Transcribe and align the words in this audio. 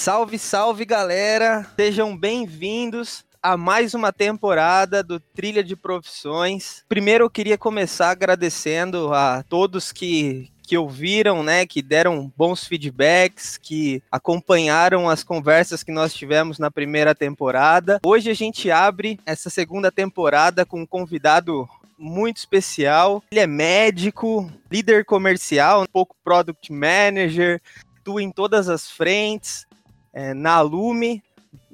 Salve, 0.00 0.38
salve 0.38 0.86
galera! 0.86 1.70
Sejam 1.76 2.16
bem-vindos 2.16 3.22
a 3.42 3.54
mais 3.54 3.92
uma 3.92 4.10
temporada 4.10 5.02
do 5.02 5.20
Trilha 5.20 5.62
de 5.62 5.76
Profissões. 5.76 6.82
Primeiro 6.88 7.26
eu 7.26 7.28
queria 7.28 7.58
começar 7.58 8.08
agradecendo 8.08 9.12
a 9.12 9.44
todos 9.46 9.92
que, 9.92 10.50
que 10.62 10.78
ouviram, 10.78 11.42
né, 11.42 11.66
que 11.66 11.82
deram 11.82 12.32
bons 12.34 12.64
feedbacks, 12.64 13.58
que 13.58 14.02
acompanharam 14.10 15.06
as 15.06 15.22
conversas 15.22 15.82
que 15.82 15.92
nós 15.92 16.14
tivemos 16.14 16.58
na 16.58 16.70
primeira 16.70 17.14
temporada. 17.14 18.00
Hoje 18.02 18.30
a 18.30 18.34
gente 18.34 18.70
abre 18.70 19.20
essa 19.26 19.50
segunda 19.50 19.92
temporada 19.92 20.64
com 20.64 20.80
um 20.80 20.86
convidado 20.86 21.68
muito 21.98 22.38
especial. 22.38 23.22
Ele 23.30 23.40
é 23.40 23.46
médico, 23.46 24.50
líder 24.72 25.04
comercial, 25.04 25.82
um 25.82 25.92
pouco 25.92 26.16
product 26.24 26.72
manager, 26.72 27.60
atua 28.00 28.22
em 28.22 28.32
todas 28.32 28.66
as 28.70 28.90
frentes, 28.90 29.66
é, 30.12 30.34
na 30.34 30.60
Lume, 30.60 31.22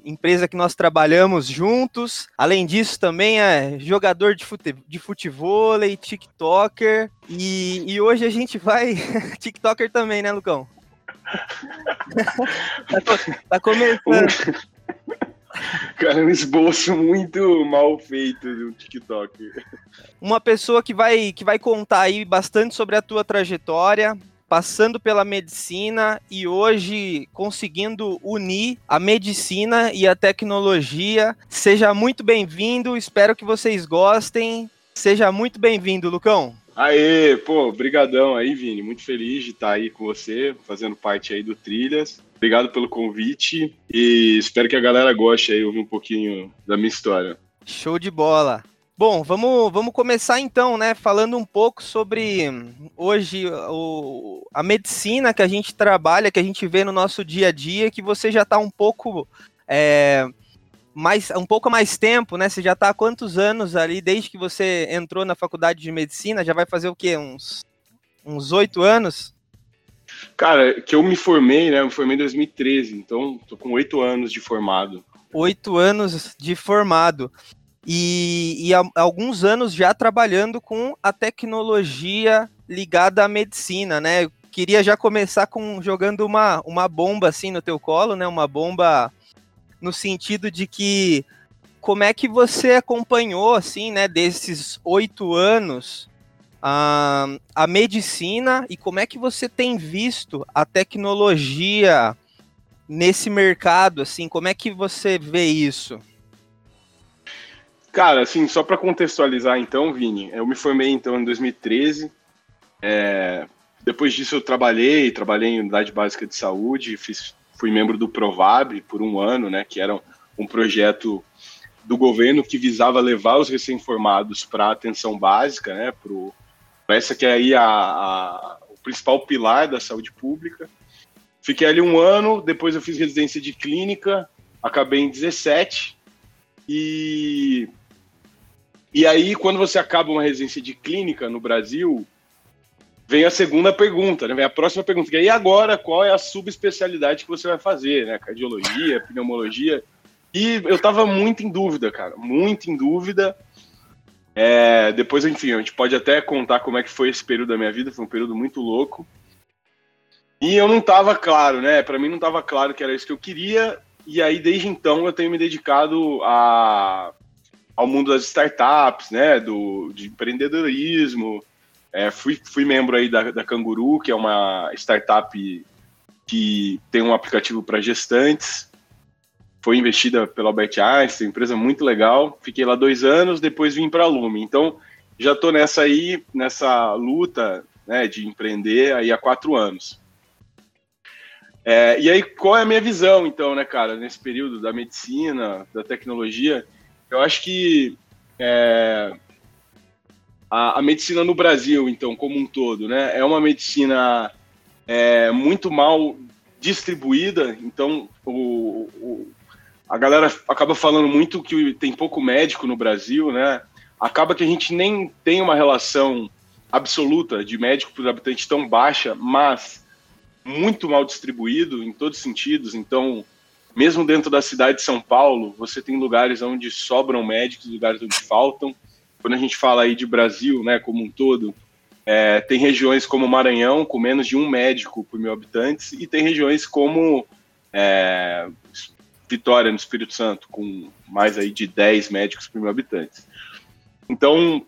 empresa 0.03 0.47
que 0.47 0.55
nós 0.55 0.75
trabalhamos 0.75 1.47
juntos. 1.47 2.27
Além 2.37 2.65
disso, 2.65 2.99
também 2.99 3.39
é 3.39 3.77
jogador 3.79 4.35
de, 4.35 4.45
fute 4.45 4.73
de 4.87 4.99
futebol, 4.99 5.79
TikToker. 5.97 7.11
E, 7.29 7.83
e 7.85 7.99
hoje 7.99 8.25
a 8.25 8.29
gente 8.29 8.57
vai. 8.57 8.95
TikToker 9.39 9.91
também, 9.91 10.21
né, 10.21 10.31
Lucão? 10.31 10.67
tá, 12.89 13.01
tá 13.49 13.59
começando. 13.59 13.97
Cara, 15.97 16.23
um 16.23 16.29
esboço 16.29 16.95
muito 16.95 17.65
mal 17.65 17.97
feito 17.97 18.47
do 18.47 18.71
TikTok. 18.73 19.51
Uma 20.21 20.39
pessoa 20.39 20.83
que 20.83 20.93
vai, 20.93 21.31
que 21.33 21.43
vai 21.43 21.57
contar 21.57 22.01
aí 22.01 22.23
bastante 22.23 22.75
sobre 22.75 22.95
a 22.95 23.01
tua 23.01 23.23
trajetória, 23.23 24.17
passando 24.47 24.99
pela 24.99 25.25
medicina 25.25 26.21
e 26.31 26.47
hoje 26.47 27.27
conseguindo 27.33 28.19
unir 28.23 28.77
a 28.87 28.99
medicina 28.99 29.91
e 29.93 30.07
a 30.07 30.15
tecnologia. 30.15 31.35
Seja 31.49 31.93
muito 31.93 32.23
bem-vindo, 32.23 32.95
espero 32.95 33.35
que 33.35 33.45
vocês 33.45 33.85
gostem. 33.85 34.69
Seja 34.93 35.31
muito 35.31 35.59
bem-vindo, 35.59 36.09
Lucão. 36.09 36.55
Aê, 36.75 37.35
pô, 37.37 37.71
brigadão 37.71 38.35
aí, 38.35 38.53
Vini. 38.53 38.83
Muito 38.83 39.03
feliz 39.03 39.43
de 39.43 39.51
estar 39.51 39.71
aí 39.71 39.89
com 39.89 40.05
você, 40.05 40.55
fazendo 40.65 40.95
parte 40.95 41.33
aí 41.33 41.41
do 41.41 41.55
Trilhas. 41.55 42.21
Obrigado 42.35 42.69
pelo 42.69 42.87
convite 42.87 43.75
e 43.91 44.37
espero 44.37 44.69
que 44.69 44.75
a 44.75 44.79
galera 44.79 45.11
goste 45.11 45.51
aí 45.51 45.63
ouvir 45.63 45.79
um 45.79 45.85
pouquinho 45.85 46.53
da 46.67 46.77
minha 46.77 46.87
história. 46.87 47.37
Show 47.65 47.97
de 47.97 48.11
bola. 48.11 48.63
Bom, 48.99 49.21
vamos, 49.21 49.71
vamos 49.71 49.93
começar 49.93 50.39
então, 50.39 50.75
né, 50.75 50.95
falando 50.95 51.37
um 51.37 51.45
pouco 51.45 51.83
sobre 51.83 52.49
hoje 52.95 53.45
o, 53.69 54.43
a 54.51 54.63
medicina 54.63 55.35
que 55.35 55.43
a 55.43 55.47
gente 55.47 55.75
trabalha, 55.75 56.31
que 56.31 56.39
a 56.39 56.43
gente 56.43 56.65
vê 56.65 56.83
no 56.83 56.91
nosso 56.91 57.23
dia 57.23 57.49
a 57.49 57.51
dia, 57.51 57.91
que 57.91 58.01
você 58.01 58.31
já 58.31 58.41
está 58.41 58.57
um 58.57 58.71
pouco 58.71 59.27
é, 59.67 60.27
mais, 60.95 61.29
um 61.29 61.45
pouco 61.45 61.69
mais 61.69 61.95
tempo, 61.95 62.37
né? 62.37 62.49
Você 62.49 62.59
já 62.59 62.73
está 62.73 62.89
há 62.89 62.93
quantos 62.93 63.37
anos 63.37 63.75
ali, 63.75 64.01
desde 64.01 64.31
que 64.31 64.37
você 64.37 64.87
entrou 64.89 65.23
na 65.23 65.35
faculdade 65.35 65.79
de 65.79 65.91
medicina? 65.91 66.43
Já 66.43 66.55
vai 66.55 66.65
fazer 66.65 66.89
o 66.89 66.95
quê? 66.95 67.15
Uns 67.17 67.63
uns 68.25 68.51
oito 68.51 68.81
anos? 68.81 69.31
Cara, 70.35 70.81
que 70.81 70.95
eu 70.95 71.03
me 71.03 71.15
formei, 71.15 71.69
né? 71.69 71.81
Eu 71.81 71.85
me 71.85 71.91
formei 71.91 72.15
em 72.15 72.19
2013, 72.19 72.95
então 72.95 73.39
tô 73.47 73.55
com 73.55 73.73
oito 73.73 74.01
anos 74.01 74.31
de 74.31 74.39
formado. 74.39 75.05
Oito 75.31 75.77
anos 75.77 76.35
de 76.39 76.55
formado 76.55 77.31
e, 77.89 78.57
e 78.59 78.73
há 78.73 78.83
alguns 78.95 79.45
anos 79.45 79.73
já 79.73 79.93
trabalhando 79.93 80.59
com 80.59 80.93
a 81.01 81.13
tecnologia 81.13 82.49
ligada 82.67 83.23
à 83.23 83.29
medicina, 83.29 84.01
né? 84.01 84.25
Eu 84.25 84.31
queria 84.51 84.83
já 84.83 84.97
começar 84.97 85.47
com 85.47 85.81
jogando 85.81 86.25
uma, 86.25 86.61
uma 86.65 86.89
bomba 86.89 87.29
assim 87.29 87.49
no 87.49 87.61
teu 87.61 87.79
colo, 87.79 88.13
né? 88.13 88.27
Uma 88.27 88.45
bomba 88.45 89.09
no 89.79 89.93
sentido 89.93 90.51
de 90.51 90.67
que 90.67 91.23
como 91.79 92.03
é 92.03 92.13
que 92.13 92.27
você 92.27 92.71
acompanhou 92.71 93.55
assim, 93.55 93.89
né? 93.89 94.05
Desses 94.05 94.81
oito 94.83 95.33
anos 95.33 96.09
a, 96.61 97.25
a 97.55 97.67
medicina 97.67 98.65
e 98.69 98.75
como 98.75 98.99
é 98.99 99.07
que 99.07 99.17
você 99.17 99.47
tem 99.47 99.77
visto 99.77 100.45
a 100.53 100.65
tecnologia 100.65 102.17
nesse 102.89 103.29
mercado, 103.29 104.01
assim? 104.01 104.27
Como 104.27 104.49
é 104.49 104.53
que 104.53 104.71
você 104.71 105.17
vê 105.17 105.45
isso? 105.45 106.01
Cara, 107.97 108.21
assim, 108.21 108.47
só 108.47 108.61
para 108.61 108.77
contextualizar 108.77 109.57
então, 109.57 109.91
Vini, 109.91 110.29
eu 110.31 110.45
me 110.45 110.53
formei 110.53 110.89
então 110.89 111.19
em 111.19 111.25
2013. 111.25 112.11
É, 112.79 113.47
depois 113.81 114.13
disso 114.13 114.35
eu 114.35 114.41
trabalhei, 114.41 115.09
trabalhei 115.09 115.49
em 115.49 115.61
unidade 115.61 115.91
básica 115.91 116.27
de 116.27 116.35
saúde, 116.35 116.95
fiz, 116.95 117.33
fui 117.59 117.71
membro 117.71 117.97
do 117.97 118.07
Provab 118.07 118.79
por 118.81 119.01
um 119.01 119.19
ano, 119.19 119.49
né, 119.49 119.65
que 119.67 119.81
era 119.81 119.99
um 120.37 120.45
projeto 120.45 121.23
do 121.85 121.97
governo 121.97 122.43
que 122.43 122.59
visava 122.59 123.01
levar 123.01 123.37
os 123.37 123.49
recém-formados 123.49 124.45
para 124.45 124.67
a 124.67 124.73
atenção 124.73 125.17
básica, 125.17 125.73
né, 125.73 125.91
para 126.85 126.95
essa 126.95 127.15
que 127.15 127.25
é 127.25 127.31
aí 127.31 127.55
a, 127.55 127.63
a, 127.63 128.59
o 128.69 128.77
principal 128.83 129.25
pilar 129.25 129.67
da 129.67 129.79
saúde 129.79 130.11
pública. 130.11 130.69
Fiquei 131.41 131.65
ali 131.65 131.81
um 131.81 131.97
ano, 131.97 132.43
depois 132.43 132.75
eu 132.75 132.81
fiz 132.81 132.95
residência 132.95 133.41
de 133.41 133.53
clínica, 133.53 134.29
acabei 134.61 134.99
em 134.99 135.09
17 135.09 135.97
e 136.69 137.67
e 138.93 139.05
aí, 139.05 139.35
quando 139.35 139.57
você 139.57 139.77
acaba 139.77 140.11
uma 140.11 140.23
residência 140.23 140.61
de 140.61 140.73
clínica 140.73 141.29
no 141.29 141.39
Brasil, 141.39 142.05
vem 143.07 143.25
a 143.25 143.29
segunda 143.29 143.71
pergunta, 143.73 144.27
né? 144.27 144.33
Vem 144.33 144.45
a 144.45 144.49
próxima 144.49 144.83
pergunta, 144.83 145.15
é, 145.15 145.23
e 145.23 145.29
agora 145.29 145.77
qual 145.77 146.03
é 146.03 146.11
a 146.11 146.17
subespecialidade 146.17 147.23
que 147.23 147.29
você 147.29 147.47
vai 147.47 147.57
fazer, 147.57 148.05
né? 148.05 148.17
Cardiologia, 148.17 149.01
pneumologia. 149.01 149.83
E 150.33 150.61
eu 150.65 150.77
tava 150.79 151.05
muito 151.05 151.43
em 151.43 151.49
dúvida, 151.49 151.91
cara, 151.91 152.15
muito 152.17 152.69
em 152.69 152.77
dúvida. 152.77 153.35
É, 154.35 154.91
depois, 154.91 155.25
enfim, 155.25 155.53
a 155.53 155.57
gente 155.57 155.73
pode 155.73 155.95
até 155.95 156.21
contar 156.21 156.59
como 156.59 156.77
é 156.77 156.83
que 156.83 156.89
foi 156.89 157.09
esse 157.09 157.23
período 157.23 157.49
da 157.49 157.57
minha 157.57 157.71
vida, 157.71 157.91
foi 157.91 158.05
um 158.05 158.09
período 158.09 158.35
muito 158.35 158.61
louco. 158.61 159.07
E 160.39 160.55
eu 160.55 160.67
não 160.67 160.79
tava 160.79 161.15
claro, 161.15 161.61
né? 161.61 161.81
Para 161.81 161.97
mim 161.97 162.09
não 162.09 162.19
tava 162.19 162.43
claro 162.43 162.73
que 162.73 162.83
era 162.83 162.93
isso 162.93 163.07
que 163.07 163.11
eu 163.11 163.17
queria. 163.17 163.79
E 164.05 164.21
aí, 164.21 164.39
desde 164.39 164.67
então, 164.67 165.05
eu 165.05 165.11
tenho 165.11 165.31
me 165.31 165.37
dedicado 165.37 166.21
a 166.23 167.11
ao 167.77 167.85
mundo 167.85 168.11
das 168.11 168.23
startups, 168.23 169.11
né, 169.11 169.39
do, 169.39 169.91
de 169.93 170.07
empreendedorismo. 170.07 171.43
É, 171.93 172.09
fui, 172.09 172.41
fui 172.43 172.65
membro 172.65 172.97
aí 172.97 173.07
da, 173.07 173.29
da 173.29 173.43
Canguru, 173.43 173.99
que 173.99 174.09
é 174.09 174.15
uma 174.15 174.71
startup 174.73 175.65
que 176.25 176.81
tem 176.91 177.03
um 177.03 177.13
aplicativo 177.13 177.61
para 177.61 177.79
gestantes. 177.79 178.69
Foi 179.61 179.77
investida 179.77 180.25
pelo 180.25 180.47
Albert 180.47 180.79
Einstein, 180.79 181.27
empresa 181.27 181.55
muito 181.55 181.85
legal. 181.85 182.39
Fiquei 182.41 182.65
lá 182.65 182.75
dois 182.75 183.03
anos, 183.03 183.39
depois 183.39 183.75
vim 183.75 183.89
para 183.89 184.03
a 184.03 184.07
Lume. 184.07 184.41
Então, 184.41 184.79
já 185.19 185.33
estou 185.33 185.51
nessa 185.51 185.81
aí, 185.81 186.23
nessa 186.33 186.93
luta 186.93 187.63
né, 187.85 188.07
de 188.07 188.27
empreender 188.27 188.95
aí 188.95 189.11
há 189.11 189.17
quatro 189.17 189.55
anos. 189.55 189.99
É, 191.63 191.99
e 191.99 192.09
aí, 192.09 192.23
qual 192.23 192.57
é 192.57 192.61
a 192.61 192.65
minha 192.65 192.79
visão, 192.81 193.27
então, 193.27 193.53
né, 193.53 193.65
cara, 193.65 193.95
nesse 193.95 194.17
período 194.17 194.61
da 194.61 194.71
medicina, 194.71 195.67
da 195.73 195.83
tecnologia? 195.83 196.65
Eu 197.09 197.21
acho 197.21 197.41
que 197.41 197.97
é, 198.37 199.13
a, 200.49 200.79
a, 200.79 200.81
medicina 200.81 201.23
no 201.23 201.33
Brasil, 201.33 201.87
então, 201.87 202.15
como 202.15 202.37
um 202.37 202.45
todo, 202.45 202.87
né, 202.87 203.17
é 203.17 203.23
uma 203.23 203.39
medicina 203.39 204.31
é, 204.85 205.31
muito 205.31 205.71
mal 205.71 206.15
distribuída. 206.59 207.57
Então, 207.61 208.09
o, 208.25 208.89
o, 208.99 209.31
a 209.87 209.97
galera 209.97 210.33
acaba 210.47 210.75
falando 210.75 211.07
muito 211.07 211.41
que 211.41 211.73
tem 211.73 211.93
pouco 211.93 212.21
médico 212.21 212.67
no 212.67 212.75
Brasil, 212.75 213.31
né? 213.31 213.61
Acaba 213.99 214.35
que 214.35 214.43
a 214.43 214.47
gente 214.47 214.73
nem 214.73 215.11
tem 215.23 215.41
uma 215.41 215.55
relação 215.55 216.29
absoluta 216.71 217.43
de 217.43 217.57
médico 217.57 217.93
por 217.93 218.07
habitante 218.07 218.47
tão 218.47 218.67
baixa, 218.67 219.15
mas 219.15 219.85
muito 220.43 220.89
mal 220.89 221.03
distribuído 221.03 221.83
em 221.83 221.91
todos 221.91 222.17
os 222.17 222.23
sentidos. 222.23 222.75
Então, 222.75 223.25
mesmo 223.77 224.03
dentro 224.03 224.31
da 224.31 224.41
cidade 224.41 224.79
de 224.79 224.83
São 224.83 224.99
Paulo, 224.99 225.53
você 225.55 225.83
tem 225.83 225.99
lugares 225.99 226.41
onde 226.41 226.71
sobram 226.71 227.23
médicos, 227.23 227.67
lugares 227.67 228.01
onde 228.01 228.15
faltam. 228.15 228.75
Quando 229.21 229.35
a 229.35 229.37
gente 229.37 229.55
fala 229.55 229.83
aí 229.83 229.93
de 229.93 230.03
Brasil, 230.03 230.63
né, 230.63 230.79
como 230.79 231.03
um 231.03 231.11
todo, 231.11 231.53
é, 232.03 232.41
tem 232.41 232.57
regiões 232.57 233.05
como 233.05 233.27
Maranhão, 233.27 233.85
com 233.85 233.99
menos 233.99 234.25
de 234.25 234.35
um 234.35 234.49
médico 234.49 235.03
por 235.03 235.19
mil 235.19 235.31
habitantes, 235.31 235.93
e 235.93 236.07
tem 236.07 236.23
regiões 236.23 236.65
como 236.65 237.27
é, 237.71 238.49
Vitória, 239.29 239.69
no 239.69 239.77
Espírito 239.77 240.15
Santo, 240.15 240.47
com 240.49 240.89
mais 241.07 241.37
aí 241.37 241.51
de 241.51 241.67
10 241.67 242.09
médicos 242.09 242.47
por 242.47 242.59
mil 242.59 242.71
habitantes. 242.71 243.27
Então, 244.09 244.65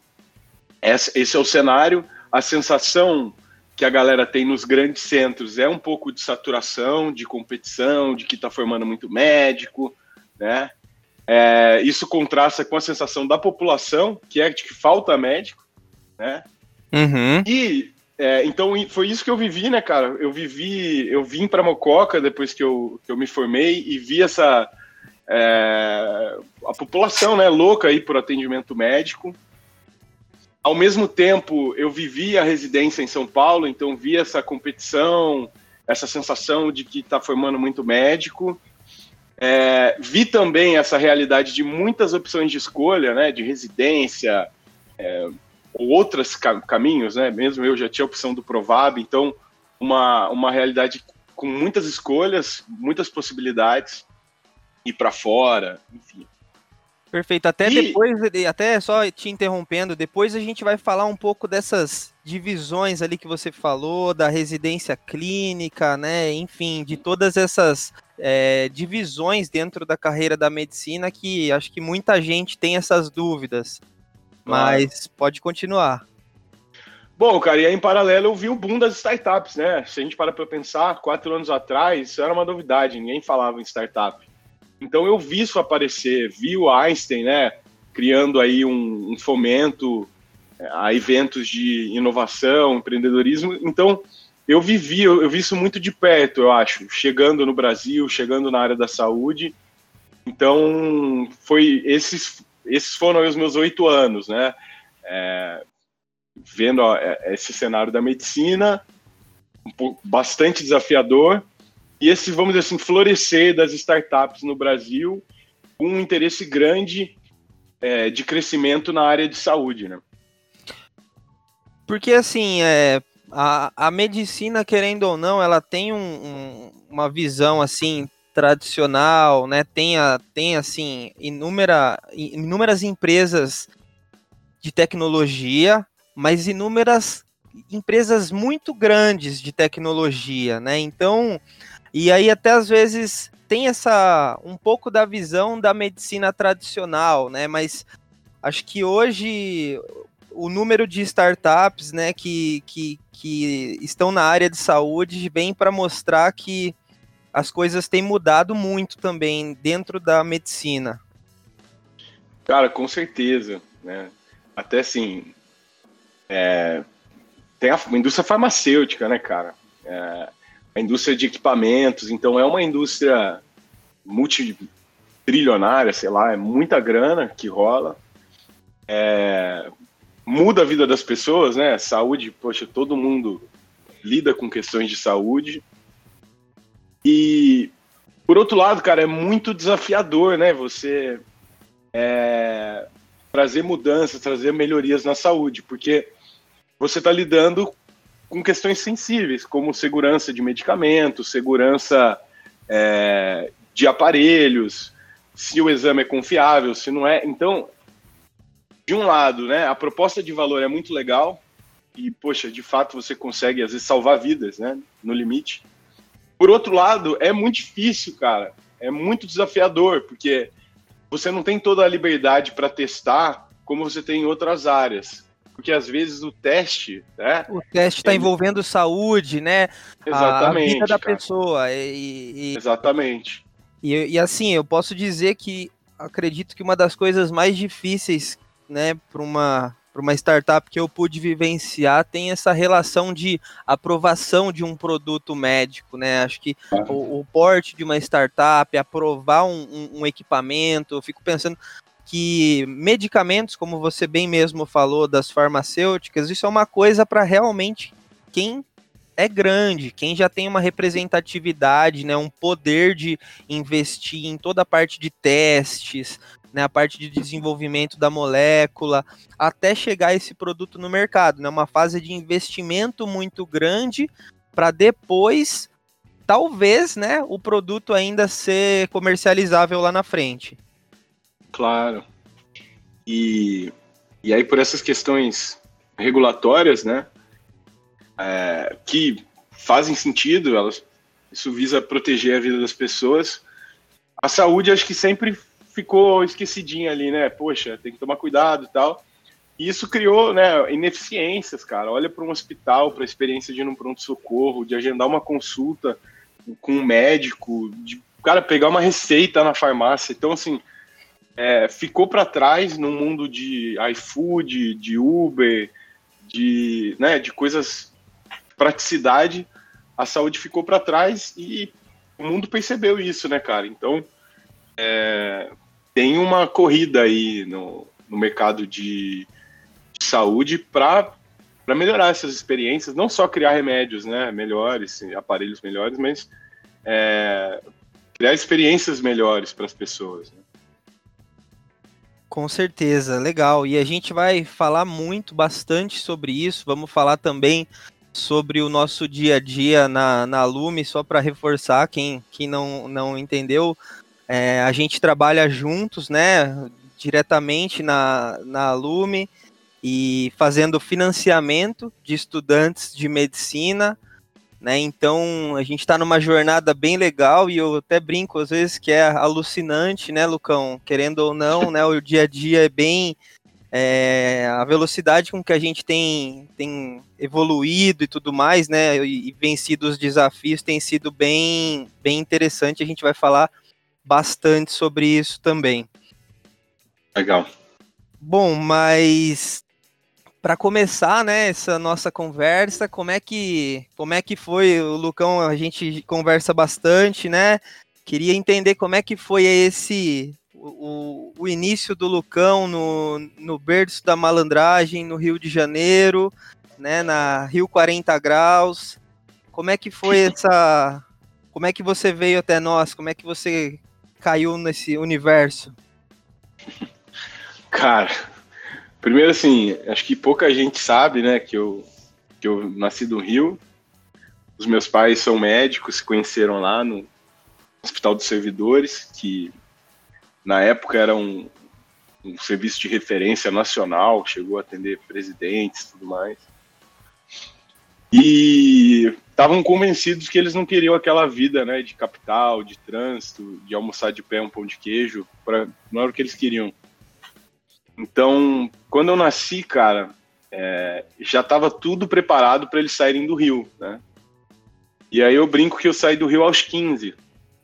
esse 0.84 1.36
é 1.36 1.40
o 1.40 1.44
cenário. 1.46 2.06
A 2.32 2.44
sensação 2.44 3.34
que 3.80 3.86
a 3.86 3.90
galera 3.90 4.26
tem 4.26 4.44
nos 4.44 4.66
grandes 4.66 5.04
centros 5.04 5.58
é 5.58 5.66
um 5.66 5.78
pouco 5.78 6.12
de 6.12 6.20
saturação, 6.20 7.14
de 7.14 7.24
competição, 7.24 8.14
de 8.14 8.26
que 8.26 8.36
está 8.36 8.50
formando 8.50 8.86
muito 8.86 9.10
médico, 9.10 9.96
né? 10.38 10.70
É, 11.26 11.81
isso 11.81 12.06
contrasta 12.06 12.66
com 12.66 12.76
a 12.76 12.81
sensação 12.81 13.26
da 13.26 13.38
população, 13.38 14.20
que 14.28 14.42
é 14.42 14.50
de 14.50 14.66
que 14.66 14.74
falta 14.74 15.18
médico, 15.18 15.66
né? 16.18 16.44
Uhum. 16.92 17.42
E 17.48 17.94
é, 18.18 18.44
então 18.44 18.74
foi 18.90 19.08
isso 19.08 19.24
que 19.24 19.31
eu 19.31 19.38
vivi, 19.38 19.70
né, 19.70 19.81
cara? 19.81 20.08
Eu 20.20 20.34
vivi, 20.34 21.08
eu 21.08 21.24
vim 21.24 21.48
para 21.48 21.64
Mococa 21.64 22.20
depois 22.20 22.54
que 22.54 22.62
eu, 22.62 23.00
que 23.06 23.10
eu 23.10 23.16
me 23.16 23.28
formei 23.28 23.81
e 23.88 23.98
vi 23.98 24.22
essa 24.22 24.70
é, 25.26 26.36
a 26.68 26.74
população, 26.74 27.38
né, 27.38 27.48
louca 27.48 27.88
aí 27.88 28.02
por 28.02 28.18
atendimento 28.18 28.76
médico. 28.76 29.34
Ao 30.62 30.76
mesmo 30.76 31.08
tempo, 31.08 31.74
eu 31.76 31.90
vivi 31.90 32.38
a 32.38 32.44
residência 32.44 33.02
em 33.02 33.08
São 33.08 33.26
Paulo, 33.26 33.68
então 33.68 33.96
vi 33.96 34.18
essa 34.18 34.44
competição, 34.44 35.50
essa 35.88 36.06
sensação 36.06 36.72
de 36.72 36.84
que 36.84 37.00
está 37.00 37.20
formando 37.22 37.58
muito 37.58 37.84
médico. 37.84 38.60
É, 39.38 39.96
vi 40.00 40.26
também 40.26 40.78
essa 40.78 40.98
realidade 40.98 41.54
de 41.54 41.64
muitas 41.64 42.14
opções 42.14 42.52
de 42.52 42.58
escolha, 42.58 43.14
né, 43.14 43.32
de 43.32 43.42
residência, 43.42 44.50
é, 44.98 45.30
ou 45.74 45.88
outros 45.90 46.36
caminhos, 46.36 47.16
né? 47.16 47.32
Mesmo 47.32 47.64
eu 47.64 47.78
já 47.78 47.88
tinha 47.88 48.04
a 48.04 48.08
opção 48.08 48.34
do 48.34 48.44
Provab, 48.44 49.00
então 49.00 49.34
uma, 49.80 50.30
uma 50.30 50.52
realidade 50.52 51.04
com 51.36 51.48
muitas 51.48 51.86
escolhas, 51.86 52.66
muitas 52.68 53.08
possibilidades, 53.08 54.06
ir 54.86 54.94
para 54.94 55.12
fora, 55.12 55.80
enfim. 55.94 56.28
Perfeito. 57.12 57.48
Até 57.48 57.70
e... 57.70 57.76
depois, 57.76 58.20
até 58.48 58.80
só 58.80 59.10
te 59.10 59.30
interrompendo, 59.30 59.96
depois 59.96 60.36
a 60.36 60.40
gente 60.40 60.64
vai 60.64 60.78
falar 60.78 61.06
um 61.06 61.16
pouco 61.16 61.48
dessas 61.48 62.14
divisões 62.24 63.02
ali 63.02 63.18
que 63.18 63.28
você 63.28 63.52
falou, 63.52 64.14
da 64.14 64.30
residência 64.30 64.96
clínica, 64.96 65.98
né? 65.98 66.32
Enfim, 66.32 66.84
de 66.84 66.96
todas 66.96 67.36
essas 67.36 67.92
é, 68.18 68.70
divisões 68.70 69.50
dentro 69.50 69.86
da 69.86 69.98
carreira 69.98 70.38
da 70.38 70.50
medicina 70.50 71.10
que 71.10 71.52
acho 71.52 71.72
que 71.72 71.82
muita 71.82 72.22
gente 72.22 72.58
tem 72.58 72.76
essas 72.76 73.10
dúvidas. 73.10 73.82
Mas 74.46 75.08
pode 75.08 75.42
continuar. 75.42 76.08
Bom, 77.18 77.38
cara, 77.40 77.60
e 77.60 77.66
aí 77.66 77.74
em 77.74 77.80
paralelo 77.80 78.28
eu 78.28 78.36
vi 78.36 78.50
o 78.50 78.56
boom 78.56 78.80
das 78.80 78.96
startups, 78.96 79.56
né? 79.58 79.84
Se 79.86 80.00
a 80.00 80.04
gente 80.04 80.16
para 80.16 80.32
para 80.32 80.46
pensar, 80.46 81.02
quatro 81.02 81.36
anos 81.36 81.50
atrás, 81.50 82.12
isso 82.12 82.22
era 82.22 82.32
uma 82.32 82.46
novidade, 82.46 83.00
ninguém 83.00 83.22
falava 83.22 83.60
em 83.60 83.66
startup. 83.66 84.29
Então 84.81 85.06
eu 85.06 85.20
vi 85.20 85.42
isso 85.42 85.60
aparecer, 85.60 86.30
vi 86.30 86.56
o 86.56 86.70
Einstein, 86.70 87.24
né, 87.24 87.52
criando 87.94 88.40
aí 88.40 88.64
um, 88.64 89.12
um 89.12 89.18
fomento 89.18 90.08
é, 90.58 90.70
a 90.74 90.94
eventos 90.94 91.48
de 91.48 91.88
inovação, 91.96 92.78
empreendedorismo. 92.78 93.54
Então 93.62 94.02
eu 94.48 94.62
vivi, 94.62 95.04
eu, 95.04 95.22
eu 95.22 95.30
vi 95.30 95.40
isso 95.40 95.56
muito 95.56 95.80
de 95.80 95.92
perto, 95.92 96.42
eu 96.42 96.52
acho, 96.52 96.88
chegando 96.90 97.46
no 97.46 97.54
Brasil, 97.54 98.08
chegando 98.08 98.50
na 98.50 98.60
área 98.60 98.76
da 98.76 98.88
saúde. 98.88 99.54
Então 100.26 101.28
foi 101.42 101.81
esses 101.86 102.44
esses 102.66 102.96
foram 102.96 103.28
os 103.28 103.36
meus 103.36 103.56
oito 103.56 103.88
anos, 103.88 104.28
né? 104.28 104.54
É, 105.04 105.64
vendo 106.36 106.81
ó, 106.81 106.96
é, 106.96 107.34
esse 107.34 107.52
cenário 107.52 107.92
da 107.92 108.02
medicina, 108.02 108.86
um 109.66 109.72
pouco, 109.72 110.00
bastante 110.04 110.64
desafiador, 110.64 111.44
e 112.01 112.10
esse, 112.10 112.31
vamos 112.31 112.54
dizer 112.54 112.60
assim, 112.60 112.78
florescer 112.78 113.56
das 113.56 113.74
startups 113.74 114.44
no 114.44 114.56
Brasil, 114.56 115.24
um 115.80 116.00
interesse 116.00 116.46
grande 116.46 117.16
é, 117.81 118.10
de 118.10 118.24
crescimento 118.24 118.92
na 118.94 119.04
área 119.04 119.28
de 119.28 119.36
saúde, 119.36 119.88
né? 119.88 120.00
Porque, 121.86 122.13
assim, 122.13 122.62
é, 122.62 123.01
a, 123.31 123.72
a 123.75 123.92
medicina, 123.92 124.63
querendo 124.63 125.04
ou 125.04 125.18
não, 125.18 125.42
ela 125.42 125.60
tem 125.60 125.92
um, 125.92 125.98
um, 125.98 126.72
uma 126.90 127.10
visão, 127.10 127.62
assim, 127.62 128.07
tradicional, 128.34 129.48
né? 129.48 129.63
Tem, 129.63 129.98
a, 129.98 130.19
tem 130.34 130.56
assim, 130.56 131.12
inúmera, 131.19 132.00
inúmeras 132.13 132.84
empresas 132.84 133.68
de 134.62 134.72
tecnologia, 134.72 135.86
mas 136.16 136.48
inúmeras 136.48 137.24
empresas 137.72 138.31
muito 138.31 138.74
grandes 138.74 139.42
de 139.42 139.52
tecnologia, 139.52 140.60
né? 140.60 140.78
Então, 140.78 141.40
e 141.94 142.12
aí 142.12 142.30
até 142.30 142.52
às 142.52 142.70
vezes 142.70 143.32
tem 143.48 143.68
essa 143.68 144.40
um 144.44 144.56
pouco 144.56 144.92
da 144.92 145.06
visão 145.06 145.60
da 145.60 145.74
medicina 145.74 146.32
tradicional, 146.32 147.30
né? 147.30 147.48
Mas 147.48 147.86
acho 148.42 148.64
que 148.66 148.84
hoje 148.84 149.80
o 150.32 150.50
número 150.50 150.88
de 150.88 151.02
startups, 151.02 151.92
né, 151.92 152.14
que, 152.14 152.64
que, 152.66 153.00
que 153.12 153.78
estão 153.82 154.12
na 154.12 154.24
área 154.24 154.50
de 154.50 154.58
saúde 154.58 155.30
vem 155.34 155.54
para 155.54 155.72
mostrar 155.72 156.32
que 156.32 156.74
as 157.34 157.52
coisas 157.52 157.88
têm 157.88 158.02
mudado 158.02 158.56
muito 158.56 158.98
também 158.98 159.54
dentro 159.62 160.00
da 160.00 160.24
medicina. 160.24 161.00
Cara, 162.46 162.70
com 162.70 162.88
certeza, 162.88 163.62
né? 163.84 164.10
Até 164.56 164.80
assim, 164.80 165.34
é, 166.28 166.84
tem 167.60 167.70
a, 167.70 167.80
indústria 167.92 168.24
farmacêutica, 168.24 169.08
né, 169.08 169.20
cara? 169.20 169.54
É, 169.86 170.30
a 170.80 170.81
indústria 170.81 171.16
de 171.16 171.26
equipamentos, 171.26 172.10
então 172.10 172.40
é 172.40 172.46
uma 172.46 172.64
indústria 172.64 173.42
multitrilionária, 174.06 175.92
sei 175.92 176.10
lá, 176.10 176.31
é 176.31 176.38
muita 176.38 176.80
grana 176.80 177.28
que 177.28 177.50
rola. 177.50 177.98
É, 178.88 179.70
muda 180.26 180.62
a 180.62 180.66
vida 180.66 180.88
das 180.88 181.04
pessoas, 181.04 181.58
né? 181.58 181.78
Saúde, 181.78 182.31
poxa, 182.31 182.66
todo 182.66 182.96
mundo 182.96 183.42
lida 184.02 184.34
com 184.34 184.50
questões 184.50 184.90
de 184.90 184.96
saúde. 184.96 185.62
E, 187.04 187.70
por 188.26 188.38
outro 188.38 188.58
lado, 188.58 188.81
cara, 188.81 189.04
é 189.04 189.06
muito 189.06 189.54
desafiador, 189.54 190.38
né? 190.38 190.54
Você 190.54 191.20
é, 191.92 192.88
trazer 193.34 193.64
mudanças, 193.64 194.22
trazer 194.22 194.54
melhorias 194.54 195.04
na 195.04 195.14
saúde, 195.14 195.62
porque 195.62 196.08
você 196.80 197.00
está 197.00 197.12
lidando 197.12 197.70
com 198.30 198.44
questões 198.44 198.80
sensíveis, 198.80 199.44
como 199.44 199.74
segurança 199.74 200.31
de 200.31 200.42
medicamentos, 200.42 201.31
segurança 201.31 202.18
é, 202.70 203.52
de 203.74 203.88
aparelhos, 203.88 204.94
se 205.34 205.60
o 205.60 205.70
exame 205.70 206.04
é 206.04 206.06
confiável, 206.06 206.76
se 206.76 206.92
não 206.92 207.08
é. 207.08 207.26
Então, 207.26 207.70
de 208.86 208.94
um 208.94 209.04
lado, 209.04 209.48
né, 209.48 209.68
a 209.68 209.74
proposta 209.74 210.22
de 210.22 210.31
valor 210.31 210.62
é 210.62 210.68
muito 210.68 210.94
legal 210.94 211.42
e, 211.96 212.12
poxa, 212.12 212.52
de 212.52 212.62
fato 212.62 213.02
você 213.02 213.16
consegue 213.16 213.64
às 213.64 213.72
vezes 213.72 213.86
salvar 213.86 214.20
vidas, 214.20 214.60
né, 214.60 214.78
no 215.04 215.14
limite. 215.14 215.64
Por 216.38 216.50
outro 216.50 216.74
lado, 216.74 217.18
é 217.20 217.34
muito 217.34 217.56
difícil, 217.56 218.16
cara. 218.16 218.54
É 218.80 218.90
muito 218.90 219.28
desafiador, 219.28 220.02
porque 220.02 220.52
você 221.10 221.31
não 221.31 221.44
tem 221.44 221.60
toda 221.60 221.84
a 221.84 221.88
liberdade 221.88 222.54
para 222.54 222.70
testar 222.70 223.50
como 223.66 223.84
você 223.84 224.02
tem 224.02 224.22
em 224.22 224.26
outras 224.26 224.66
áreas. 224.66 225.26
Porque 225.60 225.74
às 225.74 225.90
vezes 225.90 226.24
o 226.24 226.32
teste, 226.32 227.04
né? 227.18 227.46
O 227.50 227.62
teste 227.62 228.00
está 228.00 228.12
ele... 228.12 228.20
envolvendo 228.20 228.64
saúde, 228.64 229.42
né? 229.42 229.68
Exatamente. 230.06 230.69
A 230.69 230.74
vida 230.74 230.86
da 230.86 230.98
cara. 230.98 231.16
pessoa. 231.18 231.69
E, 231.69 232.31
e, 232.33 232.57
Exatamente. 232.57 233.45
E, 233.83 233.94
e 233.94 234.18
assim, 234.18 234.54
eu 234.54 234.64
posso 234.64 234.95
dizer 234.95 235.36
que 235.36 235.69
acredito 235.98 236.56
que 236.56 236.64
uma 236.64 236.78
das 236.78 236.95
coisas 236.95 237.30
mais 237.30 237.57
difíceis, 237.57 238.40
né, 238.69 238.94
para 239.12 239.22
uma 239.22 239.76
para 239.92 240.02
uma 240.02 240.14
startup 240.14 240.69
que 240.69 240.80
eu 240.80 240.88
pude 240.88 241.19
vivenciar 241.19 242.06
tem 242.06 242.31
essa 242.31 242.54
relação 242.54 243.12
de 243.14 243.42
aprovação 243.68 244.50
de 244.50 244.64
um 244.64 244.78
produto 244.78 245.36
médico, 245.36 245.98
né? 245.98 246.24
Acho 246.24 246.40
que 246.40 246.56
o, 246.88 247.19
o 247.19 247.26
porte 247.33 247.76
de 247.76 247.83
uma 247.83 247.98
startup, 247.98 248.78
aprovar 248.78 249.44
um, 249.44 249.64
um, 249.64 250.00
um 250.00 250.06
equipamento, 250.06 250.95
eu 250.95 251.02
fico 251.02 251.22
pensando 251.22 251.57
que 252.09 252.66
medicamentos, 252.68 253.56
como 253.56 253.80
você 253.80 254.07
bem 254.07 254.28
mesmo 254.28 254.66
falou, 254.66 255.07
das 255.07 255.30
farmacêuticas, 255.30 256.28
isso 256.31 256.44
é 256.44 256.49
uma 256.49 256.66
coisa 256.66 257.06
para 257.06 257.21
realmente 257.21 257.94
quem 258.31 258.66
é 259.16 259.28
grande, 259.28 259.92
quem 259.92 260.16
já 260.16 260.28
tem 260.28 260.47
uma 260.47 260.59
representatividade, 260.59 262.04
né, 262.04 262.18
um 262.18 262.28
poder 262.28 262.95
de 262.95 263.19
investir 263.47 264.25
em 264.25 264.39
toda 264.39 264.63
a 264.63 264.66
parte 264.66 264.99
de 264.99 265.11
testes, 265.11 266.19
né, 266.51 266.63
a 266.63 266.69
parte 266.69 266.97
de 266.97 267.11
desenvolvimento 267.11 267.99
da 267.99 268.09
molécula, 268.09 269.06
até 269.37 269.75
chegar 269.75 270.16
esse 270.16 270.33
produto 270.33 270.80
no 270.80 270.89
mercado, 270.89 271.44
né, 271.44 271.47
uma 271.47 271.68
fase 271.68 272.01
de 272.01 272.11
investimento 272.11 273.06
muito 273.06 273.45
grande 273.45 274.09
para 274.51 274.71
depois, 274.71 275.69
talvez, 276.25 276.95
né, 276.95 277.23
o 277.28 277.37
produto 277.37 277.94
ainda 277.94 278.28
ser 278.28 278.87
comercializável 278.87 279.80
lá 279.80 279.92
na 279.92 280.01
frente. 280.01 280.57
Claro. 281.52 282.04
E, 283.06 283.72
e 284.24 284.34
aí 284.34 284.44
por 284.44 284.60
essas 284.60 284.82
questões 284.82 285.60
regulatórias, 285.98 286.84
né, 286.84 287.08
é, 288.18 288.76
que 288.86 289.24
fazem 289.52 289.96
sentido, 289.96 290.56
elas, 290.56 290.84
isso 291.32 291.52
visa 291.52 291.82
proteger 291.82 292.38
a 292.38 292.40
vida 292.40 292.60
das 292.60 292.74
pessoas. 292.74 293.42
A 294.22 294.28
saúde, 294.28 294.72
acho 294.72 294.86
que 294.86 294.94
sempre 294.94 295.38
ficou 295.74 296.24
esquecidinha 296.24 296.92
ali, 296.92 297.12
né? 297.12 297.30
Poxa, 297.30 297.80
tem 297.82 297.92
que 297.92 298.00
tomar 298.00 298.18
cuidado 298.18 298.66
e 298.66 298.68
tal. 298.68 299.04
E 299.58 299.68
isso 299.68 299.90
criou, 299.90 300.34
né, 300.34 300.72
ineficiências, 300.72 301.64
cara. 301.64 301.92
Olha 301.92 302.10
para 302.10 302.24
um 302.24 302.32
hospital, 302.32 302.92
para 302.92 303.04
a 303.04 303.06
experiência 303.06 303.54
de 303.54 303.62
ir 303.62 303.64
num 303.64 303.76
pronto-socorro, 303.76 304.66
de 304.66 304.76
agendar 304.76 305.08
uma 305.08 305.22
consulta 305.22 305.98
com 306.62 306.74
um 306.74 306.86
médico, 306.86 307.70
de, 307.78 308.02
cara, 308.24 308.42
pegar 308.42 308.70
uma 308.70 308.82
receita 308.82 309.44
na 309.44 309.54
farmácia. 309.54 310.14
Então, 310.14 310.32
assim, 310.32 310.62
é, 311.40 311.69
ficou 311.69 312.06
para 312.06 312.26
trás 312.26 312.78
no 312.78 312.92
mundo 312.92 313.26
de 313.26 313.78
iFood, 313.92 314.74
de 314.74 314.98
Uber, 314.98 315.72
de, 316.28 316.98
né, 317.00 317.18
de 317.18 317.31
coisas 317.31 317.94
praticidade, 318.58 319.48
a 319.98 320.06
saúde 320.06 320.38
ficou 320.38 320.66
para 320.66 320.81
trás 320.81 321.34
e 321.38 321.72
o 322.18 322.26
mundo 322.26 322.50
percebeu 322.50 323.00
isso, 323.00 323.30
né, 323.30 323.40
cara? 323.40 323.66
Então, 323.66 324.04
é, 324.76 325.50
tem 325.94 326.18
uma 326.18 326.46
corrida 326.46 327.04
aí 327.04 327.46
no, 327.46 327.88
no 328.10 328.18
mercado 328.18 328.68
de, 328.68 329.26
de 329.98 330.06
saúde 330.06 330.58
para 330.58 331.16
melhorar 331.68 332.10
essas 332.10 332.36
experiências, 332.36 332.94
não 332.94 333.08
só 333.08 333.30
criar 333.30 333.52
remédios 333.52 334.04
né, 334.04 334.30
melhores, 334.30 335.02
aparelhos 335.16 335.62
melhores, 335.62 335.98
mas 335.98 336.30
é, 336.84 337.62
criar 338.14 338.34
experiências 338.34 339.00
melhores 339.00 339.54
para 339.54 339.66
as 339.66 339.74
pessoas. 339.74 340.34
Né? 340.34 340.40
Com 342.30 342.48
certeza, 342.48 343.18
legal. 343.18 343.66
E 343.66 343.76
a 343.76 343.83
gente 343.83 344.14
vai 344.14 344.45
falar 344.45 344.86
muito, 344.86 345.33
bastante 345.33 346.00
sobre 346.00 346.31
isso. 346.31 346.64
Vamos 346.66 346.92
falar 346.92 347.18
também 347.18 347.68
sobre 348.14 348.62
o 348.62 348.69
nosso 348.69 349.07
dia 349.07 349.38
a 349.38 349.40
dia 349.40 349.88
na, 349.88 350.28
na 350.28 350.45
Lume, 350.45 350.86
só 350.86 351.04
para 351.04 351.19
reforçar 351.19 351.88
quem, 351.88 352.24
quem 352.31 352.48
não, 352.48 352.88
não 352.88 353.18
entendeu. 353.18 353.76
É, 354.28 354.62
a 354.62 354.71
gente 354.71 355.02
trabalha 355.02 355.50
juntos, 355.50 356.07
né, 356.07 356.69
diretamente 356.98 357.81
na, 357.81 358.38
na 358.45 358.74
Lume 358.74 359.28
e 359.83 360.31
fazendo 360.38 360.80
financiamento 360.80 361.92
de 362.04 362.14
estudantes 362.14 362.95
de 362.95 363.09
medicina, 363.09 363.98
né? 364.61 364.78
Então 364.78 365.56
a 365.56 365.63
gente 365.63 365.80
está 365.80 365.97
numa 365.97 366.19
jornada 366.19 366.73
bem 366.73 366.97
legal 366.97 367.49
e 367.49 367.57
eu 367.57 367.75
até 367.75 367.99
brinco 367.99 368.39
às 368.39 368.49
vezes 368.49 368.78
que 368.78 368.92
é 368.92 369.04
alucinante, 369.04 370.11
né, 370.11 370.25
Lucão? 370.25 370.80
Querendo 370.83 371.19
ou 371.19 371.33
não, 371.33 371.71
né? 371.71 371.83
O 371.85 371.99
dia 372.01 372.23
a 372.23 372.28
dia 372.28 372.66
é 372.66 372.69
bem 372.69 373.16
é, 373.71 374.47
a 374.51 374.66
velocidade 374.66 375.31
com 375.31 375.44
que 375.44 375.54
a 375.54 375.59
gente 375.59 375.85
tem, 375.85 376.49
tem 376.57 377.01
evoluído 377.18 378.04
e 378.04 378.07
tudo 378.07 378.33
mais, 378.33 378.68
né? 378.68 378.97
E, 379.06 379.30
e 379.30 379.31
vencido 379.39 379.87
os 379.87 379.97
desafios 379.97 380.61
tem 380.61 380.80
sido 380.80 381.11
bem, 381.11 381.87
bem 382.01 382.19
interessante. 382.19 382.83
A 382.83 382.85
gente 382.85 383.04
vai 383.04 383.13
falar 383.13 383.49
bastante 384.04 384.71
sobre 384.71 385.06
isso 385.06 385.39
também. 385.39 385.87
Legal. 387.16 387.45
Bom, 388.19 388.56
mas 388.56 389.63
para 390.42 390.56
começar, 390.56 391.24
né, 391.24 391.50
essa 391.50 391.78
nossa 391.78 392.12
conversa, 392.12 392.88
como 392.88 393.12
é 393.12 393.19
que 393.19 393.86
como 393.96 394.14
é 394.14 394.22
que 394.22 394.36
foi 394.36 394.81
o 394.81 394.96
Lucão? 394.96 395.42
A 395.42 395.56
gente 395.56 396.02
conversa 396.04 396.54
bastante, 396.54 397.28
né? 397.28 397.60
Queria 398.06 398.34
entender 398.34 398.76
como 398.76 398.96
é 398.96 399.02
que 399.02 399.18
foi 399.18 399.44
esse 399.44 400.34
o, 400.54 401.34
o 401.38 401.48
início 401.48 401.96
do 401.96 402.08
Lucão 402.08 402.68
no, 402.68 403.19
no 403.38 403.60
berço 403.60 404.04
da 404.04 404.16
malandragem 404.16 405.06
no 405.06 405.16
Rio 405.16 405.38
de 405.38 405.50
Janeiro, 405.50 406.31
né, 406.78 407.04
na 407.04 407.46
Rio 407.46 407.68
40 407.68 408.18
graus. 408.19 408.98
Como 409.52 409.69
é 409.69 409.78
que 409.78 409.92
foi 409.92 410.19
essa 410.34 411.04
como 411.52 411.66
é 411.66 411.74
que 411.74 411.84
você 411.84 412.14
veio 412.14 412.40
até 412.40 412.60
nós? 412.60 412.94
Como 412.94 413.10
é 413.10 413.14
que 413.14 413.26
você 413.26 413.80
caiu 414.19 414.58
nesse 414.58 414.98
universo? 414.98 415.74
Cara, 417.69 418.10
primeiro 419.02 419.32
assim, 419.32 419.78
acho 419.88 420.06
que 420.06 420.16
pouca 420.16 420.54
gente 420.54 420.80
sabe, 420.80 421.22
né, 421.22 421.40
que 421.40 421.58
eu, 421.58 421.86
que 422.40 422.48
eu 422.48 422.70
nasci 422.70 423.06
do 423.06 423.20
Rio. 423.20 423.60
Os 424.58 424.66
meus 424.66 424.88
pais 424.88 425.20
são 425.20 425.40
médicos, 425.40 425.98
se 425.98 426.04
conheceram 426.04 426.60
lá 426.60 426.84
no 426.84 427.08
Hospital 427.82 428.14
dos 428.14 428.26
Servidores, 428.26 429.10
que 429.18 429.52
na 430.44 430.62
época 430.62 430.98
era 430.98 431.16
um, 431.16 431.50
um 432.24 432.38
serviço 432.38 432.80
de 432.80 432.88
referência 432.88 433.50
nacional, 433.52 434.26
chegou 434.26 434.58
a 434.58 434.62
atender 434.62 435.00
presidentes 435.08 435.82
e 435.82 435.92
tudo 435.94 436.06
mais. 436.06 436.38
E 438.12 439.16
estavam 439.30 439.64
convencidos 439.64 440.28
que 440.28 440.38
eles 440.38 440.54
não 440.54 440.66
queriam 440.66 440.96
aquela 440.96 441.28
vida, 441.28 441.64
né, 441.64 441.82
de 441.82 441.94
capital, 441.94 442.64
de 442.64 442.78
trânsito, 442.80 443.62
de 443.66 443.76
almoçar 443.76 444.12
de 444.12 444.24
pé 444.24 444.42
um 444.42 444.50
pão 444.50 444.66
de 444.66 444.78
queijo, 444.78 445.26
pra, 445.46 445.68
não 445.92 446.02
era 446.02 446.10
o 446.10 446.14
que 446.14 446.22
eles 446.22 446.34
queriam. 446.34 446.74
Então, 448.00 448.72
quando 448.90 449.10
eu 449.10 449.18
nasci, 449.18 449.62
cara, 449.62 450.12
é, 450.50 451.04
já 451.20 451.42
estava 451.42 451.70
tudo 451.70 452.08
preparado 452.08 452.68
para 452.68 452.80
eles 452.80 452.94
saírem 452.94 453.28
do 453.28 453.36
Rio, 453.36 453.68
né? 453.78 454.00
E 455.12 455.22
aí 455.22 455.36
eu 455.36 455.46
brinco 455.46 455.78
que 455.78 455.88
eu 455.88 455.94
saí 455.94 456.16
do 456.16 456.28
Rio 456.28 456.44
aos 456.44 456.62
15. 456.62 457.14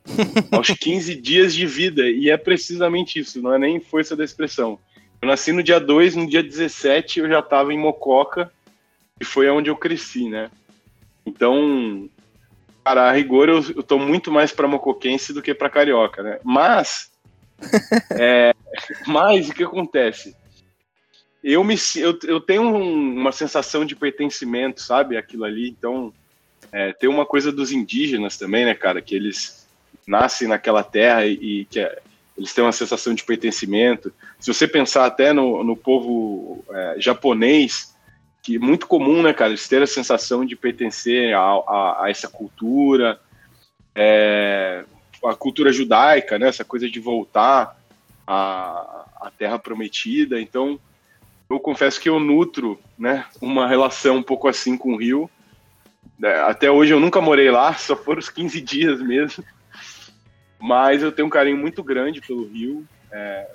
aos 0.52 0.68
15 0.68 1.14
dias 1.16 1.54
de 1.54 1.66
vida. 1.66 2.06
E 2.08 2.28
é 2.28 2.36
precisamente 2.36 3.18
isso, 3.18 3.40
não 3.40 3.54
é 3.54 3.58
nem 3.58 3.80
força 3.80 4.14
da 4.14 4.24
expressão. 4.24 4.78
Eu 5.22 5.28
nasci 5.28 5.52
no 5.52 5.62
dia 5.62 5.80
2, 5.80 6.16
no 6.16 6.28
dia 6.28 6.42
17 6.42 7.20
eu 7.20 7.28
já 7.28 7.38
estava 7.38 7.72
em 7.72 7.78
Mococa, 7.78 8.52
e 9.18 9.24
foi 9.24 9.48
onde 9.48 9.70
eu 9.70 9.76
cresci, 9.76 10.28
né? 10.28 10.50
Então, 11.24 12.08
cara, 12.84 13.08
a 13.08 13.12
rigor 13.12 13.48
eu, 13.48 13.64
eu 13.74 13.82
tô 13.82 13.98
muito 13.98 14.30
mais 14.30 14.52
para 14.52 14.68
mocoquense 14.68 15.32
do 15.32 15.40
que 15.40 15.54
para 15.54 15.70
carioca, 15.70 16.22
né? 16.22 16.38
Mas, 16.44 17.10
é, 18.12 18.54
mas 19.06 19.48
o 19.48 19.54
que 19.54 19.64
acontece? 19.64 20.36
Eu, 21.42 21.62
me, 21.62 21.76
eu, 21.96 22.18
eu 22.24 22.40
tenho 22.40 22.62
um, 22.62 23.20
uma 23.20 23.32
sensação 23.32 23.84
de 23.84 23.94
pertencimento, 23.94 24.82
sabe? 24.82 25.16
Aquilo 25.16 25.44
ali. 25.44 25.68
Então, 25.68 26.12
é, 26.72 26.92
tem 26.92 27.08
uma 27.08 27.24
coisa 27.24 27.52
dos 27.52 27.70
indígenas 27.70 28.36
também, 28.36 28.64
né, 28.64 28.74
cara? 28.74 29.00
Que 29.00 29.14
eles 29.14 29.66
nascem 30.06 30.48
naquela 30.48 30.82
terra 30.82 31.24
e, 31.24 31.34
e 31.34 31.64
que 31.66 31.80
é, 31.80 32.00
eles 32.36 32.52
têm 32.52 32.64
uma 32.64 32.72
sensação 32.72 33.14
de 33.14 33.24
pertencimento. 33.24 34.12
Se 34.38 34.52
você 34.52 34.68
pensar 34.68 35.06
até 35.06 35.32
no, 35.32 35.64
no 35.64 35.76
povo 35.76 36.64
é, 36.70 36.96
japonês, 36.98 37.94
que 38.42 38.56
é 38.56 38.58
muito 38.58 38.86
comum, 38.86 39.22
né, 39.22 39.32
cara, 39.32 39.50
eles 39.50 39.66
terem 39.66 39.84
a 39.84 39.88
sensação 39.88 40.44
de 40.44 40.54
pertencer 40.54 41.34
a, 41.34 41.40
a, 41.40 42.04
a 42.04 42.10
essa 42.10 42.28
cultura, 42.28 43.18
é, 43.94 44.84
a 45.24 45.34
cultura 45.34 45.72
judaica, 45.72 46.38
né, 46.38 46.48
essa 46.48 46.64
coisa 46.64 46.88
de 46.88 47.00
voltar 47.00 47.75
à, 48.26 49.06
à 49.20 49.30
Terra 49.30 49.58
Prometida. 49.58 50.40
Então, 50.40 50.78
eu 51.48 51.60
confesso 51.60 52.00
que 52.00 52.08
eu 52.08 52.18
nutro, 52.18 52.78
né, 52.98 53.24
uma 53.40 53.68
relação 53.68 54.16
um 54.16 54.22
pouco 54.22 54.48
assim 54.48 54.76
com 54.76 54.94
o 54.94 54.96
Rio. 54.96 55.30
É, 56.22 56.40
até 56.40 56.70
hoje 56.70 56.92
eu 56.92 57.00
nunca 57.00 57.20
morei 57.20 57.50
lá, 57.50 57.74
só 57.78 57.94
foram 57.94 58.18
os 58.18 58.28
15 58.28 58.60
dias 58.60 59.00
mesmo. 59.00 59.44
Mas 60.58 61.02
eu 61.02 61.12
tenho 61.12 61.28
um 61.28 61.30
carinho 61.30 61.56
muito 61.56 61.84
grande 61.84 62.20
pelo 62.20 62.48
Rio. 62.48 62.86
É, 63.12 63.50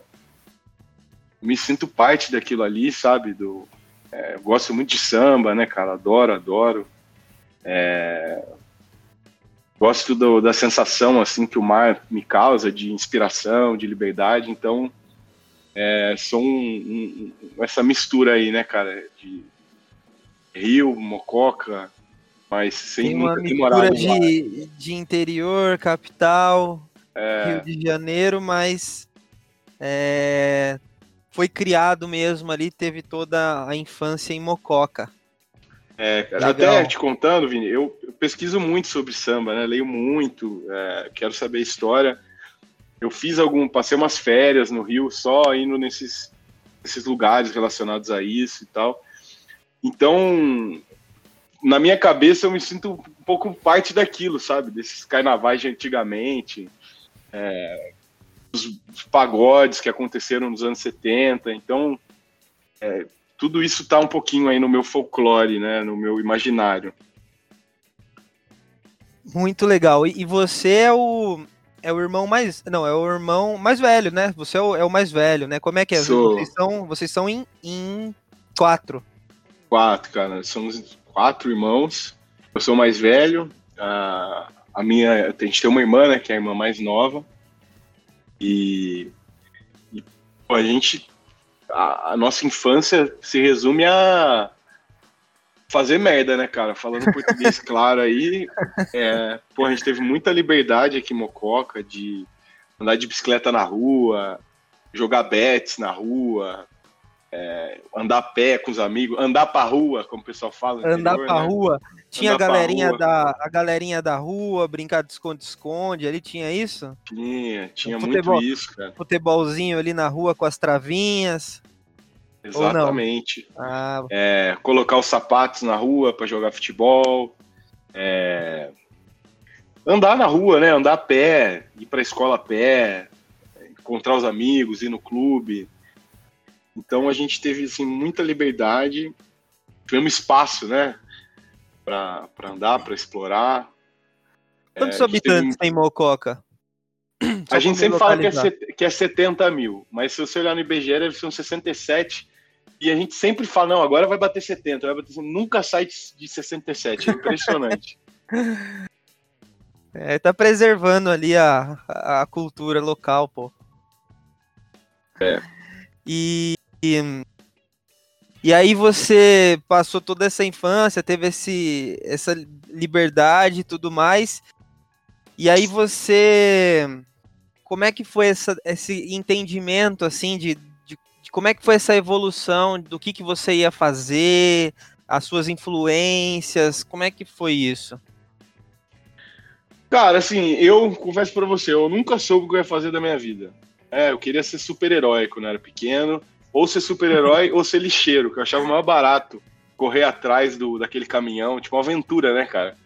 me 1.42 1.58
sinto 1.58 1.88
parte 1.88 2.32
daquilo 2.32 2.64
ali, 2.64 2.92
sabe? 2.92 3.34
Do, 3.34 3.68
é, 4.12 4.38
gosto 4.38 4.74
muito 4.74 4.90
de 4.90 4.98
samba, 4.98 5.56
né, 5.56 5.66
cara? 5.66 5.94
Adoro, 5.94 6.34
adoro. 6.34 6.88
É, 7.64 8.44
gosto 9.82 10.14
do, 10.14 10.40
da 10.40 10.54
sensação 10.54 11.20
assim 11.20 11.48
que 11.48 11.58
o 11.58 11.64
mar 11.64 12.06
me 12.08 12.22
causa 12.22 12.72
de 12.72 12.94
inspiração, 12.94 13.76
de 13.76 13.88
liberdade. 13.88 14.52
Então, 14.52 14.92
é, 15.74 16.14
sou 16.20 16.40
um, 16.40 17.32
um, 17.58 17.64
essa 17.64 17.82
mistura 17.82 18.34
aí, 18.34 18.52
né, 18.52 18.64
cara? 18.64 19.04
De 19.18 19.44
Rio, 20.54 20.96
Mococa, 20.96 21.92
mas 22.48 22.76
sem 22.76 23.08
Tem 23.08 23.16
uma 23.16 23.36
mistura 23.36 23.90
de, 23.90 24.68
de 24.78 24.94
interior, 24.94 25.80
capital, 25.80 26.88
é... 27.16 27.46
Rio 27.64 27.66
de 27.66 27.82
Janeiro, 27.82 28.40
mas 28.40 29.08
é, 29.80 30.80
foi 31.32 31.50
criado 31.50 32.08
mesmo 32.08 32.52
ali, 32.52 32.70
teve 32.70 33.02
toda 33.02 33.68
a 33.68 33.76
infância 33.76 34.32
em 34.32 34.40
Mococa. 34.40 35.10
É, 36.04 36.28
até 36.44 36.84
te 36.84 36.98
contando, 36.98 37.48
Vini, 37.48 37.68
eu, 37.68 37.96
pesquiso 38.20 38.60
muito 38.60 38.88
sobre 38.88 39.14
samba, 39.14 39.54
né? 39.54 39.68
Leio 39.68 39.86
muito, 39.86 40.66
é, 40.68 41.12
quero 41.14 41.32
saber 41.32 41.60
a 41.60 41.62
história. 41.62 42.20
Eu 43.00 43.12
fiz 43.12 43.38
algum, 43.38 43.68
passei 43.68 43.96
umas 43.96 44.18
férias 44.18 44.72
no 44.72 44.82
Rio 44.82 45.12
só 45.12 45.54
indo 45.54 45.78
nesses, 45.78 46.32
nesses 46.84 47.06
lugares 47.06 47.52
relacionados 47.52 48.10
a 48.10 48.24
isso 48.24 48.64
e 48.64 48.66
tal. 48.66 49.06
Então, 49.84 50.82
na 51.64 51.78
minha 51.78 51.96
cabeça 51.96 52.48
eu 52.48 52.52
me 52.52 52.60
sinto 52.60 52.94
um 52.94 53.24
pouco 53.24 53.54
parte 53.54 53.94
daquilo, 53.94 54.40
sabe? 54.40 54.72
Desses 54.72 55.06
carnavais 55.06 55.62
de 55.62 55.68
antigamente, 55.68 56.68
é, 57.32 57.94
os, 58.52 58.66
os, 58.92 59.04
pagodes 59.04 59.80
que 59.80 59.88
aconteceram 59.88 60.50
nos 60.50 60.64
anos 60.64 60.80
70. 60.80 61.54
Então, 61.54 62.00
é, 62.82 63.06
tudo 63.42 63.64
isso 63.64 63.82
está 63.82 64.00
um 64.00 64.06
pouquinho 64.06 64.50
aí 64.50 64.60
no 64.60 64.70
meu 64.70 64.84
folclore, 64.84 65.58
né, 65.58 65.84
no 65.84 65.98
meu 65.98 66.20
imaginário. 66.20 66.94
Muito 69.34 69.66
legal. 69.66 70.06
E, 70.06 70.24
você 70.24 70.70
é 70.70 70.94
o 70.94 71.42
é 71.82 71.92
o 71.92 72.00
irmão 72.00 72.28
mais 72.28 72.64
não 72.70 72.86
é 72.86 72.94
o 72.94 73.12
irmão 73.12 73.58
mais 73.58 73.80
velho, 73.80 74.12
né? 74.12 74.32
Você 74.38 74.60
é 74.60 74.62
o, 74.62 74.76
é 74.76 74.86
o 74.86 74.92
mais 74.92 75.12
velho, 75.12 75.48
né? 75.48 75.60
Como 75.60 75.80
é 75.80 75.86
que 75.88 75.96
é? 75.96 76.04
Sou... 76.04 76.36
Vocês 76.36 76.54
são 76.54 76.86
vocês 76.86 77.10
são 77.10 77.28
em, 77.28 77.48
em 77.64 78.14
quatro. 78.56 79.04
Quatro, 79.68 80.12
cara. 80.12 80.44
Somos 80.44 80.96
quatro 81.06 81.50
irmãos. 81.50 82.16
Eu 82.54 82.62
sou 82.62 82.76
o 82.76 82.78
mais 82.78 83.00
velho. 83.00 83.50
A, 83.76 84.50
a 84.72 84.84
minha 84.84 85.30
a 85.30 85.46
gente 85.46 85.60
tem 85.60 85.70
uma 85.70 85.82
irmã, 85.82 86.08
né? 86.08 86.20
Que 86.20 86.32
é 86.32 86.36
a 86.36 86.38
irmã 86.38 86.54
mais 86.54 86.80
nova. 86.80 87.26
E, 88.40 89.12
e 89.92 90.04
a 90.48 90.62
gente. 90.62 91.10
A, 91.72 92.14
a, 92.14 92.18
nossa 92.18 92.46
infância 92.46 93.14
se 93.22 93.42
resume 93.42 93.86
a 93.86 94.50
fazer 95.70 95.98
merda, 95.98 96.36
né, 96.36 96.48
cara? 96.48 96.76
Falando 96.76 97.12
português 97.12 97.60
claro 97.64 98.02
aí. 98.02 98.48
É, 98.94 99.40
pô, 99.56 99.66
a 99.66 99.70
gente 99.70 99.84
teve 99.84 100.02
muita 100.02 100.32
liberdade 100.32 100.98
aqui 100.98 101.14
em 101.14 101.18
Mococa 101.18 101.84
de 101.84 102.26
andar 102.80 102.96
de 102.96 103.08
bicicleta 103.08 103.52
na 103.52 103.64
rua, 103.64 104.40
jogar 104.94 105.24
bets 105.24 105.78
na 105.78 105.92
rua, 105.92 106.68
é, 107.32 107.80
andar 107.96 108.18
a 108.18 108.22
pé 108.22 108.58
com 108.58 108.70
os 108.70 108.78
amigos, 108.78 109.18
andar 109.18 109.46
pra 109.46 109.64
rua, 109.64 110.04
como 110.04 110.22
o 110.22 110.26
pessoal 110.26 110.52
fala. 110.52 110.86
Andar 110.86 111.14
interior, 111.14 111.26
pra 111.26 111.42
né? 111.42 111.48
rua. 111.48 111.82
Tinha 112.10 112.34
andar 112.34 112.46
a 112.46 112.48
galerinha, 112.48 112.98
da, 112.98 113.36
a 113.40 113.50
galerinha 113.50 114.02
da 114.02 114.18
rua, 114.18 114.68
brincar 114.68 115.02
de 115.02 115.14
esconde-esconde, 115.14 116.06
ali 116.08 116.20
tinha 116.20 116.52
isso? 116.52 116.98
Tinha, 117.06 117.70
tinha 117.70 118.00
futebol, 118.00 118.36
muito 118.36 118.48
isso, 118.48 118.76
cara. 118.76 118.92
Futebolzinho 118.92 119.80
ali 119.80 119.94
na 119.94 120.10
rua 120.10 120.36
com 120.36 120.44
as 120.44 120.58
travinhas. 120.58 121.62
Exatamente. 122.44 123.48
Ah. 123.58 124.04
É, 124.12 124.58
colocar 124.62 124.98
os 124.98 125.06
sapatos 125.06 125.62
na 125.62 125.76
rua 125.76 126.12
para 126.12 126.28
jogar 126.28 126.52
futebol. 126.52 127.36
É, 127.94 128.72
andar 129.88 130.18
na 130.18 130.26
rua, 130.26 130.60
né? 130.60 130.72
Andar 130.72 130.94
a 130.94 130.98
pé, 130.98 131.68
ir 131.80 131.86
para 131.86 132.00
a 132.00 132.02
escola 132.02 132.36
a 132.36 132.40
pé, 132.40 133.08
encontrar 133.80 134.16
os 134.16 134.26
amigos, 134.26 134.82
ir 134.82 134.90
no 134.90 135.00
clube. 135.00 135.70
Então 136.76 137.10
a 137.10 137.14
gente 137.14 137.42
teve 137.42 137.66
assim, 137.66 137.86
muita 137.86 138.24
liberdade, 138.24 139.14
tivemos 139.86 140.14
espaço, 140.14 140.68
né? 140.68 140.98
Para 141.84 142.30
andar, 142.44 142.80
para 142.80 142.94
explorar. 142.94 143.70
Quantos 144.76 145.00
é, 145.00 145.04
habitantes 145.04 145.58
teve... 145.58 145.58
tem 145.58 145.72
Mococa? 145.72 146.44
a 147.52 147.60
gente 147.60 147.78
sempre 147.78 148.00
fala 148.00 148.18
que 148.18 148.28
é, 148.28 148.52
que 148.52 148.86
é 148.86 148.90
70 148.90 149.50
mil, 149.52 149.86
mas 149.92 150.14
se 150.14 150.22
você 150.22 150.40
olhar 150.40 150.56
no 150.56 150.62
IBGE, 150.62 151.12
ser 151.12 151.26
uns 151.26 151.36
67 151.36 152.30
e 152.80 152.90
a 152.90 152.96
gente 152.96 153.14
sempre 153.14 153.46
fala, 153.46 153.76
não, 153.76 153.84
agora 153.84 154.08
vai 154.08 154.18
bater 154.18 154.42
70, 154.42 154.88
vai 154.88 154.96
bater 154.96 155.14
70. 155.14 155.32
nunca 155.32 155.62
sai 155.62 155.86
de 155.86 156.28
67, 156.28 157.10
é 157.10 157.14
impressionante. 157.14 158.00
é, 159.94 160.18
tá 160.18 160.34
preservando 160.34 161.10
ali 161.10 161.36
a, 161.36 161.78
a 161.88 162.26
cultura 162.26 162.82
local, 162.82 163.28
pô. 163.28 163.52
É. 165.20 165.42
E, 166.08 166.56
e, 166.84 167.24
e 168.44 168.54
aí 168.54 168.74
você 168.74 169.62
passou 169.68 170.02
toda 170.02 170.26
essa 170.26 170.44
infância, 170.44 171.04
teve 171.04 171.28
esse, 171.28 172.00
essa 172.04 172.36
liberdade 172.68 173.62
e 173.62 173.64
tudo 173.64 173.92
mais. 173.92 174.42
E 175.38 175.50
aí 175.50 175.68
você. 175.68 176.88
Como 177.64 177.84
é 177.84 177.92
que 177.92 178.04
foi 178.04 178.28
essa, 178.28 178.56
esse 178.66 179.14
entendimento 179.14 180.04
assim 180.04 180.38
de 180.38 180.58
como 181.32 181.48
é 181.48 181.54
que 181.54 181.64
foi 181.64 181.76
essa 181.76 181.96
evolução 181.96 182.80
do 182.80 183.00
que, 183.00 183.14
que 183.14 183.24
você 183.24 183.54
ia 183.54 183.72
fazer, 183.72 184.74
as 185.08 185.24
suas 185.24 185.48
influências, 185.48 186.84
como 186.84 187.04
é 187.04 187.10
que 187.10 187.24
foi 187.24 187.54
isso? 187.54 188.00
Cara, 189.90 190.18
assim, 190.18 190.52
eu 190.56 190.92
confesso 190.92 191.34
para 191.34 191.46
você, 191.46 191.74
eu 191.74 191.90
nunca 191.90 192.20
soube 192.20 192.46
o 192.46 192.50
que 192.50 192.56
eu 192.56 192.60
ia 192.60 192.66
fazer 192.66 192.92
da 192.92 193.02
minha 193.02 193.18
vida. 193.18 193.54
É, 193.90 194.12
eu 194.12 194.18
queria 194.18 194.44
ser 194.44 194.58
super-herói 194.58 195.28
quando 195.28 195.46
eu 195.46 195.50
era 195.50 195.60
pequeno, 195.60 196.22
ou 196.54 196.68
ser 196.68 196.82
super-herói 196.82 197.52
ou 197.52 197.64
ser 197.64 197.80
lixeiro, 197.80 198.32
que 198.32 198.40
eu 198.40 198.44
achava 198.44 198.66
mais 198.66 198.86
barato 198.86 199.42
correr 199.78 200.04
atrás 200.04 200.58
do 200.58 200.78
daquele 200.78 201.06
caminhão, 201.06 201.60
tipo 201.60 201.76
uma 201.76 201.82
aventura, 201.82 202.34
né, 202.34 202.46
cara? 202.46 202.78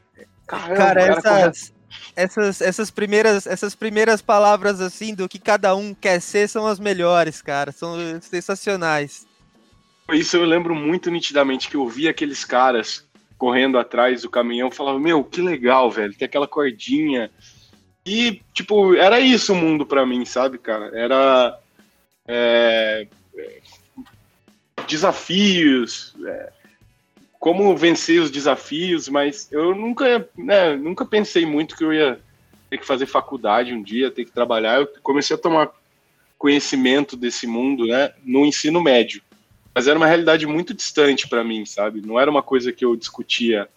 Caramba, 0.47 0.75
cara, 0.75 1.01
essas, 1.01 1.73
essas, 2.15 2.61
essas, 2.61 2.91
primeiras, 2.91 3.47
essas 3.47 3.75
primeiras 3.75 4.21
palavras 4.21 4.79
assim 4.79 5.13
do 5.13 5.27
que 5.27 5.39
cada 5.39 5.75
um 5.75 5.93
quer 5.93 6.21
ser 6.21 6.47
são 6.47 6.67
as 6.67 6.79
melhores, 6.79 7.41
cara. 7.41 7.71
São 7.71 7.97
sensacionais. 8.21 9.27
Isso 10.13 10.37
eu 10.37 10.45
lembro 10.45 10.75
muito 10.75 11.09
nitidamente 11.09 11.67
que 11.67 11.75
eu 11.75 11.87
vi 11.87 12.07
aqueles 12.07 12.45
caras 12.45 13.05
correndo 13.37 13.77
atrás 13.77 14.21
do 14.21 14.29
caminhão, 14.29 14.71
falava, 14.71 14.99
meu, 14.99 15.23
que 15.23 15.41
legal, 15.41 15.91
velho, 15.91 16.15
tem 16.15 16.25
aquela 16.25 16.47
cordinha. 16.47 17.29
E, 18.05 18.41
tipo, 18.53 18.95
era 18.95 19.19
isso 19.19 19.51
o 19.51 19.55
mundo 19.55 19.85
para 19.85 20.05
mim, 20.05 20.23
sabe, 20.23 20.57
cara? 20.57 20.91
Era 20.93 21.59
é, 22.27 23.07
desafios, 24.87 26.15
é, 26.25 26.51
como 27.39 27.75
vencer 27.75 28.21
os 28.21 28.31
desafios, 28.31 29.07
mas 29.07 29.51
eu 29.51 29.75
nunca, 29.75 30.27
né, 30.37 30.75
nunca 30.75 31.05
pensei 31.05 31.45
muito 31.45 31.75
que 31.75 31.83
eu 31.83 31.93
ia 31.93 32.19
ter 32.69 32.77
que 32.77 32.85
fazer 32.85 33.05
faculdade 33.05 33.73
um 33.73 33.81
dia, 33.81 34.11
ter 34.11 34.25
que 34.25 34.31
trabalhar. 34.31 34.79
Eu 34.79 34.87
comecei 35.03 35.35
a 35.35 35.39
tomar 35.39 35.71
conhecimento 36.37 37.15
desse 37.15 37.47
mundo, 37.47 37.85
né, 37.85 38.13
no 38.23 38.45
ensino 38.45 38.81
médio. 38.81 39.21
Mas 39.73 39.87
era 39.87 39.97
uma 39.97 40.07
realidade 40.07 40.45
muito 40.47 40.73
distante 40.73 41.27
para 41.27 41.43
mim, 41.43 41.65
sabe? 41.65 42.01
Não 42.01 42.19
era 42.19 42.31
uma 42.31 42.41
coisa 42.41 42.71
que 42.71 42.85
eu 42.85 42.95
discutia 42.95 43.67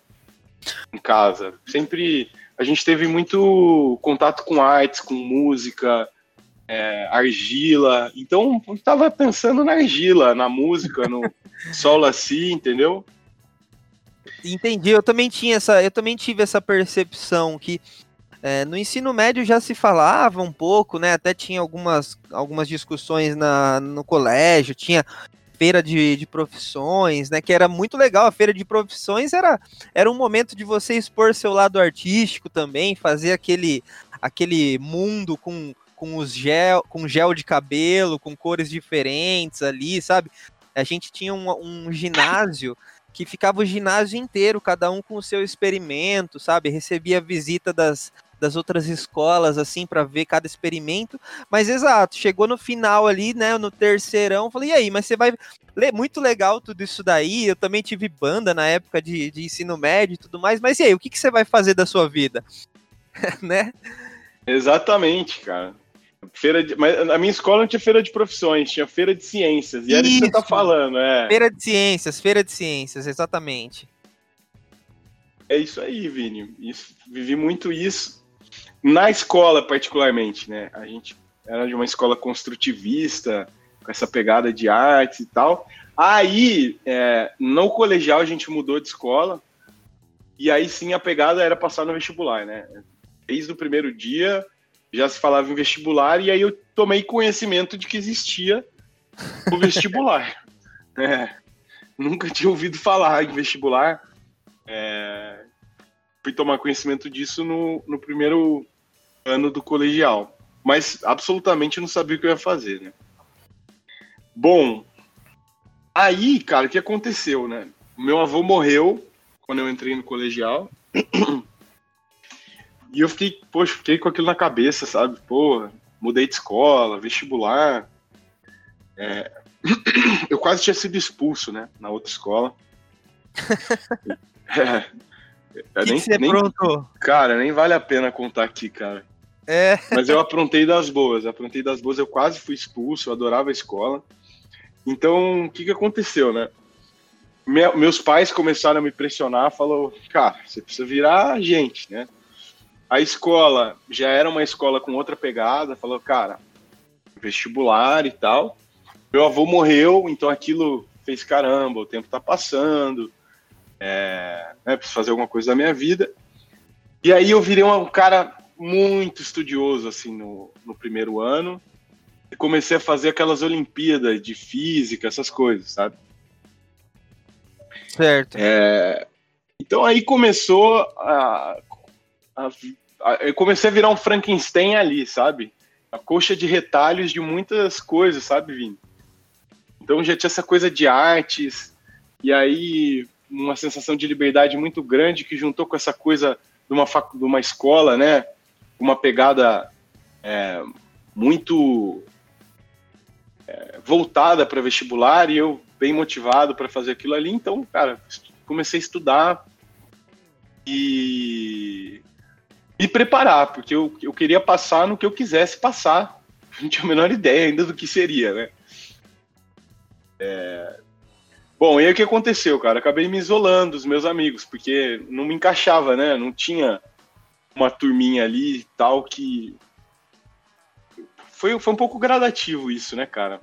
em 0.93 0.99
casa. 0.99 1.55
Sempre 1.67 2.31
a 2.57 2.65
gente 2.65 2.85
teve 2.85 3.07
muito 3.07 3.99
contato 4.01 4.45
com 4.45 4.63
artes, 4.63 5.01
com 5.01 5.15
música, 5.15 6.09
é, 6.69 7.09
argila. 7.11 8.13
Então, 8.15 8.63
eu 8.69 8.75
estava 8.75 9.11
pensando 9.11 9.65
na 9.65 9.73
argila, 9.73 10.35
na 10.35 10.49
música, 10.49 11.09
no 11.09 11.23
solo 11.73 12.05
assim, 12.05 12.53
entendeu? 12.53 13.05
Entendi, 14.45 14.91
eu 14.91 15.03
também 15.03 15.29
tinha 15.29 15.57
essa, 15.57 15.83
eu 15.83 15.91
também 15.91 16.15
tive 16.15 16.43
essa 16.43 16.61
percepção 16.61 17.59
que 17.59 17.81
é, 18.41 18.65
no 18.65 18.77
ensino 18.77 19.13
médio 19.13 19.45
já 19.45 19.61
se 19.61 19.75
falava 19.75 20.43
um 20.43 20.53
pouco, 20.53 20.99
né? 20.99 21.15
Até 21.15 21.35
tinha 21.35 21.61
algumas, 21.61 22.17
algumas 22.31 22.69
discussões 22.69 23.35
na, 23.35 23.81
no 23.81 24.05
colégio, 24.05 24.75
tinha 24.75 25.05
feira 25.59 25.83
de, 25.83 26.15
de 26.17 26.25
profissões, 26.25 27.31
né? 27.31 27.41
Que 27.41 27.53
era 27.53 27.67
muito 27.67 27.97
legal. 27.97 28.27
A 28.27 28.33
feira 28.33 28.55
de 28.55 28.65
profissões 28.65 29.33
era, 29.33 29.61
era 29.93 30.09
um 30.09 30.15
momento 30.15 30.55
de 30.55 30.63
você 30.63 30.95
expor 30.95 31.35
seu 31.35 31.53
lado 31.53 31.81
artístico 31.81 32.49
também, 32.49 32.95
fazer 32.95 33.33
aquele, 33.33 33.83
aquele 34.23 34.79
mundo 34.79 35.37
com, 35.37 35.75
com 35.99 36.17
os 36.17 36.33
gel, 36.33 36.85
com 36.89 37.09
gel 37.09 37.35
de 37.35 37.43
cabelo, 37.43 38.21
com 38.21 38.37
cores 38.37 38.71
diferentes 38.71 39.63
ali, 39.63 40.01
sabe? 40.01 40.31
A 40.73 40.85
gente 40.85 41.11
tinha 41.11 41.35
um, 41.35 41.51
um 41.61 41.93
ginásio 41.93 42.77
que 43.13 43.27
ficava 43.27 43.61
o 43.61 43.65
ginásio 43.65 44.17
inteiro, 44.17 44.61
cada 44.61 44.89
um 44.93 45.03
com 45.03 45.17
o 45.17 45.23
seu 45.23 45.43
experimento, 45.43 46.39
sabe? 46.39 46.69
Recebia 46.69 47.21
visita 47.21 47.73
das, 47.73 48.13
das 48.39 48.55
outras 48.55 48.87
escolas, 48.87 49.59
assim, 49.59 49.85
para 49.89 50.05
ver 50.05 50.25
cada 50.25 50.47
experimento. 50.47 51.21
Mas 51.51 51.69
exato, 51.69 52.15
chegou 52.15 52.47
no 52.47 52.57
final 52.57 53.09
ali, 53.09 53.35
né, 53.35 53.59
no 53.59 53.69
terceirão, 53.69 54.53
falei, 54.53 54.69
e 54.69 54.73
aí, 54.73 54.91
mas 54.93 55.05
você 55.05 55.17
vai. 55.17 55.33
ler 55.75 55.93
Muito 55.93 56.21
legal 56.21 56.61
tudo 56.61 56.81
isso 56.81 57.03
daí. 57.03 57.49
Eu 57.49 57.57
também 57.57 57.83
tive 57.83 58.09
banda 58.09 58.55
na 58.55 58.69
época 58.69 59.03
de, 59.03 59.33
de 59.33 59.45
ensino 59.45 59.77
médio 59.77 60.15
e 60.15 60.19
tudo 60.19 60.39
mais, 60.39 60.61
mas 60.61 60.79
e 60.79 60.85
aí, 60.85 60.95
o 60.95 60.99
que, 60.99 61.11
que 61.11 61.19
você 61.19 61.29
vai 61.29 61.45
fazer 61.45 61.75
da 61.75 61.87
sua 61.87 62.09
vida? 62.09 62.45
né? 63.43 63.73
Exatamente, 64.47 65.41
cara. 65.41 65.75
Feira 66.33 66.63
de, 66.63 66.77
mas 66.77 67.09
a 67.09 67.19
minha 67.19 67.31
escola 67.31 67.63
não 67.63 67.67
tinha 67.67 67.81
feira 67.81 68.03
de 68.03 68.11
profissões, 68.11 68.71
tinha 68.71 68.87
feira 68.87 69.15
de 69.15 69.25
ciências. 69.25 69.87
E 69.87 69.95
era 69.95 70.07
isso 70.07 70.21
que 70.21 70.27
você 70.27 70.33
tá 70.33 70.43
falando, 70.43 70.99
é. 70.99 71.29
Feira 71.29 71.51
de 71.51 71.63
ciências, 71.63 72.21
feira 72.21 72.45
de 72.45 72.53
ciências, 72.53 73.07
exatamente. 73.07 73.89
É 75.49 75.57
isso 75.57 75.81
aí, 75.81 76.09
Vini. 76.09 76.55
Isso, 76.59 76.95
vivi 77.11 77.35
muito 77.35 77.73
isso. 77.73 78.25
Na 78.83 79.11
escola, 79.11 79.67
particularmente, 79.67 80.51
né? 80.51 80.71
A 80.75 80.87
gente 80.87 81.17
era 81.47 81.67
de 81.67 81.75
uma 81.75 81.85
escola 81.85 82.15
construtivista, 82.15 83.49
com 83.83 83.91
essa 83.91 84.07
pegada 84.07 84.53
de 84.53 84.69
arte 84.69 85.23
e 85.23 85.27
tal. 85.27 85.67
Aí, 85.97 86.79
é, 86.85 87.33
no 87.41 87.71
colegial, 87.71 88.21
a 88.21 88.25
gente 88.25 88.51
mudou 88.51 88.79
de 88.79 88.89
escola. 88.89 89.43
E 90.39 90.51
aí 90.51 90.69
sim 90.69 90.93
a 90.93 91.01
pegada 91.01 91.43
era 91.43 91.57
passar 91.57 91.85
no 91.85 91.93
vestibular, 91.93 92.47
né? 92.47 92.69
Desde 93.27 93.51
o 93.51 93.57
primeiro 93.57 93.93
dia, 93.93 94.47
já 94.93 95.09
se 95.09 95.19
falava 95.19 95.51
em 95.51 95.55
vestibular, 95.55 96.21
e 96.21 96.31
aí 96.31 96.41
eu 96.41 96.57
tomei 96.75 97.03
conhecimento 97.03 97.77
de 97.77 97.87
que 97.87 97.97
existia 97.97 98.65
o 99.53 99.59
vestibular. 99.59 100.45
é, 100.99 101.35
nunca 101.97 102.31
tinha 102.31 102.49
ouvido 102.49 102.79
falar 102.79 103.25
em 103.25 103.33
vestibular. 103.33 104.03
É, 104.67 105.45
fui 106.23 106.33
tomar 106.33 106.59
conhecimento 106.59 107.09
disso 107.11 107.45
no, 107.45 107.83
no 107.87 107.99
primeiro 107.99 108.67
ano 109.25 109.51
do 109.51 109.63
colegial. 109.63 110.37
Mas 110.65 111.03
absolutamente 111.05 111.81
não 111.81 111.89
sabia 111.89 112.17
o 112.17 112.21
que 112.21 112.27
eu 112.27 112.31
ia 112.31 112.37
fazer, 112.37 112.81
né? 112.81 112.93
Bom, 114.35 114.85
aí, 115.95 116.41
cara, 116.41 116.67
o 116.67 116.69
que 116.69 116.79
aconteceu, 116.79 117.49
né? 117.49 117.69
Meu 117.97 118.21
avô 118.21 118.43
morreu 118.43 119.05
quando 119.41 119.61
eu 119.61 119.69
entrei 119.69 119.97
no 119.97 120.03
colegial. 120.03 120.71
E 122.93 123.01
eu 123.01 123.09
fiquei, 123.09 123.41
poxa, 123.51 123.75
fiquei 123.75 123.99
com 123.99 124.09
aquilo 124.09 124.27
na 124.27 124.35
cabeça, 124.35 124.87
sabe? 124.87 125.19
Pô, 125.27 125.69
mudei 126.01 126.27
de 126.27 126.35
escola, 126.35 127.01
vestibular. 127.01 127.89
É... 128.97 129.31
Eu 130.31 130.39
quase 130.39 130.63
tinha 130.63 130.75
sido 130.75 130.97
expulso, 130.97 131.53
né? 131.53 131.69
Na 131.79 131.91
outra 131.91 132.11
escola. 132.11 132.55
é. 134.57 134.81
Que 135.53 135.91
nem, 135.91 135.95
que 135.95 136.01
você 136.01 136.19
nem, 136.19 136.31
aprontou? 136.31 136.89
Cara, 137.01 137.37
nem 137.37 137.53
vale 137.53 137.75
a 137.75 137.81
pena 137.81 138.13
contar 138.13 138.45
aqui, 138.45 138.69
cara. 138.69 139.05
É. 139.47 139.79
Mas 139.91 140.09
eu 140.09 140.21
aprontei 140.21 140.65
das 140.65 140.91
boas, 140.91 141.27
aprontei 141.27 141.63
das 141.63 141.81
boas, 141.81 141.99
eu 141.99 142.07
quase 142.07 142.39
fui 142.39 142.55
expulso, 142.55 143.09
eu 143.09 143.15
adorava 143.15 143.49
a 143.49 143.53
escola. 143.53 144.03
Então, 144.87 145.47
o 145.47 145.51
que, 145.51 145.65
que 145.65 145.71
aconteceu, 145.71 146.33
né? 146.33 146.49
me, 147.49 147.67
meus 147.75 147.99
pais 147.99 148.31
começaram 148.31 148.79
a 148.79 148.83
me 148.83 148.93
pressionar, 148.93 149.51
falou, 149.51 149.93
cara, 150.11 150.39
você 150.45 150.61
precisa 150.61 150.87
virar 150.87 151.41
gente, 151.41 151.91
né? 151.91 152.07
A 152.89 153.01
escola 153.01 153.77
já 153.91 154.09
era 154.09 154.29
uma 154.29 154.43
escola 154.43 154.81
com 154.81 154.95
outra 154.95 155.15
pegada, 155.15 155.77
falou, 155.77 156.01
cara, 156.01 156.39
vestibular 157.21 158.07
e 158.07 158.11
tal. 158.11 158.57
Meu 159.13 159.25
avô 159.25 159.45
morreu, 159.45 160.07
então 160.09 160.29
aquilo 160.29 160.87
fez 161.05 161.23
caramba, 161.25 161.81
o 161.81 161.87
tempo 161.87 162.09
tá 162.09 162.21
passando, 162.21 163.11
é, 163.81 164.53
né, 164.65 164.77
preciso 164.77 164.95
fazer 164.95 165.11
alguma 165.11 165.29
coisa 165.29 165.49
da 165.49 165.55
minha 165.55 165.73
vida. 165.73 166.11
E 167.03 167.13
aí 167.13 167.31
eu 167.31 167.41
virei 167.41 167.65
um 167.65 167.87
cara 167.87 168.37
muito 168.59 169.23
estudioso, 169.23 169.89
assim, 169.89 170.17
no, 170.17 170.51
no 170.67 170.75
primeiro 170.75 171.21
ano, 171.21 171.61
e 172.31 172.37
comecei 172.37 172.77
a 172.77 172.81
fazer 172.81 173.11
aquelas 173.11 173.43
Olimpíadas 173.43 174.21
de 174.21 174.35
física, 174.35 175.09
essas 175.09 175.31
coisas, 175.31 175.71
sabe? 175.71 175.97
Certo. 177.89 178.37
É, 178.39 179.07
então 179.61 179.85
aí 179.85 180.03
começou 180.03 180.81
a, 180.99 181.57
a, 182.39 182.51
a, 183.03 183.15
Eu 183.17 183.35
comecei 183.35 183.69
a 183.69 183.73
virar 183.73 183.89
um 183.89 183.97
Frankenstein 183.97 184.77
ali, 184.77 185.07
sabe? 185.07 185.53
A 185.91 185.99
coxa 185.99 186.37
de 186.37 186.47
retalhos 186.47 187.11
de 187.11 187.21
muitas 187.21 187.81
coisas, 187.81 188.23
sabe, 188.23 188.55
Vini? 188.55 188.79
Então 189.83 190.05
já 190.05 190.17
tinha 190.17 190.29
essa 190.29 190.43
coisa 190.43 190.71
de 190.71 190.87
artes, 190.87 191.75
e 192.23 192.33
aí 192.33 193.09
uma 193.31 193.57
sensação 193.57 193.97
de 193.97 194.07
liberdade 194.07 194.57
muito 194.57 194.83
grande 194.83 195.25
que 195.25 195.37
juntou 195.37 195.67
com 195.67 195.77
essa 195.77 195.93
coisa 195.93 196.39
de 196.69 196.75
uma, 196.75 196.85
de 196.85 197.25
uma 197.25 197.41
escola, 197.41 197.97
né? 197.97 198.25
Uma 198.79 198.97
pegada 198.97 199.71
é, 200.23 200.63
muito 201.15 202.03
é, 203.47 203.81
voltada 203.85 204.47
para 204.47 204.61
vestibular 204.61 205.31
e 205.31 205.37
eu 205.37 205.61
bem 205.79 205.93
motivado 205.93 206.55
para 206.55 206.69
fazer 206.69 206.93
aquilo 206.93 207.15
ali. 207.15 207.31
Então, 207.31 207.67
cara, 207.73 208.01
comecei 208.47 208.79
a 208.79 208.83
estudar 208.83 209.47
e 210.67 212.03
me 212.79 212.87
preparar, 212.87 213.53
porque 213.53 213.75
eu, 213.75 213.97
eu 214.03 214.13
queria 214.13 214.41
passar 214.41 214.87
no 214.87 214.97
que 214.97 215.05
eu 215.05 215.11
quisesse 215.11 215.59
passar. 215.59 216.21
Não 216.61 216.69
tinha 216.69 216.85
a 216.85 216.89
menor 216.89 217.11
ideia 217.11 217.49
ainda 217.49 217.65
do 217.65 217.75
que 217.75 217.87
seria, 217.87 218.33
né? 218.33 218.49
É... 220.19 220.81
Bom, 221.59 221.81
e 221.81 221.87
aí 221.87 221.93
o 221.93 221.95
que 221.95 222.03
aconteceu, 222.03 222.59
cara? 222.61 222.79
Acabei 222.79 223.09
me 223.09 223.19
isolando 223.19 223.73
dos 223.73 223.85
meus 223.85 224.05
amigos, 224.05 224.45
porque 224.45 225.03
não 225.09 225.25
me 225.25 225.35
encaixava, 225.35 225.97
né? 225.97 226.17
Não 226.17 226.33
tinha 226.33 226.81
uma 227.55 227.69
turminha 227.69 228.25
ali 228.25 228.59
e 228.59 228.67
tal 228.77 229.03
que. 229.03 229.57
Foi, 231.33 231.59
foi 231.59 231.73
um 231.73 231.77
pouco 231.77 231.99
gradativo 231.99 232.71
isso, 232.71 232.95
né, 232.95 233.07
cara? 233.07 233.41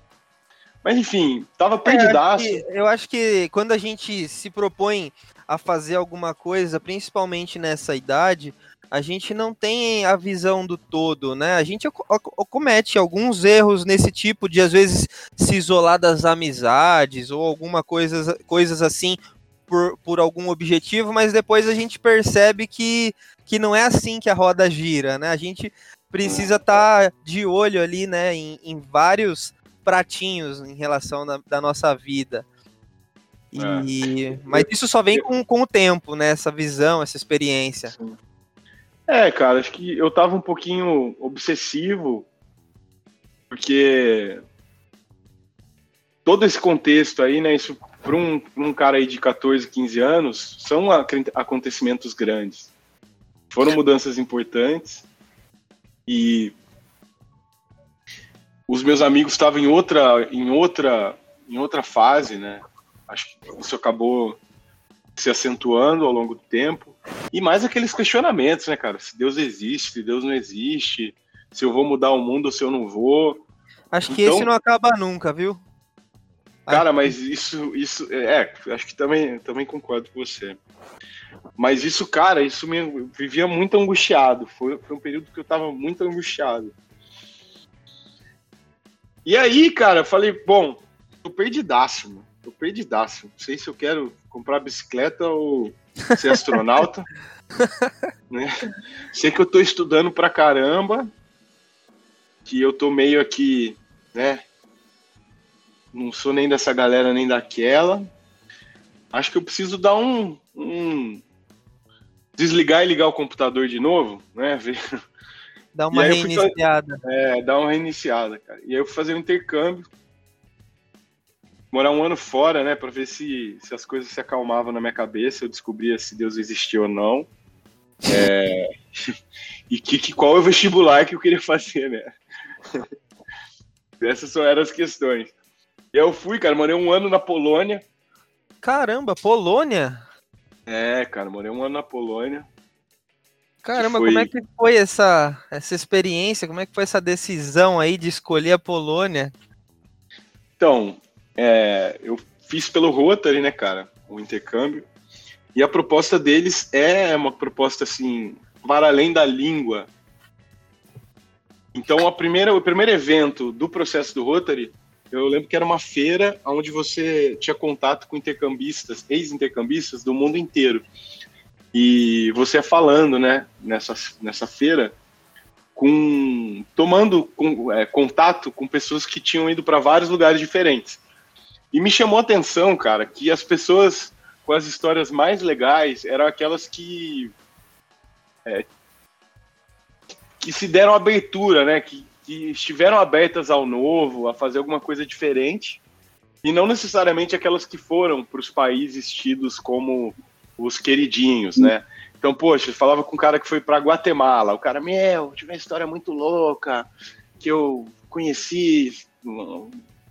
Mas 0.82 0.98
enfim, 0.98 1.46
tava 1.58 1.78
perdidaço. 1.78 2.46
É, 2.46 2.50
eu, 2.50 2.56
acho 2.56 2.70
que, 2.70 2.78
eu 2.78 2.88
acho 2.88 3.10
que 3.10 3.50
quando 3.50 3.72
a 3.74 3.78
gente 3.78 4.30
se 4.30 4.50
propõe 4.50 5.12
a 5.48 5.58
fazer 5.58 5.96
alguma 5.96 6.34
coisa, 6.34 6.80
principalmente 6.80 7.60
nessa 7.60 7.96
idade, 7.96 8.54
a 8.96 9.02
gente 9.02 9.34
não 9.34 9.54
tem 9.54 10.06
a 10.06 10.16
visão 10.16 10.66
do 10.66 10.78
todo, 10.78 11.36
né? 11.36 11.56
A 11.56 11.64
gente 11.66 11.86
comete 12.50 12.98
alguns 12.98 13.44
erros 13.44 13.84
nesse 13.84 14.10
tipo 14.10 14.48
de, 14.48 14.62
às 14.62 14.72
vezes, 14.72 15.06
se 15.36 15.54
isolar 15.54 16.00
das 16.00 16.24
amizades 16.24 17.30
ou 17.30 17.46
alguma 17.46 17.84
coisa, 17.84 18.40
coisas 18.48 18.82
assim 18.82 19.18
por, 19.66 19.98
por 19.98 20.18
algum 20.18 20.48
objetivo, 20.48 21.12
mas 21.12 21.34
depois 21.34 21.68
a 21.68 21.74
gente 21.74 22.00
percebe 22.00 22.68
que, 22.68 23.14
que 23.46 23.60
não 23.60 23.76
é 23.76 23.84
assim 23.84 24.18
que 24.18 24.30
a 24.30 24.34
roda 24.34 24.72
gira, 24.72 25.20
né? 25.20 25.28
A 25.28 25.36
gente 25.36 25.74
precisa 26.10 26.56
estar 26.56 27.12
tá 27.12 27.18
de 27.22 27.46
olho 27.46 27.84
ali, 27.84 28.08
né, 28.08 28.34
em, 28.34 28.58
em 28.64 28.80
vários 28.80 29.54
pratinhos 29.84 30.62
em 30.62 30.74
relação 30.74 31.26
da, 31.26 31.38
da 31.46 31.60
nossa 31.60 31.94
vida. 31.94 32.46
E, 33.52 34.26
é. 34.26 34.40
Mas 34.46 34.64
isso 34.70 34.88
só 34.88 35.04
vem 35.04 35.22
com, 35.22 35.44
com 35.44 35.64
o 35.64 35.68
tempo, 35.68 36.16
né? 36.16 36.30
Essa 36.30 36.50
visão, 36.50 37.04
essa 37.04 37.18
experiência. 37.18 37.90
Sim. 37.90 38.16
É, 39.08 39.32
cara, 39.32 39.60
acho 39.60 39.72
que 39.72 39.98
eu 39.98 40.10
tava 40.10 40.36
um 40.36 40.42
pouquinho 40.42 41.16
obsessivo, 41.20 42.26
porque 43.48 44.42
todo 46.24 46.44
esse 46.44 46.60
contexto 46.60 47.22
aí, 47.22 47.40
né? 47.40 47.54
Isso 47.54 47.78
para 48.02 48.16
um, 48.16 48.42
um 48.56 48.74
cara 48.74 48.98
aí 48.98 49.08
de 49.08 49.20
14, 49.20 49.68
15 49.68 50.00
anos, 50.00 50.58
são 50.60 50.90
acontecimentos 50.92 52.14
grandes. 52.14 52.72
Foram 53.50 53.74
mudanças 53.74 54.18
importantes 54.18 55.04
e 56.08 56.54
os 58.68 58.84
meus 58.84 59.02
amigos 59.02 59.34
estavam 59.34 59.60
em 59.60 59.68
outra, 59.68 60.28
em 60.32 60.52
outra, 60.52 61.18
em 61.50 61.58
outra 61.58 61.82
fase, 61.82 62.38
né? 62.38 62.62
Acho 63.08 63.26
que 63.26 63.60
isso 63.60 63.76
acabou 63.76 64.38
se 65.16 65.30
acentuando 65.30 66.06
ao 66.06 66.12
longo 66.12 66.36
do 66.36 66.42
tempo. 66.42 66.96
E 67.32 67.40
mais 67.40 67.64
aqueles 67.64 67.94
questionamentos, 67.94 68.68
né, 68.68 68.76
cara? 68.76 69.00
Se 69.00 69.18
Deus 69.18 69.38
existe, 69.38 69.92
se 69.92 70.04
Deus 70.04 70.24
não 70.24 70.34
existe, 70.34 71.16
se 71.52 71.64
eu 71.64 71.72
vou 71.72 71.86
mudar 71.86 72.12
o 72.12 72.18
mundo 72.18 72.48
ou 72.48 72.52
se 72.52 72.64
eu 72.64 72.72
não 72.72 72.88
vou. 72.88 73.46
Acho 73.92 74.14
que 74.14 74.24
então, 74.24 74.36
esse 74.36 74.46
não 74.46 74.54
acaba 74.54 74.92
nunca, 74.98 75.32
viu? 75.32 75.58
Cara, 76.66 76.92
mas 76.92 77.20
isso, 77.20 77.76
isso, 77.76 78.12
é, 78.12 78.52
acho 78.72 78.88
que 78.88 78.96
também, 78.96 79.38
também 79.40 79.66
concordo 79.66 80.10
com 80.10 80.26
você. 80.26 80.58
Mas 81.56 81.84
isso, 81.84 82.08
cara, 82.08 82.42
isso 82.42 82.68
me 82.68 83.08
vivia 83.18 83.48
muito 83.48 83.78
angustiado. 83.78 84.48
Foi, 84.48 84.78
foi 84.80 84.96
um 84.96 85.00
período 85.00 85.32
que 85.32 85.40
eu 85.40 85.44
tava 85.44 85.72
muito 85.72 86.04
angustiado. 86.04 86.74
E 89.24 89.38
aí, 89.38 89.70
cara, 89.72 90.00
eu 90.02 90.06
falei, 90.06 90.44
bom, 90.46 90.82
tô 91.22 91.30
perdidaço, 91.30 92.10
mano. 92.10 92.25
Tô 92.46 92.52
perdidaço. 92.52 93.26
Não 93.26 93.40
sei 93.40 93.58
se 93.58 93.68
eu 93.68 93.74
quero 93.74 94.14
comprar 94.30 94.60
bicicleta 94.60 95.28
ou 95.28 95.74
ser 96.16 96.30
astronauta. 96.30 97.04
né? 98.30 98.48
Sei 99.12 99.32
que 99.32 99.42
eu 99.42 99.48
tô 99.48 99.60
estudando 99.60 100.12
pra 100.12 100.30
caramba, 100.30 101.08
que 102.44 102.62
eu 102.62 102.72
tô 102.72 102.92
meio 102.92 103.20
aqui, 103.20 103.76
né? 104.14 104.44
Não 105.92 106.12
sou 106.12 106.32
nem 106.32 106.48
dessa 106.48 106.72
galera 106.72 107.12
nem 107.14 107.28
daquela. 107.28 108.08
Acho 109.12 109.32
que 109.32 109.40
eu 109.40 109.42
preciso 109.42 109.76
dar 109.76 109.96
um, 109.96 110.38
um 110.56 111.20
desligar 112.36 112.84
e 112.84 112.88
ligar 112.88 113.08
o 113.08 113.14
computador 113.14 113.68
de 113.68 113.80
novo, 113.80 114.22
né? 114.36 114.60
Dá 115.74 115.88
uma 115.88 116.04
reiniciada. 116.04 117.00
Fazer, 117.00 117.16
é, 117.16 117.42
dá 117.42 117.58
uma 117.58 117.72
reiniciada, 117.72 118.38
cara. 118.38 118.62
E 118.64 118.74
aí 118.74 118.80
eu 118.80 118.86
fui 118.86 118.94
fazer 118.94 119.16
um 119.16 119.18
intercâmbio. 119.18 119.84
Morar 121.76 121.92
um 121.92 122.06
ano 122.06 122.16
fora, 122.16 122.64
né, 122.64 122.74
pra 122.74 122.90
ver 122.90 123.06
se, 123.06 123.58
se 123.62 123.76
as 123.76 123.86
coisas 123.86 124.10
se 124.10 124.22
acalmavam 124.22 124.72
na 124.72 124.80
minha 124.80 124.94
cabeça, 124.94 125.44
eu 125.44 125.50
descobria 125.50 126.00
se 126.00 126.16
Deus 126.16 126.38
existia 126.38 126.82
ou 126.82 126.88
não. 126.88 127.28
É... 128.10 128.70
e 129.70 129.78
que, 129.78 130.00
que, 130.00 130.14
qual 130.14 130.38
é 130.38 130.40
o 130.40 130.42
vestibular 130.42 131.06
que 131.06 131.16
eu 131.16 131.20
queria 131.20 131.42
fazer, 131.42 131.90
né? 131.90 132.14
Essas 134.02 134.32
só 134.32 134.46
eram 134.46 134.62
as 134.62 134.72
questões. 134.72 135.34
E 135.94 135.98
eu 135.98 136.14
fui, 136.14 136.40
cara, 136.40 136.56
morei 136.56 136.74
um 136.74 136.94
ano 136.94 137.10
na 137.10 137.20
Polônia. 137.20 137.84
Caramba, 138.62 139.14
Polônia? 139.14 140.02
É, 140.66 141.04
cara, 141.04 141.30
morei 141.30 141.52
um 141.52 141.62
ano 141.62 141.74
na 141.74 141.84
Polônia. 141.84 142.48
Caramba, 143.62 144.00
foi... 144.00 144.08
como 144.08 144.20
é 144.20 144.26
que 144.26 144.40
foi 144.56 144.78
essa, 144.78 145.44
essa 145.52 145.76
experiência? 145.76 146.48
Como 146.48 146.62
é 146.62 146.66
que 146.66 146.74
foi 146.74 146.86
essa 146.86 147.02
decisão 147.02 147.82
aí 147.82 147.98
de 147.98 148.08
escolher 148.08 148.54
a 148.54 148.60
Polônia? 148.60 149.34
Então, 150.56 150.96
é, 151.36 152.00
eu 152.04 152.20
fiz 152.48 152.70
pelo 152.70 152.90
Rotary, 152.90 153.42
né, 153.42 153.52
cara, 153.52 153.92
o 154.08 154.20
intercâmbio. 154.20 154.84
E 155.56 155.64
a 155.64 155.68
proposta 155.68 156.20
deles 156.20 156.70
é 156.74 157.16
uma 157.16 157.32
proposta 157.32 157.84
assim, 157.84 158.36
para 158.68 158.88
além 158.88 159.14
da 159.14 159.26
língua. 159.26 159.88
Então, 161.74 162.08
a 162.08 162.12
primeira, 162.12 162.54
o 162.54 162.62
primeiro 162.62 162.92
evento 162.92 163.52
do 163.52 163.68
processo 163.68 164.14
do 164.16 164.24
Rotary, 164.24 164.72
eu 165.12 165.28
lembro 165.28 165.48
que 165.48 165.56
era 165.56 165.64
uma 165.66 165.80
feira 165.80 166.40
onde 166.46 166.72
você 166.72 167.38
tinha 167.40 167.56
contato 167.56 168.08
com 168.08 168.18
intercambistas, 168.18 169.06
ex-intercambistas 169.10 170.04
do 170.04 170.14
mundo 170.14 170.38
inteiro. 170.38 170.84
E 171.74 172.32
você 172.32 172.62
falando, 172.62 173.20
né, 173.20 173.46
nessa, 173.62 173.94
nessa 174.22 174.48
feira, 174.48 174.94
com 175.74 176.64
tomando 176.74 177.26
com, 177.36 177.72
é, 177.72 177.86
contato 177.86 178.50
com 178.50 178.66
pessoas 178.66 179.06
que 179.06 179.20
tinham 179.20 179.50
ido 179.50 179.62
para 179.62 179.80
vários 179.80 180.10
lugares 180.10 180.40
diferentes. 180.40 181.00
E 181.76 181.82
me 181.82 181.92
chamou 181.92 182.18
a 182.18 182.22
atenção, 182.22 182.74
cara, 182.78 183.06
que 183.06 183.30
as 183.30 183.44
pessoas 183.44 184.14
com 184.46 184.54
as 184.54 184.66
histórias 184.66 185.12
mais 185.12 185.42
legais 185.42 186.06
eram 186.06 186.26
aquelas 186.26 186.70
que 186.70 187.30
é, 188.46 188.64
que 190.40 190.54
se 190.54 190.70
deram 190.70 190.96
abertura, 190.96 191.66
né, 191.66 191.82
que, 191.82 192.08
que 192.24 192.52
estiveram 192.52 192.98
abertas 192.98 193.50
ao 193.50 193.66
novo, 193.66 194.30
a 194.30 194.34
fazer 194.34 194.60
alguma 194.60 194.80
coisa 194.80 195.06
diferente, 195.06 195.82
e 196.42 196.54
não 196.54 196.66
necessariamente 196.66 197.36
aquelas 197.36 197.66
que 197.66 197.78
foram 197.78 198.24
para 198.24 198.40
os 198.40 198.50
países 198.50 199.12
tidos 199.12 199.60
como 199.60 200.16
os 200.58 200.78
queridinhos, 200.78 201.58
né? 201.58 201.84
Então, 202.18 202.34
poxa, 202.34 202.72
falava 202.72 203.04
com 203.04 203.18
um 203.18 203.20
cara 203.20 203.38
que 203.38 203.50
foi 203.50 203.60
para 203.60 203.80
Guatemala. 203.80 204.54
O 204.54 204.60
cara, 204.60 204.80
meu, 204.80 205.34
tive 205.36 205.52
uma 205.52 205.58
história 205.58 205.86
muito 205.86 206.14
louca 206.14 206.88
que 207.38 207.52
eu 207.52 207.86
conheci, 208.10 209.06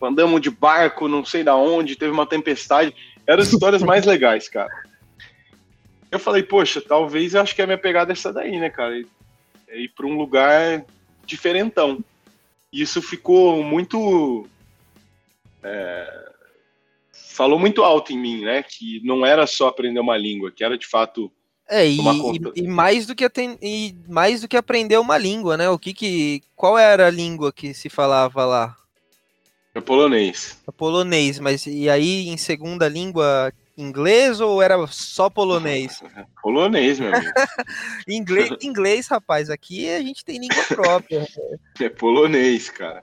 andamos 0.04 0.40
de 0.40 0.50
barco, 0.50 1.08
não 1.08 1.24
sei 1.24 1.42
da 1.42 1.56
onde, 1.56 1.96
teve 1.96 2.12
uma 2.12 2.26
tempestade. 2.26 2.94
Eram 3.26 3.42
as 3.42 3.52
histórias 3.52 3.82
mais 3.84 4.04
legais, 4.04 4.48
cara. 4.48 4.70
Eu 6.10 6.18
falei, 6.18 6.42
poxa, 6.42 6.80
talvez 6.80 7.34
eu 7.34 7.40
acho 7.40 7.54
que 7.54 7.62
a 7.62 7.66
minha 7.66 7.78
pegada 7.78 8.12
é 8.12 8.14
essa 8.14 8.32
daí, 8.32 8.58
né, 8.58 8.70
cara? 8.70 9.02
É 9.68 9.80
ir 9.80 9.88
para 9.88 10.06
um 10.06 10.16
lugar 10.16 10.84
diferentão. 11.26 12.04
E 12.72 12.82
isso 12.82 13.02
ficou 13.02 13.62
muito. 13.62 14.46
É, 15.62 16.30
falou 17.12 17.58
muito 17.58 17.82
alto 17.82 18.12
em 18.12 18.18
mim, 18.18 18.44
né? 18.44 18.62
Que 18.62 19.00
não 19.04 19.26
era 19.26 19.46
só 19.46 19.68
aprender 19.68 20.00
uma 20.00 20.16
língua, 20.16 20.52
que 20.52 20.62
era 20.62 20.78
de 20.78 20.86
fato. 20.86 21.30
É, 21.68 21.86
e, 21.86 21.98
e, 21.98 22.62
e, 22.62 22.68
mais 22.68 23.06
do 23.06 23.14
que 23.14 23.28
e 23.62 23.96
mais 24.06 24.42
do 24.42 24.48
que 24.48 24.56
aprender 24.56 24.98
uma 24.98 25.16
língua, 25.16 25.56
né? 25.56 25.68
O 25.68 25.78
que 25.78 25.94
que 25.94 26.42
qual 26.54 26.78
era 26.78 27.06
a 27.06 27.10
língua 27.10 27.52
que 27.52 27.72
se 27.72 27.88
falava 27.88 28.44
lá? 28.44 28.76
É 29.74 29.80
polonês. 29.80 30.62
É 30.66 30.70
polonês, 30.70 31.38
mas 31.38 31.66
e 31.66 31.90
aí 31.90 32.28
em 32.28 32.37
segunda 32.37 32.88
língua 32.88 33.52
inglês 33.76 34.40
ou 34.40 34.62
era 34.62 34.87
só 34.87 35.28
polonês? 35.28 36.02
polonês, 36.40 37.00
meu 37.00 37.12
amigo. 37.12 37.32
inglês, 38.08 38.50
inglês, 38.62 39.08
rapaz, 39.08 39.50
aqui 39.50 39.88
a 39.90 40.00
gente 40.00 40.24
tem 40.24 40.38
língua 40.38 40.62
própria. 40.68 41.26
é 41.80 41.88
polonês, 41.88 42.70
cara. 42.70 43.02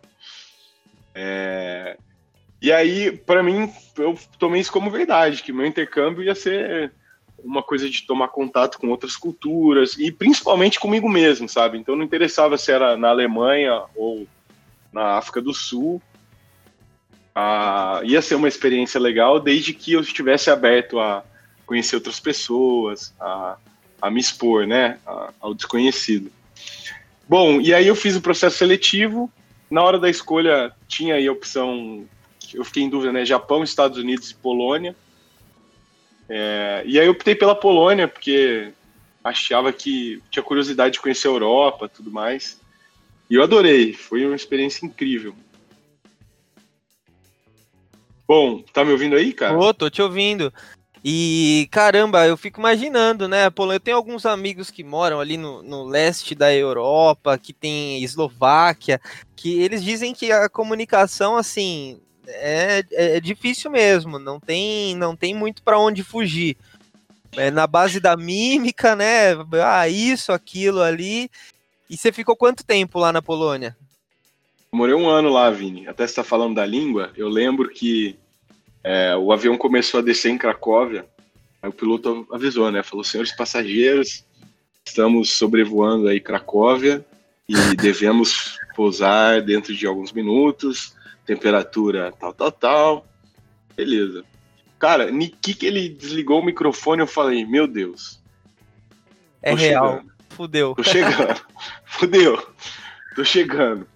É... 1.13 1.97
E 2.61 2.71
aí, 2.71 3.11
para 3.11 3.43
mim, 3.43 3.69
eu 3.97 4.17
tomei 4.37 4.61
isso 4.61 4.71
como 4.71 4.89
verdade, 4.89 5.41
que 5.41 5.51
meu 5.51 5.65
intercâmbio 5.65 6.23
ia 6.23 6.35
ser 6.35 6.93
uma 7.43 7.63
coisa 7.63 7.89
de 7.89 8.03
tomar 8.03 8.27
contato 8.27 8.77
com 8.79 8.87
outras 8.89 9.15
culturas 9.15 9.97
e 9.97 10.11
principalmente 10.11 10.79
comigo 10.79 11.09
mesmo, 11.09 11.49
sabe? 11.49 11.77
Então 11.77 11.95
não 11.95 12.03
interessava 12.03 12.57
se 12.57 12.71
era 12.71 12.95
na 12.95 13.09
Alemanha 13.09 13.81
ou 13.95 14.27
na 14.93 15.17
África 15.17 15.41
do 15.41 15.53
Sul. 15.53 16.01
Ah, 17.33 18.01
ia 18.03 18.21
ser 18.21 18.35
uma 18.35 18.47
experiência 18.47 18.99
legal 18.99 19.39
desde 19.39 19.73
que 19.73 19.93
eu 19.93 20.01
estivesse 20.01 20.49
aberto 20.49 20.99
a 20.99 21.23
conhecer 21.65 21.95
outras 21.95 22.19
pessoas, 22.19 23.13
a, 23.19 23.57
a 24.01 24.11
me 24.11 24.19
expor, 24.19 24.67
né, 24.67 24.99
a, 25.05 25.31
ao 25.39 25.53
desconhecido. 25.53 26.31
Bom, 27.27 27.61
e 27.61 27.73
aí 27.73 27.87
eu 27.87 27.95
fiz 27.95 28.15
o 28.15 28.21
processo 28.21 28.57
seletivo. 28.57 29.31
Na 29.69 29.81
hora 29.81 29.97
da 29.97 30.09
escolha 30.09 30.73
tinha 30.87 31.15
aí 31.15 31.27
a 31.27 31.31
opção 31.31 32.05
eu 32.53 32.63
fiquei 32.65 32.83
em 32.83 32.89
dúvida, 32.89 33.11
né? 33.11 33.25
Japão, 33.25 33.63
Estados 33.63 33.97
Unidos 33.97 34.31
e 34.31 34.35
Polônia. 34.35 34.95
É, 36.27 36.83
e 36.85 36.99
aí 36.99 37.05
eu 37.05 37.11
optei 37.11 37.35
pela 37.35 37.55
Polônia, 37.55 38.07
porque 38.07 38.71
achava 39.23 39.71
que 39.71 40.21
tinha 40.29 40.43
curiosidade 40.43 40.93
de 40.93 40.99
conhecer 40.99 41.27
a 41.27 41.31
Europa 41.31 41.89
tudo 41.89 42.11
mais. 42.11 42.59
E 43.29 43.35
eu 43.35 43.43
adorei, 43.43 43.93
foi 43.93 44.25
uma 44.25 44.35
experiência 44.35 44.85
incrível. 44.85 45.35
Bom, 48.31 48.63
tá 48.71 48.85
me 48.85 48.93
ouvindo 48.93 49.17
aí, 49.17 49.33
cara? 49.33 49.59
Ô, 49.59 49.73
tô 49.73 49.89
te 49.89 50.01
ouvindo. 50.01 50.53
E 51.03 51.67
caramba, 51.69 52.25
eu 52.25 52.37
fico 52.37 52.61
imaginando, 52.61 53.27
né? 53.27 53.49
Polônia, 53.49 53.75
eu 53.75 53.81
tenho 53.81 53.97
alguns 53.97 54.25
amigos 54.25 54.71
que 54.71 54.85
moram 54.85 55.19
ali 55.19 55.35
no, 55.35 55.61
no 55.61 55.83
leste 55.83 56.33
da 56.33 56.55
Europa, 56.55 57.37
que 57.37 57.51
tem 57.51 58.01
Eslováquia, 58.01 59.01
que 59.35 59.59
eles 59.59 59.83
dizem 59.83 60.13
que 60.13 60.31
a 60.31 60.47
comunicação, 60.47 61.35
assim, 61.35 61.99
é, 62.25 62.85
é, 62.93 63.17
é 63.17 63.19
difícil 63.19 63.69
mesmo, 63.69 64.17
não 64.17 64.39
tem, 64.39 64.95
não 64.95 65.13
tem 65.13 65.35
muito 65.35 65.61
para 65.61 65.77
onde 65.77 66.01
fugir. 66.01 66.55
É 67.35 67.51
na 67.51 67.67
base 67.67 67.99
da 67.99 68.15
mímica, 68.15 68.95
né? 68.95 69.33
Ah, 69.61 69.89
isso, 69.89 70.31
aquilo 70.31 70.81
ali. 70.81 71.29
E 71.89 71.97
você 71.97 72.13
ficou 72.13 72.37
quanto 72.37 72.63
tempo 72.63 72.97
lá 72.97 73.11
na 73.11 73.21
Polônia? 73.21 73.75
morei 74.71 74.95
um 74.95 75.09
ano 75.09 75.29
lá, 75.29 75.49
Vini. 75.51 75.87
Até 75.87 76.07
você 76.07 76.15
tá 76.15 76.23
falando 76.23 76.55
da 76.55 76.65
língua, 76.65 77.11
eu 77.15 77.27
lembro 77.27 77.69
que 77.69 78.17
é, 78.83 79.15
o 79.15 79.31
avião 79.31 79.57
começou 79.57 79.99
a 79.99 80.03
descer 80.03 80.31
em 80.31 80.37
Cracóvia. 80.37 81.05
Aí 81.61 81.69
o 81.69 81.73
piloto 81.73 82.27
avisou, 82.31 82.71
né? 82.71 82.81
Falou, 82.83 83.03
senhores 83.03 83.35
passageiros, 83.35 84.25
estamos 84.85 85.31
sobrevoando 85.31 86.07
aí 86.07 86.19
Cracóvia 86.19 87.05
e 87.47 87.53
devemos 87.77 88.57
pousar 88.75 89.41
dentro 89.41 89.75
de 89.75 89.85
alguns 89.85 90.11
minutos 90.11 90.95
temperatura 91.25 92.11
tal, 92.19 92.33
tal, 92.33 92.51
tal. 92.51 93.05
Beleza. 93.75 94.23
Cara, 94.77 95.09
que 95.41 95.53
que 95.53 95.65
ele 95.65 95.89
desligou 95.89 96.41
o 96.41 96.45
microfone, 96.45 97.01
eu 97.01 97.07
falei, 97.07 97.45
meu 97.45 97.67
Deus. 97.67 98.21
É 99.41 99.53
real. 99.53 99.97
Chegando. 99.97 100.11
Fudeu. 100.29 100.75
Tô 100.75 100.83
chegando. 100.83 101.41
Fudeu. 101.85 102.53
Tô 103.15 103.23
chegando. 103.23 103.87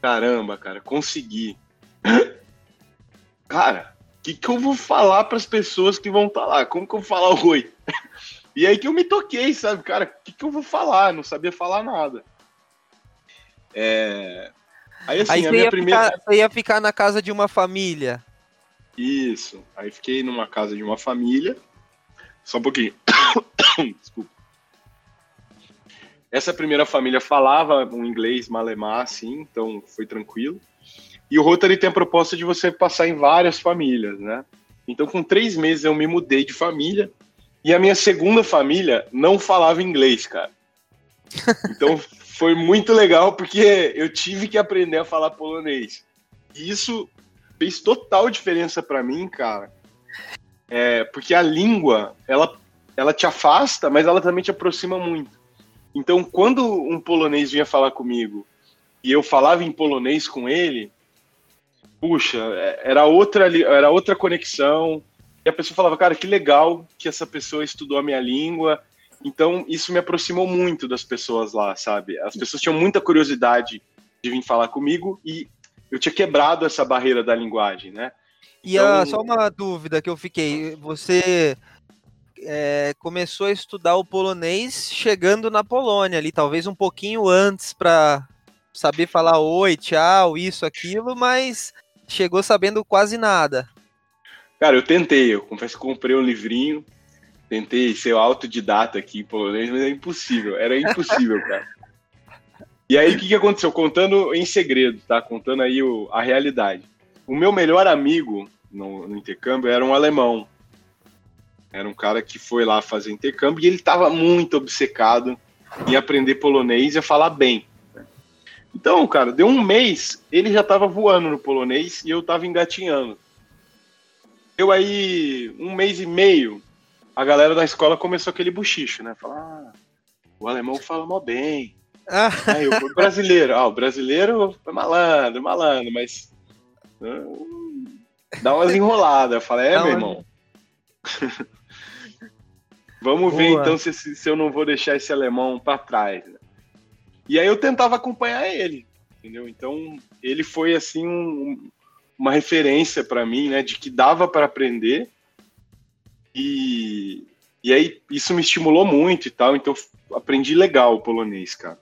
Caramba, 0.00 0.56
cara, 0.56 0.80
consegui. 0.80 1.56
Cara, 3.52 3.94
o 4.18 4.22
que, 4.22 4.32
que 4.32 4.48
eu 4.48 4.58
vou 4.58 4.74
falar 4.74 5.24
para 5.24 5.36
as 5.36 5.44
pessoas 5.44 5.98
que 5.98 6.10
vão 6.10 6.26
estar 6.26 6.40
tá 6.40 6.46
lá? 6.46 6.64
Como 6.64 6.88
que 6.88 6.94
eu 6.94 7.00
vou 7.00 7.06
falar 7.06 7.44
oi? 7.44 7.70
E 8.54 8.66
aí 8.66 8.76
que 8.76 8.86
eu 8.86 8.92
me 8.92 9.02
toquei, 9.02 9.54
sabe, 9.54 9.82
cara? 9.82 10.04
O 10.04 10.24
que, 10.24 10.30
que 10.30 10.44
eu 10.44 10.50
vou 10.50 10.62
falar? 10.62 11.10
Não 11.10 11.22
sabia 11.22 11.50
falar 11.50 11.82
nada. 11.82 12.22
É... 13.74 14.52
Aí, 15.06 15.22
assim, 15.22 15.32
Aí 15.32 15.46
a 15.46 15.50
minha 15.50 15.70
primeira. 15.70 16.04
Ficar, 16.04 16.20
você 16.20 16.36
ia 16.36 16.50
ficar 16.50 16.78
na 16.78 16.92
casa 16.92 17.22
de 17.22 17.32
uma 17.32 17.48
família. 17.48 18.22
Isso. 18.94 19.64
Aí 19.74 19.90
fiquei 19.90 20.22
numa 20.22 20.46
casa 20.46 20.76
de 20.76 20.82
uma 20.82 20.98
família. 20.98 21.56
Só 22.44 22.58
um 22.58 22.62
pouquinho. 22.62 22.94
Desculpa. 24.00 24.30
Essa 26.30 26.52
primeira 26.52 26.84
família 26.84 27.22
falava 27.22 27.86
um 27.86 28.04
inglês 28.04 28.50
malemar, 28.50 29.00
assim, 29.00 29.40
então 29.40 29.82
foi 29.86 30.04
tranquilo. 30.04 30.60
E 31.32 31.38
o 31.38 31.42
Rotary 31.42 31.78
tem 31.78 31.88
a 31.88 31.92
proposta 31.92 32.36
de 32.36 32.44
você 32.44 32.70
passar 32.70 33.08
em 33.08 33.14
várias 33.14 33.58
famílias, 33.58 34.20
né? 34.20 34.44
Então, 34.86 35.06
com 35.06 35.22
três 35.22 35.56
meses, 35.56 35.82
eu 35.82 35.94
me 35.94 36.06
mudei 36.06 36.44
de 36.44 36.52
família. 36.52 37.10
E 37.64 37.72
a 37.72 37.78
minha 37.78 37.94
segunda 37.94 38.44
família 38.44 39.06
não 39.10 39.38
falava 39.38 39.82
inglês, 39.82 40.26
cara. 40.26 40.50
Então, 41.70 41.96
foi 42.36 42.54
muito 42.54 42.92
legal 42.92 43.32
porque 43.32 43.94
eu 43.94 44.12
tive 44.12 44.46
que 44.46 44.58
aprender 44.58 44.98
a 44.98 45.06
falar 45.06 45.30
polonês. 45.30 46.04
E 46.54 46.68
isso 46.68 47.08
fez 47.58 47.80
total 47.80 48.28
diferença 48.28 48.82
para 48.82 49.02
mim, 49.02 49.26
cara. 49.26 49.72
É, 50.68 51.02
porque 51.04 51.32
a 51.32 51.40
língua, 51.40 52.14
ela, 52.28 52.58
ela 52.94 53.14
te 53.14 53.24
afasta, 53.24 53.88
mas 53.88 54.06
ela 54.06 54.20
também 54.20 54.44
te 54.44 54.50
aproxima 54.50 54.98
muito. 54.98 55.30
Então, 55.94 56.22
quando 56.22 56.62
um 56.70 57.00
polonês 57.00 57.52
vinha 57.52 57.64
falar 57.64 57.90
comigo 57.92 58.46
e 59.02 59.10
eu 59.10 59.22
falava 59.22 59.64
em 59.64 59.72
polonês 59.72 60.28
com 60.28 60.46
ele, 60.46 60.92
puxa, 62.02 62.38
é, 62.38 62.90
era 62.90 63.06
outra, 63.06 63.46
era 63.46 63.90
outra 63.90 64.14
conexão. 64.14 65.02
E 65.42 65.48
a 65.48 65.52
pessoa 65.52 65.74
falava, 65.74 65.96
cara, 65.96 66.14
que 66.14 66.26
legal 66.26 66.86
que 66.98 67.08
essa 67.08 67.26
pessoa 67.26 67.64
estudou 67.64 67.96
a 67.96 68.02
minha 68.02 68.20
língua 68.20 68.82
então, 69.24 69.64
isso 69.68 69.92
me 69.92 69.98
aproximou 69.98 70.46
muito 70.46 70.88
das 70.88 71.04
pessoas 71.04 71.52
lá, 71.52 71.76
sabe? 71.76 72.18
As 72.20 72.36
pessoas 72.36 72.60
tinham 72.60 72.78
muita 72.78 73.00
curiosidade 73.00 73.80
de 74.22 74.30
vir 74.30 74.42
falar 74.42 74.68
comigo 74.68 75.20
e 75.24 75.48
eu 75.90 75.98
tinha 75.98 76.14
quebrado 76.14 76.66
essa 76.66 76.84
barreira 76.84 77.22
da 77.22 77.34
linguagem, 77.34 77.92
né? 77.92 78.12
E 78.64 78.76
então... 78.76 79.06
só 79.06 79.20
uma 79.20 79.48
dúvida 79.48 80.02
que 80.02 80.10
eu 80.10 80.16
fiquei: 80.16 80.74
você 80.76 81.56
é, 82.40 82.94
começou 82.98 83.46
a 83.46 83.52
estudar 83.52 83.96
o 83.96 84.04
polonês 84.04 84.90
chegando 84.92 85.50
na 85.50 85.62
Polônia, 85.62 86.18
ali, 86.18 86.32
talvez 86.32 86.66
um 86.66 86.74
pouquinho 86.74 87.28
antes 87.28 87.72
para 87.72 88.26
saber 88.72 89.06
falar 89.06 89.38
oi, 89.38 89.76
tchau, 89.76 90.36
isso, 90.36 90.64
aquilo, 90.64 91.14
mas 91.14 91.72
chegou 92.12 92.42
sabendo 92.42 92.84
quase 92.84 93.18
nada. 93.18 93.68
Cara, 94.60 94.76
eu 94.76 94.82
tentei, 94.82 95.34
eu 95.34 95.40
confesso 95.40 95.74
que 95.74 95.80
comprei 95.80 96.14
um 96.14 96.22
livrinho, 96.22 96.84
Tentei 97.52 97.94
ser 97.94 98.14
autodidata 98.14 98.98
aqui 98.98 99.20
em 99.20 99.24
polonês, 99.24 99.68
mas 99.68 99.82
é 99.82 99.90
impossível. 99.90 100.56
Era 100.56 100.74
impossível, 100.80 101.38
cara. 101.46 101.68
E 102.88 102.96
aí, 102.96 103.14
o 103.14 103.18
que, 103.18 103.28
que 103.28 103.34
aconteceu? 103.34 103.70
Contando 103.70 104.34
em 104.34 104.46
segredo, 104.46 104.98
tá? 105.06 105.20
Contando 105.20 105.62
aí 105.62 105.82
o, 105.82 106.08
a 106.10 106.22
realidade. 106.22 106.82
O 107.26 107.36
meu 107.36 107.52
melhor 107.52 107.86
amigo 107.86 108.48
no, 108.70 109.06
no, 109.06 109.18
intercâmbio 109.18 109.70
era 109.70 109.84
um 109.84 109.92
alemão. 109.92 110.48
Era 111.70 111.86
um 111.86 111.92
cara 111.92 112.22
que 112.22 112.38
foi 112.38 112.64
lá 112.64 112.80
fazer 112.80 113.12
intercâmbio 113.12 113.62
e 113.62 113.66
ele 113.66 113.76
estava 113.76 114.08
muito 114.08 114.56
obcecado 114.56 115.38
em 115.86 115.94
aprender 115.94 116.36
polonês 116.36 116.96
e 116.96 117.02
falar 117.02 117.28
bem. 117.28 117.66
Então, 118.74 119.06
cara, 119.06 119.32
deu 119.32 119.46
um 119.46 119.62
mês, 119.62 120.22
ele 120.32 120.52
já 120.52 120.60
estava 120.60 120.86
voando 120.86 121.28
no 121.28 121.38
polonês 121.38 122.02
e 122.04 122.10
eu 122.10 122.20
estava 122.20 122.46
engatinhando. 122.46 123.18
Deu 124.56 124.72
aí 124.72 125.54
um 125.58 125.74
mês 125.74 126.00
e 126.00 126.06
meio, 126.06 126.62
a 127.14 127.24
galera 127.24 127.54
da 127.54 127.64
escola 127.64 127.96
começou 127.96 128.30
aquele 128.30 128.50
buchicho, 128.50 129.02
né? 129.02 129.14
Falar, 129.14 129.38
ah, 129.38 129.72
o 130.38 130.48
alemão 130.48 130.76
fala 130.76 131.06
mó 131.06 131.20
bem. 131.20 131.76
Ah. 132.08 132.30
Aí 132.46 132.66
o 132.66 132.94
brasileiro, 132.94 133.54
ah, 133.54 133.66
o 133.66 133.72
brasileiro 133.72 134.56
é 134.66 134.72
malandro, 134.72 135.42
malandro, 135.42 135.92
mas 135.92 136.32
hum, 137.00 137.86
dá 138.42 138.54
umas 138.54 138.72
enroladas. 138.74 139.34
Eu 139.34 139.40
falei, 139.40 139.68
é, 139.68 139.76
Não, 139.76 139.84
meu 139.84 139.92
irmão. 139.92 140.24
Vamos 143.02 143.32
Boa. 143.32 143.36
ver 143.36 143.50
então 143.50 143.76
se, 143.76 143.92
se 143.92 144.28
eu 144.28 144.36
não 144.36 144.52
vou 144.52 144.64
deixar 144.64 144.96
esse 144.96 145.12
alemão 145.12 145.58
para 145.58 145.78
trás. 145.78 146.24
Né? 146.24 146.38
E 147.28 147.38
aí 147.38 147.46
eu 147.46 147.56
tentava 147.56 147.96
acompanhar 147.96 148.48
ele, 148.48 148.86
entendeu? 149.18 149.48
Então 149.48 149.96
ele 150.22 150.42
foi 150.42 150.74
assim 150.74 151.06
um, 151.06 151.70
uma 152.18 152.32
referência 152.32 153.04
para 153.04 153.24
mim, 153.24 153.48
né, 153.48 153.62
de 153.62 153.76
que 153.76 153.90
dava 153.90 154.28
para 154.28 154.46
aprender 154.46 155.08
E, 156.34 157.24
e 157.62 157.72
aí 157.72 158.00
isso 158.10 158.34
me 158.34 158.40
estimulou 158.40 158.84
muito 158.84 159.28
e 159.28 159.30
tal, 159.30 159.54
então 159.54 159.74
aprendi 160.14 160.54
legal 160.54 160.94
o 160.94 161.00
polonês, 161.00 161.54
cara. 161.54 161.78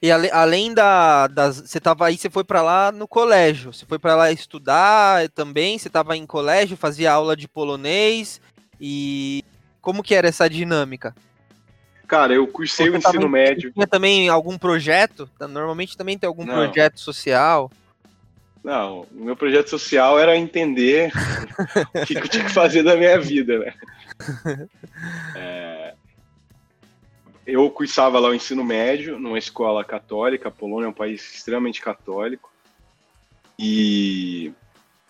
E 0.00 0.10
ale, 0.10 0.30
além 0.30 0.74
da, 0.74 1.26
das. 1.26 1.56
Você 1.56 1.80
tava 1.80 2.06
aí, 2.06 2.16
você 2.16 2.28
foi 2.28 2.44
para 2.44 2.62
lá 2.62 2.92
no 2.92 3.08
colégio. 3.08 3.72
Você 3.72 3.86
foi 3.86 3.98
para 3.98 4.14
lá 4.14 4.30
estudar 4.30 5.28
também? 5.30 5.78
Você 5.78 5.88
tava 5.88 6.16
em 6.16 6.26
colégio, 6.26 6.76
fazia 6.76 7.12
aula 7.12 7.34
de 7.34 7.48
polonês? 7.48 8.40
E 8.80 9.42
como 9.80 10.02
que 10.02 10.14
era 10.14 10.28
essa 10.28 10.48
dinâmica? 10.48 11.14
Cara, 12.06 12.34
eu 12.34 12.46
cursei 12.46 12.88
o 12.88 12.96
ensino 12.96 13.28
médio. 13.28 13.72
Tinha 13.72 13.86
também 13.86 14.28
algum 14.28 14.56
projeto? 14.56 15.28
Normalmente 15.40 15.96
também 15.96 16.16
tem 16.16 16.28
algum 16.28 16.44
Não. 16.44 16.54
projeto 16.54 17.00
social? 17.00 17.70
Não, 18.62 19.06
o 19.12 19.24
meu 19.24 19.36
projeto 19.36 19.68
social 19.68 20.18
era 20.18 20.36
entender 20.36 21.12
o 21.94 22.04
que, 22.06 22.18
eu 22.18 22.28
tinha 22.28 22.44
que 22.44 22.52
fazer 22.52 22.82
da 22.82 22.96
minha 22.96 23.18
vida, 23.20 23.58
né? 23.58 23.74
É, 25.36 25.94
eu 27.46 27.70
cursava 27.70 28.18
lá 28.18 28.30
o 28.30 28.34
ensino 28.34 28.64
médio, 28.64 29.18
numa 29.18 29.38
escola 29.38 29.84
católica. 29.84 30.48
A 30.48 30.50
Polônia 30.50 30.86
é 30.86 30.88
um 30.88 30.92
país 30.92 31.34
extremamente 31.34 31.80
católico. 31.80 32.50
E, 33.58 34.52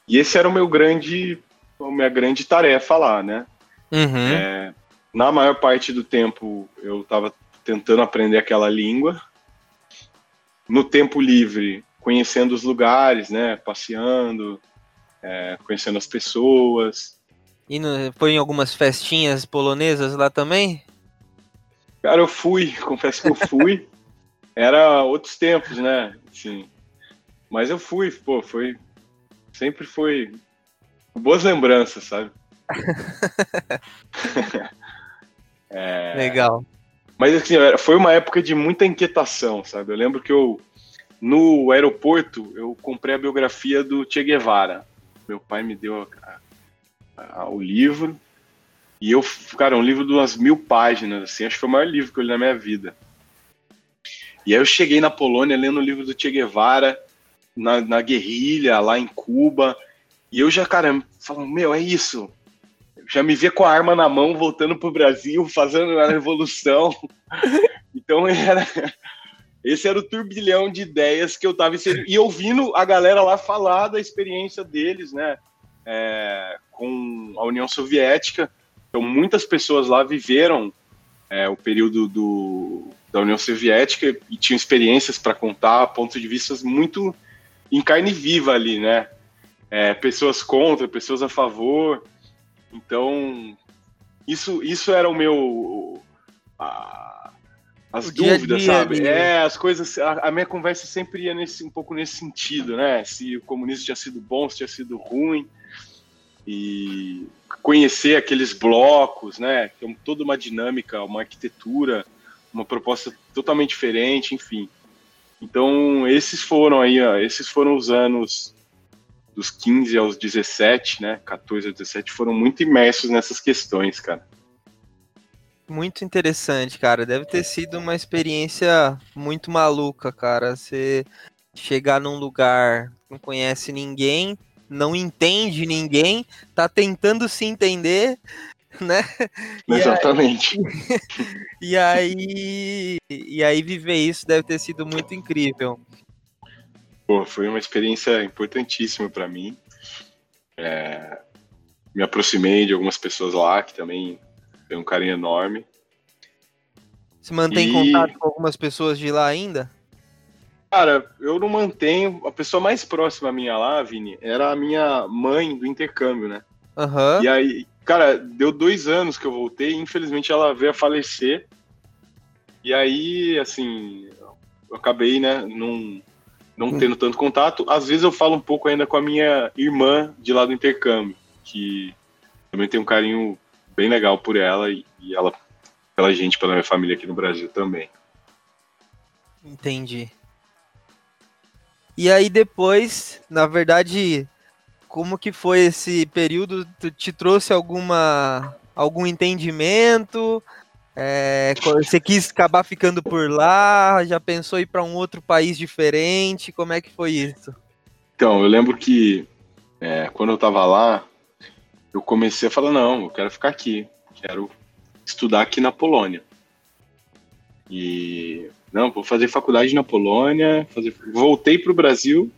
e 0.06 0.18
esse 0.18 0.36
era 0.36 0.48
o 0.48 0.52
meu 0.52 0.68
grande, 0.68 1.38
a 1.80 1.90
minha 1.90 2.08
grande 2.08 2.44
tarefa 2.44 2.96
lá, 2.96 3.22
né? 3.22 3.46
Uhum. 3.90 4.28
É, 4.28 4.74
na 5.16 5.32
maior 5.32 5.54
parte 5.54 5.94
do 5.94 6.04
tempo 6.04 6.68
eu 6.82 7.00
estava 7.00 7.32
tentando 7.64 8.02
aprender 8.02 8.36
aquela 8.36 8.68
língua. 8.68 9.18
No 10.68 10.84
tempo 10.84 11.22
livre, 11.22 11.82
conhecendo 12.00 12.54
os 12.54 12.62
lugares, 12.62 13.30
né? 13.30 13.56
Passeando, 13.56 14.60
é, 15.22 15.56
conhecendo 15.64 15.96
as 15.96 16.06
pessoas. 16.06 17.18
E 17.66 17.78
no, 17.78 18.12
foi 18.12 18.32
em 18.32 18.36
algumas 18.36 18.74
festinhas 18.74 19.46
polonesas 19.46 20.14
lá 20.14 20.28
também? 20.28 20.84
Cara, 22.02 22.20
eu 22.20 22.28
fui, 22.28 22.72
confesso 22.84 23.22
que 23.22 23.30
eu 23.30 23.34
fui. 23.34 23.88
Era 24.54 25.02
outros 25.02 25.38
tempos, 25.38 25.78
né? 25.78 26.14
Assim, 26.30 26.68
mas 27.48 27.70
eu 27.70 27.78
fui, 27.78 28.10
pô, 28.10 28.42
foi. 28.42 28.76
Sempre 29.50 29.86
foi. 29.86 30.30
Boas 31.14 31.42
lembranças, 31.42 32.04
sabe? 32.04 32.30
é... 35.76 36.14
Legal. 36.16 36.64
Mas 37.18 37.34
assim, 37.34 37.54
foi 37.78 37.96
uma 37.96 38.12
época 38.12 38.42
de 38.42 38.54
muita 38.54 38.86
inquietação, 38.86 39.64
sabe? 39.64 39.92
Eu 39.92 39.96
lembro 39.96 40.22
que 40.22 40.32
eu 40.32 40.60
no 41.20 41.70
aeroporto, 41.70 42.52
eu 42.54 42.76
comprei 42.80 43.14
a 43.14 43.18
biografia 43.18 43.82
do 43.82 44.06
Che 44.08 44.22
Guevara. 44.22 44.86
Meu 45.26 45.40
pai 45.40 45.62
me 45.62 45.74
deu 45.74 46.08
a, 46.22 46.38
a, 47.16 47.48
o 47.48 47.60
livro. 47.60 48.18
E 49.00 49.12
eu, 49.12 49.24
cara, 49.56 49.74
é 49.74 49.78
um 49.78 49.82
livro 49.82 50.06
de 50.06 50.12
umas 50.12 50.36
mil 50.36 50.56
páginas, 50.56 51.24
assim, 51.24 51.44
acho 51.44 51.56
que 51.56 51.60
foi 51.60 51.68
o 51.68 51.72
maior 51.72 51.86
livro 51.86 52.12
que 52.12 52.18
eu 52.18 52.22
li 52.22 52.28
na 52.28 52.38
minha 52.38 52.56
vida. 52.56 52.96
E 54.46 54.54
aí 54.54 54.60
eu 54.60 54.64
cheguei 54.64 55.00
na 55.00 55.10
Polônia 55.10 55.56
lendo 55.56 55.78
o 55.78 55.82
livro 55.82 56.04
do 56.04 56.18
Che 56.18 56.30
Guevara, 56.30 56.98
na, 57.54 57.80
na 57.80 58.00
guerrilha, 58.00 58.78
lá 58.78 58.98
em 58.98 59.06
Cuba. 59.06 59.76
E 60.30 60.40
eu 60.40 60.50
já, 60.50 60.64
cara, 60.64 61.02
falando, 61.18 61.50
meu, 61.50 61.74
é 61.74 61.80
isso. 61.80 62.30
Já 63.08 63.22
me 63.22 63.34
via 63.34 63.50
com 63.50 63.64
a 63.64 63.70
arma 63.70 63.94
na 63.94 64.08
mão, 64.08 64.36
voltando 64.36 64.76
pro 64.76 64.90
Brasil, 64.90 65.48
fazendo 65.48 65.98
a 65.98 66.08
revolução. 66.08 66.94
então 67.94 68.26
era 68.26 68.66
esse 69.66 69.88
era 69.88 69.98
o 69.98 70.02
turbilhão 70.02 70.70
de 70.70 70.82
ideias 70.82 71.36
que 71.36 71.44
eu 71.44 71.50
estava 71.50 71.74
inserido. 71.74 72.04
E 72.06 72.16
ouvindo 72.16 72.72
a 72.76 72.84
galera 72.84 73.20
lá 73.20 73.36
falar 73.36 73.88
da 73.88 73.98
experiência 73.98 74.62
deles, 74.62 75.12
né? 75.12 75.36
É, 75.84 76.56
com 76.70 77.34
a 77.36 77.44
União 77.44 77.66
Soviética. 77.66 78.48
Então, 78.88 79.02
muitas 79.02 79.44
pessoas 79.44 79.88
lá 79.88 80.04
viveram 80.04 80.72
é, 81.28 81.48
o 81.48 81.56
período 81.56 82.06
do, 82.06 82.90
da 83.10 83.18
União 83.18 83.36
Soviética 83.36 84.16
e 84.30 84.36
tinham 84.36 84.56
experiências 84.56 85.18
para 85.18 85.34
contar, 85.34 85.88
pontos 85.88 86.20
de 86.22 86.28
vista 86.28 86.54
muito 86.62 87.12
em 87.70 87.82
carne 87.82 88.12
viva 88.12 88.52
ali, 88.52 88.78
né? 88.78 89.08
É, 89.68 89.94
pessoas 89.94 90.44
contra, 90.44 90.86
pessoas 90.86 91.22
a 91.22 91.28
favor. 91.28 92.04
Então, 92.76 93.56
isso, 94.28 94.62
isso 94.62 94.92
era 94.92 95.08
o 95.08 95.14
meu. 95.14 96.02
A, 96.58 97.32
as 97.92 98.08
o 98.08 98.14
dúvidas, 98.14 98.46
dia 98.46 98.56
-dia 98.56 98.66
sabe? 98.66 98.96
Ali. 98.96 99.06
É, 99.06 99.42
as 99.42 99.56
coisas. 99.56 99.96
A, 99.98 100.28
a, 100.28 100.30
minha 100.30 100.46
conversa 100.46 100.86
sempre 100.86 101.24
ia 101.24 101.34
nesse, 101.34 101.64
um 101.64 101.70
pouco 101.70 101.94
nesse 101.94 102.16
sentido, 102.16 102.76
né? 102.76 103.02
Se 103.04 103.36
o 103.36 103.40
comunismo 103.40 103.84
tinha 103.84 103.96
sido 103.96 104.20
bom, 104.20 104.48
se 104.48 104.58
tinha 104.58 104.68
sido 104.68 104.96
ruim. 104.96 105.46
E 106.46 107.26
conhecer 107.62 108.16
aqueles 108.16 108.52
blocos, 108.52 109.38
né? 109.38 109.70
Que 109.78 109.86
é 109.86 109.96
toda 110.04 110.22
uma 110.22 110.38
dinâmica, 110.38 111.02
uma 111.02 111.20
arquitetura, 111.20 112.06
uma 112.52 112.64
proposta 112.64 113.12
totalmente 113.34 113.70
diferente, 113.70 114.34
enfim. 114.34 114.68
Então, 115.40 116.06
esses 116.06 116.42
foram 116.42 116.80
aí, 116.80 117.00
ó, 117.00 117.16
esses 117.16 117.48
foram 117.48 117.76
os 117.76 117.90
anos 117.90 118.54
dos 119.36 119.50
15 119.50 119.96
aos 119.98 120.16
17, 120.16 121.02
né? 121.02 121.20
14 121.24 121.68
a 121.68 121.70
17 121.70 122.10
foram 122.10 122.32
muito 122.32 122.62
imersos 122.62 123.10
nessas 123.10 123.38
questões, 123.38 124.00
cara 124.00 124.26
muito 125.68 126.04
interessante, 126.04 126.78
cara. 126.78 127.04
Deve 127.04 127.24
ter 127.26 127.44
sido 127.44 127.78
uma 127.78 127.94
experiência 127.94 128.98
muito 129.14 129.50
maluca, 129.50 130.12
cara. 130.12 130.54
Você 130.54 131.04
chegar 131.54 132.00
num 132.00 132.16
lugar, 132.16 132.92
não 133.10 133.18
conhece 133.18 133.72
ninguém, 133.72 134.38
não 134.68 134.94
entende 134.94 135.66
ninguém, 135.66 136.24
tá 136.54 136.68
tentando 136.68 137.28
se 137.28 137.44
entender, 137.44 138.18
né? 138.80 139.04
Exatamente. 139.68 140.58
E 141.60 141.76
aí, 141.76 142.14
e 143.10 143.10
aí, 143.10 143.22
e 143.26 143.44
aí 143.44 143.62
viver 143.62 143.96
isso 143.96 144.26
deve 144.26 144.42
ter 144.42 144.58
sido 144.58 144.86
muito 144.86 145.14
incrível. 145.14 145.80
Pô, 147.06 147.24
foi 147.24 147.48
uma 147.48 147.58
experiência 147.58 148.22
importantíssima 148.24 149.08
para 149.08 149.28
mim. 149.28 149.56
É, 150.56 151.18
me 151.94 152.02
aproximei 152.02 152.66
de 152.66 152.72
algumas 152.72 152.98
pessoas 152.98 153.34
lá 153.34 153.62
que 153.62 153.74
também 153.74 154.18
tem 154.68 154.76
um 154.76 154.84
carinho 154.84 155.14
enorme. 155.14 155.64
Se 157.20 157.32
mantém 157.32 157.68
e... 157.68 157.72
contato 157.72 158.18
com 158.18 158.28
algumas 158.28 158.56
pessoas 158.56 158.98
de 158.98 159.10
lá 159.10 159.26
ainda? 159.26 159.70
Cara, 160.70 161.10
eu 161.20 161.38
não 161.38 161.48
mantenho. 161.48 162.20
A 162.26 162.32
pessoa 162.32 162.60
mais 162.60 162.84
próxima 162.84 163.32
minha 163.32 163.56
lá, 163.56 163.82
Vini, 163.82 164.18
era 164.20 164.50
a 164.50 164.56
minha 164.56 165.06
mãe 165.08 165.56
do 165.56 165.66
intercâmbio, 165.66 166.28
né? 166.28 166.42
Uhum. 166.76 167.22
E 167.22 167.28
aí, 167.28 167.66
cara, 167.84 168.18
deu 168.18 168.52
dois 168.52 168.86
anos 168.86 169.16
que 169.16 169.26
eu 169.26 169.32
voltei. 169.32 169.72
Infelizmente, 169.72 170.30
ela 170.30 170.54
veio 170.54 170.72
a 170.72 170.74
falecer. 170.74 171.46
E 172.62 172.74
aí, 172.74 173.38
assim, 173.38 174.10
eu 174.68 174.76
acabei, 174.76 175.20
né, 175.20 175.40
não, 175.46 176.02
não 176.56 176.78
tendo 176.78 176.96
tanto 176.96 177.18
contato. 177.18 177.66
Às 177.68 177.86
vezes 177.86 178.02
eu 178.02 178.10
falo 178.10 178.34
um 178.36 178.40
pouco 178.40 178.68
ainda 178.68 178.86
com 178.86 178.96
a 178.96 179.02
minha 179.02 179.50
irmã 179.56 180.14
de 180.18 180.32
lá 180.32 180.46
do 180.46 180.52
intercâmbio, 180.52 181.16
que 181.44 181.94
também 182.50 182.68
tem 182.68 182.80
um 182.80 182.84
carinho 182.84 183.38
bem 183.76 183.88
legal 183.88 184.18
por 184.18 184.36
ela 184.36 184.70
e, 184.70 184.84
e 184.98 185.14
ela 185.14 185.32
pela 185.94 186.12
gente, 186.12 186.38
pela 186.38 186.52
minha 186.52 186.64
família 186.64 186.96
aqui 186.96 187.06
no 187.06 187.14
Brasil 187.14 187.48
também. 187.48 187.88
Entendi. 189.44 190.10
E 191.96 192.10
aí 192.10 192.28
depois, 192.28 193.22
na 193.30 193.46
verdade, 193.46 194.28
como 194.88 195.18
que 195.18 195.32
foi 195.32 195.60
esse 195.60 196.04
período? 196.06 196.66
Te 196.96 197.12
trouxe 197.12 197.52
alguma 197.52 198.54
algum 198.74 199.06
entendimento? 199.06 200.42
É, 200.98 201.52
você 201.62 202.00
quis 202.00 202.30
acabar 202.30 202.64
ficando 202.64 203.02
por 203.02 203.30
lá? 203.30 204.02
Já 204.06 204.18
pensou 204.18 204.58
ir 204.58 204.64
para 204.64 204.82
um 204.82 204.94
outro 204.94 205.20
país 205.20 205.58
diferente? 205.58 206.50
Como 206.50 206.72
é 206.72 206.80
que 206.80 206.90
foi 206.90 207.12
isso? 207.12 207.54
Então, 208.14 208.40
eu 208.42 208.48
lembro 208.48 208.74
que 208.78 209.28
é, 209.78 210.08
quando 210.12 210.30
eu 210.30 210.36
estava 210.36 210.64
lá, 210.64 211.04
eu 211.92 212.00
comecei 212.00 212.48
a 212.48 212.50
falar, 212.50 212.72
não, 212.72 213.02
eu 213.02 213.10
quero 213.10 213.30
ficar 213.30 213.50
aqui, 213.50 213.86
quero 214.14 214.50
estudar 215.04 215.42
aqui 215.42 215.60
na 215.60 215.70
Polônia. 215.70 216.22
E 217.70 218.50
não, 218.72 218.90
vou 218.90 219.04
fazer 219.04 219.28
faculdade 219.28 219.74
na 219.74 219.84
Polônia, 219.84 220.66
fazer... 220.70 220.94
voltei 221.12 221.58
para 221.58 221.72
o 221.72 221.74
Brasil 221.74 222.30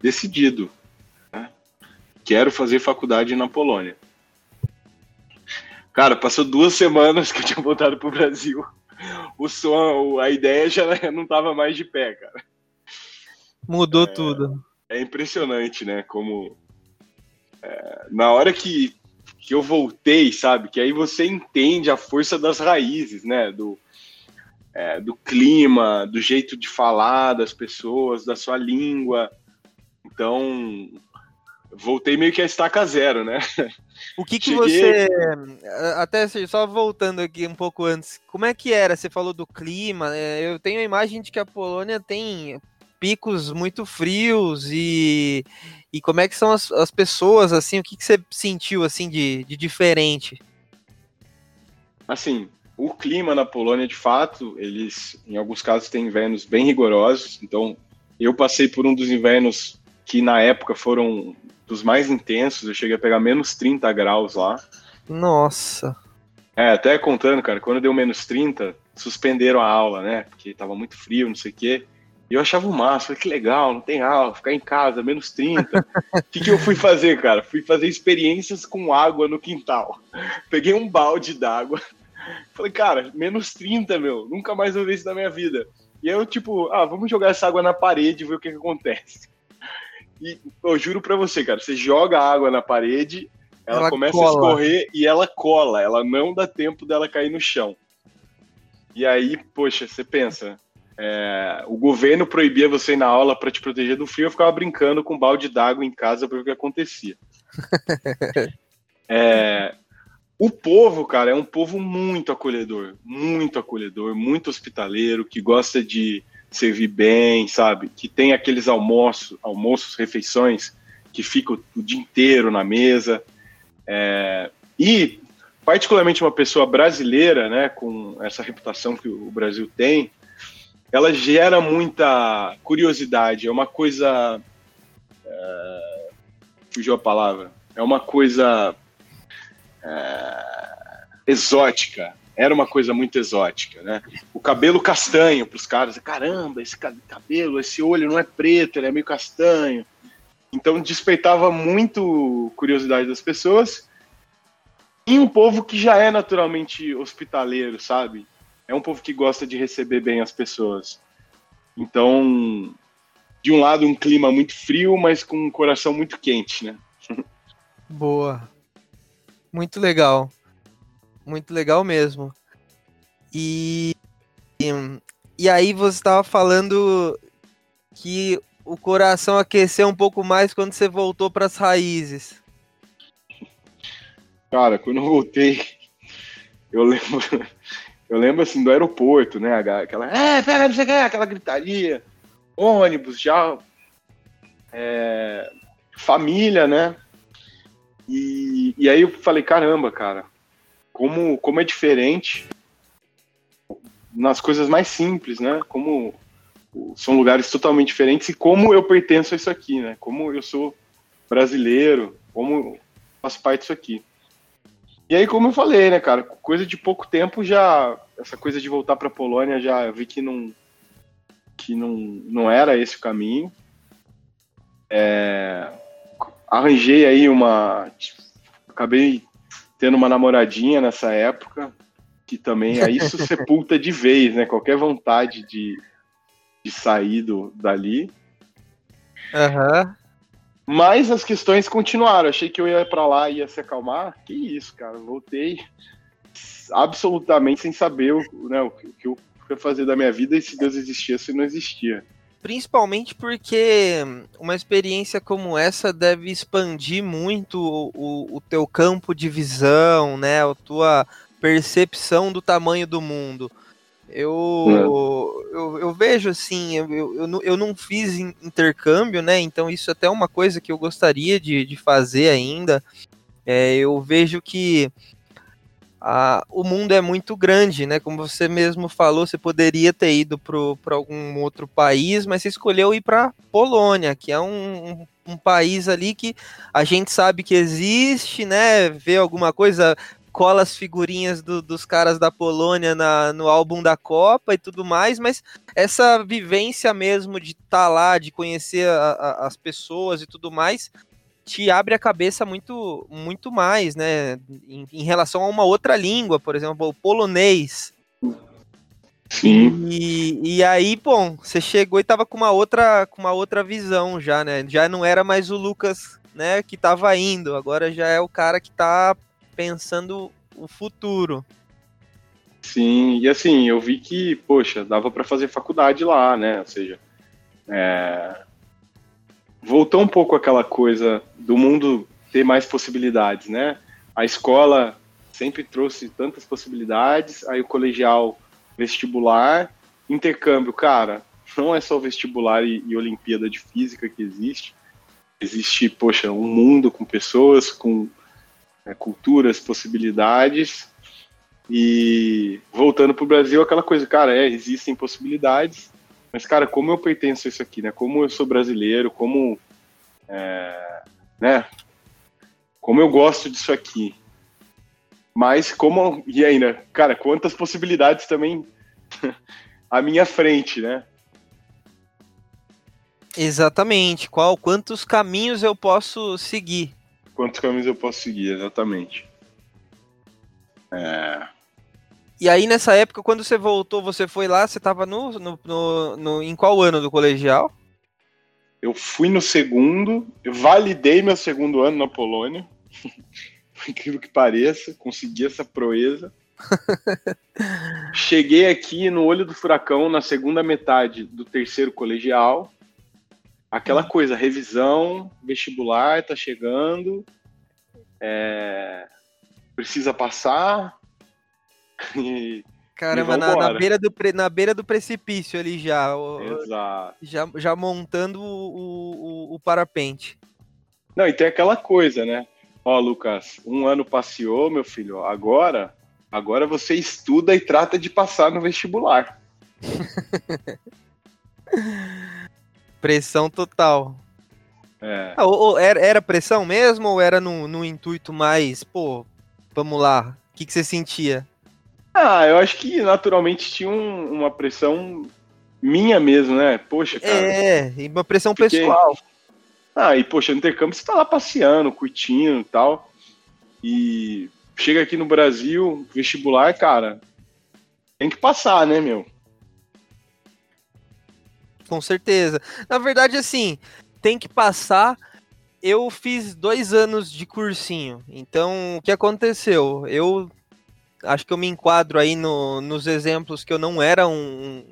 decidido. 0.00 0.70
Né? 1.32 1.50
Quero 2.24 2.52
fazer 2.52 2.78
faculdade 2.78 3.34
na 3.34 3.48
Polônia. 3.48 3.96
Cara, 5.92 6.16
passou 6.16 6.44
duas 6.44 6.74
semanas 6.74 7.32
que 7.32 7.40
eu 7.40 7.44
tinha 7.44 7.62
voltado 7.62 7.96
para 7.96 8.08
o 8.08 8.12
Brasil. 8.12 8.64
O 9.38 9.48
som, 9.48 10.18
a 10.18 10.30
ideia 10.30 10.68
já 10.68 10.84
não 11.10 11.22
estava 11.22 11.54
mais 11.54 11.76
de 11.76 11.84
pé, 11.84 12.14
cara. 12.14 12.44
Mudou 13.66 14.04
é, 14.04 14.06
tudo. 14.06 14.64
É 14.88 15.00
impressionante, 15.00 15.84
né? 15.84 16.02
Como 16.02 16.56
é, 17.62 18.06
na 18.10 18.32
hora 18.32 18.52
que, 18.52 18.94
que 19.38 19.54
eu 19.54 19.62
voltei, 19.62 20.32
sabe? 20.32 20.68
Que 20.68 20.80
aí 20.80 20.92
você 20.92 21.26
entende 21.26 21.90
a 21.90 21.96
força 21.96 22.38
das 22.38 22.58
raízes, 22.58 23.24
né? 23.24 23.50
Do, 23.52 23.78
é, 24.74 25.00
do 25.00 25.14
clima, 25.16 26.06
do 26.06 26.20
jeito 26.20 26.56
de 26.56 26.68
falar 26.68 27.34
das 27.34 27.52
pessoas, 27.52 28.24
da 28.24 28.36
sua 28.36 28.56
língua. 28.56 29.30
Então, 30.04 30.90
voltei 31.72 32.16
meio 32.16 32.32
que 32.32 32.42
a 32.42 32.46
estaca 32.46 32.84
zero, 32.84 33.24
né? 33.24 33.38
O 34.16 34.24
que 34.24 34.38
que 34.38 34.50
Cheguei... 34.50 34.80
você. 34.82 35.08
Até 35.96 36.26
você. 36.26 36.38
Até 36.38 36.46
só 36.46 36.66
voltando 36.66 37.20
aqui 37.20 37.46
um 37.46 37.54
pouco 37.54 37.84
antes, 37.84 38.20
como 38.26 38.44
é 38.44 38.54
que 38.54 38.72
era? 38.72 38.96
Você 38.96 39.10
falou 39.10 39.32
do 39.32 39.46
clima. 39.46 40.10
Né? 40.10 40.40
Eu 40.40 40.58
tenho 40.58 40.80
a 40.80 40.84
imagem 40.84 41.22
de 41.22 41.30
que 41.30 41.38
a 41.38 41.46
Polônia 41.46 42.00
tem 42.00 42.60
picos 42.98 43.50
muito 43.50 43.86
frios 43.86 44.70
e, 44.70 45.44
e 45.90 46.00
como 46.00 46.20
é 46.20 46.28
que 46.28 46.36
são 46.36 46.52
as, 46.52 46.70
as 46.70 46.90
pessoas, 46.90 47.52
assim, 47.52 47.78
o 47.78 47.82
que, 47.82 47.96
que 47.96 48.04
você 48.04 48.20
sentiu, 48.30 48.84
assim, 48.84 49.08
de, 49.08 49.44
de 49.44 49.56
diferente? 49.56 50.38
Assim, 52.06 52.48
o 52.76 52.92
clima 52.92 53.34
na 53.34 53.46
Polônia, 53.46 53.88
de 53.88 53.94
fato, 53.94 54.54
eles, 54.58 55.18
em 55.26 55.36
alguns 55.36 55.62
casos, 55.62 55.88
têm 55.88 56.06
invernos 56.06 56.44
bem 56.44 56.66
rigorosos, 56.66 57.38
então 57.42 57.76
eu 58.18 58.34
passei 58.34 58.68
por 58.68 58.86
um 58.86 58.94
dos 58.94 59.10
invernos 59.10 59.80
que 60.04 60.20
na 60.20 60.40
época 60.40 60.74
foram 60.74 61.34
dos 61.70 61.84
mais 61.84 62.10
intensos, 62.10 62.68
eu 62.68 62.74
cheguei 62.74 62.96
a 62.96 62.98
pegar 62.98 63.20
menos 63.20 63.54
30 63.54 63.92
graus 63.92 64.34
lá. 64.34 64.56
Nossa. 65.08 65.96
É, 66.56 66.72
até 66.72 66.98
contando, 66.98 67.40
cara, 67.42 67.60
quando 67.60 67.80
deu 67.80 67.94
menos 67.94 68.26
30, 68.26 68.74
suspenderam 68.94 69.60
a 69.60 69.68
aula, 69.68 70.02
né? 70.02 70.26
Porque 70.28 70.52
tava 70.52 70.74
muito 70.74 70.96
frio, 70.96 71.28
não 71.28 71.34
sei 71.34 71.52
o 71.52 71.54
quê. 71.54 71.86
E 72.28 72.34
eu 72.34 72.40
achava 72.40 72.66
o 72.66 72.72
máximo, 72.72 73.16
que 73.16 73.28
legal, 73.28 73.72
não 73.72 73.80
tem 73.80 74.02
aula, 74.02 74.34
ficar 74.34 74.52
em 74.52 74.58
casa, 74.58 75.02
menos 75.02 75.30
30. 75.30 75.86
O 76.12 76.22
que, 76.30 76.40
que 76.40 76.50
eu 76.50 76.58
fui 76.58 76.74
fazer, 76.74 77.20
cara? 77.20 77.42
Fui 77.42 77.62
fazer 77.62 77.86
experiências 77.86 78.66
com 78.66 78.92
água 78.92 79.28
no 79.28 79.38
quintal. 79.38 80.00
Peguei 80.50 80.74
um 80.74 80.88
balde 80.88 81.34
d'água. 81.34 81.80
Falei, 82.52 82.72
cara, 82.72 83.12
menos 83.14 83.54
30, 83.54 83.98
meu, 83.98 84.28
nunca 84.28 84.54
mais 84.56 84.74
vou 84.74 84.84
ver 84.84 84.94
isso 84.94 85.06
na 85.06 85.14
minha 85.14 85.30
vida. 85.30 85.66
E 86.02 86.08
aí 86.08 86.16
eu, 86.16 86.26
tipo, 86.26 86.70
ah, 86.72 86.84
vamos 86.84 87.08
jogar 87.08 87.30
essa 87.30 87.46
água 87.46 87.62
na 87.62 87.72
parede 87.72 88.24
e 88.24 88.26
ver 88.26 88.34
o 88.34 88.40
que, 88.40 88.50
que 88.50 88.56
acontece. 88.56 89.28
E 90.20 90.38
eu 90.62 90.78
juro 90.78 91.00
pra 91.00 91.16
você, 91.16 91.44
cara, 91.44 91.60
você 91.60 91.74
joga 91.74 92.20
água 92.20 92.50
na 92.50 92.60
parede, 92.60 93.30
ela, 93.66 93.80
ela 93.80 93.90
começa 93.90 94.12
cola. 94.12 94.28
a 94.28 94.32
escorrer 94.32 94.88
e 94.92 95.06
ela 95.06 95.26
cola, 95.26 95.80
ela 95.80 96.04
não 96.04 96.34
dá 96.34 96.46
tempo 96.46 96.84
dela 96.84 97.08
cair 97.08 97.30
no 97.30 97.40
chão. 97.40 97.76
E 98.94 99.06
aí, 99.06 99.36
poxa, 99.54 99.86
você 99.86 100.04
pensa, 100.04 100.58
é, 100.98 101.64
o 101.66 101.76
governo 101.76 102.26
proibia 102.26 102.68
você 102.68 102.92
ir 102.92 102.96
na 102.96 103.06
aula 103.06 103.34
para 103.34 103.50
te 103.50 103.60
proteger 103.60 103.96
do 103.96 104.06
frio, 104.06 104.26
eu 104.26 104.30
ficava 104.30 104.52
brincando 104.52 105.02
com 105.02 105.14
um 105.14 105.18
balde 105.18 105.48
d'água 105.48 105.84
em 105.84 105.90
casa 105.90 106.28
para 106.28 106.36
ver 106.36 106.42
o 106.42 106.44
que 106.44 106.50
acontecia. 106.50 107.16
é, 109.08 109.74
o 110.38 110.50
povo, 110.50 111.06
cara, 111.06 111.30
é 111.30 111.34
um 111.34 111.44
povo 111.44 111.78
muito 111.78 112.32
acolhedor, 112.32 112.96
muito 113.04 113.58
acolhedor, 113.58 114.14
muito 114.14 114.50
hospitaleiro, 114.50 115.24
que 115.24 115.40
gosta 115.40 115.82
de 115.82 116.22
servir 116.50 116.88
bem, 116.88 117.46
sabe? 117.46 117.88
Que 117.94 118.08
tem 118.08 118.32
aqueles 118.32 118.66
almoços, 118.68 119.38
almoços, 119.42 119.94
refeições 119.94 120.76
que 121.12 121.22
ficam 121.22 121.58
o 121.76 121.82
dia 121.82 121.98
inteiro 121.98 122.50
na 122.50 122.64
mesa. 122.64 123.22
É, 123.86 124.50
e, 124.78 125.20
particularmente, 125.64 126.22
uma 126.22 126.32
pessoa 126.32 126.66
brasileira, 126.66 127.48
né, 127.48 127.68
com 127.68 128.16
essa 128.20 128.42
reputação 128.42 128.96
que 128.96 129.08
o 129.08 129.30
Brasil 129.30 129.70
tem, 129.76 130.10
ela 130.92 131.12
gera 131.12 131.60
muita 131.60 132.56
curiosidade. 132.64 133.46
É 133.46 133.50
uma 133.50 133.66
coisa. 133.66 134.40
É, 135.24 136.08
fugiu 136.70 136.94
a 136.94 136.98
palavra. 136.98 137.52
É 137.76 137.82
uma 137.82 138.00
coisa. 138.00 138.74
É, 139.82 140.50
exótica 141.26 142.12
era 142.40 142.54
uma 142.54 142.66
coisa 142.66 142.94
muito 142.94 143.18
exótica, 143.18 143.82
né? 143.82 144.02
O 144.32 144.40
cabelo 144.40 144.80
castanho 144.80 145.46
para 145.46 145.56
os 145.56 145.66
caras, 145.66 145.98
caramba, 145.98 146.62
esse 146.62 146.74
cabelo, 146.74 147.60
esse 147.60 147.82
olho 147.82 148.08
não 148.08 148.18
é 148.18 148.22
preto, 148.22 148.78
ele 148.78 148.86
é 148.86 148.90
meio 148.90 149.04
castanho. 149.04 149.84
Então 150.50 150.80
despertava 150.80 151.52
muito 151.52 152.50
curiosidade 152.56 153.06
das 153.06 153.20
pessoas. 153.20 153.86
E 155.06 155.18
um 155.18 155.28
povo 155.28 155.62
que 155.62 155.78
já 155.78 155.98
é 155.98 156.10
naturalmente 156.10 156.94
hospitaleiro, 156.94 157.78
sabe? 157.78 158.26
É 158.66 158.74
um 158.74 158.80
povo 158.80 159.02
que 159.02 159.12
gosta 159.12 159.46
de 159.46 159.58
receber 159.58 160.00
bem 160.00 160.22
as 160.22 160.32
pessoas. 160.32 160.98
Então, 161.76 162.74
de 163.42 163.52
um 163.52 163.60
lado 163.60 163.86
um 163.86 163.94
clima 163.94 164.32
muito 164.32 164.56
frio, 164.56 164.96
mas 164.96 165.22
com 165.22 165.36
um 165.36 165.50
coração 165.50 165.92
muito 165.92 166.18
quente, 166.18 166.64
né? 166.64 166.78
Boa. 167.86 168.48
Muito 169.52 169.78
legal 169.78 170.30
muito 171.30 171.54
legal 171.54 171.84
mesmo. 171.84 172.34
E, 173.32 173.94
e 175.38 175.48
aí 175.48 175.72
você 175.72 175.98
estava 175.98 176.24
falando 176.24 177.18
que 177.94 178.38
o 178.64 178.76
coração 178.76 179.38
aqueceu 179.38 179.88
um 179.88 179.94
pouco 179.94 180.22
mais 180.24 180.52
quando 180.52 180.72
você 180.72 180.88
voltou 180.88 181.30
para 181.30 181.46
as 181.46 181.56
raízes. 181.56 182.42
Cara, 184.50 184.78
quando 184.78 184.96
eu 184.96 185.04
voltei, 185.04 185.64
eu 186.72 186.82
lembro, 186.82 187.20
eu 188.08 188.18
lembro 188.18 188.42
assim 188.42 188.64
do 188.64 188.70
aeroporto, 188.70 189.38
né? 189.38 189.54
Aquela, 189.54 190.06
é, 190.06 190.42
pega, 190.42 190.68
não 190.68 190.74
sei 190.74 190.84
o 190.84 190.86
que, 190.86 190.92
aquela 190.92 191.24
gritaria, 191.24 192.02
ônibus, 192.56 193.20
já, 193.20 193.56
é, 194.72 195.50
família, 195.96 196.66
né? 196.66 196.96
E, 198.08 198.74
e 198.76 198.88
aí 198.88 199.02
eu 199.02 199.10
falei, 199.10 199.42
caramba, 199.44 199.92
cara, 199.92 200.24
como, 201.00 201.38
como 201.38 201.62
é 201.62 201.64
diferente 201.64 202.46
nas 204.12 204.38
coisas 204.38 204.68
mais 204.68 204.86
simples, 204.86 205.40
né? 205.40 205.62
Como 205.66 206.12
são 206.94 207.16
lugares 207.16 207.50
totalmente 207.50 207.86
diferentes 207.86 208.28
e 208.28 208.34
como 208.34 208.74
eu 208.74 208.82
pertenço 208.82 209.32
a 209.32 209.36
isso 209.36 209.48
aqui, 209.48 209.80
né? 209.80 209.96
Como 209.98 210.30
eu 210.30 210.42
sou 210.42 210.76
brasileiro, 211.26 212.18
como 212.34 212.78
faço 213.22 213.40
parte 213.40 213.60
disso 213.60 213.72
aqui. 213.72 214.04
E 215.08 215.16
aí, 215.16 215.26
como 215.26 215.48
eu 215.48 215.52
falei, 215.52 215.88
né, 215.88 215.98
cara, 215.98 216.22
coisa 216.22 216.66
de 216.66 216.76
pouco 216.76 217.08
tempo 217.08 217.42
já 217.42 217.98
essa 218.18 218.36
coisa 218.36 218.60
de 218.60 218.68
voltar 218.68 218.94
para 218.96 219.08
Polônia 219.08 219.58
já 219.58 219.90
vi 219.90 220.04
que 220.04 220.20
não 220.20 220.52
que 221.56 221.74
não, 221.74 221.94
não 222.26 222.50
era 222.50 222.76
esse 222.76 222.98
o 222.98 223.00
caminho. 223.00 223.50
É, 224.90 225.66
arranjei 226.46 227.06
aí 227.06 227.26
uma 227.26 227.90
acabei 228.68 229.24
tendo 229.80 229.96
uma 229.96 230.10
namoradinha 230.10 230.80
nessa 230.80 231.10
época, 231.10 231.72
que 232.26 232.36
também 232.36 232.82
aí 232.82 232.98
isso 232.98 233.16
sepulta 233.26 233.78
de 233.78 233.90
vez, 233.90 234.34
né? 234.34 234.44
Qualquer 234.44 234.76
vontade 234.76 235.44
de, 235.44 235.80
de 236.62 236.70
sair 236.70 237.22
do, 237.22 237.50
dali. 237.56 238.10
Uhum. 239.34 239.94
Mas 240.66 241.10
as 241.10 241.24
questões 241.24 241.66
continuaram. 241.66 242.28
Achei 242.28 242.50
que 242.50 242.60
eu 242.60 242.68
ia 242.68 242.84
para 242.84 243.06
lá 243.06 243.30
e 243.30 243.38
ia 243.38 243.48
se 243.48 243.58
acalmar. 243.58 244.14
Que 244.24 244.34
isso, 244.34 244.76
cara. 244.76 244.98
Voltei 244.98 245.58
absolutamente 246.70 247.60
sem 247.60 247.72
saber 247.72 248.12
o, 248.12 248.48
né, 248.48 248.60
o 248.60 248.70
que 248.70 249.08
eu 249.08 249.18
ia 249.48 249.56
fazer 249.56 249.84
da 249.84 249.96
minha 249.96 250.12
vida 250.12 250.36
e 250.36 250.42
se 250.42 250.56
Deus 250.56 250.76
existia, 250.76 251.18
se 251.18 251.32
não 251.32 251.42
existia. 251.42 252.04
Principalmente 252.42 253.14
porque 253.14 253.98
uma 254.38 254.54
experiência 254.54 255.20
como 255.20 255.58
essa 255.58 255.92
deve 255.92 256.30
expandir 256.30 257.04
muito 257.04 257.60
o, 257.94 258.36
o 258.36 258.40
teu 258.40 258.66
campo 258.66 259.14
de 259.14 259.28
visão, 259.28 260.16
né? 260.16 260.42
A 260.42 260.54
tua 260.54 261.06
percepção 261.40 262.32
do 262.32 262.40
tamanho 262.40 262.86
do 262.86 263.00
mundo. 263.00 263.50
Eu, 264.08 264.66
é. 264.68 265.54
eu, 265.54 265.78
eu, 265.80 265.94
vejo 265.94 266.30
assim, 266.30 266.76
eu, 266.76 267.14
eu, 267.14 267.42
eu 267.42 267.56
não 267.56 267.74
fiz 267.74 268.18
intercâmbio, 268.18 269.22
né? 269.22 269.38
Então 269.38 269.70
isso 269.70 269.90
é 269.90 269.92
até 269.92 270.08
uma 270.08 270.26
coisa 270.26 270.60
que 270.60 270.72
eu 270.72 270.78
gostaria 270.78 271.38
de, 271.38 271.64
de 271.64 271.76
fazer 271.76 272.28
ainda. 272.30 272.82
É, 273.46 273.76
eu 273.76 274.00
vejo 274.00 274.42
que 274.42 274.90
o 276.48 276.64
mundo 276.64 276.92
é 276.92 277.00
muito 277.00 277.36
grande, 277.36 277.84
né? 277.84 278.00
Como 278.00 278.16
você 278.16 278.48
mesmo 278.48 278.88
falou, 278.88 279.26
você 279.26 279.36
poderia 279.36 279.92
ter 279.92 280.14
ido 280.14 280.38
para 280.38 280.94
algum 280.94 281.38
outro 281.40 281.68
país, 281.68 282.24
mas 282.24 282.42
você 282.42 282.48
escolheu 282.48 282.94
ir 282.94 283.02
para 283.02 283.34
Polônia, 283.52 284.14
que 284.14 284.32
é 284.32 284.40
um, 284.40 284.46
um, 285.26 285.32
um, 285.32 285.36
país 285.36 285.88
ali 285.88 286.14
que 286.14 286.34
a 286.72 286.84
gente 286.84 287.10
sabe 287.12 287.42
que 287.42 287.54
existe, 287.54 288.46
né? 288.46 288.88
Vê 288.88 289.16
alguma 289.16 289.52
coisa, 289.52 289.94
cola 290.32 290.62
as 290.62 290.74
figurinhas 290.74 291.42
do, 291.42 291.60
dos 291.60 291.84
caras 291.84 292.18
da 292.18 292.30
Polônia 292.30 292.94
na, 292.94 293.32
no 293.34 293.46
álbum 293.46 293.82
da 293.82 293.96
Copa 293.96 294.54
e 294.54 294.58
tudo 294.58 294.82
mais, 294.82 295.18
mas 295.18 295.42
essa 295.76 296.24
vivência 296.24 296.94
mesmo 296.94 297.38
de 297.38 297.50
estar 297.50 297.68
tá 297.68 297.88
lá, 297.88 298.18
de 298.18 298.30
conhecer 298.30 298.88
a, 298.88 299.12
a, 299.12 299.46
as 299.46 299.56
pessoas 299.56 300.22
e 300.22 300.26
tudo 300.26 300.50
mais, 300.50 300.90
te 301.50 301.68
abre 301.68 301.94
a 301.94 301.98
cabeça 301.98 302.46
muito, 302.46 303.04
muito 303.10 303.50
mais, 303.50 303.96
né? 303.96 304.38
Em, 304.68 304.86
em 304.92 305.02
relação 305.02 305.42
a 305.42 305.48
uma 305.48 305.64
outra 305.64 305.96
língua, 305.96 306.38
por 306.38 306.54
exemplo, 306.54 306.86
o 306.88 306.94
polonês. 306.94 307.92
Sim. 309.28 309.88
E, 309.88 310.56
e 310.56 310.64
aí, 310.64 310.94
bom, 310.94 311.36
você 311.42 311.60
chegou 311.60 311.98
e 311.98 312.04
tava 312.04 312.24
com 312.24 312.36
uma 312.36 312.52
outra, 312.52 313.04
com 313.06 313.20
uma 313.20 313.32
outra 313.32 313.64
visão 313.64 314.20
já, 314.20 314.44
né? 314.44 314.64
Já 314.68 314.88
não 314.88 315.04
era 315.04 315.24
mais 315.24 315.50
o 315.50 315.56
Lucas, 315.56 316.20
né, 316.32 316.62
que 316.62 316.76
tava 316.76 317.14
indo, 317.16 317.56
agora 317.56 317.92
já 317.92 318.06
é 318.06 318.20
o 318.20 318.28
cara 318.28 318.60
que 318.60 318.70
tá 318.70 319.16
pensando 319.56 320.30
o 320.56 320.68
futuro. 320.68 321.44
Sim, 322.62 323.18
e 323.18 323.28
assim, 323.28 323.68
eu 323.68 323.80
vi 323.80 323.98
que, 323.98 324.36
poxa, 324.36 324.84
dava 324.84 325.10
para 325.10 325.24
fazer 325.24 325.48
faculdade 325.48 326.04
lá, 326.04 326.36
né? 326.36 326.60
Ou 326.60 326.66
seja, 326.66 326.98
é, 327.68 328.42
voltou 329.62 330.00
um 330.00 330.08
pouco 330.08 330.34
aquela 330.34 330.64
coisa 330.64 331.22
do 331.38 331.56
mundo 331.56 332.08
ter 332.32 332.44
mais 332.44 332.66
possibilidades, 332.66 333.48
né? 333.48 333.78
A 334.14 334.24
escola 334.24 334.98
sempre 335.32 335.64
trouxe 335.64 336.08
tantas 336.08 336.44
possibilidades, 336.44 337.46
aí 337.48 337.60
o 337.60 337.66
colegial 337.66 338.38
vestibular, 338.76 339.72
intercâmbio, 340.08 340.72
cara, 340.72 341.22
não 341.56 341.74
é 341.74 341.80
só 341.80 341.98
vestibular 341.98 342.62
e, 342.64 342.82
e 342.86 342.96
Olimpíada 342.96 343.48
de 343.48 343.58
Física 343.58 344.08
que 344.08 344.22
existe, 344.22 344.74
existe, 345.40 345.88
poxa, 345.88 346.30
um 346.30 346.44
mundo 346.44 346.90
com 346.90 347.04
pessoas, 347.04 347.70
com 347.70 348.08
né, 348.84 348.94
culturas, 348.94 349.58
possibilidades, 349.58 350.88
e 351.68 352.60
voltando 352.72 353.14
para 353.14 353.24
o 353.24 353.28
Brasil, 353.28 353.62
aquela 353.62 353.82
coisa, 353.82 354.06
cara, 354.06 354.36
é, 354.36 354.48
existem 354.48 354.94
possibilidades, 354.94 355.90
mas, 356.32 356.46
cara, 356.46 356.66
como 356.66 356.92
eu 356.92 356.98
pertenço 356.98 357.46
a 357.46 357.50
isso 357.50 357.62
aqui, 357.62 357.82
né? 357.82 357.90
Como 357.90 358.22
eu 358.22 358.30
sou 358.30 358.46
brasileiro, 358.46 359.10
como, 359.10 359.58
é, 360.28 361.02
né? 361.40 361.64
Como 362.80 363.00
eu 363.00 363.08
gosto 363.08 363.50
disso 363.50 363.72
aqui. 363.72 364.14
Mas 365.34 365.72
como, 365.72 366.22
e 366.26 366.44
ainda, 366.44 366.84
cara, 366.92 367.14
quantas 367.14 367.54
possibilidades 367.54 368.26
também 368.26 368.66
à 369.90 370.00
minha 370.00 370.24
frente, 370.24 370.80
né? 370.80 371.04
Exatamente. 373.36 374.28
Qual, 374.28 374.56
quantos 374.56 375.04
caminhos 375.04 375.62
eu 375.62 375.74
posso 375.74 376.36
seguir? 376.38 376.94
Quantos 377.34 377.60
caminhos 377.60 377.86
eu 377.86 377.94
posso 377.94 378.20
seguir, 378.20 378.52
exatamente. 378.54 379.28
É... 380.92 381.48
E 382.40 382.48
aí, 382.48 382.66
nessa 382.66 382.94
época, 382.94 383.22
quando 383.22 383.44
você 383.44 383.58
voltou, 383.58 384.02
você 384.02 384.26
foi 384.26 384.48
lá, 384.48 384.66
você 384.66 384.78
estava 384.78 385.04
no, 385.04 385.32
no, 385.32 385.60
no, 385.62 386.16
no, 386.16 386.42
em 386.42 386.56
qual 386.56 386.80
ano 386.80 387.00
do 387.00 387.10
colegial? 387.10 387.70
Eu 388.80 388.94
fui 388.94 389.28
no 389.28 389.42
segundo, 389.42 390.26
eu 390.42 390.54
validei 390.54 391.20
meu 391.20 391.36
segundo 391.36 391.82
ano 391.82 391.98
na 391.98 392.08
Polônia. 392.08 392.66
incrível 393.88 394.20
que 394.20 394.28
pareça, 394.28 394.94
consegui 394.94 395.46
essa 395.46 395.64
proeza. 395.64 396.32
Cheguei 398.12 398.66
aqui 398.66 399.08
no 399.10 399.24
olho 399.24 399.44
do 399.44 399.54
furacão 399.54 400.08
na 400.08 400.20
segunda 400.20 400.62
metade 400.62 401.24
do 401.24 401.44
terceiro 401.44 401.92
colegial. 401.92 402.72
Aquela 403.70 404.02
coisa, 404.02 404.36
revisão, 404.36 405.30
vestibular, 405.42 406.22
tá 406.24 406.34
chegando, 406.34 407.24
é, 408.20 409.06
precisa 409.76 410.12
passar. 410.12 410.99
E, 412.16 412.64
Caramba, 413.00 413.36
na, 413.38 413.56
na, 413.56 413.72
beira 413.72 413.98
do, 413.98 414.12
na 414.34 414.50
beira 414.50 414.74
do 414.74 414.84
precipício 414.84 415.58
ali 415.58 415.78
já. 415.78 416.14
Exato. 416.62 417.16
Já, 417.22 417.48
já 417.54 417.74
montando 417.74 418.42
o, 418.42 419.54
o, 419.54 419.54
o 419.54 419.58
parapente. 419.58 420.38
Não, 421.16 421.26
e 421.26 421.32
tem 421.32 421.46
aquela 421.46 421.76
coisa, 421.76 422.26
né? 422.26 422.46
Ó, 422.84 423.00
Lucas, 423.00 423.58
um 423.64 423.86
ano 423.86 424.04
passeou, 424.04 424.70
meu 424.70 424.84
filho. 424.84 425.24
Agora, 425.24 425.94
agora 426.30 426.66
você 426.66 426.94
estuda 426.94 427.54
e 427.54 427.60
trata 427.60 427.98
de 427.98 428.10
passar 428.10 428.50
no 428.50 428.60
vestibular. 428.60 429.40
Pressão 433.00 433.48
total. 433.48 434.14
É. 435.00 435.32
Ah, 435.38 435.46
ou, 435.46 435.54
ou, 435.54 435.78
era, 435.78 435.98
era, 435.98 436.20
pressão 436.20 436.66
mesmo 436.66 437.08
ou 437.08 437.18
era 437.18 437.40
no, 437.40 437.66
no 437.66 437.82
intuito 437.82 438.30
mais, 438.30 438.84
pô, 438.84 439.24
vamos 439.74 439.98
lá, 439.98 440.36
o 440.52 440.56
que, 440.56 440.66
que 440.66 440.72
você 440.72 440.84
sentia? 440.84 441.48
Ah, 442.12 442.46
eu 442.46 442.58
acho 442.58 442.76
que 442.78 443.00
naturalmente 443.02 443.70
tinha 443.70 443.88
um, 443.88 444.32
uma 444.32 444.50
pressão 444.50 445.26
minha 445.80 446.18
mesmo, 446.18 446.56
né? 446.56 446.78
Poxa, 446.78 447.20
cara. 447.20 447.34
É, 447.34 447.92
e 447.96 448.08
uma 448.08 448.24
pressão 448.24 448.54
pessoal. 448.54 449.16
Ah, 449.94 450.16
e 450.16 450.24
poxa, 450.24 450.52
no 450.52 450.58
intercâmbio 450.58 450.94
você 450.94 451.04
tá 451.04 451.14
lá 451.14 451.24
passeando, 451.24 451.92
curtindo 451.92 452.60
e 452.60 452.64
tal. 452.64 453.10
E 453.82 454.50
chega 454.76 455.02
aqui 455.02 455.16
no 455.16 455.24
Brasil, 455.24 456.06
vestibular, 456.14 456.72
cara, 456.74 457.20
tem 458.18 458.28
que 458.28 458.36
passar, 458.36 458.86
né, 458.86 459.00
meu? 459.00 459.26
com 461.90 462.00
certeza. 462.00 462.62
Na 462.88 462.98
verdade, 462.98 463.36
assim, 463.36 463.76
tem 464.22 464.38
que 464.38 464.48
passar. 464.48 465.18
Eu 465.82 466.08
fiz 466.08 466.54
dois 466.54 466.94
anos 466.94 467.32
de 467.32 467.44
cursinho. 467.44 468.22
Então, 468.28 468.98
o 468.98 469.02
que 469.02 469.10
aconteceu? 469.10 470.06
Eu 470.06 470.48
acho 471.24 471.46
que 471.46 471.52
eu 471.52 471.58
me 471.58 471.66
enquadro 471.66 472.18
aí 472.18 472.34
no, 472.36 472.80
nos 472.80 473.06
exemplos 473.06 473.64
que 473.64 473.72
eu 473.72 473.78
não 473.78 474.02
era 474.02 474.26
um, 474.26 474.84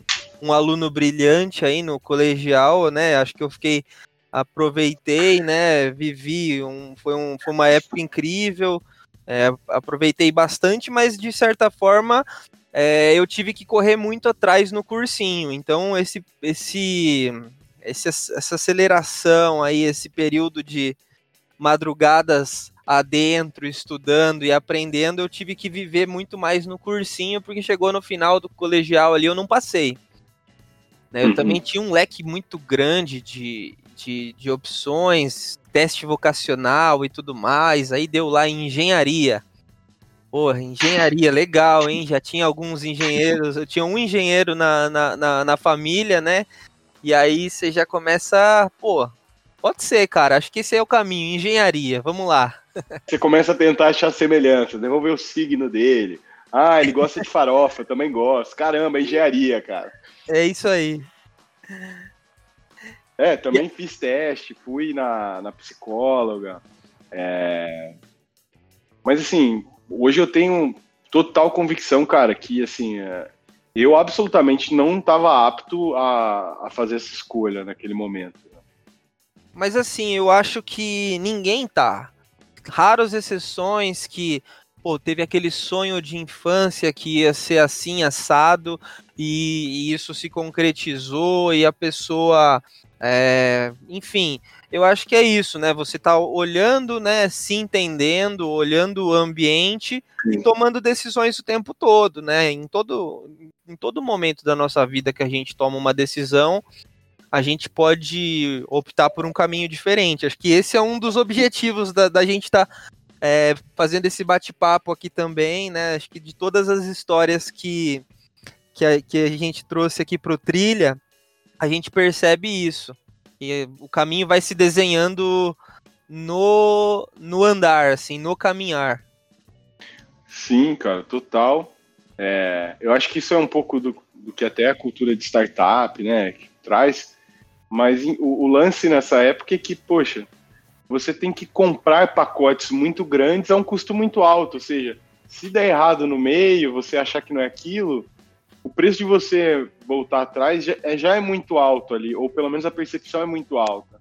um 0.43 0.53
aluno 0.53 0.91
brilhante 0.91 1.65
aí 1.65 1.83
no 1.83 1.99
colegial, 1.99 2.91
né? 2.91 3.17
Acho 3.17 3.35
que 3.35 3.43
eu 3.43 3.51
fiquei 3.51 3.85
aproveitei, 4.31 5.41
né? 5.41 5.91
Vivi, 5.91 6.63
um, 6.63 6.95
foi, 6.97 7.15
um, 7.15 7.37
foi 7.43 7.53
uma 7.53 7.69
época 7.69 8.01
incrível, 8.01 8.83
é, 9.27 9.51
aproveitei 9.69 10.31
bastante, 10.31 10.91
mas 10.91 11.17
de 11.17 11.33
certa 11.33 11.71
forma 11.71 12.25
é, 12.73 13.15
eu 13.15 13.27
tive 13.27 13.53
que 13.53 13.65
correr 13.65 13.97
muito 13.97 14.29
atrás 14.29 14.71
no 14.71 14.85
cursinho. 14.85 15.51
Então, 15.51 15.97
esse, 15.97 16.25
esse, 16.43 17.33
esse, 17.83 18.09
essa 18.09 18.55
aceleração 18.55 19.63
aí, 19.63 19.83
esse 19.83 20.09
período 20.09 20.63
de 20.63 20.97
madrugadas 21.59 22.73
adentro, 22.89 23.67
estudando 23.67 24.47
e 24.47 24.51
aprendendo, 24.51 25.21
eu 25.21 25.29
tive 25.29 25.55
que 25.55 25.69
viver 25.69 26.09
muito 26.09 26.39
mais 26.39 26.65
no 26.65 26.79
cursinho, 26.79 27.39
porque 27.39 27.61
chegou 27.61 27.93
no 27.93 28.01
final 28.01 28.41
do 28.41 28.49
colegial 28.49 29.13
ali, 29.13 29.27
eu 29.27 29.35
não 29.35 29.47
passei. 29.47 29.99
Né? 31.13 31.23
Eu 31.23 31.29
uhum. 31.29 31.35
também 31.35 31.61
tinha 31.61 31.83
um 31.83 31.93
leque 31.93 32.25
muito 32.25 32.59
grande 32.59 33.21
de, 33.21 33.77
de, 33.95 34.35
de 34.39 34.51
opções, 34.51 35.61
teste 35.71 36.07
vocacional 36.07 37.05
e 37.05 37.11
tudo 37.11 37.35
mais, 37.35 37.93
aí 37.93 38.07
deu 38.07 38.27
lá 38.27 38.49
em 38.49 38.69
engenharia. 38.69 39.45
Porra, 40.31 40.63
engenharia, 40.63 41.31
legal, 41.31 41.91
hein? 41.91 42.07
Já 42.07 42.19
tinha 42.19 42.47
alguns 42.47 42.85
engenheiros, 42.85 43.59
eu 43.59 43.67
tinha 43.67 43.85
um 43.85 43.99
engenheiro 43.99 44.55
na, 44.55 44.89
na, 44.89 45.17
na, 45.17 45.45
na 45.45 45.57
família, 45.59 46.23
né? 46.23 46.47
E 47.03 47.13
aí 47.13 47.51
você 47.51 47.71
já 47.71 47.85
começa, 47.85 48.71
pô, 48.81 49.11
pode 49.61 49.85
ser, 49.85 50.07
cara, 50.09 50.39
acho 50.39 50.51
que 50.51 50.61
esse 50.61 50.75
é 50.75 50.81
o 50.81 50.87
caminho, 50.87 51.37
engenharia, 51.37 52.01
vamos 52.01 52.27
lá. 52.27 52.63
Você 53.07 53.19
começa 53.19 53.53
a 53.53 53.55
tentar 53.55 53.89
achar 53.89 54.11
semelhança, 54.11 54.79
devolver 54.79 55.13
o 55.13 55.19
signo 55.19 55.69
dele. 55.69 56.21
Ah, 56.53 56.81
ele 56.81 56.93
gosta 56.93 57.21
de 57.21 57.29
farofa, 57.29 57.85
também 57.85 58.11
gosto. 58.11 58.57
Caramba, 58.57 59.01
engenharia, 59.01 59.61
cara. 59.61 59.93
É 60.29 60.47
isso 60.47 60.67
aí. 60.67 61.03
É, 63.17 63.37
também 63.37 63.67
e... 63.67 63.69
fiz 63.69 63.99
teste, 63.99 64.55
fui 64.55 64.95
na, 64.95 65.43
na 65.43 65.53
psicóloga. 65.53 66.63
É... 67.11 67.95
Mas 69.05 69.21
assim, 69.21 69.65
hoje 69.91 70.21
eu 70.21 70.27
tenho 70.27 70.75
total 71.11 71.51
convicção, 71.51 72.05
cara, 72.07 72.35
que 72.35 72.63
assim, 72.63 73.01
é, 73.01 73.31
eu 73.75 73.97
absolutamente 73.97 74.75
não 74.75 74.99
estava 74.99 75.47
apto 75.47 75.95
a, 75.95 76.67
a 76.67 76.71
fazer 76.71 76.97
essa 76.97 77.13
escolha 77.13 77.65
naquele 77.65 77.95
momento. 77.95 78.41
Mas 79.55 79.75
assim, 79.75 80.15
eu 80.15 80.31
acho 80.31 80.63
que 80.63 81.19
ninguém 81.19 81.67
tá. 81.67 82.13
Raras 82.69 83.13
exceções 83.13 84.07
que 84.07 84.43
pô, 84.83 84.99
teve 84.99 85.23
aquele 85.23 85.51
sonho 85.51 86.01
de 86.01 86.17
infância 86.17 86.93
que 86.93 87.21
ia 87.21 87.35
ser 87.35 87.59
assim 87.59 88.03
assado 88.03 88.81
e, 89.17 89.91
e 89.91 89.93
isso 89.93 90.15
se 90.15 90.29
concretizou 90.29 91.53
e 91.53 91.67
a 91.67 91.73
pessoa 91.73 92.63
é, 93.01 93.73
enfim, 93.89 94.41
eu 94.73 94.85
acho 94.85 95.07
que 95.07 95.15
é 95.15 95.23
isso, 95.23 95.59
né? 95.59 95.73
Você 95.73 95.99
tá 95.99 96.19
olhando, 96.19 96.99
né, 96.99 97.29
se 97.29 97.55
entendendo, 97.55 98.49
olhando 98.49 99.09
o 99.09 99.15
ambiente 99.15 100.03
e 100.27 100.43
tomando 100.43 100.81
decisões 100.81 101.39
o 101.39 101.45
tempo 101.45 101.73
todo, 101.73 102.21
né? 102.21 102.51
Em 102.51 102.67
todo, 102.67 103.31
em 103.69 103.77
todo 103.77 104.03
momento 104.03 104.45
da 104.45 104.57
nossa 104.57 104.85
vida 104.85 105.13
que 105.13 105.23
a 105.23 105.29
gente 105.29 105.57
toma 105.57 105.77
uma 105.77 105.95
decisão, 105.95 106.63
a 107.31 107.43
gente 107.43 107.69
pode 107.69 108.65
optar 108.69 109.11
por 109.11 109.27
um 109.27 109.33
caminho 109.33 109.69
diferente. 109.69 110.27
Acho 110.27 110.39
que 110.39 110.51
esse 110.51 110.77
é 110.77 110.81
um 110.81 110.99
dos 110.99 111.17
objetivos 111.17 111.93
da, 111.93 112.09
da 112.09 112.25
gente 112.25 112.45
estar 112.45 112.67
tá, 112.67 112.77
é, 113.21 113.55
fazendo 113.75 114.07
esse 114.07 114.25
bate-papo 114.25 114.91
aqui 114.93 115.11
também, 115.11 115.71
né? 115.71 115.95
Acho 115.95 116.09
que 116.09 116.21
de 116.21 116.35
todas 116.35 116.69
as 116.69 116.85
histórias 116.85 117.51
que, 117.51 118.03
que, 118.73 118.85
a, 118.85 119.01
que 119.01 119.19
a 119.19 119.29
gente 119.29 119.65
trouxe 119.65 120.03
aqui 120.03 120.17
para 120.17 120.33
o 120.33 120.39
Trilha, 120.39 120.99
a 121.59 121.69
gente 121.69 121.91
percebe 121.91 122.49
isso. 122.49 122.97
E 123.41 123.69
o 123.79 123.89
caminho 123.89 124.27
vai 124.27 124.41
se 124.41 124.55
desenhando 124.55 125.57
no, 126.09 127.09
no 127.19 127.45
andar, 127.45 127.93
assim, 127.93 128.19
no 128.19 128.35
caminhar. 128.35 129.05
Sim, 130.27 130.75
cara, 130.75 131.03
total. 131.03 131.73
É, 132.17 132.77
eu 132.81 132.93
acho 132.93 133.09
que 133.11 133.19
isso 133.19 133.35
é 133.35 133.37
um 133.39 133.47
pouco 133.47 133.79
do, 133.79 133.97
do, 134.15 134.33
que 134.33 134.45
até 134.45 134.69
a 134.69 134.75
cultura 134.75 135.15
de 135.15 135.25
startup, 135.25 136.03
né, 136.03 136.35
traz. 136.63 137.17
Mas 137.69 138.05
o, 138.05 138.45
o 138.45 138.47
lance 138.47 138.89
nessa 138.89 139.23
época 139.23 139.55
é 139.55 139.59
que, 139.59 139.75
poxa, 139.75 140.27
você 140.89 141.13
tem 141.13 141.33
que 141.33 141.45
comprar 141.45 142.15
pacotes 142.15 142.71
muito 142.71 143.05
grandes 143.05 143.51
a 143.51 143.57
um 143.57 143.63
custo 143.63 143.93
muito 143.93 144.23
alto. 144.23 144.55
Ou 144.55 144.61
seja, 144.61 144.99
se 145.27 145.51
der 145.51 145.69
errado 145.69 146.07
no 146.07 146.19
meio, 146.19 146.73
você 146.73 146.97
achar 146.97 147.21
que 147.21 147.35
não 147.35 147.43
é 147.43 147.47
aquilo, 147.47 148.07
o 148.65 148.71
preço 148.71 148.99
de 148.99 149.05
você 149.05 149.69
voltar 149.87 150.23
atrás 150.23 150.65
já 150.65 150.77
é, 150.83 150.97
já 150.97 151.17
é 151.17 151.21
muito 151.21 151.59
alto 151.59 151.95
ali, 151.95 152.15
ou 152.15 152.29
pelo 152.29 152.51
menos 152.51 152.67
a 152.67 152.71
percepção 152.71 153.23
é 153.23 153.27
muito 153.27 153.59
alta. 153.59 153.99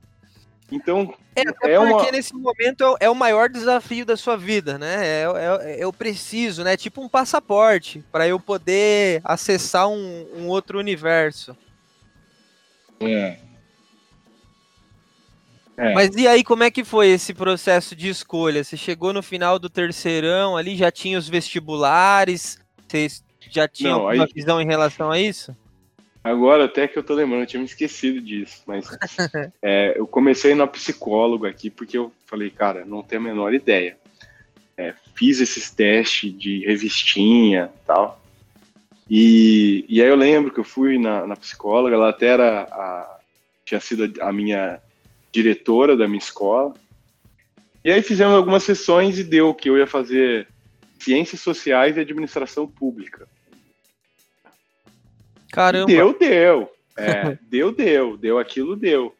Então, 0.70 1.14
é, 1.34 1.48
até 1.48 1.74
é 1.74 1.78
porque 1.80 1.94
uma... 1.94 2.12
nesse 2.12 2.34
momento 2.34 2.98
é 3.00 3.10
o 3.10 3.16
maior 3.16 3.50
desafio 3.50 4.06
da 4.06 4.18
sua 4.18 4.36
vida, 4.36 4.78
né? 4.78 4.98
É, 5.00 5.26
é, 5.62 5.84
eu 5.84 5.94
preciso, 5.94 6.62
né? 6.64 6.76
Tipo 6.76 7.02
um 7.02 7.08
passaporte 7.08 8.04
para 8.12 8.28
eu 8.28 8.38
poder 8.38 9.22
acessar 9.24 9.88
um, 9.88 10.28
um 10.36 10.48
outro 10.48 10.78
universo. 10.78 11.56
É. 13.00 13.38
É. 15.78 15.94
Mas 15.94 16.16
e 16.16 16.28
aí, 16.28 16.44
como 16.44 16.64
é 16.64 16.72
que 16.72 16.84
foi 16.84 17.10
esse 17.10 17.36
processo 17.36 17.96
de 17.96 18.10
escolha? 18.10 18.64
Você 18.64 18.76
chegou 18.76 19.14
no 19.14 19.22
final 19.22 19.60
do 19.60 19.70
terceirão 19.70 20.58
ali, 20.58 20.76
já 20.76 20.92
tinha 20.92 21.20
os 21.20 21.30
vestibulares? 21.30 22.60
Você 22.88 23.08
já 23.52 23.68
tinha 23.68 23.92
Não, 23.92 24.08
alguma 24.08 24.24
aí... 24.24 24.34
visão 24.34 24.60
em 24.60 24.66
relação 24.66 25.12
a 25.12 25.20
isso? 25.20 25.56
Agora 26.24 26.66
até 26.66 26.88
que 26.88 26.98
eu 26.98 27.04
tô 27.04 27.14
lembrando, 27.14 27.44
eu 27.44 27.48
tinha 27.48 27.60
me 27.60 27.68
esquecido 27.68 28.20
disso, 28.20 28.64
mas 28.66 28.86
é, 29.62 29.94
eu 29.96 30.08
comecei 30.08 30.56
na 30.56 30.66
psicóloga 30.68 31.48
aqui 31.48 31.70
porque 31.70 31.98
eu 31.98 32.12
falei, 32.26 32.50
cara, 32.50 32.84
não 32.84 33.04
tenho 33.04 33.22
a 33.22 33.26
menor 33.26 33.54
ideia. 33.54 33.98
É, 34.76 34.94
fiz 35.16 35.40
esses 35.40 35.70
testes 35.70 36.38
de 36.38 36.66
revistinha 36.66 37.70
tal. 37.86 38.22
E, 39.10 39.86
e 39.88 40.02
aí 40.02 40.10
eu 40.10 40.16
lembro 40.16 40.52
que 40.52 40.60
eu 40.60 40.64
fui 40.64 40.98
na, 40.98 41.26
na 41.26 41.36
psicóloga, 41.36 41.96
ela 41.96 42.10
até 42.10 42.28
era 42.28 42.64
a, 42.64 43.20
tinha 43.64 43.80
sido 43.80 44.22
a 44.22 44.34
minha 44.34 44.82
diretora 45.38 45.96
da 45.96 46.08
minha 46.08 46.18
escola. 46.18 46.74
E 47.84 47.92
aí 47.92 48.02
fizemos 48.02 48.34
algumas 48.34 48.64
sessões 48.64 49.20
e 49.20 49.24
deu 49.24 49.54
que 49.54 49.70
eu 49.70 49.78
ia 49.78 49.86
fazer 49.86 50.48
ciências 50.98 51.42
sociais 51.42 51.96
e 51.96 52.00
administração 52.00 52.68
pública. 52.68 53.28
Caramba. 55.52 55.86
Deu, 55.86 56.18
deu. 56.18 56.72
É, 56.98 57.38
deu, 57.48 57.72
deu. 57.72 58.18
Deu 58.18 58.40
aquilo, 58.40 58.76
deu. 58.76 59.16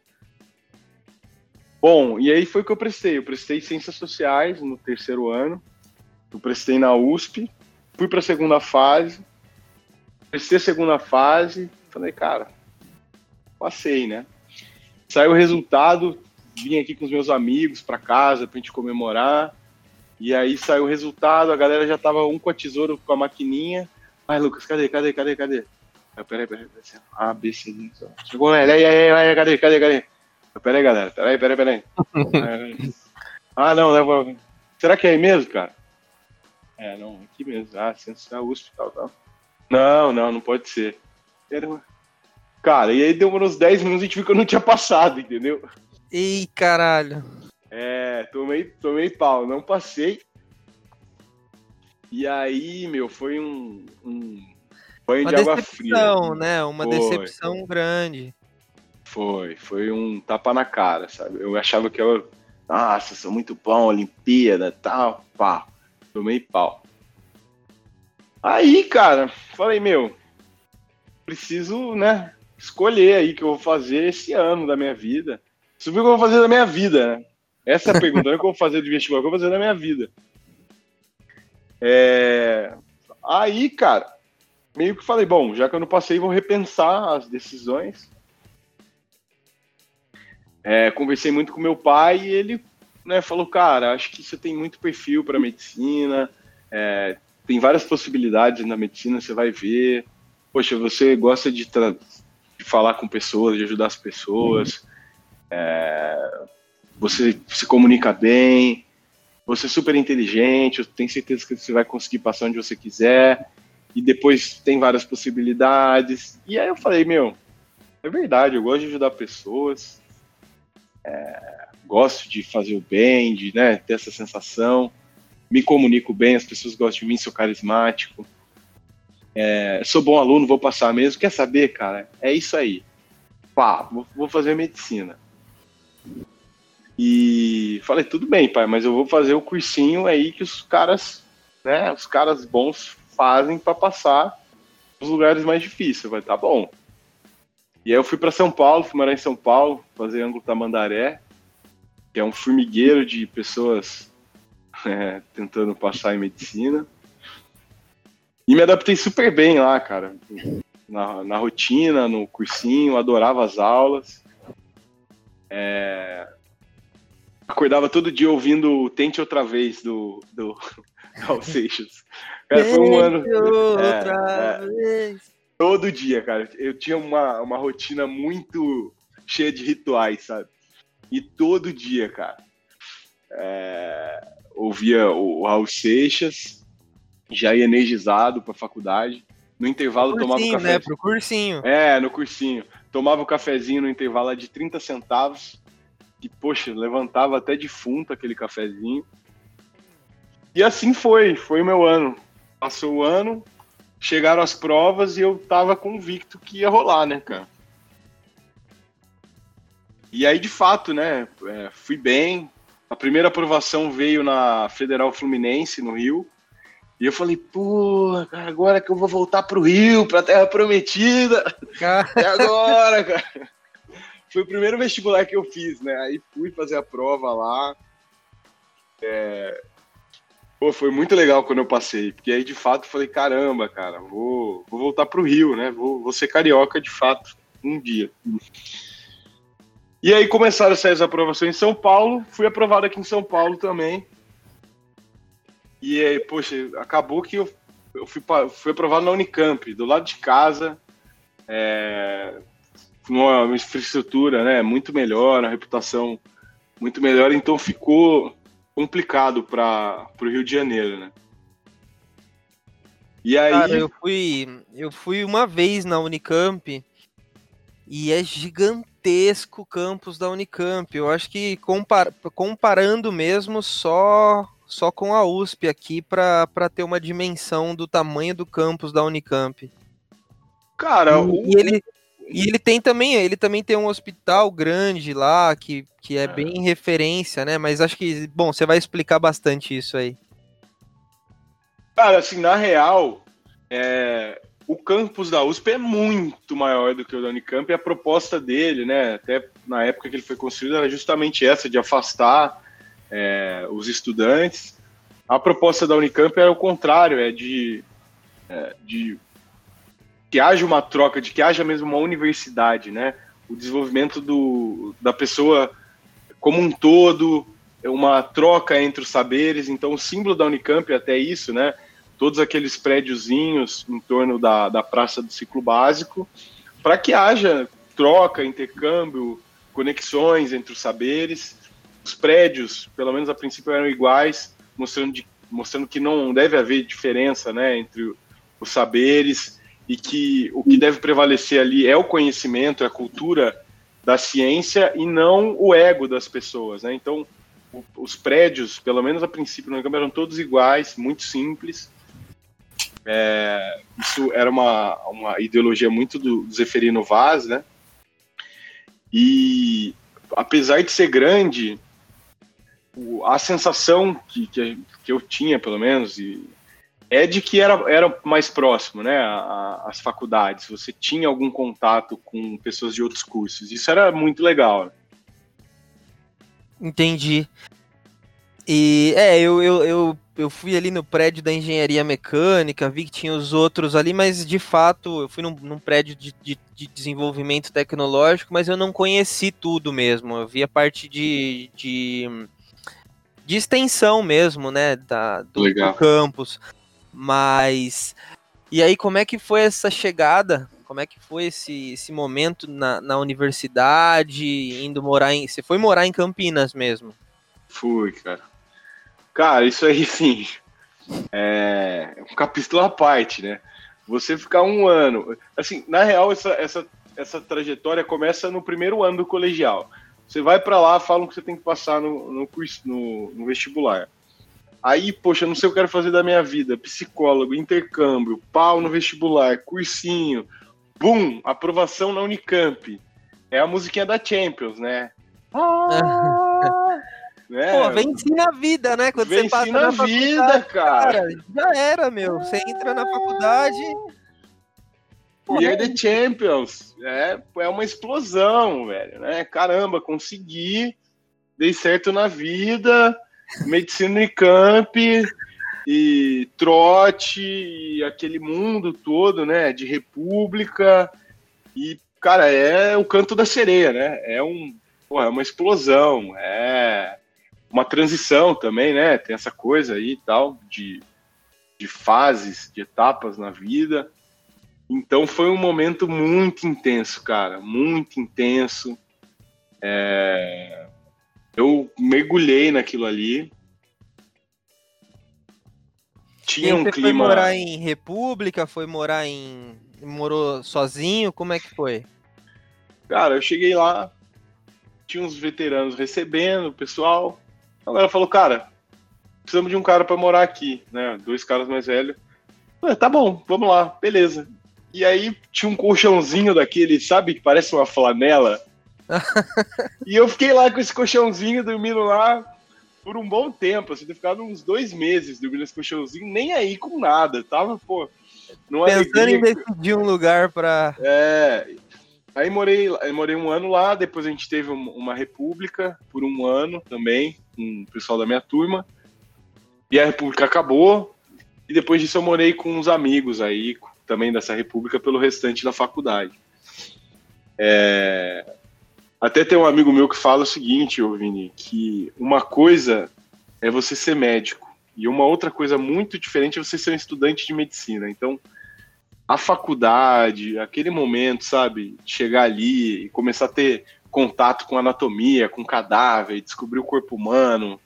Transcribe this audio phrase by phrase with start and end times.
[1.80, 3.18] Bom, e aí foi que eu prestei.
[3.18, 5.62] Eu prestei ciências sociais no terceiro ano.
[6.34, 7.50] Eu prestei na USP.
[7.94, 9.20] Fui para a segunda fase.
[10.32, 11.70] Prestei a segunda fase.
[11.90, 12.48] Falei, cara,
[13.60, 14.26] passei, né?
[15.08, 16.20] Saiu o resultado.
[16.56, 19.54] Vim aqui com os meus amigos para casa pra gente comemorar.
[20.20, 21.52] E aí saiu o resultado.
[21.52, 23.88] A galera já tava um com a tesoura, com a maquininha.
[24.28, 25.64] Ai, Lucas, cadê, cadê, cadê, cadê?
[26.28, 27.02] Peraí, peraí, peraí.
[27.14, 27.92] A, B, C, D.
[28.26, 30.04] Chegou, aí, aí, aí, aí, cadê, cadê, cadê?
[30.62, 31.12] Peraí, galera.
[31.12, 31.84] Peraí, peraí, peraí.
[33.56, 34.36] ah, não, leva.
[34.80, 35.76] Será que é aí mesmo, cara?
[36.78, 37.80] É, não, aqui mesmo.
[37.80, 39.12] Ah, centro da USP, tal, tal.
[39.70, 40.98] Não, não, não pode ser.
[42.62, 44.62] Cara, e aí demorou uns 10 minutos e a gente viu que eu não tinha
[44.62, 45.62] passado, entendeu?
[46.12, 47.24] Ih, caralho.
[47.70, 50.22] É, tomei, tomei pau, não passei.
[52.12, 54.42] E aí, meu, foi um, um
[55.06, 56.16] banho uma de água fria.
[56.36, 56.64] né?
[56.64, 56.98] Uma foi.
[56.98, 58.34] decepção grande.
[59.04, 61.42] Foi, foi um tapa na cara, sabe?
[61.42, 62.30] Eu achava que eu,
[62.68, 65.68] nossa, sou muito bom, Olimpíada, tal, pá,
[66.14, 66.84] tomei pau.
[68.42, 70.16] Aí, cara, falei, meu,
[71.26, 75.42] preciso, né, escolher aí que eu vou fazer esse ano da minha vida.
[75.80, 77.26] Viu o que eu vou fazer da minha vida, né?
[77.66, 79.28] Essa é a pergunta, não é o que eu vou fazer de vestibular, o que
[79.28, 80.10] eu vou fazer da minha vida.
[81.80, 82.74] É...
[83.24, 84.08] Aí, cara,
[84.76, 88.10] meio que falei, bom, já que eu não passei, vou repensar as decisões.
[90.64, 92.64] É, conversei muito com meu pai e ele
[93.06, 96.30] né, falou, cara, acho que você tem muito perfil para medicina,
[96.70, 100.06] é, tem várias possibilidades na medicina, você vai ver.
[100.52, 101.66] Poxa, você gosta de
[102.68, 104.86] falar com pessoas, de ajudar as pessoas,
[105.50, 106.46] é,
[107.00, 108.86] você se comunica bem,
[109.46, 113.50] você é super inteligente, eu tenho certeza que você vai conseguir passar onde você quiser
[113.96, 116.40] e depois tem várias possibilidades.
[116.46, 117.36] E aí eu falei, meu,
[118.04, 120.02] é verdade, eu gosto de ajudar pessoas,
[121.04, 124.92] é, gosto de fazer o bem, de né, ter essa sensação,
[125.50, 128.28] me comunico bem, as pessoas gostam de mim, sou carismático,
[129.40, 131.20] é, sou bom aluno, vou passar mesmo.
[131.20, 132.10] Quer saber, cara?
[132.20, 132.84] É isso aí.
[133.54, 135.20] Pá, vou, fazer medicina.
[136.98, 141.24] E falei, tudo bem, pai, mas eu vou fazer o cursinho aí que os caras,
[141.64, 144.36] né, os caras bons fazem para passar
[145.00, 146.68] os lugares mais difíceis, vai tá bom.
[147.86, 151.22] E aí eu fui para São Paulo, fui morar em São Paulo, fazer ângulo Tamandaré,
[152.12, 154.12] que é um formigueiro de pessoas
[154.84, 156.88] é, tentando passar em medicina.
[158.48, 160.16] E me adaptei super bem lá, cara.
[160.88, 164.24] Na, na rotina, no cursinho, adorava as aulas.
[165.50, 166.28] É...
[167.46, 170.58] Acordava todo dia ouvindo Tente Outra Vez do, do
[171.16, 172.06] Raul Seixas.
[172.48, 173.26] Cara, foi um ano.
[173.82, 175.16] É, é,
[175.58, 176.50] todo dia, cara.
[176.58, 178.94] Eu tinha uma, uma rotina muito
[179.26, 180.48] cheia de rituais, sabe?
[181.12, 182.38] E todo dia, cara.
[183.32, 186.57] É, ouvia o, o Raul Seixas,
[187.30, 189.26] já ia energizado pra faculdade.
[189.60, 190.74] No intervalo cursinho, tomava um café.
[190.74, 190.80] Né?
[190.80, 191.62] Pro cursinho.
[191.66, 192.64] É, no cursinho.
[192.92, 195.60] Tomava o um cafezinho no intervalo de 30 centavos.
[196.22, 199.06] E, poxa, levantava até defunto aquele cafezinho.
[200.56, 202.16] E assim foi, foi o meu ano.
[202.60, 203.44] Passou o ano,
[204.00, 207.48] chegaram as provas e eu tava convicto que ia rolar, né, cara?
[210.12, 212.50] E aí, de fato, né, é, fui bem.
[212.90, 216.28] A primeira aprovação veio na Federal Fluminense, no Rio.
[217.00, 221.44] E eu falei, pô, cara, agora que eu vou voltar pro Rio, pra Terra Prometida.
[222.16, 223.50] É agora, cara.
[224.32, 225.96] Foi o primeiro vestibular que eu fiz, né?
[226.02, 227.76] Aí fui fazer a prova lá.
[229.02, 229.62] É,
[230.60, 234.66] Pô, foi muito legal quando eu passei, porque aí de fato falei, caramba, cara, vou,
[234.68, 235.72] vou voltar pro Rio, né?
[235.72, 238.10] Vou, vou ser carioca de fato um dia.
[240.02, 243.22] E aí começaram a sair as aprovações em São Paulo, fui aprovado aqui em São
[243.22, 244.08] Paulo também.
[245.82, 247.52] E aí, poxa, acabou que eu,
[247.94, 250.78] eu fui, fui aprovado na Unicamp, do lado de casa,
[251.48, 252.36] é,
[253.10, 256.20] uma infraestrutura né, muito melhor, a reputação
[256.80, 258.36] muito melhor, então ficou
[258.76, 261.12] complicado para o Rio de Janeiro, né?
[263.24, 263.52] E aí.
[263.52, 266.84] Cara, eu fui, eu fui uma vez na Unicamp
[267.88, 270.96] e é gigantesco o campus da Unicamp.
[270.96, 277.00] Eu acho que compar, comparando mesmo só só com a USP aqui para ter uma
[277.00, 279.72] dimensão do tamanho do campus da Unicamp.
[280.78, 281.44] Cara, e, o...
[281.46, 281.84] e ele
[282.30, 286.28] e ele tem também, ele também tem um hospital grande lá, que, que é, é,
[286.28, 287.58] bem referência, né?
[287.58, 290.16] Mas acho que, bom, você vai explicar bastante isso aí.
[291.96, 293.24] Cara, assim, na real,
[293.70, 297.80] é, o campus da USP é muito maior do que o da Unicamp e a
[297.80, 302.62] proposta dele, né, até na época que ele foi construído, era justamente essa, de afastar
[303.12, 304.78] é, os estudantes.
[305.28, 307.84] A proposta da Unicamp era o contrário, é de,
[308.50, 309.18] é, de
[310.30, 313.14] que haja uma troca, de que haja mesmo uma universidade, né?
[313.50, 315.72] O desenvolvimento do, da pessoa
[316.40, 317.46] como um todo,
[317.84, 319.70] uma troca entre os saberes.
[319.70, 321.74] Então, o símbolo da Unicamp é até isso, né?
[322.18, 326.28] Todos aqueles prédiozinhos em torno da, da Praça do Ciclo Básico,
[326.82, 329.42] para que haja troca, intercâmbio,
[329.74, 331.58] conexões entre os saberes.
[332.08, 336.86] Os prédios, pelo menos a princípio, eram iguais, mostrando, de, mostrando que não deve haver
[336.86, 338.14] diferença né, entre
[338.62, 343.62] os saberes e que o que deve prevalecer ali é o conhecimento, é a cultura
[344.06, 346.94] da ciência e não o ego das pessoas, né?
[346.94, 347.28] Então,
[347.74, 351.92] o, os prédios, pelo menos a princípio no eram todos iguais, muito simples.
[353.06, 357.66] É, isso era uma, uma ideologia muito do, do Zeferino Vaz, né?
[359.12, 359.94] E
[360.38, 361.78] apesar de ser grande,
[363.26, 366.48] a sensação que, que, que eu tinha, pelo menos, e
[367.10, 369.18] é de que era, era mais próximo, né,
[369.86, 370.68] as faculdades.
[370.68, 373.72] Você tinha algum contato com pessoas de outros cursos.
[373.72, 374.92] Isso era muito legal.
[376.80, 377.48] Entendi.
[378.68, 383.12] E é, eu, eu, eu, eu fui ali no prédio da engenharia mecânica, vi que
[383.12, 386.88] tinha os outros ali, mas de fato eu fui num, num prédio de, de, de,
[386.88, 390.36] desenvolvimento tecnológico, mas eu não conheci tudo mesmo.
[390.36, 392.48] Eu vi a parte de, de,
[393.48, 396.60] de extensão mesmo, né, da, do, do campus.
[397.14, 398.14] Mas.
[398.70, 400.70] E aí, como é que foi essa chegada?
[400.84, 405.48] Como é que foi esse, esse momento na, na universidade, indo morar em.
[405.48, 407.16] Você foi morar em Campinas mesmo?
[407.70, 408.42] Fui, cara.
[409.34, 410.46] Cara, isso aí sim.
[411.32, 413.62] É um capítulo à parte, né?
[414.06, 415.38] Você ficar um ano.
[415.56, 416.86] Assim, na real, essa, essa,
[417.16, 419.90] essa trajetória começa no primeiro ano do colegial.
[420.28, 422.50] Você vai para lá, falam que você tem que passar no, no,
[422.86, 424.10] no, no vestibular.
[424.84, 426.78] Aí, poxa, não sei o que eu quero fazer da minha vida.
[426.78, 430.48] Psicólogo, intercâmbio, pau no vestibular, cursinho.
[431.00, 431.42] Bum!
[431.44, 433.00] Aprovação na Unicamp.
[433.50, 435.12] É a musiquinha da Champions, né?
[435.54, 437.00] Ah,
[437.50, 437.72] né?
[437.72, 439.12] Pô, venci na vida, né?
[439.12, 441.14] Quando venci você passa na, na vida, cara.
[441.14, 441.28] cara.
[441.56, 442.40] Já era, meu.
[442.40, 443.82] Você entra na faculdade.
[445.60, 446.96] E é The Champions.
[447.04, 449.20] É, é uma explosão, velho.
[449.20, 449.46] Né?
[449.46, 450.96] Caramba, consegui.
[451.58, 453.18] Dei certo na vida
[453.66, 454.96] medicina em camp
[455.88, 461.10] e trote e aquele mundo todo, né, de república
[461.76, 464.20] e cara, é o canto da sereia, né?
[464.26, 464.76] É um,
[465.12, 467.18] é uma explosão, é
[467.72, 469.18] uma transição também, né?
[469.18, 471.02] Tem essa coisa aí e tal de
[471.80, 474.12] de fases, de etapas na vida.
[474.90, 478.98] Então foi um momento muito intenso, cara, muito intenso.
[479.82, 480.88] É,
[481.56, 483.52] eu mergulhei naquilo ali.
[486.46, 487.10] Tinha um clima.
[487.10, 488.66] Foi morar em República?
[488.66, 489.76] Foi morar em.
[490.02, 491.34] Morou sozinho?
[491.34, 492.06] Como é que foi?
[493.10, 494.12] Cara, eu cheguei lá,
[495.08, 497.40] tinha uns veteranos recebendo o pessoal.
[497.86, 498.70] A galera falou, cara,
[499.42, 501.18] precisamos de um cara para morar aqui, né?
[501.26, 502.18] Dois caras mais velhos.
[502.82, 504.48] Falei, tá bom, vamos lá, beleza.
[504.94, 508.60] E aí tinha um colchãozinho daquele, sabe, que parece uma flanela
[510.06, 512.44] e eu fiquei lá com esse colchãozinho, dormindo lá
[513.04, 516.78] por um bom tempo, assim, ter ficado uns dois meses dormindo nesse colchãozinho, nem aí
[516.78, 518.10] com nada, tava, pô.
[518.70, 520.96] Pensando em decidir um lugar pra.
[521.00, 521.76] É.
[522.36, 526.82] Aí morei, morei um ano lá, depois a gente teve uma república por um ano
[526.88, 528.86] também, com o pessoal da minha turma.
[529.90, 531.16] E a república acabou,
[531.68, 533.76] e depois disso eu morei com uns amigos aí,
[534.08, 536.32] também dessa república, pelo restante da faculdade.
[537.58, 538.46] É,
[539.20, 543.12] Até tem um amigo meu que fala o seguinte, Vini, que uma coisa
[543.62, 547.46] é você ser médico e uma outra coisa muito diferente é você ser um estudante
[547.46, 548.10] de medicina.
[548.10, 548.40] Então,
[549.28, 555.66] a faculdade, aquele momento, sabe, chegar ali e começar a ter contato com anatomia, com
[555.66, 557.80] cadáver, descobrir o corpo humano,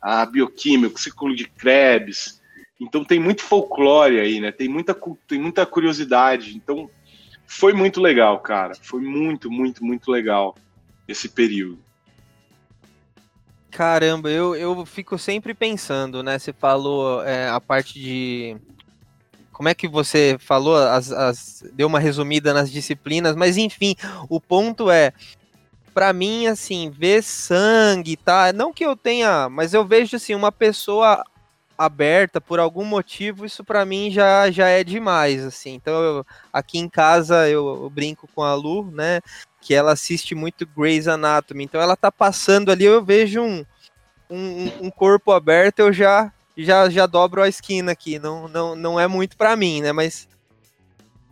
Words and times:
a 0.00 0.24
bioquímica, 0.24 0.96
o 0.96 0.98
ciclo 0.98 1.34
de 1.34 1.44
Krebs. 1.44 2.37
Então 2.80 3.04
tem 3.04 3.18
muito 3.18 3.42
folclore 3.42 4.20
aí, 4.20 4.40
né? 4.40 4.52
Tem 4.52 4.68
muita, 4.68 4.96
tem 5.26 5.40
muita 5.40 5.66
curiosidade. 5.66 6.56
Então 6.56 6.88
foi 7.46 7.72
muito 7.72 8.00
legal, 8.00 8.38
cara. 8.40 8.74
Foi 8.80 9.00
muito, 9.00 9.50
muito, 9.50 9.84
muito 9.84 10.10
legal 10.10 10.54
esse 11.08 11.28
período. 11.28 11.78
Caramba, 13.70 14.30
eu, 14.30 14.54
eu 14.54 14.86
fico 14.86 15.18
sempre 15.18 15.54
pensando, 15.54 16.22
né? 16.22 16.38
Você 16.38 16.52
falou 16.52 17.22
é, 17.24 17.48
a 17.48 17.60
parte 17.60 17.98
de. 17.98 18.56
Como 19.52 19.68
é 19.68 19.74
que 19.74 19.88
você 19.88 20.36
falou? 20.38 20.76
As, 20.76 21.10
as, 21.10 21.64
deu 21.72 21.88
uma 21.88 21.98
resumida 21.98 22.54
nas 22.54 22.70
disciplinas, 22.70 23.34
mas 23.34 23.56
enfim, 23.56 23.94
o 24.28 24.40
ponto 24.40 24.90
é. 24.90 25.12
Para 25.92 26.12
mim, 26.12 26.46
assim, 26.46 26.90
ver 26.90 27.24
sangue, 27.24 28.16
tá? 28.16 28.52
Não 28.52 28.72
que 28.72 28.86
eu 28.86 28.94
tenha, 28.94 29.48
mas 29.48 29.74
eu 29.74 29.84
vejo 29.84 30.14
assim, 30.14 30.32
uma 30.32 30.52
pessoa 30.52 31.24
aberta 31.78 32.40
por 32.40 32.58
algum 32.58 32.84
motivo, 32.84 33.46
isso 33.46 33.62
para 33.62 33.84
mim 33.84 34.10
já, 34.10 34.50
já 34.50 34.68
é 34.68 34.82
demais, 34.82 35.44
assim. 35.44 35.74
Então, 35.74 35.94
eu, 36.02 36.26
aqui 36.52 36.76
em 36.76 36.88
casa 36.88 37.48
eu, 37.48 37.84
eu, 37.84 37.88
brinco 37.88 38.28
com 38.34 38.42
a 38.42 38.52
Lu, 38.54 38.90
né? 38.90 39.20
Que 39.60 39.74
ela 39.74 39.92
assiste 39.92 40.34
muito 40.34 40.66
Grey's 40.66 41.06
Anatomy. 41.06 41.62
Então, 41.62 41.80
ela 41.80 41.96
tá 41.96 42.10
passando 42.10 42.72
ali, 42.72 42.84
eu 42.84 43.04
vejo 43.04 43.40
um, 43.40 43.64
um, 44.28 44.86
um 44.86 44.90
corpo 44.90 45.30
aberto, 45.30 45.78
eu 45.78 45.92
já 45.92 46.32
já 46.56 46.90
já 46.90 47.06
dobro 47.06 47.40
a 47.40 47.48
esquina 47.48 47.92
aqui. 47.92 48.18
Não, 48.18 48.48
não, 48.48 48.74
não 48.74 48.98
é 48.98 49.06
muito 49.06 49.36
para 49.36 49.54
mim, 49.54 49.80
né? 49.80 49.92
Mas 49.92 50.26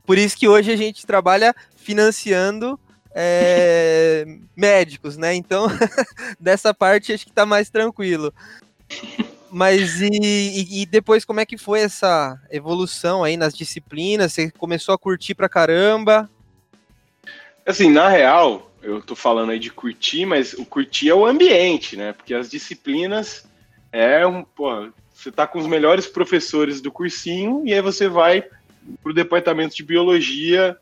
por 0.07 0.16
isso 0.16 0.36
que 0.36 0.47
hoje 0.47 0.70
a 0.70 0.76
gente 0.76 1.05
trabalha 1.05 1.53
financiando 1.74 2.78
é, 3.12 4.24
médicos, 4.55 5.16
né? 5.16 5.34
Então, 5.34 5.66
dessa 6.38 6.72
parte 6.72 7.12
acho 7.12 7.26
que 7.26 7.32
tá 7.32 7.44
mais 7.44 7.68
tranquilo. 7.68 8.32
Mas 9.57 10.02
e, 10.02 10.82
e, 10.82 10.84
depois 10.84 11.24
como 11.24 11.40
é 11.40 11.46
que 11.46 11.57
foi 11.57 11.80
essa 11.80 12.38
evolução 12.50 13.24
aí 13.24 13.38
nas 13.38 13.54
disciplinas? 13.54 14.34
Você 14.34 14.50
começou 14.50 14.94
a 14.94 14.98
curtir 14.98 15.34
pra 15.34 15.48
caramba? 15.48 16.28
Assim, 17.64 17.90
na 17.90 18.07
real, 18.07 18.70
eu 18.82 19.00
tô 19.00 19.16
falando 19.16 19.52
aí 19.52 19.59
de 19.59 19.70
curtir, 19.70 20.26
mas 20.26 20.52
o 20.52 20.66
curtir 20.66 21.09
é 21.09 21.14
o 21.14 21.24
ambiente, 21.24 21.96
né? 21.96 22.12
Porque 22.12 22.34
as 22.34 22.50
disciplinas 22.50 23.48
é 23.90 24.26
um, 24.26 24.42
pô, 24.44 24.90
você 25.14 25.32
tá 25.32 25.46
com 25.46 25.59
os 25.59 25.66
melhores 25.66 26.07
professores 26.07 26.82
do 26.82 26.92
cursinho 26.92 27.62
e 27.64 27.72
aí 27.72 27.80
você 27.80 28.11
vai 28.11 28.44
pro 29.02 29.14
departamento 29.14 29.74
de 29.74 29.82
biologia, 29.82 30.76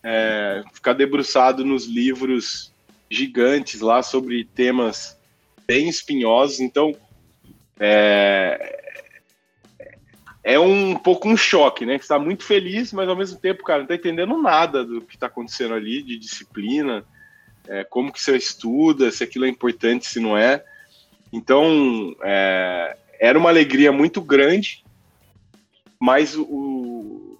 é, 0.00 0.62
ficar 0.72 0.92
debruçado 0.92 1.64
nos 1.64 1.86
livros 1.86 2.72
gigantes 3.10 3.80
lá 3.80 4.00
sobre 4.00 4.44
temas 4.44 5.18
bem 5.66 5.88
espinhosos. 5.88 6.60
Então, 6.60 6.94
é, 7.84 8.94
é 10.44 10.58
um 10.58 10.94
pouco 10.94 11.28
um 11.28 11.36
choque, 11.36 11.84
né? 11.84 11.98
Que 11.98 12.04
está 12.04 12.16
muito 12.18 12.44
feliz, 12.44 12.92
mas 12.92 13.08
ao 13.08 13.16
mesmo 13.16 13.40
tempo, 13.40 13.64
cara, 13.64 13.80
não 13.80 13.84
está 13.84 13.96
entendendo 13.96 14.40
nada 14.40 14.84
do 14.84 15.00
que 15.00 15.16
está 15.16 15.26
acontecendo 15.26 15.74
ali, 15.74 16.00
de 16.00 16.16
disciplina, 16.16 17.04
é, 17.66 17.82
como 17.82 18.12
que 18.12 18.22
você 18.22 18.36
estuda, 18.36 19.10
se 19.10 19.24
aquilo 19.24 19.46
é 19.46 19.48
importante, 19.48 20.06
se 20.06 20.20
não 20.20 20.38
é. 20.38 20.64
Então, 21.32 22.14
é, 22.22 22.96
era 23.18 23.36
uma 23.38 23.50
alegria 23.50 23.90
muito 23.90 24.20
grande, 24.20 24.84
mas 25.98 26.36
o, 26.36 27.38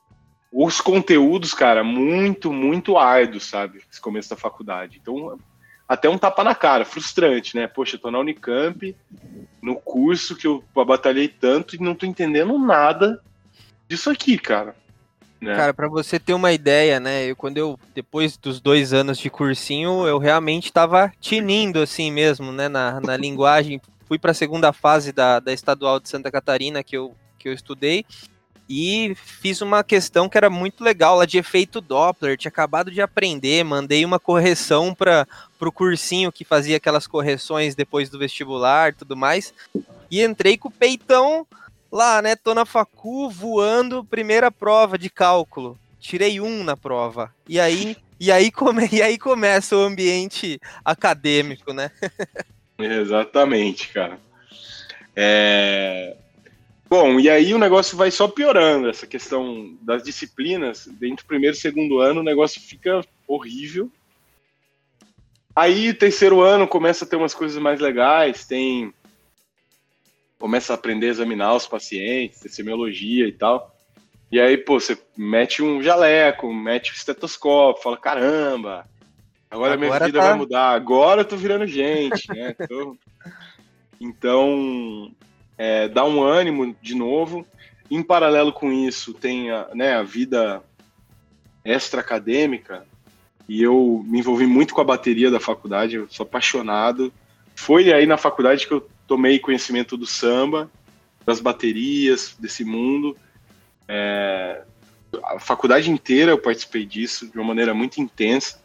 os 0.53 0.81
conteúdos, 0.81 1.55
cara, 1.55 1.85
muito, 1.85 2.53
muito 2.53 2.99
árduos, 2.99 3.45
sabe? 3.45 3.81
Esse 3.91 4.01
começo 4.01 4.31
da 4.31 4.37
faculdade. 4.37 4.99
Então, 5.01 5.39
até 5.93 6.09
um 6.09 6.17
tapa 6.17 6.43
na 6.43 6.55
cara, 6.55 6.87
frustrante, 6.87 7.55
né? 7.55 7.67
Poxa, 7.67 7.97
eu 7.97 8.01
tô 8.01 8.11
na 8.11 8.19
Unicamp, 8.19 8.97
no 9.61 9.77
curso 9.77 10.35
que 10.35 10.47
eu 10.47 10.65
batalhei 10.75 11.29
tanto 11.29 11.77
e 11.77 11.79
não 11.79 11.95
tô 11.95 12.07
entendendo 12.07 12.59
nada 12.59 13.21
disso 13.87 14.09
aqui, 14.09 14.39
cara. 14.39 14.75
Né? 15.39 15.55
Cara, 15.55 15.75
para 15.75 15.89
você 15.89 16.19
ter 16.19 16.33
uma 16.33 16.51
ideia, 16.51 16.99
né? 16.99 17.27
Eu, 17.27 17.37
quando 17.37 17.59
eu, 17.59 17.79
depois 17.95 18.39
dos 18.39 18.59
dois 18.59 18.95
anos 18.95 19.19
de 19.19 19.29
cursinho, 19.29 20.07
eu 20.07 20.17
realmente 20.17 20.73
tava 20.73 21.13
tinindo 21.21 21.79
assim 21.81 22.11
mesmo, 22.11 22.53
né? 22.53 22.71
Na, 22.71 22.99
na 22.99 23.15
linguagem. 23.15 23.79
Fui 24.07 24.19
para 24.19 24.31
a 24.31 24.35
segunda 24.35 24.73
fase 24.73 25.13
da, 25.13 25.41
da 25.41 25.53
estadual 25.53 26.01
de 26.01 26.09
Santa 26.09 26.31
Catarina 26.31 26.83
que 26.83 26.97
eu, 26.97 27.15
que 27.39 27.51
eu 27.51 27.53
estudei 27.53 28.07
e 28.75 29.15
fiz 29.15 29.61
uma 29.61 29.85
questão 29.85 30.29
que 30.31 30.39
era 30.39 30.49
muito 30.49 30.83
legal 30.83 31.17
lá 31.17 31.27
de 31.27 31.37
efeito 31.37 31.79
Doppler. 31.79 32.39
Tinha 32.39 32.49
acabado 32.49 32.91
de 32.91 33.03
aprender, 33.03 33.63
mandei 33.65 34.03
uma 34.03 34.19
correção 34.19 34.95
para 34.95 35.27
o 35.69 35.73
cursinho 35.73 36.33
que 36.33 36.45
fazia 36.45 36.77
aquelas 36.77 37.07
correções 37.07 37.75
depois 37.75 38.09
do 38.09 38.19
vestibular 38.19 38.95
tudo 38.95 39.17
mais. 39.17 39.53
E 40.11 40.23
entrei 40.23 40.57
com 40.57 40.69
o 40.69 40.73
peitão 40.73 41.47
lá, 41.91 42.21
né? 42.23 42.37
Tô 42.37 42.55
na 42.55 42.65
facu 42.65 43.29
voando, 43.29 44.05
primeira 44.05 44.51
prova 44.51 44.99
de 44.99 45.11
cálculo. 45.11 45.79
Tirei 45.99 46.41
um 46.41 46.65
na 46.65 46.77
prova. 46.77 47.33
E 47.49 47.61
aí, 47.61 47.97
e 48.19 48.31
aí, 48.33 48.51
come, 48.51 48.89
e 48.93 49.03
aí 49.03 49.19
começa 49.19 49.77
o 49.77 49.83
ambiente 49.83 50.61
acadêmico, 50.85 51.73
né? 51.73 51.91
Exatamente, 52.79 53.89
cara. 53.89 54.19
É, 55.15 56.17
Bom, 56.93 57.19
e 57.19 57.31
aí 57.31 57.55
o 57.55 57.59
negócio 57.59 57.97
vai 57.97 58.11
só 58.11 58.29
piorando, 58.29 58.87
essa 58.87 59.07
questão 59.07 59.75
das 59.81 60.03
disciplinas. 60.03 60.87
Dentro 60.87 61.25
do 61.25 61.27
primeiro 61.27 61.57
e 61.57 61.59
segundo 61.59 62.01
ano, 62.01 62.21
o 62.21 62.23
negócio 62.23 62.61
fica 62.61 63.03
horrível. 63.27 63.91
Aí, 65.55 65.93
terceiro 65.93 66.41
ano, 66.41 66.67
começa 66.67 67.05
a 67.05 67.09
ter 67.09 67.17
umas 67.17 67.35
coisas 67.35 67.61
mais 67.61 67.81
legais, 67.81 68.47
tem. 68.47 68.93
Começa 70.39 70.73
a 70.73 70.77
aprender 70.77 71.07
a 71.07 71.11
examinar 71.11 71.55
os 71.55 71.67
pacientes, 71.67 72.41
semiologia 72.49 73.29
e 73.29 73.33
tal. 73.33 73.75
E 74.31 74.41
aí, 74.41 74.57
pô, 74.57 74.81
você 74.81 74.99
mete 75.17 75.63
um 75.63 75.83
jaleco, 75.83 76.53
mete 76.53 76.91
um 76.91 76.95
estetoscópio, 76.95 77.83
fala: 77.83 77.99
caramba, 77.99 78.87
agora, 79.51 79.75
agora 79.75 79.77
minha 79.77 79.99
vida 80.07 80.21
tá... 80.21 80.29
vai 80.29 80.39
mudar, 80.39 80.71
agora 80.71 81.21
eu 81.21 81.25
tô 81.27 81.37
virando 81.37 81.67
gente, 81.67 82.29
né? 82.29 82.55
Tô... 82.67 82.97
Então, 84.01 85.15
é, 85.59 85.87
dá 85.87 86.05
um 86.05 86.23
ânimo 86.23 86.75
de 86.81 86.95
novo. 86.95 87.47
Em 87.91 88.03
paralelo 88.03 88.55
com 88.55 88.73
isso, 88.73 89.13
tem 89.13 89.51
a, 89.51 89.69
né, 89.75 89.93
a 89.95 90.03
vida 90.03 90.63
extra-acadêmica, 91.63 92.87
e 93.49 93.63
eu 93.63 94.03
me 94.07 94.19
envolvi 94.19 94.47
muito 94.47 94.75
com 94.75 94.81
a 94.81 94.85
bateria 94.85 95.31
da 95.31 95.41
faculdade, 95.41 95.97
eu 95.97 96.09
sou 96.09 96.25
apaixonado. 96.25 97.13
Foi 97.55 97.93
aí 97.93 98.07
na 98.07 98.17
faculdade 98.17 98.67
que 98.67 98.73
eu 98.73 98.89
tomei 99.07 99.39
conhecimento 99.39 99.97
do 99.97 100.07
samba, 100.07 100.71
das 101.25 101.41
baterias, 101.41 102.37
desse 102.39 102.65
mundo. 102.65 103.17
É, 103.87 104.63
a 105.25 105.39
faculdade 105.39 105.91
inteira 105.91 106.33
eu 106.33 106.39
participei 106.39 106.87
disso 106.87 107.31
de 107.31 107.37
uma 107.37 107.47
maneira 107.47 107.75
muito 107.75 108.01
intensa. 108.01 108.63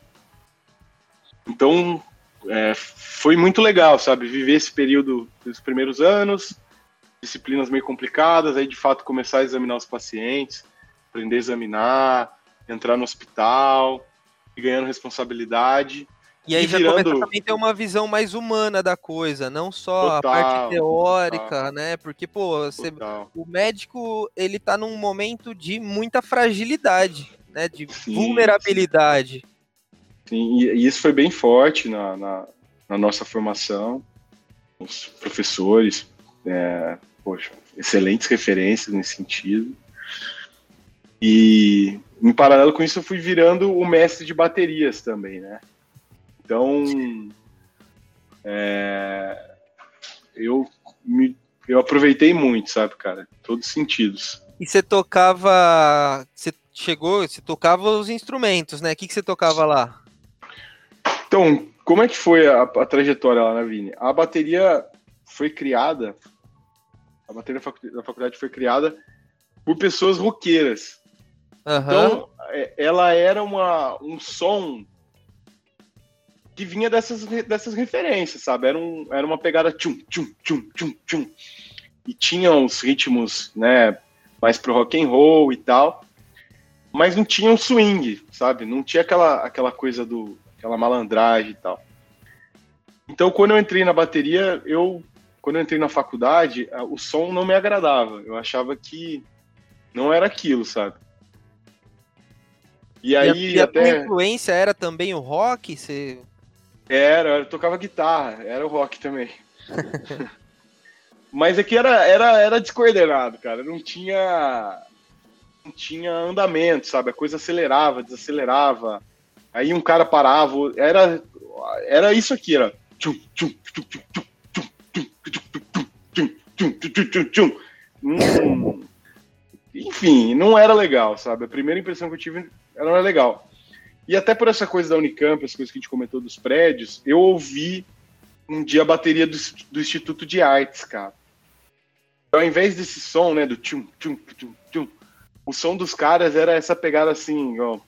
Então, 1.45 2.01
é, 2.47 2.73
foi 2.75 3.35
muito 3.35 3.61
legal, 3.61 3.99
sabe? 3.99 4.27
Viver 4.27 4.53
esse 4.53 4.71
período 4.71 5.27
dos 5.43 5.59
primeiros 5.59 5.99
anos, 5.99 6.53
disciplinas 7.21 7.69
meio 7.69 7.83
complicadas, 7.83 8.55
aí 8.55 8.67
de 8.67 8.75
fato 8.75 9.03
começar 9.03 9.39
a 9.39 9.43
examinar 9.43 9.75
os 9.75 9.85
pacientes, 9.85 10.63
aprender 11.09 11.35
a 11.35 11.39
examinar, 11.39 12.37
entrar 12.69 12.95
no 12.95 13.03
hospital, 13.03 14.06
e 14.57 14.61
ganhando 14.61 14.87
responsabilidade. 14.87 16.07
E 16.47 16.55
aí 16.55 16.65
e 16.65 16.67
já 16.67 16.77
virando... 16.77 17.03
começa 17.03 17.19
também 17.25 17.41
ter 17.41 17.51
uma 17.51 17.73
visão 17.73 18.07
mais 18.07 18.33
humana 18.33 18.81
da 18.81 18.97
coisa, 18.97 19.49
não 19.49 19.71
só 19.71 20.15
total, 20.15 20.17
a 20.17 20.21
parte 20.21 20.69
teórica, 20.71 21.43
total. 21.43 21.71
né? 21.73 21.97
Porque, 21.97 22.25
pô, 22.25 22.59
você, 22.59 22.91
o 23.35 23.45
médico, 23.45 24.31
ele 24.35 24.57
tá 24.57 24.77
num 24.77 24.97
momento 24.97 25.53
de 25.53 25.79
muita 25.79 26.21
fragilidade, 26.21 27.29
né? 27.49 27.67
De 27.67 27.85
sim, 27.91 28.15
vulnerabilidade. 28.15 29.43
Sim, 30.25 30.61
e, 30.61 30.71
e 30.71 30.85
isso 30.85 31.01
foi 31.01 31.11
bem 31.11 31.29
forte 31.29 31.89
na, 31.89 32.15
na, 32.15 32.47
na 32.89 32.97
nossa 32.97 33.25
formação. 33.25 34.01
Os 34.79 35.05
professores, 35.05 36.07
é, 36.45 36.97
poxa, 37.23 37.51
excelentes 37.75 38.27
referências 38.27 38.95
nesse 38.95 39.15
sentido. 39.15 39.75
E 41.21 41.99
em 42.21 42.33
paralelo 42.33 42.73
com 42.73 42.83
isso 42.83 42.99
eu 42.99 43.03
fui 43.03 43.17
virando 43.17 43.75
o 43.75 43.85
mestre 43.85 44.25
de 44.25 44.33
baterias 44.33 45.01
também, 45.01 45.39
né? 45.39 45.59
Então 46.43 46.83
é, 48.43 49.55
eu 50.35 50.65
me, 51.03 51.35
eu 51.67 51.79
aproveitei 51.79 52.33
muito, 52.33 52.71
sabe, 52.71 52.95
cara, 52.95 53.27
todos 53.43 53.67
os 53.67 53.73
sentidos. 53.73 54.41
E 54.59 54.65
você 54.65 54.81
tocava, 54.81 56.25
você 56.33 56.53
chegou, 56.73 57.27
você 57.27 57.41
tocava 57.41 57.89
os 57.89 58.09
instrumentos, 58.09 58.81
né? 58.81 58.93
O 58.93 58.95
que, 58.95 59.07
que 59.07 59.13
você 59.13 59.21
tocava 59.21 59.65
lá? 59.65 60.01
Então, 61.27 61.67
como 61.83 62.01
é 62.01 62.07
que 62.07 62.17
foi 62.17 62.47
a, 62.47 62.63
a 62.63 62.85
trajetória 62.85 63.43
lá 63.43 63.53
na 63.53 63.63
Vini? 63.63 63.91
A 63.97 64.13
bateria 64.13 64.85
foi 65.25 65.49
criada, 65.49 66.15
a 67.27 67.33
bateria 67.33 67.61
da 67.93 68.03
faculdade 68.03 68.37
foi 68.37 68.49
criada 68.49 68.97
por 69.65 69.77
pessoas 69.77 70.17
roqueiras. 70.17 70.96
Uhum. 71.67 71.79
Então, 71.79 72.29
é, 72.51 72.73
ela 72.77 73.11
era 73.11 73.43
uma, 73.43 74.01
um 74.01 74.17
som 74.17 74.85
que 76.55 76.63
vinha 76.63 76.89
dessas, 76.89 77.25
dessas 77.25 77.73
referências, 77.73 78.41
sabe? 78.41 78.67
Era, 78.67 78.77
um, 78.77 79.05
era 79.11 79.27
uma 79.27 79.37
pegada 79.37 79.71
tchum, 79.71 79.99
tchum, 80.09 80.33
tchum, 80.41 80.69
tchum, 80.73 80.95
tchum. 81.05 81.29
E 82.07 82.13
tinha 82.13 82.53
uns 82.53 82.79
ritmos, 82.81 83.51
né, 83.53 83.97
mais 84.41 84.57
pro 84.57 84.73
rock 84.73 84.99
and 84.99 85.09
roll 85.09 85.51
e 85.51 85.57
tal, 85.57 86.05
mas 86.91 87.17
não 87.17 87.25
tinha 87.25 87.51
um 87.51 87.57
swing, 87.57 88.25
sabe? 88.31 88.65
Não 88.65 88.81
tinha 88.81 89.01
aquela, 89.01 89.43
aquela 89.43 89.71
coisa 89.71 90.05
do 90.05 90.37
aquela 90.57 90.77
malandragem 90.77 91.51
e 91.51 91.55
tal. 91.55 91.83
Então, 93.09 93.29
quando 93.29 93.51
eu 93.51 93.59
entrei 93.59 93.83
na 93.83 93.93
bateria, 93.93 94.61
eu 94.65 95.03
quando 95.41 95.57
eu 95.57 95.61
entrei 95.61 95.79
na 95.79 95.87
faculdade, 95.87 96.67
o 96.89 96.97
som 96.97 97.31
não 97.31 97.45
me 97.45 97.53
agradava. 97.53 98.21
Eu 98.25 98.35
achava 98.35 98.75
que 98.75 99.23
não 99.93 100.11
era 100.11 100.25
aquilo, 100.25 100.65
sabe? 100.65 100.95
E 103.03 103.15
aí 103.15 103.55
e 103.55 103.59
a, 103.59 103.63
até 103.63 103.91
a 103.91 104.03
influência 104.03 104.51
era 104.51 104.73
também 104.73 105.13
o 105.13 105.19
rock, 105.19 105.77
você 105.77 106.19
Era, 106.89 107.39
eu 107.39 107.45
tocava 107.45 107.77
guitarra, 107.77 108.43
era 108.43 108.65
o 108.65 108.69
rock 108.69 108.99
também. 108.99 109.29
Mas 111.31 111.59
aqui 111.59 111.77
era, 111.77 112.05
era, 112.05 112.39
era 112.41 112.61
descoordenado, 112.61 113.37
cara. 113.37 113.63
Não 113.63 113.81
tinha. 113.81 114.81
Não 115.65 115.71
tinha 115.71 116.11
andamento, 116.11 116.87
sabe? 116.87 117.09
A 117.09 117.13
coisa 117.13 117.35
acelerava, 117.35 118.01
desacelerava. 118.01 119.01
Aí 119.53 119.73
um 119.73 119.81
cara 119.81 120.05
parava. 120.05 120.55
Era, 120.77 121.21
era 121.85 122.13
isso 122.13 122.33
aqui, 122.33 122.55
era. 122.55 122.73
Hum, 128.01 128.83
enfim, 129.75 130.33
não 130.33 130.57
era 130.57 130.73
legal, 130.73 131.17
sabe? 131.17 131.45
A 131.45 131.49
primeira 131.49 131.79
impressão 131.79 132.07
que 132.07 132.15
eu 132.15 132.19
tive 132.19 132.49
não 132.85 132.93
era 132.93 133.01
legal. 133.01 133.49
E 134.07 134.15
até 134.15 134.33
por 134.33 134.47
essa 134.47 134.65
coisa 134.65 134.89
da 134.89 134.97
Unicamp, 134.97 135.43
as 135.43 135.55
coisas 135.55 135.71
que 135.71 135.77
a 135.77 135.81
gente 135.81 135.89
comentou 135.89 136.21
dos 136.21 136.37
prédios, 136.37 137.01
eu 137.05 137.19
ouvi 137.19 137.85
um 138.47 138.63
dia 138.63 138.81
a 138.81 138.85
bateria 138.85 139.27
do, 139.27 139.37
do 139.71 139.81
Instituto 139.81 140.25
de 140.25 140.41
Artes, 140.41 140.85
cara. 140.85 141.13
Então, 142.27 142.39
ao 142.39 142.45
invés 142.45 142.75
desse 142.75 142.99
som, 143.01 143.33
né, 143.33 143.45
do 143.45 143.57
tchum, 143.57 143.85
tchum, 143.99 144.17
tchum, 144.37 144.53
tchum, 144.71 144.87
o 145.45 145.53
som 145.53 145.75
dos 145.75 145.93
caras 145.93 146.35
era 146.35 146.53
essa 146.53 146.75
pegada 146.75 147.11
assim, 147.11 147.59
ó. 147.59 147.79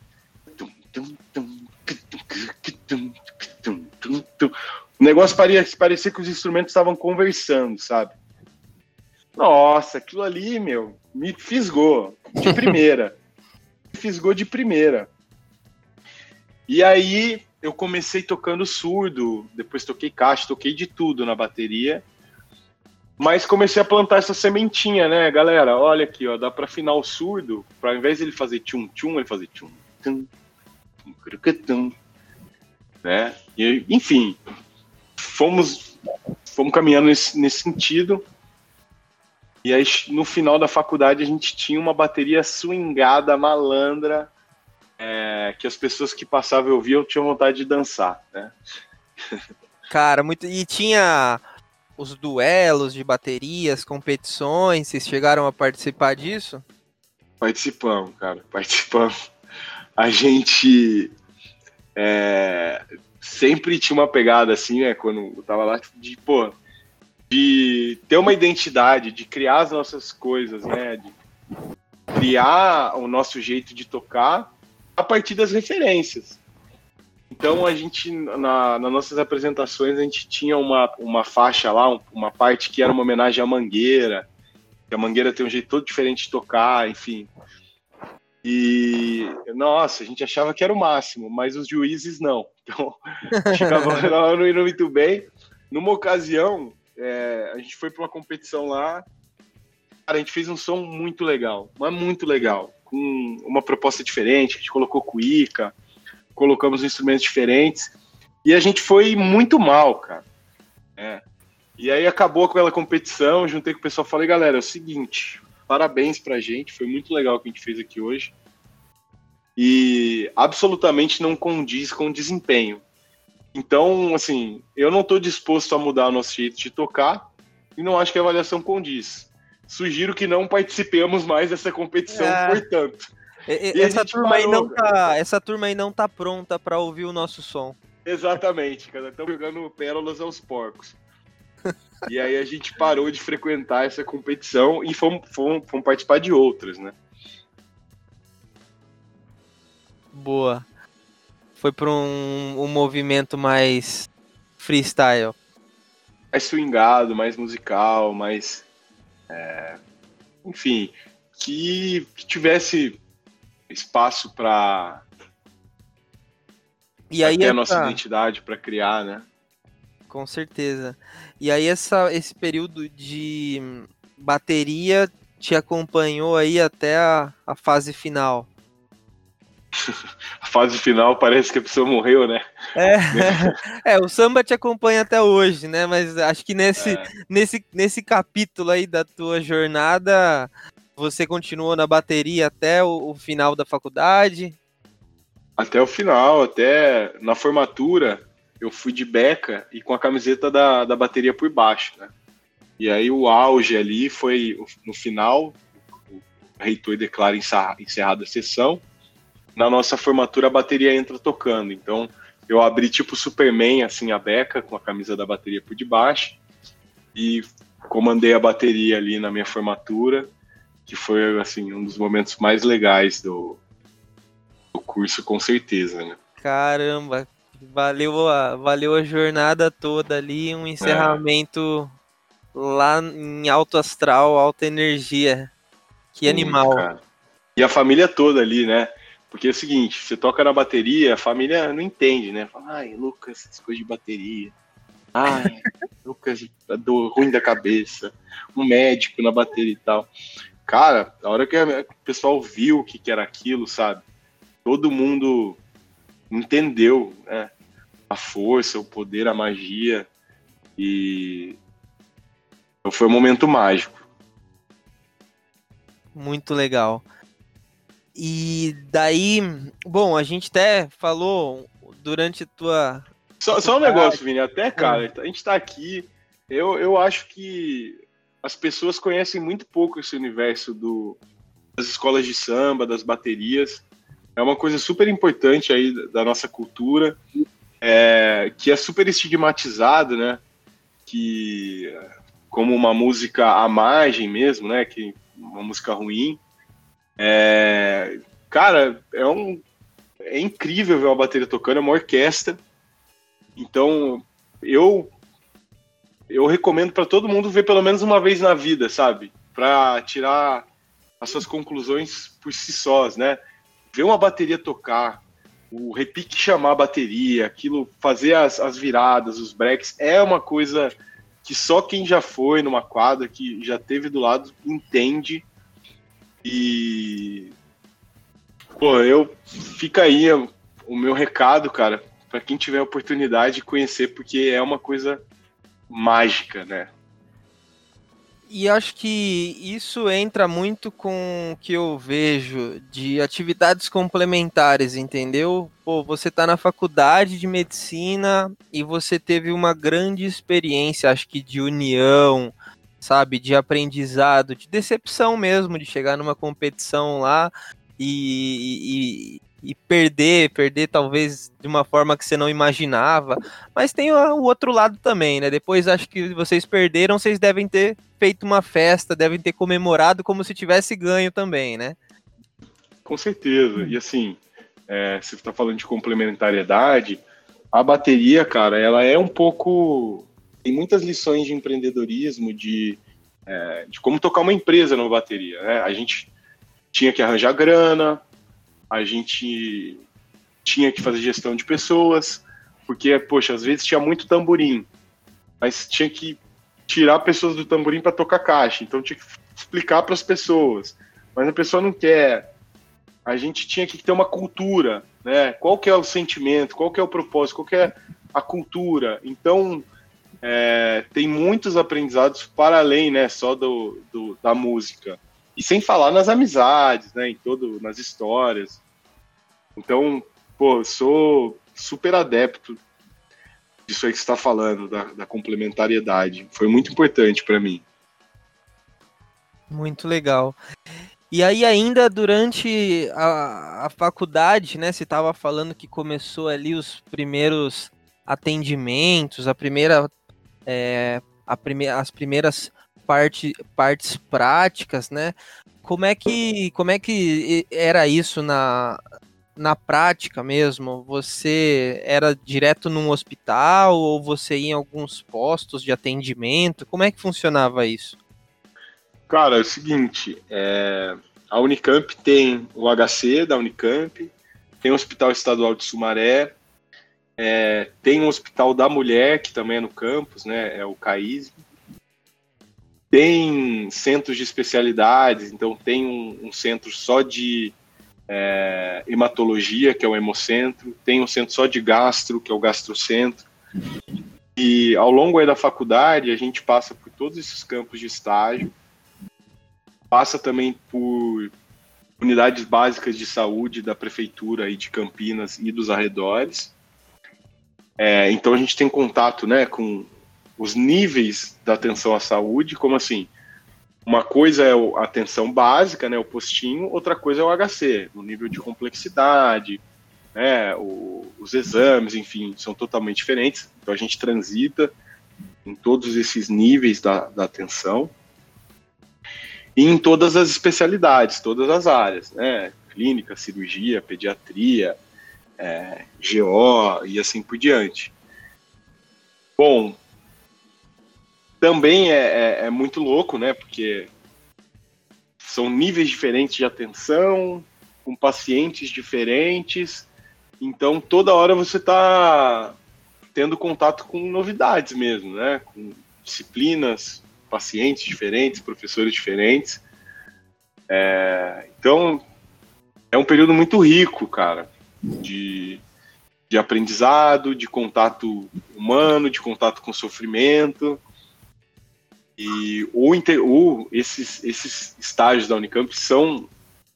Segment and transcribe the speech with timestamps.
[5.00, 8.14] O negócio parecia, parecia que os instrumentos estavam conversando, sabe?
[9.36, 13.18] Nossa, aquilo ali, meu, me fisgou de primeira.
[14.00, 15.10] Me fisgou de primeira.
[16.68, 22.02] E aí eu comecei tocando surdo, depois toquei caixa, toquei de tudo na bateria.
[23.18, 25.78] Mas comecei a plantar essa sementinha, né, galera?
[25.78, 28.88] Olha aqui, ó, dá para afinar o surdo, para ao invés de ele fazer tchum
[28.88, 29.70] tchum, ele fazer tchum
[30.02, 30.26] tum,
[31.68, 31.92] tum,
[33.04, 33.36] né?
[33.58, 34.38] E, enfim,
[35.18, 36.00] fomos
[36.46, 38.24] fomos caminhando nesse, nesse sentido.
[39.64, 44.32] E aí no final da faculdade a gente tinha uma bateria swingada, malandra,
[44.98, 48.52] é, que as pessoas que passavam e ouviam tinham vontade de dançar, né?
[49.90, 50.46] Cara, muito.
[50.46, 51.40] E tinha
[51.98, 56.64] os duelos de baterias, competições, vocês chegaram a participar disso?
[57.38, 59.32] Participamos, cara, participamos.
[59.96, 61.12] A gente
[61.96, 62.82] é,
[63.20, 66.54] sempre tinha uma pegada assim, né, quando eu tava lá, de, pô,
[67.30, 71.14] de ter uma identidade, de criar as nossas coisas, né, de
[72.20, 74.52] criar o nosso jeito de tocar
[74.98, 76.40] a partir das referências.
[77.30, 82.32] Então a gente, na, nas nossas apresentações, a gente tinha uma, uma faixa lá, uma
[82.32, 84.28] parte que era uma homenagem à Mangueira,
[84.88, 87.28] que a Mangueira tem um jeito todo diferente de tocar, enfim.
[88.44, 92.46] E, nossa, a gente achava que era o máximo, mas os juízes não.
[92.64, 92.94] Então,
[93.56, 94.02] ficava
[94.36, 95.28] não indo muito bem.
[95.72, 99.04] Numa ocasião, é, a gente foi para uma competição lá,
[100.06, 104.56] cara, a gente fez um som muito legal, mas muito legal, com uma proposta diferente,
[104.56, 105.74] a gente colocou cuíca,
[106.36, 107.92] colocamos instrumentos diferentes
[108.46, 110.26] e a gente foi muito mal, cara.
[110.98, 111.22] É.
[111.78, 116.20] E aí acabou aquela competição, juntei com o pessoal falei, galera, é o seguinte, parabéns
[116.20, 118.34] pra gente, foi muito legal o que a gente fez aqui hoje.
[119.56, 122.82] E absolutamente não condiz com o desempenho.
[123.54, 127.30] Então, assim, eu não estou disposto a mudar o nosso jeito de tocar
[127.76, 129.30] e não acho que a avaliação condiz.
[129.68, 132.48] Sugiro que não participemos mais dessa competição, é.
[132.50, 133.08] portanto.
[133.48, 137.06] E, essa, turma parou, aí não tá, essa turma aí não tá pronta para ouvir
[137.06, 137.76] o nosso som.
[138.06, 139.10] Exatamente, cara.
[139.10, 140.96] Estamos jogando pérolas aos porcos.
[142.10, 146.32] e aí a gente parou de frequentar essa competição e fomos, fomos, fomos participar de
[146.32, 146.94] outras, né?
[150.12, 150.66] Boa.
[151.60, 154.10] Foi para um, um movimento mais
[154.58, 155.34] freestyle.
[156.32, 158.64] Mais swingado, mais musical, mais.
[159.28, 159.78] É,
[160.46, 160.92] enfim,
[161.38, 163.00] que, que tivesse
[163.70, 165.04] espaço para
[167.12, 167.50] e aí essa...
[167.50, 169.22] a nossa identidade para criar, né?
[170.08, 170.96] Com certeza.
[171.40, 173.62] E aí essa, esse período de
[174.18, 178.48] bateria te acompanhou aí até a, a fase final.
[180.42, 182.42] a fase final parece que a pessoa morreu, né?
[182.76, 182.96] É,
[183.94, 185.86] é, o samba te acompanha até hoje, né?
[185.86, 187.04] Mas acho que nesse, é.
[187.30, 190.50] nesse, nesse capítulo aí da tua jornada,
[190.96, 194.54] você continuou na bateria até o, o final da faculdade?
[195.56, 198.22] Até o final, até na formatura,
[198.60, 202.10] eu fui de beca e com a camiseta da, da bateria por baixo, né?
[202.80, 205.54] E aí o auge ali foi no final,
[206.10, 206.22] o
[206.58, 208.82] reitor declara encerrada a sessão.
[209.56, 211.72] Na nossa formatura a bateria entra tocando.
[211.74, 212.10] Então
[212.48, 216.36] eu abri tipo Superman, assim, a beca, com a camisa da bateria por debaixo,
[217.16, 217.44] e
[217.88, 220.28] comandei a bateria ali na minha formatura,
[220.84, 223.56] que foi, assim, um dos momentos mais legais do,
[224.74, 226.18] do curso, com certeza, né?
[226.42, 227.28] Caramba,
[227.62, 231.90] valeu a, valeu a jornada toda ali, um encerramento
[232.56, 232.60] é.
[232.60, 235.52] lá em alto astral, alta energia.
[236.14, 236.76] Que animal.
[236.76, 237.02] Cara.
[237.56, 238.88] E a família toda ali, né?
[239.30, 242.48] Porque é o seguinte, você toca na bateria, a família não entende, né?
[242.48, 244.52] Fala, ai, Lucas, essas coisas de bateria.
[245.14, 245.62] Ai,
[246.04, 246.48] Lucas,
[246.80, 248.12] do ruim da cabeça.
[248.56, 250.10] Um médico na bateria e tal.
[250.66, 254.02] Cara, a hora que o pessoal viu o que, que era aquilo, sabe?
[254.64, 255.58] Todo mundo
[256.30, 257.52] entendeu, né?
[258.10, 260.08] A força, o poder, a magia.
[260.78, 261.56] E
[262.92, 264.00] foi um momento mágico.
[266.14, 267.04] Muito legal.
[268.22, 269.42] E daí,
[269.86, 271.66] bom, a gente até falou
[272.04, 273.06] durante a tua.
[273.40, 276.04] Só, só um negócio, Vini, até, cara, a gente tá aqui.
[276.50, 277.98] Eu, eu acho que
[278.44, 281.18] as pessoas conhecem muito pouco esse universo do,
[281.78, 283.82] das escolas de samba, das baterias.
[284.36, 287.18] É uma coisa super importante aí da nossa cultura,
[287.80, 290.40] é, que é super estigmatizado, né?
[291.06, 291.98] Que
[292.50, 294.84] como uma música à margem mesmo, né?
[294.84, 296.38] Que uma música ruim.
[297.22, 298.18] É,
[298.50, 299.62] cara, é um
[300.22, 302.58] é incrível ver uma bateria tocando, é uma orquestra.
[303.58, 304.24] Então,
[304.64, 305.10] eu
[306.30, 309.34] eu recomendo para todo mundo ver pelo menos uma vez na vida, sabe?
[309.54, 310.66] Para tirar
[311.20, 313.38] as suas conclusões por si sós, né?
[313.94, 315.22] Ver uma bateria tocar,
[315.70, 320.90] o repique chamar a bateria, aquilo, fazer as, as viradas, os breaks, é uma coisa
[321.44, 325.44] que só quem já foi numa quadra, que já teve do lado, entende
[326.44, 327.52] e.
[328.80, 329.36] Pô, eu.
[329.46, 334.62] Fica aí o meu recado, cara, para quem tiver a oportunidade de conhecer, porque é
[334.62, 335.22] uma coisa
[335.90, 336.90] mágica, né?
[338.52, 345.70] E acho que isso entra muito com o que eu vejo de atividades complementares, entendeu?
[345.86, 351.44] Pô, você tá na faculdade de medicina e você teve uma grande experiência, acho que
[351.44, 352.52] de união,
[353.00, 357.52] sabe, de aprendizado, de decepção mesmo, de chegar numa competição lá
[357.98, 363.38] e, e, e, perder, perder talvez de uma forma que você não imaginava.
[363.74, 365.50] Mas tem o outro lado também, né?
[365.50, 370.44] Depois acho que vocês perderam, vocês devem ter feito uma festa, devem ter comemorado como
[370.44, 371.96] se tivesse ganho também, né?
[373.04, 373.86] Com certeza.
[373.88, 374.38] E assim,
[374.88, 377.20] é, você está falando de complementariedade,
[377.72, 380.26] a bateria, cara, ela é um pouco
[380.64, 382.98] tem muitas lições de empreendedorismo, de,
[383.46, 385.62] é, de como tocar uma empresa numa bateria.
[385.62, 385.82] Né?
[385.82, 386.32] A gente
[386.92, 388.22] tinha que arranjar grana,
[388.90, 390.00] a gente
[390.64, 392.44] tinha que fazer gestão de pessoas,
[392.86, 394.86] porque, poxa, às vezes tinha muito tamborim,
[395.60, 396.38] mas tinha que
[396.88, 400.98] tirar pessoas do tamborim para tocar caixa, então tinha que explicar para as pessoas,
[401.36, 402.56] mas a pessoa não quer.
[403.24, 405.54] A gente tinha que ter uma cultura, né?
[405.54, 407.94] Qual que é o sentimento, qual que é o propósito, qual que é
[408.34, 409.20] a cultura.
[409.24, 409.84] Então,
[410.42, 415.20] é, tem muitos aprendizados para além, né, só do, do, da música.
[415.56, 418.82] E sem falar nas amizades, né, em todo, nas histórias.
[419.76, 420.24] Então,
[420.58, 422.78] pô, sou super adepto
[423.86, 426.48] disso aí que você está falando, da, da complementariedade.
[426.52, 427.82] Foi muito importante para mim.
[429.70, 430.56] Muito legal.
[431.32, 437.02] E aí ainda durante a, a faculdade, né, você estava falando que começou ali os
[437.12, 437.92] primeiros
[438.26, 440.10] atendimentos, a primeira
[440.66, 441.22] é,
[441.64, 442.72] prime as primeiras
[443.06, 445.34] parte, partes práticas, né?
[445.82, 449.00] Como é que, como é que era isso na,
[449.58, 451.04] na prática mesmo?
[451.08, 456.86] Você era direto num hospital ou você ia em alguns postos de atendimento?
[456.86, 458.18] Como é que funcionava isso?
[459.28, 461.16] Cara, é o seguinte, é,
[461.50, 464.32] a Unicamp tem o HC da Unicamp,
[464.82, 466.54] tem o Hospital Estadual de Sumaré,
[467.42, 470.78] é, tem um hospital da mulher, que também é no campus, né?
[470.78, 471.54] É o CAISM.
[473.10, 477.72] Tem centros de especialidades, então tem um, um centro só de
[478.28, 482.60] é, hematologia, que é o hemocentro, tem um centro só de gastro, que é o
[482.60, 483.46] gastrocentro.
[484.58, 488.70] E ao longo da faculdade, a gente passa por todos esses campos de estágio,
[490.10, 491.50] passa também por
[492.20, 496.78] unidades básicas de saúde da prefeitura aí de Campinas e dos arredores.
[498.02, 500.06] É, então a gente tem contato né, com
[500.58, 503.28] os níveis da atenção à saúde, como assim?
[504.06, 508.24] Uma coisa é a atenção básica, né, o postinho, outra coisa é o HC, no
[508.24, 509.82] nível de complexidade,
[510.34, 513.70] né, o, os exames, enfim, são totalmente diferentes.
[513.82, 514.90] Então a gente transita
[515.66, 518.10] em todos esses níveis da, da atenção
[519.76, 522.72] e em todas as especialidades, todas as áreas, né?
[522.92, 524.96] Clínica, cirurgia, pediatria,
[525.60, 528.14] é, GO e assim por diante.
[529.58, 529.94] Bom,
[531.60, 533.54] também é, é, é muito louco, né?
[533.54, 534.08] Porque
[535.38, 537.64] são níveis diferentes de atenção,
[538.06, 540.08] com pacientes diferentes.
[540.62, 542.74] Então, toda hora você está
[543.34, 545.60] tendo contato com novidades mesmo, né?
[545.66, 545.92] Com
[546.24, 549.82] disciplinas, pacientes diferentes, professores diferentes.
[550.88, 552.24] É, então,
[553.12, 554.70] é um período muito rico, cara,
[555.02, 555.80] de,
[556.50, 561.00] de aprendizado, de contato humano, de contato com sofrimento.
[562.38, 566.48] E o, o, esses, esses estágios da Unicamp são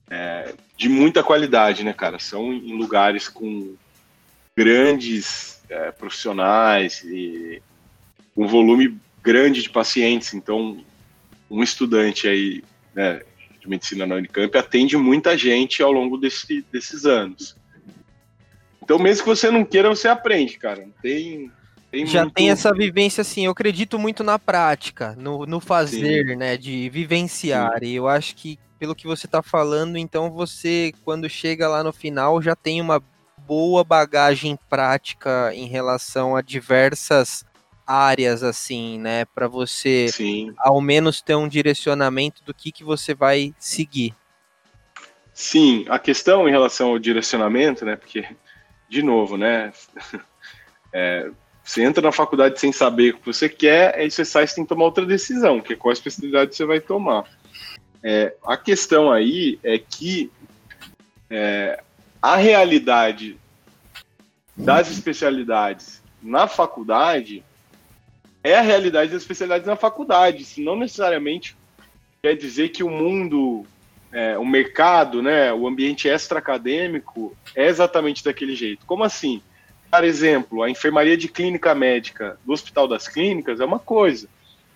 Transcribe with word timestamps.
é, 0.09 0.53
de 0.77 0.87
muita 0.87 1.23
qualidade, 1.23 1.83
né, 1.83 1.93
cara? 1.93 2.19
São 2.19 2.53
em 2.53 2.77
lugares 2.77 3.27
com 3.27 3.75
grandes 4.55 5.61
é, 5.69 5.91
profissionais 5.91 7.03
e 7.03 7.61
um 8.35 8.47
volume 8.47 8.97
grande 9.21 9.61
de 9.61 9.69
pacientes. 9.69 10.33
Então, 10.33 10.83
um 11.49 11.63
estudante 11.63 12.27
aí 12.27 12.63
né, 12.93 13.21
de 13.59 13.69
medicina 13.69 14.05
na 14.05 14.15
Unicamp 14.15 14.57
atende 14.57 14.97
muita 14.97 15.37
gente 15.37 15.81
ao 15.81 15.91
longo 15.91 16.17
desse, 16.17 16.65
desses 16.71 17.05
anos. 17.05 17.55
Então, 18.83 18.99
mesmo 18.99 19.23
que 19.23 19.29
você 19.29 19.49
não 19.49 19.63
queira, 19.63 19.89
você 19.89 20.07
aprende, 20.07 20.57
cara. 20.57 20.85
Tem 21.01 21.51
tem 21.93 22.07
já 22.07 22.23
muito... 22.23 22.33
tem 22.33 22.49
essa 22.49 22.73
vivência, 22.73 23.21
assim, 23.21 23.45
eu 23.45 23.51
acredito 23.51 23.99
muito 23.99 24.23
na 24.23 24.39
prática, 24.39 25.15
no, 25.15 25.45
no 25.45 25.59
fazer, 25.59 26.27
Sim. 26.27 26.35
né, 26.35 26.57
de 26.57 26.89
vivenciar, 26.89 27.77
Sim. 27.77 27.85
e 27.85 27.95
eu 27.95 28.07
acho 28.07 28.35
que, 28.35 28.57
pelo 28.79 28.95
que 28.95 29.05
você 29.05 29.27
está 29.27 29.43
falando, 29.43 29.95
então 29.95 30.31
você, 30.31 30.91
quando 31.05 31.29
chega 31.29 31.67
lá 31.67 31.83
no 31.83 31.93
final, 31.93 32.41
já 32.41 32.55
tem 32.55 32.81
uma 32.81 32.99
boa 33.45 33.83
bagagem 33.83 34.57
prática 34.67 35.53
em 35.53 35.67
relação 35.67 36.35
a 36.35 36.41
diversas 36.41 37.45
áreas, 37.85 38.41
assim, 38.41 38.97
né, 38.97 39.25
para 39.25 39.47
você, 39.47 40.07
Sim. 40.11 40.51
ao 40.57 40.81
menos 40.81 41.21
ter 41.21 41.35
um 41.35 41.47
direcionamento 41.47 42.43
do 42.43 42.55
que, 42.55 42.71
que 42.71 42.83
você 42.83 43.13
vai 43.13 43.53
seguir. 43.59 44.15
Sim, 45.31 45.85
a 45.87 45.99
questão 45.99 46.49
em 46.49 46.51
relação 46.51 46.89
ao 46.89 46.97
direcionamento, 46.97 47.85
né, 47.85 47.95
porque, 47.95 48.25
de 48.89 49.01
novo, 49.01 49.37
né, 49.37 49.73
é, 50.93 51.29
você 51.63 51.83
entra 51.83 52.01
na 52.01 52.11
faculdade 52.11 52.59
sem 52.59 52.71
saber 52.71 53.13
o 53.13 53.17
que 53.19 53.25
você 53.25 53.47
quer, 53.47 53.95
aí 53.95 54.11
você 54.11 54.25
sai 54.25 54.45
que 54.45 54.65
tomar 54.65 54.85
outra 54.85 55.05
decisão, 55.05 55.61
que 55.61 55.73
é 55.73 55.75
qual 55.75 55.93
especialidade 55.93 56.55
você 56.55 56.65
vai 56.65 56.79
tomar. 56.79 57.25
É, 58.03 58.35
a 58.45 58.57
questão 58.57 59.11
aí 59.11 59.57
é 59.63 59.77
que 59.77 60.29
é, 61.29 61.81
a 62.21 62.35
realidade 62.35 63.37
das 64.55 64.91
especialidades 64.91 66.03
na 66.21 66.47
faculdade 66.47 67.43
é 68.43 68.55
a 68.55 68.61
realidade 68.61 69.11
das 69.11 69.21
especialidades 69.21 69.65
na 69.65 69.77
faculdade, 69.77 70.43
isso 70.43 70.61
não 70.61 70.75
necessariamente 70.75 71.55
quer 72.21 72.35
dizer 72.35 72.69
que 72.69 72.83
o 72.83 72.89
mundo, 72.89 73.65
é, 74.13 74.37
o 74.37 74.45
mercado, 74.45 75.23
né, 75.23 75.51
o 75.51 75.67
ambiente 75.67 76.07
extra-acadêmico 76.07 77.35
é 77.55 77.65
exatamente 77.67 78.23
daquele 78.23 78.55
jeito. 78.55 78.85
Como 78.85 79.03
assim? 79.03 79.41
Por 79.91 80.03
exemplo, 80.03 80.61
a 80.61 80.69
enfermaria 80.69 81.17
de 81.17 81.27
clínica 81.27 81.73
médica 81.73 82.37
do 82.45 82.53
Hospital 82.53 82.87
das 82.87 83.07
Clínicas 83.07 83.59
é 83.59 83.65
uma 83.65 83.79
coisa. 83.79 84.29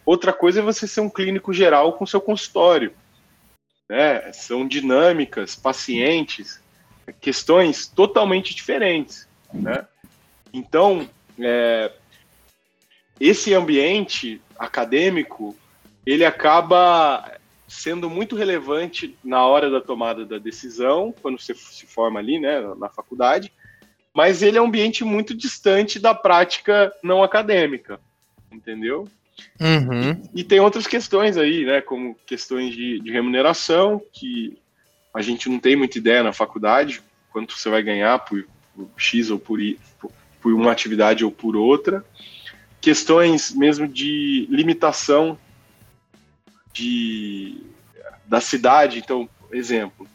Outra 0.04 0.34
coisa 0.34 0.60
é 0.60 0.64
você 0.64 0.88
ser 0.88 1.02
um 1.02 1.10
clínico 1.10 1.54
geral 1.54 1.94
com 1.94 2.06
seu 2.06 2.20
consultório. 2.20 2.92
Né? 3.88 4.32
São 4.34 4.68
dinâmicas, 4.68 5.56
pacientes, 5.56 6.60
questões 7.22 7.88
totalmente 7.88 8.56
diferentes. 8.56 9.28
Né? 9.54 9.86
Então, 10.52 11.08
é, 11.40 11.92
esse 13.20 13.54
ambiente 13.54 14.42
acadêmico 14.58 15.56
ele 16.06 16.26
acaba 16.26 17.37
sendo 17.68 18.10
muito 18.10 18.36
relevante 18.36 19.18
na 19.24 19.46
hora 19.46 19.70
da 19.70 19.82
tomada 19.82 20.26
da 20.26 20.38
decisão, 20.38 21.14
quando 21.22 21.40
você 21.40 21.54
se 21.54 21.86
forma 21.86 22.20
ali, 22.20 22.40
né, 22.40 22.62
na 22.78 22.90
faculdade, 22.90 23.52
mas 24.14 24.42
ele 24.42 24.58
é 24.58 24.62
um 24.62 24.66
ambiente 24.66 25.04
muito 25.04 25.36
distante 25.36 26.00
da 26.00 26.16
prática 26.16 26.92
não 27.04 27.22
acadêmica, 27.22 28.00
entendeu? 28.52 29.08
Uhum. 29.60 30.22
E, 30.34 30.42
e, 30.42 30.44
tem 30.44 30.60
outras 30.60 30.88
questões 30.88 31.38
aí, 31.38 31.66
né, 31.66 31.82
como 31.82 32.16
questões 32.26 32.74
de, 32.74 33.00
de, 33.00 33.12
remuneração, 33.12 34.02
que 34.12 34.58
a 35.14 35.22
gente 35.22 35.50
não 35.50 35.60
tem 35.60 35.76
muita 35.76 35.98
ideia 35.98 36.24
na 36.24 36.34
faculdade, 36.34 37.02
quanto 37.32 37.56
você 37.56 37.70
vai 37.70 37.84
ganhar 37.84 38.18
por, 38.20 38.48
por 38.76 38.90
X 38.98 39.30
ou 39.30 39.38
por, 39.38 39.60
por, 40.00 40.12
por 40.42 40.54
uma 40.54 40.72
atividade 40.72 41.24
ou 41.24 41.32
por 41.32 41.56
outra. 41.56 42.04
Questões 42.82 43.54
mesmo 43.54 43.88
de 43.88 44.48
limitação 44.50 45.38
de, 46.78 47.58
da 48.26 48.40
cidade, 48.40 49.00
então, 49.00 49.28
exemplo, 49.52 50.08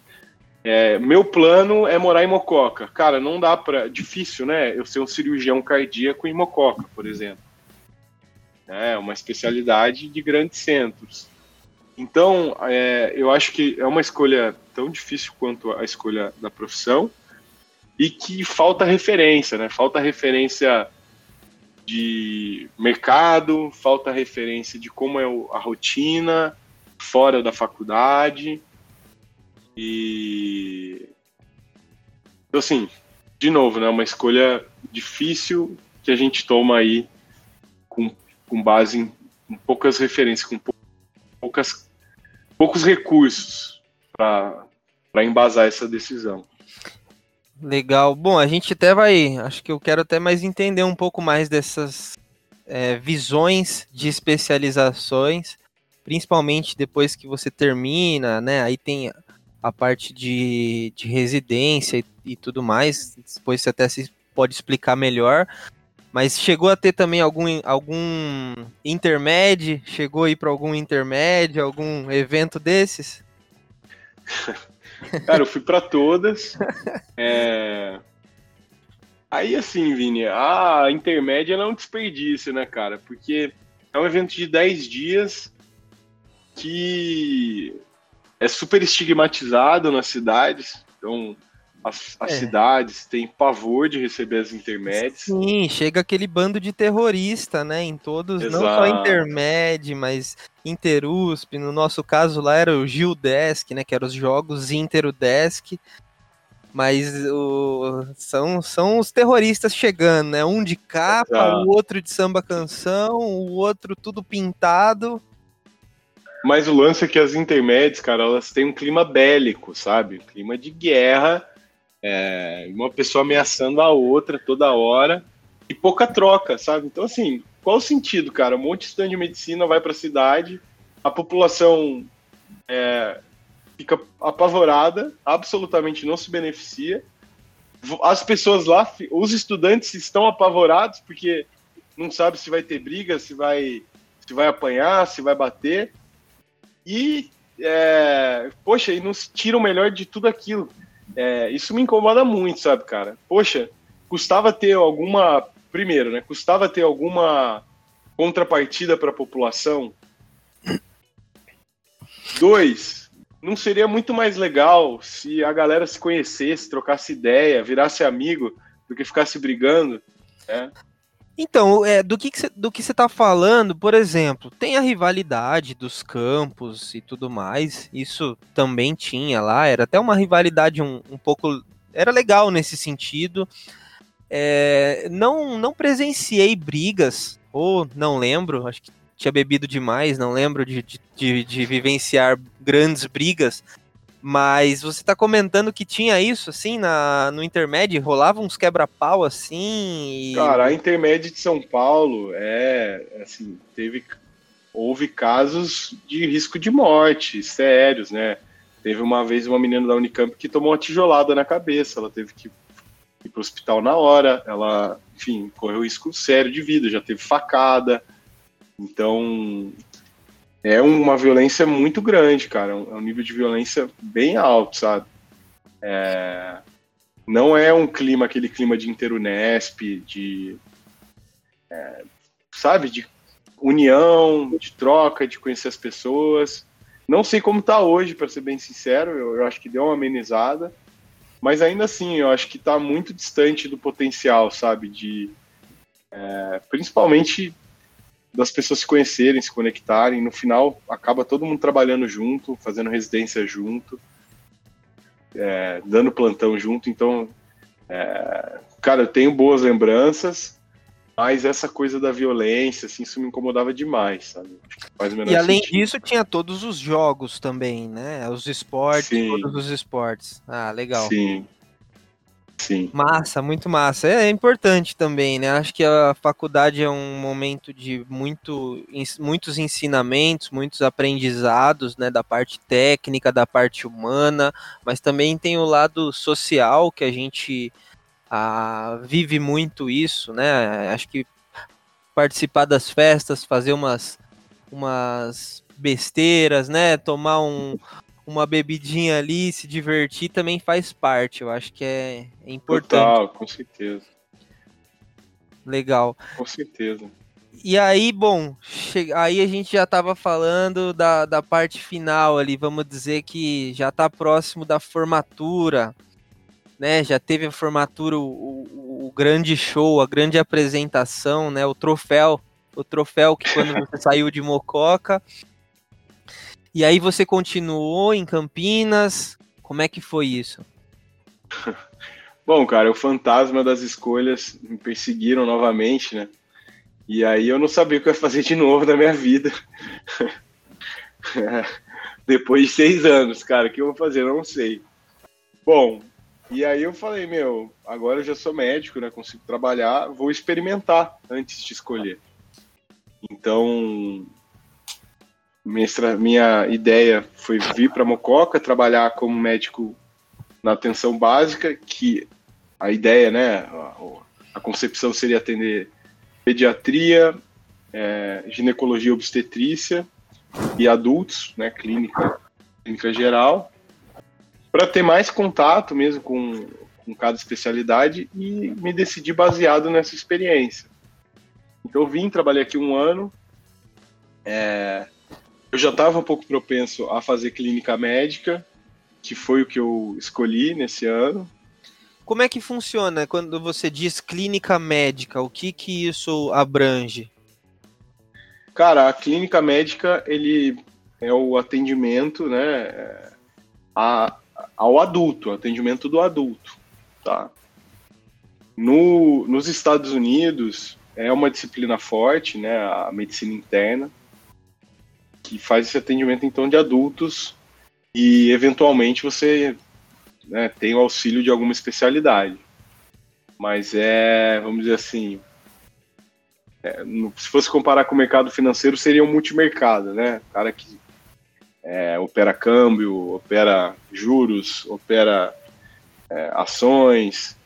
é, 0.62 0.98
meu 0.98 1.24
plano 1.24 1.86
é 1.88 1.98
morar 1.98 2.22
em 2.22 2.28
Mococa. 2.28 2.86
Cara, 2.86 3.18
não 3.18 3.40
dá 3.40 3.56
para. 3.56 3.88
Difícil, 3.88 4.46
né? 4.46 4.76
Eu 4.76 4.86
ser 4.86 5.00
um 5.00 5.06
cirurgião 5.06 5.60
cardíaco 5.60 6.28
em 6.28 6.32
Mococa, 6.32 6.84
por 6.94 7.04
exemplo. 7.04 7.42
É 8.68 8.96
uma 8.96 9.12
especialidade 9.12 10.08
de 10.08 10.22
grandes 10.22 10.58
centros. 10.58 11.26
Então, 11.98 12.56
é, 12.62 13.12
eu 13.16 13.30
acho 13.30 13.52
que 13.52 13.76
é 13.78 13.86
uma 13.86 14.00
escolha 14.00 14.54
tão 14.72 14.88
difícil 14.88 15.32
quanto 15.38 15.72
a 15.72 15.84
escolha 15.84 16.32
da 16.40 16.48
profissão 16.48 17.10
e 17.98 18.08
que 18.08 18.44
falta 18.44 18.84
referência, 18.84 19.58
né? 19.58 19.68
Falta 19.68 19.98
referência 19.98 20.88
de 21.92 22.70
mercado, 22.78 23.70
falta 23.70 24.10
referência 24.10 24.80
de 24.80 24.88
como 24.88 25.20
é 25.20 25.24
a 25.24 25.58
rotina 25.58 26.56
fora 26.96 27.42
da 27.42 27.52
faculdade. 27.52 28.62
E. 29.76 31.06
Então, 32.48 32.58
assim, 32.58 32.88
de 33.38 33.50
novo, 33.50 33.78
né? 33.78 33.88
Uma 33.90 34.02
escolha 34.02 34.64
difícil 34.90 35.76
que 36.02 36.10
a 36.10 36.16
gente 36.16 36.46
toma 36.46 36.78
aí 36.78 37.06
com, 37.90 38.10
com 38.48 38.62
base 38.62 38.98
em, 38.98 39.12
em 39.50 39.56
poucas 39.58 39.98
referências, 39.98 40.48
com 40.48 40.58
poucas, 41.38 41.90
poucos 42.56 42.84
recursos 42.84 43.82
para 44.16 44.64
embasar 45.16 45.66
essa 45.66 45.86
decisão. 45.86 46.46
Legal. 47.62 48.16
Bom, 48.16 48.38
a 48.38 48.46
gente 48.46 48.72
até 48.72 48.92
vai. 48.92 49.36
Acho 49.36 49.62
que 49.62 49.70
eu 49.70 49.78
quero 49.78 50.02
até 50.02 50.18
mais 50.18 50.42
entender 50.42 50.82
um 50.82 50.96
pouco 50.96 51.22
mais 51.22 51.48
dessas 51.48 52.18
é, 52.66 52.96
visões 52.96 53.86
de 53.92 54.08
especializações, 54.08 55.56
principalmente 56.04 56.76
depois 56.76 57.14
que 57.14 57.28
você 57.28 57.52
termina, 57.52 58.40
né? 58.40 58.62
Aí 58.62 58.76
tem 58.76 59.12
a 59.62 59.70
parte 59.70 60.12
de, 60.12 60.92
de 60.96 61.06
residência 61.06 61.98
e, 61.98 62.04
e, 62.24 62.36
tudo 62.36 62.64
mais. 62.64 63.16
Depois 63.36 63.62
você 63.62 63.70
até 63.70 63.88
se 63.88 64.10
pode 64.34 64.54
explicar 64.54 64.96
melhor. 64.96 65.46
Mas 66.12 66.38
chegou 66.38 66.68
a 66.68 66.76
ter 66.76 66.92
também 66.92 67.20
algum, 67.20 67.46
algum 67.62 68.54
intermédio? 68.84 69.80
Chegou 69.86 70.24
aí 70.24 70.34
para 70.34 70.50
algum 70.50 70.74
intermédio, 70.74 71.64
algum 71.64 72.10
evento 72.10 72.58
desses? 72.58 73.22
Cara, 75.26 75.42
eu 75.42 75.46
fui 75.46 75.60
para 75.60 75.80
todas. 75.80 76.56
É... 77.16 78.00
Aí, 79.30 79.56
assim, 79.56 79.94
Vini, 79.94 80.26
a 80.26 80.88
intermédia 80.90 81.54
é 81.54 81.64
um 81.64 81.74
desperdício, 81.74 82.52
né, 82.52 82.66
cara? 82.66 82.98
Porque 82.98 83.52
é 83.92 83.98
um 83.98 84.04
evento 84.04 84.34
de 84.34 84.46
10 84.46 84.86
dias 84.86 85.52
que 86.54 87.74
é 88.38 88.48
super 88.48 88.82
estigmatizado 88.82 89.90
nas 89.90 90.06
cidades. 90.06 90.84
Então, 90.98 91.36
as, 91.84 92.16
as 92.20 92.32
é. 92.32 92.36
cidades 92.36 93.06
têm 93.06 93.26
pavor 93.26 93.88
de 93.88 94.00
receber 94.00 94.38
as 94.38 94.52
intermédias. 94.52 95.22
Sim, 95.22 95.68
chega 95.68 96.00
aquele 96.00 96.26
bando 96.26 96.60
de 96.60 96.72
terrorista, 96.72 97.64
né? 97.64 97.82
Em 97.82 97.96
todos, 97.96 98.42
Exato. 98.42 98.62
não 98.62 98.74
só 98.74 98.86
intermédio, 98.86 99.96
mas 99.96 100.36
Interusp. 100.64 101.58
No 101.58 101.72
nosso 101.72 102.04
caso 102.04 102.40
lá 102.40 102.54
era 102.54 102.76
o 102.76 102.86
Gildesk, 102.86 103.72
né? 103.72 103.82
Que 103.82 103.94
eram 103.94 104.06
os 104.06 104.12
jogos 104.12 104.70
Interudesk. 104.70 105.78
Mas 106.72 107.12
o, 107.26 108.06
são, 108.16 108.62
são 108.62 108.98
os 108.98 109.12
terroristas 109.12 109.74
chegando, 109.74 110.30
né? 110.30 110.44
Um 110.44 110.64
de 110.64 110.76
capa, 110.76 111.62
o 111.66 111.68
outro 111.68 112.00
de 112.00 112.10
samba 112.10 112.40
canção, 112.40 113.18
o 113.18 113.52
outro 113.52 113.94
tudo 113.94 114.22
pintado. 114.22 115.20
Mas 116.44 116.66
o 116.66 116.74
lance 116.74 117.04
é 117.04 117.08
que 117.08 117.18
as 117.18 117.34
intermédias, 117.34 118.00
cara, 118.00 118.22
elas 118.22 118.50
têm 118.50 118.64
um 118.64 118.72
clima 118.72 119.04
bélico, 119.04 119.74
sabe? 119.74 120.16
Um 120.16 120.26
clima 120.32 120.56
de 120.56 120.70
guerra, 120.70 121.46
é, 122.02 122.68
uma 122.74 122.90
pessoa 122.90 123.22
ameaçando 123.22 123.80
a 123.80 123.90
outra 123.90 124.38
toda 124.38 124.72
hora 124.72 125.24
e 125.68 125.74
pouca 125.74 126.06
troca, 126.06 126.58
sabe? 126.58 126.86
Então, 126.86 127.04
assim, 127.04 127.42
qual 127.62 127.76
o 127.76 127.80
sentido, 127.80 128.32
cara? 128.32 128.56
Um 128.56 128.60
monte 128.60 128.80
de 128.80 128.86
estudante 128.86 129.10
de 129.10 129.16
medicina 129.16 129.66
vai 129.66 129.80
para 129.80 129.92
a 129.92 129.94
cidade, 129.94 130.60
a 131.02 131.10
população 131.10 132.04
é, 132.68 133.20
fica 133.76 134.00
apavorada, 134.20 135.14
absolutamente 135.24 136.04
não 136.04 136.16
se 136.16 136.30
beneficia. 136.30 137.04
As 138.02 138.22
pessoas 138.22 138.66
lá, 138.66 138.92
os 139.10 139.32
estudantes 139.32 139.94
estão 139.94 140.26
apavorados 140.26 141.00
porque 141.00 141.46
não 141.96 142.10
sabe 142.10 142.38
se 142.38 142.50
vai 142.50 142.62
ter 142.62 142.78
briga, 142.78 143.18
se 143.18 143.34
vai, 143.34 143.82
se 144.26 144.34
vai 144.34 144.46
apanhar, 144.46 145.06
se 145.06 145.20
vai 145.20 145.34
bater. 145.34 145.92
E, 146.86 147.30
é, 147.60 148.50
poxa, 148.64 148.92
e 148.92 149.00
nos 149.00 149.28
tira 149.28 149.56
o 149.56 149.62
melhor 149.62 149.90
de 149.90 150.04
tudo 150.04 150.26
aquilo. 150.26 150.68
É, 151.16 151.50
isso 151.50 151.74
me 151.74 151.82
incomoda 151.82 152.24
muito, 152.24 152.60
sabe, 152.60 152.84
cara? 152.84 153.16
Poxa, 153.28 153.68
custava 154.08 154.52
ter 154.52 154.72
alguma. 154.72 155.46
Primeiro, 155.70 156.10
né? 156.10 156.20
Custava 156.20 156.68
ter 156.68 156.82
alguma 156.82 157.64
contrapartida 158.16 158.96
para 158.96 159.10
a 159.10 159.14
população. 159.14 159.92
Dois, 162.38 163.10
não 163.42 163.56
seria 163.56 163.88
muito 163.88 164.14
mais 164.14 164.36
legal 164.36 165.00
se 165.02 165.42
a 165.42 165.52
galera 165.52 165.86
se 165.86 165.98
conhecesse, 165.98 166.70
trocasse 166.70 167.12
ideia, 167.12 167.64
virasse 167.64 168.04
amigo, 168.04 168.56
do 168.88 168.94
que 168.94 169.04
ficasse 169.04 169.38
brigando? 169.38 170.00
Né? 170.46 170.70
Então, 171.36 171.84
é, 171.84 172.02
do 172.02 172.18
que, 172.18 172.30
que 172.30 172.40
você 172.82 172.92
está 172.92 173.08
falando, 173.08 173.74
por 173.74 173.94
exemplo, 173.94 174.50
tem 174.50 174.76
a 174.76 174.80
rivalidade 174.80 175.74
dos 175.74 176.02
campos 176.02 176.94
e 176.94 177.00
tudo 177.00 177.30
mais. 177.30 177.88
Isso 177.92 178.36
também 178.54 178.94
tinha 178.94 179.40
lá, 179.40 179.66
era 179.66 179.84
até 179.84 179.98
uma 179.98 180.14
rivalidade 180.14 180.82
um, 180.82 181.00
um 181.10 181.16
pouco. 181.16 181.62
Era 181.92 182.10
legal 182.10 182.50
nesse 182.50 182.76
sentido. 182.76 183.48
É, 184.28 185.08
não, 185.10 185.58
não 185.58 185.72
presenciei 185.72 186.54
brigas, 186.56 187.38
ou 187.52 187.86
não 187.94 188.18
lembro, 188.18 188.66
acho 188.66 188.82
que 188.82 188.90
tinha 189.16 189.32
bebido 189.32 189.68
demais, 189.68 190.18
não 190.18 190.32
lembro 190.32 190.64
de, 190.64 190.82
de, 190.82 191.00
de, 191.14 191.44
de 191.44 191.66
vivenciar 191.66 192.38
grandes 192.60 193.04
brigas, 193.06 193.62
mas 194.24 194.82
você 194.82 195.02
tá 195.02 195.16
comentando 195.16 195.72
que 195.72 195.84
tinha 195.84 196.20
isso, 196.20 196.48
assim, 196.48 196.78
na, 196.78 197.32
no 197.32 197.42
Intermédio, 197.42 198.00
rolava 198.00 198.40
uns 198.40 198.56
quebra-pau, 198.56 199.24
assim. 199.24 200.30
E... 200.30 200.34
Cara, 200.36 200.66
a 200.66 200.72
Intermédio 200.72 201.32
de 201.32 201.40
São 201.40 201.60
Paulo 201.60 202.30
é, 202.32 203.04
assim, 203.20 203.58
teve. 203.74 204.04
Houve 204.72 205.08
casos 205.08 205.94
de 206.06 206.24
risco 206.24 206.58
de 206.58 206.70
morte 206.70 207.42
sérios, 207.42 208.12
né? 208.12 208.38
Teve 208.82 209.02
uma 209.02 209.24
vez 209.24 209.46
uma 209.46 209.58
menina 209.58 209.86
da 209.86 209.94
Unicamp 209.94 210.34
que 210.36 210.48
tomou 210.48 210.70
uma 210.70 210.78
tijolada 210.78 211.34
na 211.34 211.44
cabeça, 211.44 211.98
ela 211.98 212.08
teve 212.08 212.32
que 212.32 212.48
ir 213.24 213.28
pro 213.28 213.40
hospital 213.40 213.82
na 213.82 213.96
hora, 213.96 214.42
ela, 214.46 214.98
enfim, 215.16 215.50
correu 215.56 215.82
risco 215.82 216.12
sério 216.12 216.50
de 216.50 216.62
vida, 216.62 216.88
já 216.88 217.00
teve 217.00 217.20
facada. 217.20 218.02
Então, 218.78 219.72
é 220.64 220.80
uma 220.80 221.16
violência 221.16 221.66
muito 221.66 222.00
grande, 222.00 222.48
cara. 222.48 222.72
É 222.72 222.74
um, 222.74 223.00
nível 223.00 223.24
de 223.24 223.32
violência 223.32 223.90
bem 224.00 224.36
alto, 224.36 224.76
sabe? 224.76 225.06
É, 225.80 226.58
não 227.26 227.56
é 227.56 227.72
um 227.72 227.86
clima, 227.86 228.26
aquele 228.26 228.48
clima 228.48 228.76
de 228.76 228.88
Interunesp, 228.88 229.80
de. 230.06 230.56
É, 231.68 232.04
sabe? 232.52 232.88
De 232.88 233.06
união, 233.60 234.56
de 234.58 234.72
troca, 234.72 235.26
de 235.26 235.38
conhecer 235.38 235.68
as 235.68 235.76
pessoas. 235.76 236.64
Não 237.08 237.24
sei 237.24 237.40
como 237.40 237.60
tá 237.60 237.80
hoje, 237.80 238.14
para 238.14 238.28
ser 238.28 238.40
bem 238.40 238.58
sincero. 238.58 239.10
Eu, 239.10 239.36
eu, 239.36 239.46
acho 239.46 239.60
que 239.60 239.68
deu 239.68 239.84
uma 239.84 239.94
amenizada. 239.94 240.72
Mas 241.40 241.60
ainda 241.60 241.84
assim, 241.84 242.16
eu 242.18 242.30
acho 242.30 242.46
que 242.46 242.56
tá 242.56 242.78
muito 242.78 243.12
distante 243.12 243.66
do 243.66 243.76
potencial, 243.76 244.48
sabe? 244.50 244.88
De. 244.88 245.28
É, 246.12 246.60
principalmente 246.70 247.52
das 248.34 248.50
pessoas 248.50 248.80
se 248.80 248.86
conhecerem, 248.86 249.42
se 249.42 249.52
conectarem. 249.52 250.22
No 250.22 250.30
final, 250.30 250.80
acaba 250.88 251.24
todo 251.24 251.44
mundo 251.44 251.60
trabalhando 251.60 252.08
junto, 252.08 252.56
fazendo 252.56 252.90
residência 252.90 253.46
junto, 253.46 254.00
é, 255.34 255.82
dando 255.84 256.10
plantão 256.10 256.58
junto. 256.58 256.88
Então, 256.88 257.28
é, 257.88 258.58
cara, 258.80 259.02
eu 259.02 259.06
tenho 259.06 259.32
boas 259.32 259.62
lembranças, 259.62 260.58
mas 261.16 261.44
essa 261.44 261.68
coisa 261.68 262.00
da 262.00 262.10
violência, 262.10 262.86
assim, 262.86 263.02
isso 263.02 263.20
me 263.20 263.28
incomodava 263.28 263.72
demais, 263.72 264.28
sabe? 264.28 264.48
e 265.26 265.36
além 265.36 265.58
sentido. 265.58 265.78
disso, 265.78 266.00
tinha 266.00 266.24
todos 266.24 266.64
os 266.64 266.78
jogos 266.78 267.38
também, 267.38 267.86
né? 267.86 268.28
Os 268.30 268.46
esportes, 268.46 269.08
Sim. 269.08 269.28
todos 269.28 269.66
os 269.66 269.70
esportes. 269.70 270.42
Ah, 270.48 270.70
legal. 270.70 271.06
Sim. 271.08 271.46
Sim. 272.62 272.88
Massa, 272.92 273.42
muito 273.42 273.68
massa. 273.68 274.06
É, 274.06 274.26
é, 274.26 274.28
importante 274.28 274.96
também, 274.96 275.36
né? 275.36 275.50
Acho 275.50 275.74
que 275.74 275.84
a 275.84 276.14
faculdade 276.22 276.80
é 276.80 276.88
um 276.88 277.18
momento 277.18 277.74
de 277.74 278.06
muito, 278.08 278.86
muitos 279.18 279.58
ensinamentos, 279.58 280.48
muitos 280.50 280.80
aprendizados, 280.80 281.96
né? 281.96 282.08
Da 282.08 282.22
parte 282.22 282.60
técnica, 282.60 283.32
da 283.32 283.44
parte 283.44 283.84
humana, 283.84 284.52
mas 284.86 285.00
também 285.00 285.36
tem 285.36 285.58
o 285.58 285.64
lado 285.64 286.12
social 286.12 286.92
que 286.92 287.02
a 287.02 287.10
gente 287.10 287.72
ah, 288.30 289.00
vive 289.02 289.40
muito 289.40 289.90
isso, 289.90 290.32
né? 290.32 290.88
Acho 290.94 291.08
que 291.08 291.26
participar 292.14 292.64
das 292.64 292.88
festas, 292.88 293.44
fazer 293.44 293.72
umas, 293.72 294.20
umas 294.70 295.64
besteiras, 295.76 296.68
né? 296.68 296.96
Tomar 296.96 297.42
um, 297.42 297.76
uma 298.26 298.46
bebidinha 298.46 299.18
ali, 299.18 299.52
se 299.52 299.66
divertir 299.66 300.28
também 300.28 300.58
faz 300.58 300.92
parte. 300.92 301.42
Eu 301.42 301.50
acho 301.50 301.72
que 301.72 301.84
é, 301.84 302.26
é 302.46 302.52
importante. 302.52 303.00
Total, 303.00 303.28
com 303.28 303.46
certeza. 303.46 304.06
Legal. 305.64 306.16
Com 306.36 306.46
certeza. 306.46 307.10
E 307.64 307.78
aí, 307.78 308.10
bom, 308.10 308.56
che... 308.60 309.12
aí 309.12 309.40
a 309.40 309.46
gente 309.46 309.72
já 309.72 309.84
estava 309.84 310.14
falando 310.14 310.92
da, 310.92 311.26
da 311.26 311.42
parte 311.42 311.78
final 311.78 312.38
ali, 312.38 312.56
vamos 312.56 312.84
dizer 312.84 313.22
que 313.22 313.72
já 313.74 313.90
está 313.90 314.08
próximo 314.08 314.64
da 314.64 314.80
formatura, 314.80 315.94
né? 316.78 317.04
Já 317.04 317.20
teve 317.20 317.46
a 317.46 317.52
formatura, 317.52 318.18
o, 318.18 318.22
o, 318.24 319.06
o, 319.06 319.12
grande 319.12 319.56
show, 319.56 320.00
a 320.00 320.06
grande 320.06 320.38
apresentação, 320.38 321.50
né? 321.50 321.64
O 321.64 321.74
troféu, 321.74 322.40
o 322.74 322.82
troféu 322.82 323.36
que 323.36 323.52
quando 323.54 323.72
você 323.86 323.96
saiu 323.98 324.30
de 324.30 324.42
Mococa, 324.42 325.22
e 326.74 326.84
aí 326.84 326.98
você 326.98 327.26
continuou 327.26 328.14
em 328.14 328.24
Campinas? 328.24 329.38
Como 329.62 329.82
é 329.82 329.88
que 329.88 330.00
foi 330.00 330.26
isso? 330.26 330.64
Bom, 332.46 332.66
cara, 332.66 332.90
o 332.90 332.94
fantasma 332.94 333.62
das 333.62 333.80
escolhas 333.80 334.58
me 334.62 334.76
perseguiram 334.76 335.46
novamente, 335.46 336.14
né? 336.14 336.28
E 337.08 337.24
aí 337.24 337.48
eu 337.48 337.58
não 337.58 337.68
sabia 337.68 337.98
o 337.98 338.00
que 338.02 338.08
eu 338.08 338.12
ia 338.12 338.18
fazer 338.18 338.42
de 338.42 338.56
novo 338.56 338.84
na 338.84 338.96
minha 338.96 339.12
vida. 339.12 339.52
Depois 342.26 342.62
de 342.62 342.68
seis 342.68 343.04
anos, 343.04 343.42
cara, 343.42 343.68
o 343.68 343.72
que 343.72 343.80
eu 343.80 343.86
vou 343.86 343.94
fazer? 343.94 344.22
Eu 344.22 344.34
não 344.34 344.44
sei. 344.44 344.82
Bom, 345.64 346.02
e 346.50 346.64
aí 346.64 346.82
eu 346.82 346.92
falei, 346.92 347.26
meu, 347.26 347.72
agora 347.86 348.20
eu 348.20 348.24
já 348.24 348.34
sou 348.34 348.52
médico, 348.52 349.00
né? 349.00 349.10
Consigo 349.10 349.42
trabalhar, 349.46 350.08
vou 350.08 350.30
experimentar 350.30 351.18
antes 351.30 351.62
de 351.62 351.72
escolher. 351.72 352.18
Então, 353.30 354.26
minha, 355.64 355.86
minha 356.18 356.66
ideia 356.68 357.24
foi 357.34 357.58
vir 357.58 357.90
para 357.90 358.04
Mococa, 358.04 358.58
trabalhar 358.58 359.10
como 359.12 359.38
médico 359.38 359.94
na 360.62 360.72
atenção 360.72 361.18
básica, 361.18 361.74
que 361.74 362.26
a 362.78 362.90
ideia, 362.90 363.30
né, 363.30 363.58
a, 363.58 363.94
a 364.54 364.60
concepção 364.60 365.12
seria 365.12 365.38
atender 365.38 365.88
pediatria, 366.44 367.34
é, 367.92 368.44
ginecologia 368.48 369.14
obstetrícia 369.14 370.06
e 370.78 370.88
adultos, 370.88 371.52
né, 371.56 371.70
clínica, 371.70 372.40
clínica 372.82 373.12
geral, 373.12 373.72
para 374.70 374.86
ter 374.86 375.02
mais 375.02 375.30
contato 375.30 375.94
mesmo 375.94 376.22
com, 376.22 376.66
com 377.04 377.14
cada 377.14 377.36
especialidade 377.36 378.28
e 378.34 378.70
me 378.70 378.92
decidi 378.92 379.32
baseado 379.32 379.90
nessa 379.90 380.14
experiência. 380.14 380.90
Então 381.84 382.02
eu 382.02 382.08
vim, 382.08 382.30
trabalhei 382.30 382.62
aqui 382.62 382.78
um 382.78 382.96
ano, 382.96 383.32
é, 384.44 385.06
eu 385.72 385.78
já 385.78 385.88
estava 385.88 386.18
um 386.18 386.22
pouco 386.22 386.44
propenso 386.44 387.08
a 387.10 387.22
fazer 387.22 387.50
clínica 387.52 387.96
médica, 387.96 388.64
que 389.22 389.34
foi 389.34 389.62
o 389.62 389.66
que 389.66 389.80
eu 389.80 390.14
escolhi 390.18 390.74
nesse 390.74 391.06
ano. 391.06 391.48
Como 392.26 392.42
é 392.42 392.48
que 392.48 392.60
funciona 392.60 393.26
quando 393.26 393.58
você 393.58 393.88
diz 393.88 394.20
clínica 394.20 394.78
médica? 394.78 395.40
O 395.40 395.48
que 395.48 395.72
que 395.72 396.06
isso 396.06 396.52
abrange? 396.52 397.30
Cara, 398.74 399.08
a 399.08 399.12
clínica 399.12 399.62
médica 399.62 400.22
ele 400.26 400.78
é 401.20 401.32
o 401.32 401.56
atendimento, 401.56 402.46
né, 402.48 403.32
a 403.96 404.36
ao 404.76 405.00
adulto, 405.00 405.50
atendimento 405.50 406.08
do 406.08 406.20
adulto, 406.20 406.76
tá? 407.24 407.50
No, 408.76 409.46
nos 409.46 409.66
Estados 409.66 410.12
Unidos 410.12 410.98
é 411.16 411.32
uma 411.32 411.50
disciplina 411.50 411.98
forte, 411.98 412.58
né, 412.58 412.78
a 412.78 413.10
medicina 413.12 413.52
interna, 413.52 414.10
que 415.52 415.58
faz 415.58 415.86
esse 415.86 415.98
atendimento 415.98 416.46
então 416.46 416.66
de 416.66 416.78
adultos 416.78 417.54
e 418.14 418.50
eventualmente 418.50 419.22
você 419.22 419.76
né, 420.44 420.70
tem 420.70 420.94
o 420.94 420.98
auxílio 420.98 421.42
de 421.42 421.50
alguma 421.50 421.72
especialidade. 421.72 422.58
Mas 423.58 423.94
é, 423.94 424.58
vamos 424.60 424.80
dizer 424.80 424.94
assim, 424.94 425.38
é, 426.82 427.04
se 427.36 427.48
fosse 427.48 427.70
comparar 427.70 428.06
com 428.06 428.14
o 428.14 428.18
mercado 428.18 428.50
financeiro, 428.50 428.96
seria 428.96 429.22
um 429.22 429.30
multimercado, 429.30 430.14
né? 430.14 430.40
Cara 430.54 430.72
que 430.72 430.98
é, 431.84 432.18
opera 432.18 432.54
câmbio, 432.54 433.34
opera 433.34 433.94
juros, 434.10 434.86
opera 434.86 435.54
é, 436.30 436.50
ações. 436.54 437.58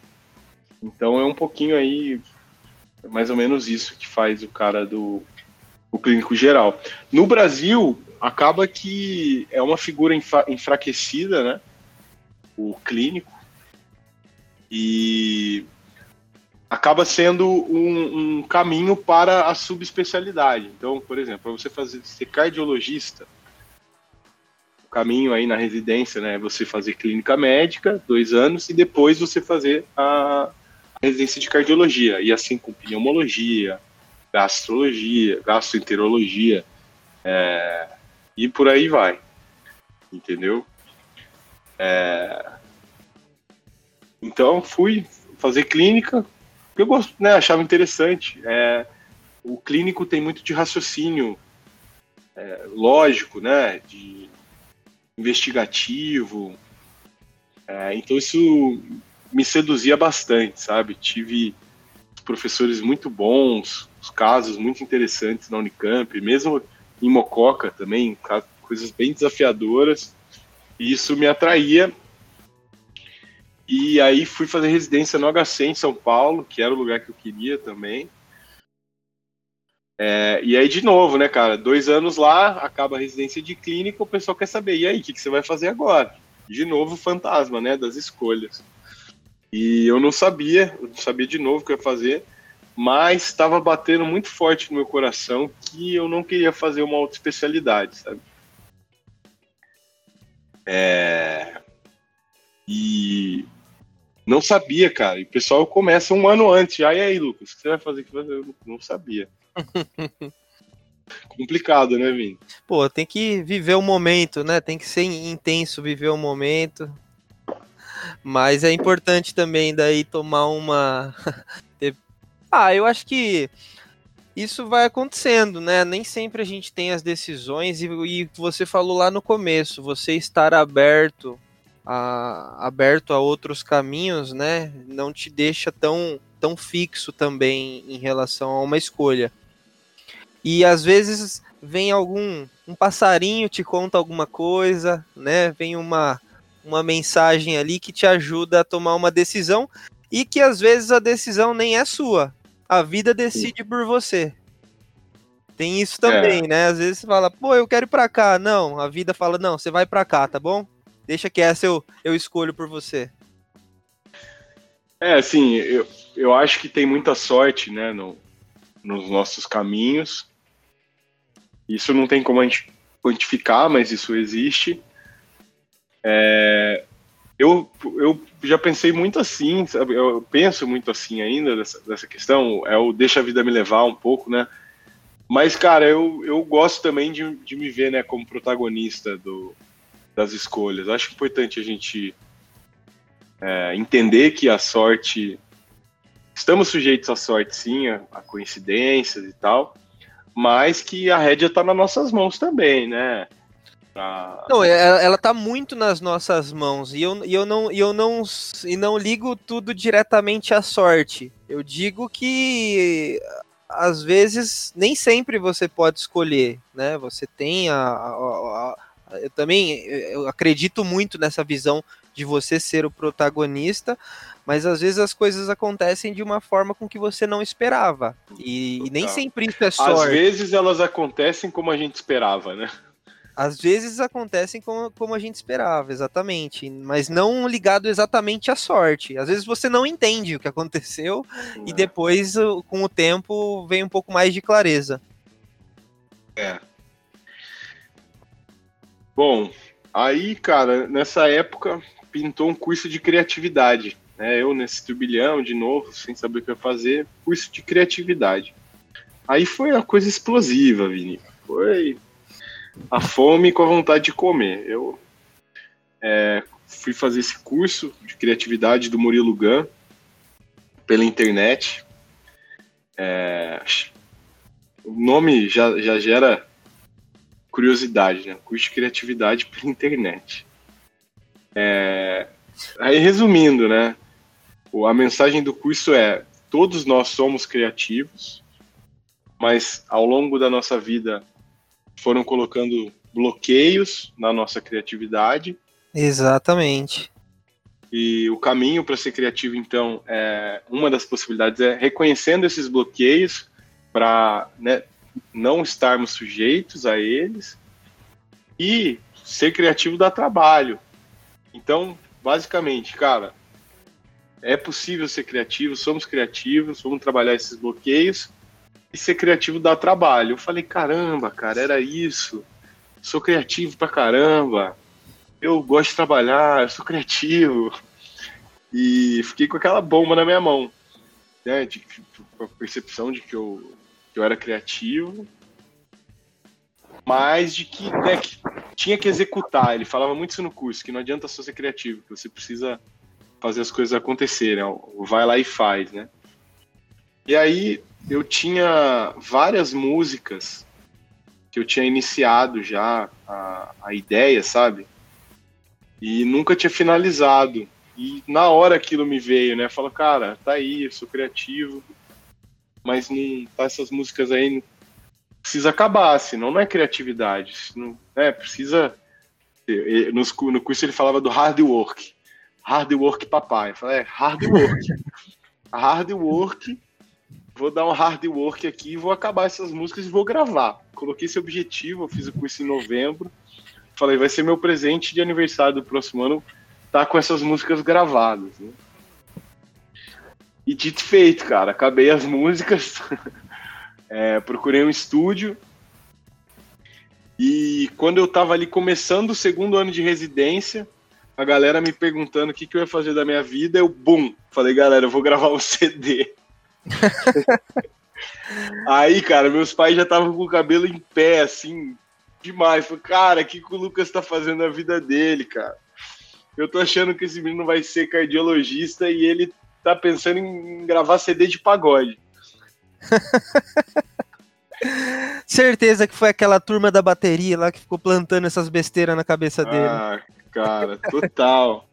Então 0.82 1.20
é 1.20 1.24
um 1.24 1.34
pouquinho 1.34 1.76
aí, 1.76 2.20
mais 3.08 3.30
ou 3.30 3.36
menos 3.36 3.68
isso 3.68 3.96
que 3.96 4.08
faz 4.08 4.42
o 4.42 4.48
cara 4.48 4.84
do 4.84 5.22
o 5.90 5.98
clínico 5.98 6.34
geral. 6.34 6.80
No 7.10 7.26
Brasil, 7.26 8.00
acaba 8.20 8.66
que 8.66 9.46
é 9.50 9.62
uma 9.62 9.76
figura 9.76 10.14
enfraquecida, 10.48 11.44
né? 11.44 11.60
O 12.56 12.74
clínico. 12.84 13.32
E 14.70 15.64
acaba 16.68 17.04
sendo 17.04 17.48
um, 17.48 18.38
um 18.38 18.42
caminho 18.42 18.96
para 18.96 19.46
a 19.46 19.54
subespecialidade. 19.54 20.70
Então, 20.76 21.00
por 21.00 21.18
exemplo, 21.18 21.40
para 21.44 21.52
você 21.52 21.70
fazer 21.70 22.00
ser 22.04 22.26
cardiologista, 22.26 23.26
o 24.84 24.88
caminho 24.90 25.32
aí 25.32 25.46
na 25.46 25.56
residência, 25.56 26.20
né, 26.20 26.34
é 26.34 26.38
você 26.38 26.64
fazer 26.64 26.94
clínica 26.94 27.36
médica, 27.36 28.02
dois 28.06 28.32
anos, 28.32 28.68
e 28.68 28.74
depois 28.74 29.20
você 29.20 29.40
fazer 29.40 29.84
a 29.96 30.50
residência 31.02 31.40
de 31.40 31.48
cardiologia, 31.48 32.20
e 32.20 32.32
assim 32.32 32.58
com 32.58 32.72
pneumologia, 32.72 33.78
gastrologia, 34.36 35.40
gastroenterologia, 35.40 36.62
é, 37.24 37.88
e 38.36 38.46
por 38.46 38.68
aí 38.68 38.86
vai, 38.86 39.18
entendeu? 40.12 40.66
É, 41.78 42.52
então 44.20 44.60
fui 44.60 45.06
fazer 45.38 45.64
clínica, 45.64 46.22
eu 46.76 46.84
gosto, 46.84 47.14
né, 47.18 47.32
achava 47.32 47.62
interessante. 47.62 48.38
É, 48.44 48.86
o 49.42 49.56
clínico 49.56 50.04
tem 50.04 50.20
muito 50.20 50.42
de 50.42 50.52
raciocínio 50.52 51.38
é, 52.36 52.66
lógico, 52.74 53.40
né, 53.40 53.80
de 53.88 54.28
investigativo. 55.16 56.54
É, 57.66 57.94
então 57.94 58.18
isso 58.18 58.82
me 59.32 59.46
seduzia 59.46 59.96
bastante, 59.96 60.60
sabe? 60.60 60.94
Tive 60.94 61.54
professores 62.22 62.82
muito 62.82 63.08
bons, 63.08 63.88
os 64.06 64.10
casos 64.10 64.56
muito 64.56 64.82
interessantes 64.84 65.50
na 65.50 65.58
Unicamp, 65.58 66.20
mesmo 66.20 66.62
em 67.02 67.10
Mococa 67.10 67.72
também, 67.72 68.16
coisas 68.62 68.90
bem 68.92 69.12
desafiadoras. 69.12 70.14
E 70.78 70.92
isso 70.92 71.16
me 71.16 71.26
atraía 71.26 71.92
e 73.68 74.00
aí 74.00 74.24
fui 74.24 74.46
fazer 74.46 74.68
residência 74.68 75.18
no 75.18 75.26
HC 75.32 75.66
em 75.66 75.74
São 75.74 75.92
Paulo, 75.92 76.46
que 76.48 76.62
era 76.62 76.72
o 76.72 76.76
lugar 76.76 77.00
que 77.00 77.10
eu 77.10 77.14
queria 77.14 77.58
também. 77.58 78.08
É, 79.98 80.40
e 80.44 80.56
aí, 80.56 80.68
de 80.68 80.84
novo, 80.84 81.18
né, 81.18 81.28
cara? 81.28 81.58
Dois 81.58 81.88
anos 81.88 82.16
lá, 82.16 82.58
acaba 82.58 82.96
a 82.96 83.00
residência 83.00 83.42
de 83.42 83.56
clínica, 83.56 84.02
o 84.02 84.06
pessoal 84.06 84.36
quer 84.36 84.46
saber, 84.46 84.76
e 84.76 84.86
aí, 84.86 85.00
o 85.00 85.02
que, 85.02 85.12
que 85.12 85.20
você 85.20 85.30
vai 85.30 85.42
fazer 85.42 85.68
agora? 85.68 86.14
De 86.48 86.64
novo, 86.64 86.96
fantasma, 86.96 87.60
né, 87.60 87.76
das 87.76 87.96
escolhas. 87.96 88.62
E 89.52 89.86
eu 89.86 89.98
não 89.98 90.12
sabia, 90.12 90.76
eu 90.80 90.88
não 90.88 90.96
sabia 90.96 91.26
de 91.26 91.38
novo 91.38 91.62
o 91.62 91.66
que 91.66 91.72
eu 91.72 91.76
ia 91.76 91.82
fazer, 91.82 92.24
mas 92.76 93.24
estava 93.24 93.58
batendo 93.58 94.04
muito 94.04 94.28
forte 94.28 94.70
no 94.70 94.76
meu 94.76 94.86
coração 94.86 95.50
que 95.60 95.94
eu 95.94 96.06
não 96.08 96.22
queria 96.22 96.52
fazer 96.52 96.82
uma 96.82 96.98
outra 96.98 97.16
especialidade, 97.16 97.96
sabe? 97.96 98.20
É... 100.66 101.60
E 102.68 103.46
não 104.26 104.42
sabia, 104.42 104.90
cara. 104.92 105.20
E 105.20 105.22
o 105.22 105.28
pessoal 105.28 105.66
começa 105.66 106.12
um 106.12 106.28
ano 106.28 106.52
antes. 106.52 106.80
E 106.80 106.84
aí, 106.84 107.18
Lucas, 107.18 107.52
o 107.52 107.56
que 107.56 107.62
você 107.62 107.68
vai 107.68 107.78
fazer? 107.78 108.06
Eu 108.12 108.54
não 108.66 108.80
sabia. 108.80 109.28
Complicado, 111.28 111.96
né, 111.96 112.10
Vini? 112.10 112.36
Pô, 112.66 112.90
tem 112.90 113.06
que 113.06 113.42
viver 113.44 113.76
o 113.76 113.82
momento, 113.82 114.42
né? 114.42 114.60
Tem 114.60 114.76
que 114.76 114.88
ser 114.88 115.02
intenso 115.02 115.80
viver 115.80 116.08
o 116.08 116.16
momento. 116.16 116.92
Mas 118.22 118.64
é 118.64 118.72
importante 118.72 119.32
também 119.32 119.72
daí 119.72 120.02
tomar 120.02 120.46
uma. 120.48 121.14
Ah, 122.56 122.74
eu 122.74 122.86
acho 122.86 123.06
que 123.06 123.50
isso 124.34 124.66
vai 124.66 124.84
acontecendo, 124.84 125.60
né? 125.60 125.84
Nem 125.84 126.04
sempre 126.04 126.42
a 126.42 126.44
gente 126.44 126.72
tem 126.72 126.92
as 126.92 127.02
decisões 127.02 127.80
e, 127.80 127.86
e 127.86 128.28
você 128.34 128.66
falou 128.66 128.96
lá 128.96 129.10
no 129.10 129.22
começo, 129.22 129.82
você 129.82 130.14
estar 130.14 130.52
aberto 130.54 131.38
a, 131.86 132.66
aberto 132.66 133.12
a 133.12 133.18
outros 133.18 133.62
caminhos, 133.62 134.32
né, 134.32 134.72
não 134.88 135.12
te 135.12 135.30
deixa 135.30 135.70
tão, 135.70 136.18
tão 136.40 136.56
fixo 136.56 137.12
também 137.12 137.84
em 137.86 137.96
relação 137.98 138.50
a 138.50 138.62
uma 138.62 138.76
escolha. 138.76 139.30
E 140.42 140.64
às 140.64 140.82
vezes 140.82 141.42
vem 141.62 141.90
algum 141.90 142.46
um 142.66 142.74
passarinho 142.74 143.48
te 143.48 143.62
conta 143.62 143.96
alguma 143.96 144.26
coisa, 144.26 145.04
né? 145.14 145.52
Vem 145.52 145.76
uma 145.76 146.20
uma 146.64 146.82
mensagem 146.82 147.56
ali 147.56 147.78
que 147.78 147.92
te 147.92 148.06
ajuda 148.06 148.60
a 148.60 148.64
tomar 148.64 148.96
uma 148.96 149.10
decisão 149.10 149.70
e 150.10 150.24
que 150.24 150.40
às 150.40 150.58
vezes 150.58 150.90
a 150.90 150.98
decisão 150.98 151.54
nem 151.54 151.76
é 151.78 151.84
sua. 151.84 152.34
A 152.68 152.82
vida 152.82 153.14
decide 153.14 153.64
por 153.64 153.84
você. 153.86 154.32
Tem 155.56 155.80
isso 155.80 156.00
também, 156.00 156.44
é. 156.44 156.48
né? 156.48 156.66
Às 156.66 156.78
vezes 156.78 156.98
você 156.98 157.06
fala, 157.06 157.30
pô, 157.30 157.54
eu 157.54 157.66
quero 157.66 157.86
ir 157.86 157.88
pra 157.88 158.08
cá. 158.08 158.38
Não, 158.38 158.78
a 158.78 158.88
vida 158.88 159.14
fala, 159.14 159.38
não, 159.38 159.56
você 159.56 159.70
vai 159.70 159.86
pra 159.86 160.04
cá, 160.04 160.28
tá 160.28 160.38
bom? 160.38 160.66
Deixa 161.06 161.30
que 161.30 161.40
essa 161.40 161.64
eu, 161.64 161.84
eu 162.04 162.14
escolho 162.14 162.52
por 162.52 162.68
você. 162.68 163.10
É, 165.00 165.14
assim, 165.14 165.54
eu, 165.54 165.86
eu 166.16 166.34
acho 166.34 166.60
que 166.60 166.68
tem 166.68 166.84
muita 166.84 167.14
sorte, 167.14 167.70
né, 167.70 167.92
no, 167.92 168.18
nos 168.82 169.08
nossos 169.08 169.46
caminhos. 169.46 170.28
Isso 171.68 171.94
não 171.94 172.06
tem 172.06 172.22
como 172.22 172.40
a 172.40 172.44
gente 172.44 172.70
quantificar, 173.02 173.70
mas 173.70 173.92
isso 173.92 174.14
existe. 174.14 174.82
É, 176.02 176.84
eu, 177.38 177.70
eu 177.98 178.20
já 178.42 178.56
pensei 178.56 178.92
muito 178.92 179.18
assim, 179.18 179.66
sabe? 179.66 179.94
eu 179.94 180.26
penso 180.30 180.66
muito 180.66 180.90
assim 180.90 181.20
ainda 181.20 181.54
dessa, 181.54 181.80
dessa 181.86 182.06
questão, 182.06 182.66
é 182.66 182.76
o 182.76 182.92
deixa 182.92 183.20
a 183.20 183.22
vida 183.22 183.44
me 183.44 183.50
levar 183.50 183.84
um 183.84 183.94
pouco, 183.94 184.30
né? 184.30 184.46
Mas, 185.28 185.56
cara, 185.56 185.86
eu, 185.86 186.24
eu 186.24 186.42
gosto 186.44 186.82
também 186.82 187.10
de, 187.10 187.34
de 187.36 187.56
me 187.56 187.68
ver 187.68 187.90
né, 187.90 188.02
como 188.02 188.26
protagonista 188.26 189.16
do, 189.18 189.54
das 190.14 190.32
escolhas. 190.32 190.88
Acho 190.88 191.12
importante 191.12 191.58
a 191.58 191.64
gente 191.64 192.14
é, 193.40 193.74
entender 193.74 194.30
que 194.32 194.48
a 194.48 194.58
sorte. 194.58 195.38
Estamos 196.34 196.68
sujeitos 196.68 197.10
à 197.10 197.16
sorte, 197.16 197.56
sim, 197.56 197.88
a, 197.88 198.02
a 198.12 198.20
coincidências 198.20 199.24
e 199.24 199.32
tal, 199.32 199.74
mas 200.34 200.80
que 200.82 201.10
a 201.10 201.18
rédea 201.18 201.46
está 201.46 201.64
nas 201.64 201.76
nossas 201.76 202.12
mãos 202.12 202.38
também, 202.38 202.86
né? 202.86 203.26
Pra... 203.96 204.44
Não, 204.50 204.62
ela, 204.62 205.00
ela 205.00 205.16
tá 205.16 205.32
muito 205.32 205.74
nas 205.74 206.02
nossas 206.02 206.52
mãos 206.52 206.92
e 206.92 207.00
eu, 207.00 207.24
e 207.24 207.32
eu 207.32 207.46
não 207.46 207.72
e 207.72 207.78
eu 207.78 207.94
não 207.94 208.22
e 208.62 208.76
não 208.76 208.98
ligo 208.98 209.34
tudo 209.34 209.72
diretamente 209.72 210.52
à 210.52 210.60
sorte. 210.60 211.32
Eu 211.48 211.62
digo 211.62 212.06
que 212.06 213.18
às 213.66 214.02
vezes 214.02 214.70
nem 214.76 214.94
sempre 214.94 215.38
você 215.38 215.66
pode 215.66 215.98
escolher, 215.98 216.58
né? 216.74 216.98
Você 216.98 217.26
tem 217.26 217.70
a, 217.70 217.78
a, 217.78 218.76
eu 219.22 219.30
também 219.30 219.78
eu 219.86 220.28
acredito 220.28 220.84
muito 220.84 221.18
nessa 221.18 221.42
visão 221.42 221.82
de 222.12 222.22
você 222.22 222.60
ser 222.60 222.84
o 222.84 222.90
protagonista, 222.90 223.96
mas 224.44 224.66
às 224.66 224.82
vezes 224.82 224.98
as 224.98 225.14
coisas 225.14 225.48
acontecem 225.48 226.12
de 226.12 226.22
uma 226.22 226.42
forma 226.42 226.74
com 226.74 226.86
que 226.86 226.98
você 226.98 227.26
não 227.26 227.40
esperava. 227.40 228.14
E, 228.38 228.86
e 228.86 228.90
nem 228.90 229.08
sempre 229.08 229.46
isso 229.46 229.64
é 229.64 229.70
sorte. 229.70 230.02
Às 230.02 230.08
vezes 230.10 230.52
elas 230.52 230.80
acontecem 230.80 231.50
como 231.50 231.70
a 231.70 231.78
gente 231.78 231.94
esperava, 231.94 232.54
né? 232.54 232.70
Às 233.36 233.60
vezes 233.60 234.00
acontecem 234.00 234.62
como, 234.62 234.90
como 234.92 235.14
a 235.14 235.18
gente 235.18 235.34
esperava, 235.34 235.92
exatamente. 235.92 236.70
Mas 236.70 237.10
não 237.10 237.46
ligado 237.46 237.86
exatamente 237.86 238.50
à 238.50 238.56
sorte. 238.56 239.18
Às 239.18 239.28
vezes 239.28 239.44
você 239.44 239.68
não 239.68 239.84
entende 239.84 240.34
o 240.34 240.40
que 240.40 240.48
aconteceu 240.48 241.24
é. 241.54 241.60
e 241.66 241.72
depois, 241.74 242.34
com 242.66 242.82
o 242.82 242.88
tempo, 242.88 243.66
vem 243.66 243.84
um 243.84 243.88
pouco 243.90 244.10
mais 244.10 244.32
de 244.32 244.40
clareza. 244.40 245.02
É. 246.34 246.58
Bom, 249.14 249.50
aí, 249.92 250.34
cara, 250.34 250.86
nessa 250.86 251.28
época 251.28 251.82
pintou 252.10 252.48
um 252.48 252.54
curso 252.54 252.88
de 252.88 252.98
criatividade. 252.98 253.98
Né? 254.16 254.40
Eu 254.40 254.54
nesse 254.54 254.84
turbilhão, 254.86 255.42
de 255.42 255.52
novo, 255.52 255.92
sem 255.92 256.14
saber 256.14 256.38
o 256.38 256.42
que 256.42 256.54
fazer, 256.54 257.06
curso 257.22 257.52
de 257.52 257.60
criatividade. 257.60 258.54
Aí 259.28 259.44
foi 259.44 259.72
a 259.72 259.82
coisa 259.82 260.08
explosiva, 260.08 260.88
Vini. 260.88 261.20
Foi 261.46 261.98
a 262.90 263.00
fome 263.00 263.52
com 263.52 263.62
a 263.62 263.66
vontade 263.66 264.04
de 264.04 264.12
comer. 264.12 264.64
Eu 264.66 264.98
é, 266.00 266.42
fui 266.66 266.92
fazer 266.92 267.20
esse 267.20 267.38
curso 267.38 267.92
de 268.02 268.16
criatividade 268.16 268.88
do 268.88 268.98
Murilo 268.98 269.34
Gun 269.34 269.66
pela 270.86 271.04
internet. 271.04 271.84
É, 272.96 273.62
o 274.84 274.92
nome 274.92 275.48
já, 275.48 275.78
já 275.80 275.98
gera 275.98 276.46
curiosidade, 277.50 278.28
né? 278.28 278.36
Curso 278.44 278.64
de 278.64 278.70
criatividade 278.70 279.46
pela 279.46 279.70
internet. 279.70 280.46
É, 281.54 282.28
aí, 282.78 282.98
resumindo, 282.98 283.68
né? 283.68 283.96
A 284.86 284.94
mensagem 284.94 285.42
do 285.42 285.54
curso 285.54 285.94
é: 285.94 286.24
todos 286.50 286.84
nós 286.84 287.08
somos 287.08 287.46
criativos, 287.46 288.44
mas 289.38 289.84
ao 289.88 290.04
longo 290.04 290.38
da 290.38 290.50
nossa 290.50 290.78
vida 290.78 291.22
foram 291.96 292.22
colocando 292.22 292.92
bloqueios 293.12 294.12
na 294.18 294.32
nossa 294.32 294.60
criatividade. 294.60 295.56
Exatamente. 295.94 297.10
E 297.90 298.28
o 298.30 298.36
caminho 298.36 298.84
para 298.84 298.96
ser 298.96 299.12
criativo, 299.12 299.56
então, 299.56 300.02
é 300.06 300.60
uma 300.68 300.90
das 300.90 301.04
possibilidades 301.04 301.60
é 301.60 301.76
reconhecendo 301.76 302.44
esses 302.44 302.68
bloqueios 302.68 303.48
para 303.92 304.50
né, 304.58 304.82
não 305.32 305.62
estarmos 305.62 306.10
sujeitos 306.10 306.84
a 306.84 306.98
eles 306.98 307.56
e 308.58 308.98
ser 309.24 309.52
criativo 309.52 309.96
dá 309.96 310.10
trabalho. 310.10 310.78
Então, 311.54 311.98
basicamente, 312.22 312.94
cara, 312.94 313.32
é 314.42 314.56
possível 314.56 315.08
ser 315.08 315.24
criativo, 315.24 315.74
somos 315.74 316.04
criativos, 316.04 316.82
vamos 316.82 317.00
trabalhar 317.00 317.34
esses 317.34 317.56
bloqueios 317.56 318.30
e 318.92 318.96
ser 318.96 319.14
criativo 319.14 319.58
dá 319.58 319.76
trabalho. 319.76 320.32
Eu 320.32 320.38
falei, 320.38 320.62
caramba, 320.62 321.30
cara, 321.30 321.60
era 321.60 321.80
isso. 321.80 322.44
Sou 323.02 323.20
criativo 323.20 323.76
pra 323.76 323.88
caramba. 323.88 324.76
Eu 325.40 325.62
gosto 325.62 325.90
de 325.90 325.96
trabalhar, 325.96 326.62
eu 326.62 326.68
sou 326.68 326.84
criativo. 326.84 327.72
E 328.72 329.22
fiquei 329.24 329.46
com 329.46 329.56
aquela 329.56 329.80
bomba 329.80 330.16
na 330.16 330.24
minha 330.24 330.40
mão, 330.40 330.70
né? 331.44 331.64
De, 331.64 331.84
com 332.36 332.44
a 332.44 332.48
percepção 332.48 333.12
de 333.12 333.20
que 333.20 333.34
eu, 333.34 333.72
que 334.12 334.18
eu 334.18 334.24
era 334.24 334.36
criativo, 334.36 335.26
mas 337.04 337.54
de 337.54 337.64
que, 337.64 337.90
né, 337.90 338.16
que 338.16 338.38
tinha 338.74 338.98
que 338.98 339.08
executar. 339.08 339.74
Ele 339.74 339.84
falava 339.84 340.14
muito 340.14 340.30
isso 340.30 340.42
no 340.42 340.50
curso, 340.50 340.84
que 340.84 340.90
não 340.90 341.00
adianta 341.00 341.28
só 341.28 341.42
ser 341.42 341.52
criativo, 341.52 342.02
que 342.02 342.10
você 342.10 342.28
precisa 342.28 342.80
fazer 343.40 343.60
as 343.60 343.70
coisas 343.70 343.92
acontecerem, 343.92 344.64
vai 345.00 345.24
lá 345.24 345.38
e 345.38 345.44
faz, 345.44 345.92
né? 345.92 346.08
E 347.26 347.36
aí 347.36 347.82
eu 348.08 348.22
tinha 348.22 349.14
várias 349.18 349.72
músicas 349.72 350.66
que 351.50 351.58
eu 351.58 351.64
tinha 351.64 351.84
iniciado 351.84 352.62
já 352.62 353.08
a, 353.26 353.74
a 353.82 353.94
ideia, 353.94 354.42
sabe? 354.42 354.86
E 356.00 356.24
nunca 356.24 356.54
tinha 356.54 356.70
finalizado. 356.70 357.66
E 357.96 358.22
na 358.28 358.48
hora 358.48 358.76
aquilo 358.76 359.06
me 359.06 359.18
veio, 359.18 359.56
né? 359.56 359.68
Falou, 359.68 359.90
cara, 359.90 360.38
tá 360.44 360.52
aí, 360.52 360.84
eu 360.84 360.92
sou 360.92 361.08
criativo, 361.08 361.82
mas 362.84 363.08
não 363.08 363.46
tá 363.56 363.64
essas 363.64 363.90
músicas 363.90 364.30
aí 364.30 364.62
precisa 365.40 365.70
acabar, 365.70 366.18
senão 366.18 366.50
não 366.50 366.60
é 366.60 366.66
criatividade, 366.66 367.54
não, 367.76 367.96
é, 368.16 368.32
precisa 368.32 368.92
no, 370.12 370.50
no 370.50 370.60
curso 370.60 370.84
ele 370.84 370.92
falava 370.92 371.20
do 371.20 371.28
hard 371.28 371.60
work. 371.60 372.14
Hard 372.62 372.92
work 372.92 373.26
papai. 373.26 373.70
Eu 373.70 373.76
falei, 373.76 373.98
é, 373.98 374.02
hard 374.02 374.44
work. 374.44 374.86
hard 375.72 376.10
work. 376.12 376.78
Vou 377.56 377.70
dar 377.70 377.86
um 377.86 377.92
hard 377.92 378.22
work 378.26 378.66
aqui, 378.66 378.98
vou 378.98 379.10
acabar 379.10 379.46
essas 379.46 379.72
músicas 379.72 380.04
e 380.04 380.10
vou 380.10 380.24
gravar. 380.24 380.78
Coloquei 380.94 381.24
esse 381.24 381.38
objetivo, 381.38 382.04
eu 382.04 382.08
fiz 382.08 382.26
o 382.26 382.32
curso 382.32 382.62
em 382.62 382.66
novembro. 382.66 383.32
Falei, 383.94 384.18
vai 384.18 384.28
ser 384.28 384.42
meu 384.42 384.58
presente 384.58 385.14
de 385.14 385.22
aniversário 385.22 385.76
do 385.76 385.82
próximo 385.82 386.22
ano, 386.22 386.44
tá 386.92 387.06
com 387.06 387.16
essas 387.16 387.40
músicas 387.40 387.80
gravadas. 387.80 388.58
Né? 388.58 388.70
E 390.66 390.74
dito 390.74 391.02
feito, 391.02 391.46
cara, 391.46 391.70
acabei 391.70 392.10
as 392.10 392.26
músicas, 392.26 393.00
é, 394.10 394.38
procurei 394.40 394.84
um 394.84 394.90
estúdio. 394.90 395.56
E 397.38 397.90
quando 397.96 398.18
eu 398.18 398.28
tava 398.28 398.52
ali 398.52 398.66
começando 398.66 399.30
o 399.30 399.34
segundo 399.34 399.78
ano 399.78 399.90
de 399.90 400.02
residência, 400.02 400.86
a 401.34 401.44
galera 401.44 401.80
me 401.80 401.92
perguntando 401.92 402.52
o 402.52 402.54
que, 402.54 402.66
que 402.66 402.76
eu 402.76 402.82
ia 402.82 402.86
fazer 402.86 403.14
da 403.14 403.24
minha 403.24 403.42
vida, 403.42 403.78
eu, 403.78 403.88
bum, 403.88 404.34
falei, 404.50 404.74
galera, 404.74 405.06
eu 405.06 405.10
vou 405.10 405.22
gravar 405.22 405.48
um 405.48 405.58
CD. 405.60 406.35
Aí, 408.88 409.20
cara, 409.20 409.50
meus 409.50 409.72
pais 409.72 409.96
já 409.96 410.02
estavam 410.02 410.34
com 410.34 410.44
o 410.44 410.48
cabelo 410.48 410.86
em 410.86 410.98
pé, 410.98 411.40
assim, 411.40 411.96
demais. 412.42 412.86
Falei, 412.86 413.02
cara, 413.02 413.40
o 413.40 413.44
que, 413.44 413.60
que 413.60 413.74
o 413.74 413.76
Lucas 413.76 414.10
tá 414.10 414.22
fazendo 414.22 414.64
na 414.64 414.68
vida 414.68 415.00
dele, 415.00 415.44
cara? 415.44 415.76
Eu 416.56 416.68
tô 416.68 416.78
achando 416.78 417.14
que 417.14 417.24
esse 417.24 417.42
menino 417.42 417.66
vai 417.66 417.82
ser 417.82 418.06
cardiologista 418.06 419.10
e 419.10 419.24
ele 419.24 419.52
tá 419.84 419.94
pensando 419.94 420.38
em 420.38 420.86
gravar 420.86 421.18
CD 421.18 421.46
de 421.46 421.58
pagode. 421.58 422.18
Certeza 425.46 426.06
que 426.06 426.14
foi 426.14 426.30
aquela 426.30 426.60
turma 426.60 426.90
da 426.90 427.02
bateria 427.02 427.58
lá 427.58 427.72
que 427.72 427.80
ficou 427.80 427.98
plantando 427.98 428.46
essas 428.46 428.68
besteiras 428.68 429.16
na 429.16 429.24
cabeça 429.24 429.64
dele. 429.64 429.86
Ah, 429.86 430.20
cara, 430.50 430.96
total. 430.96 431.88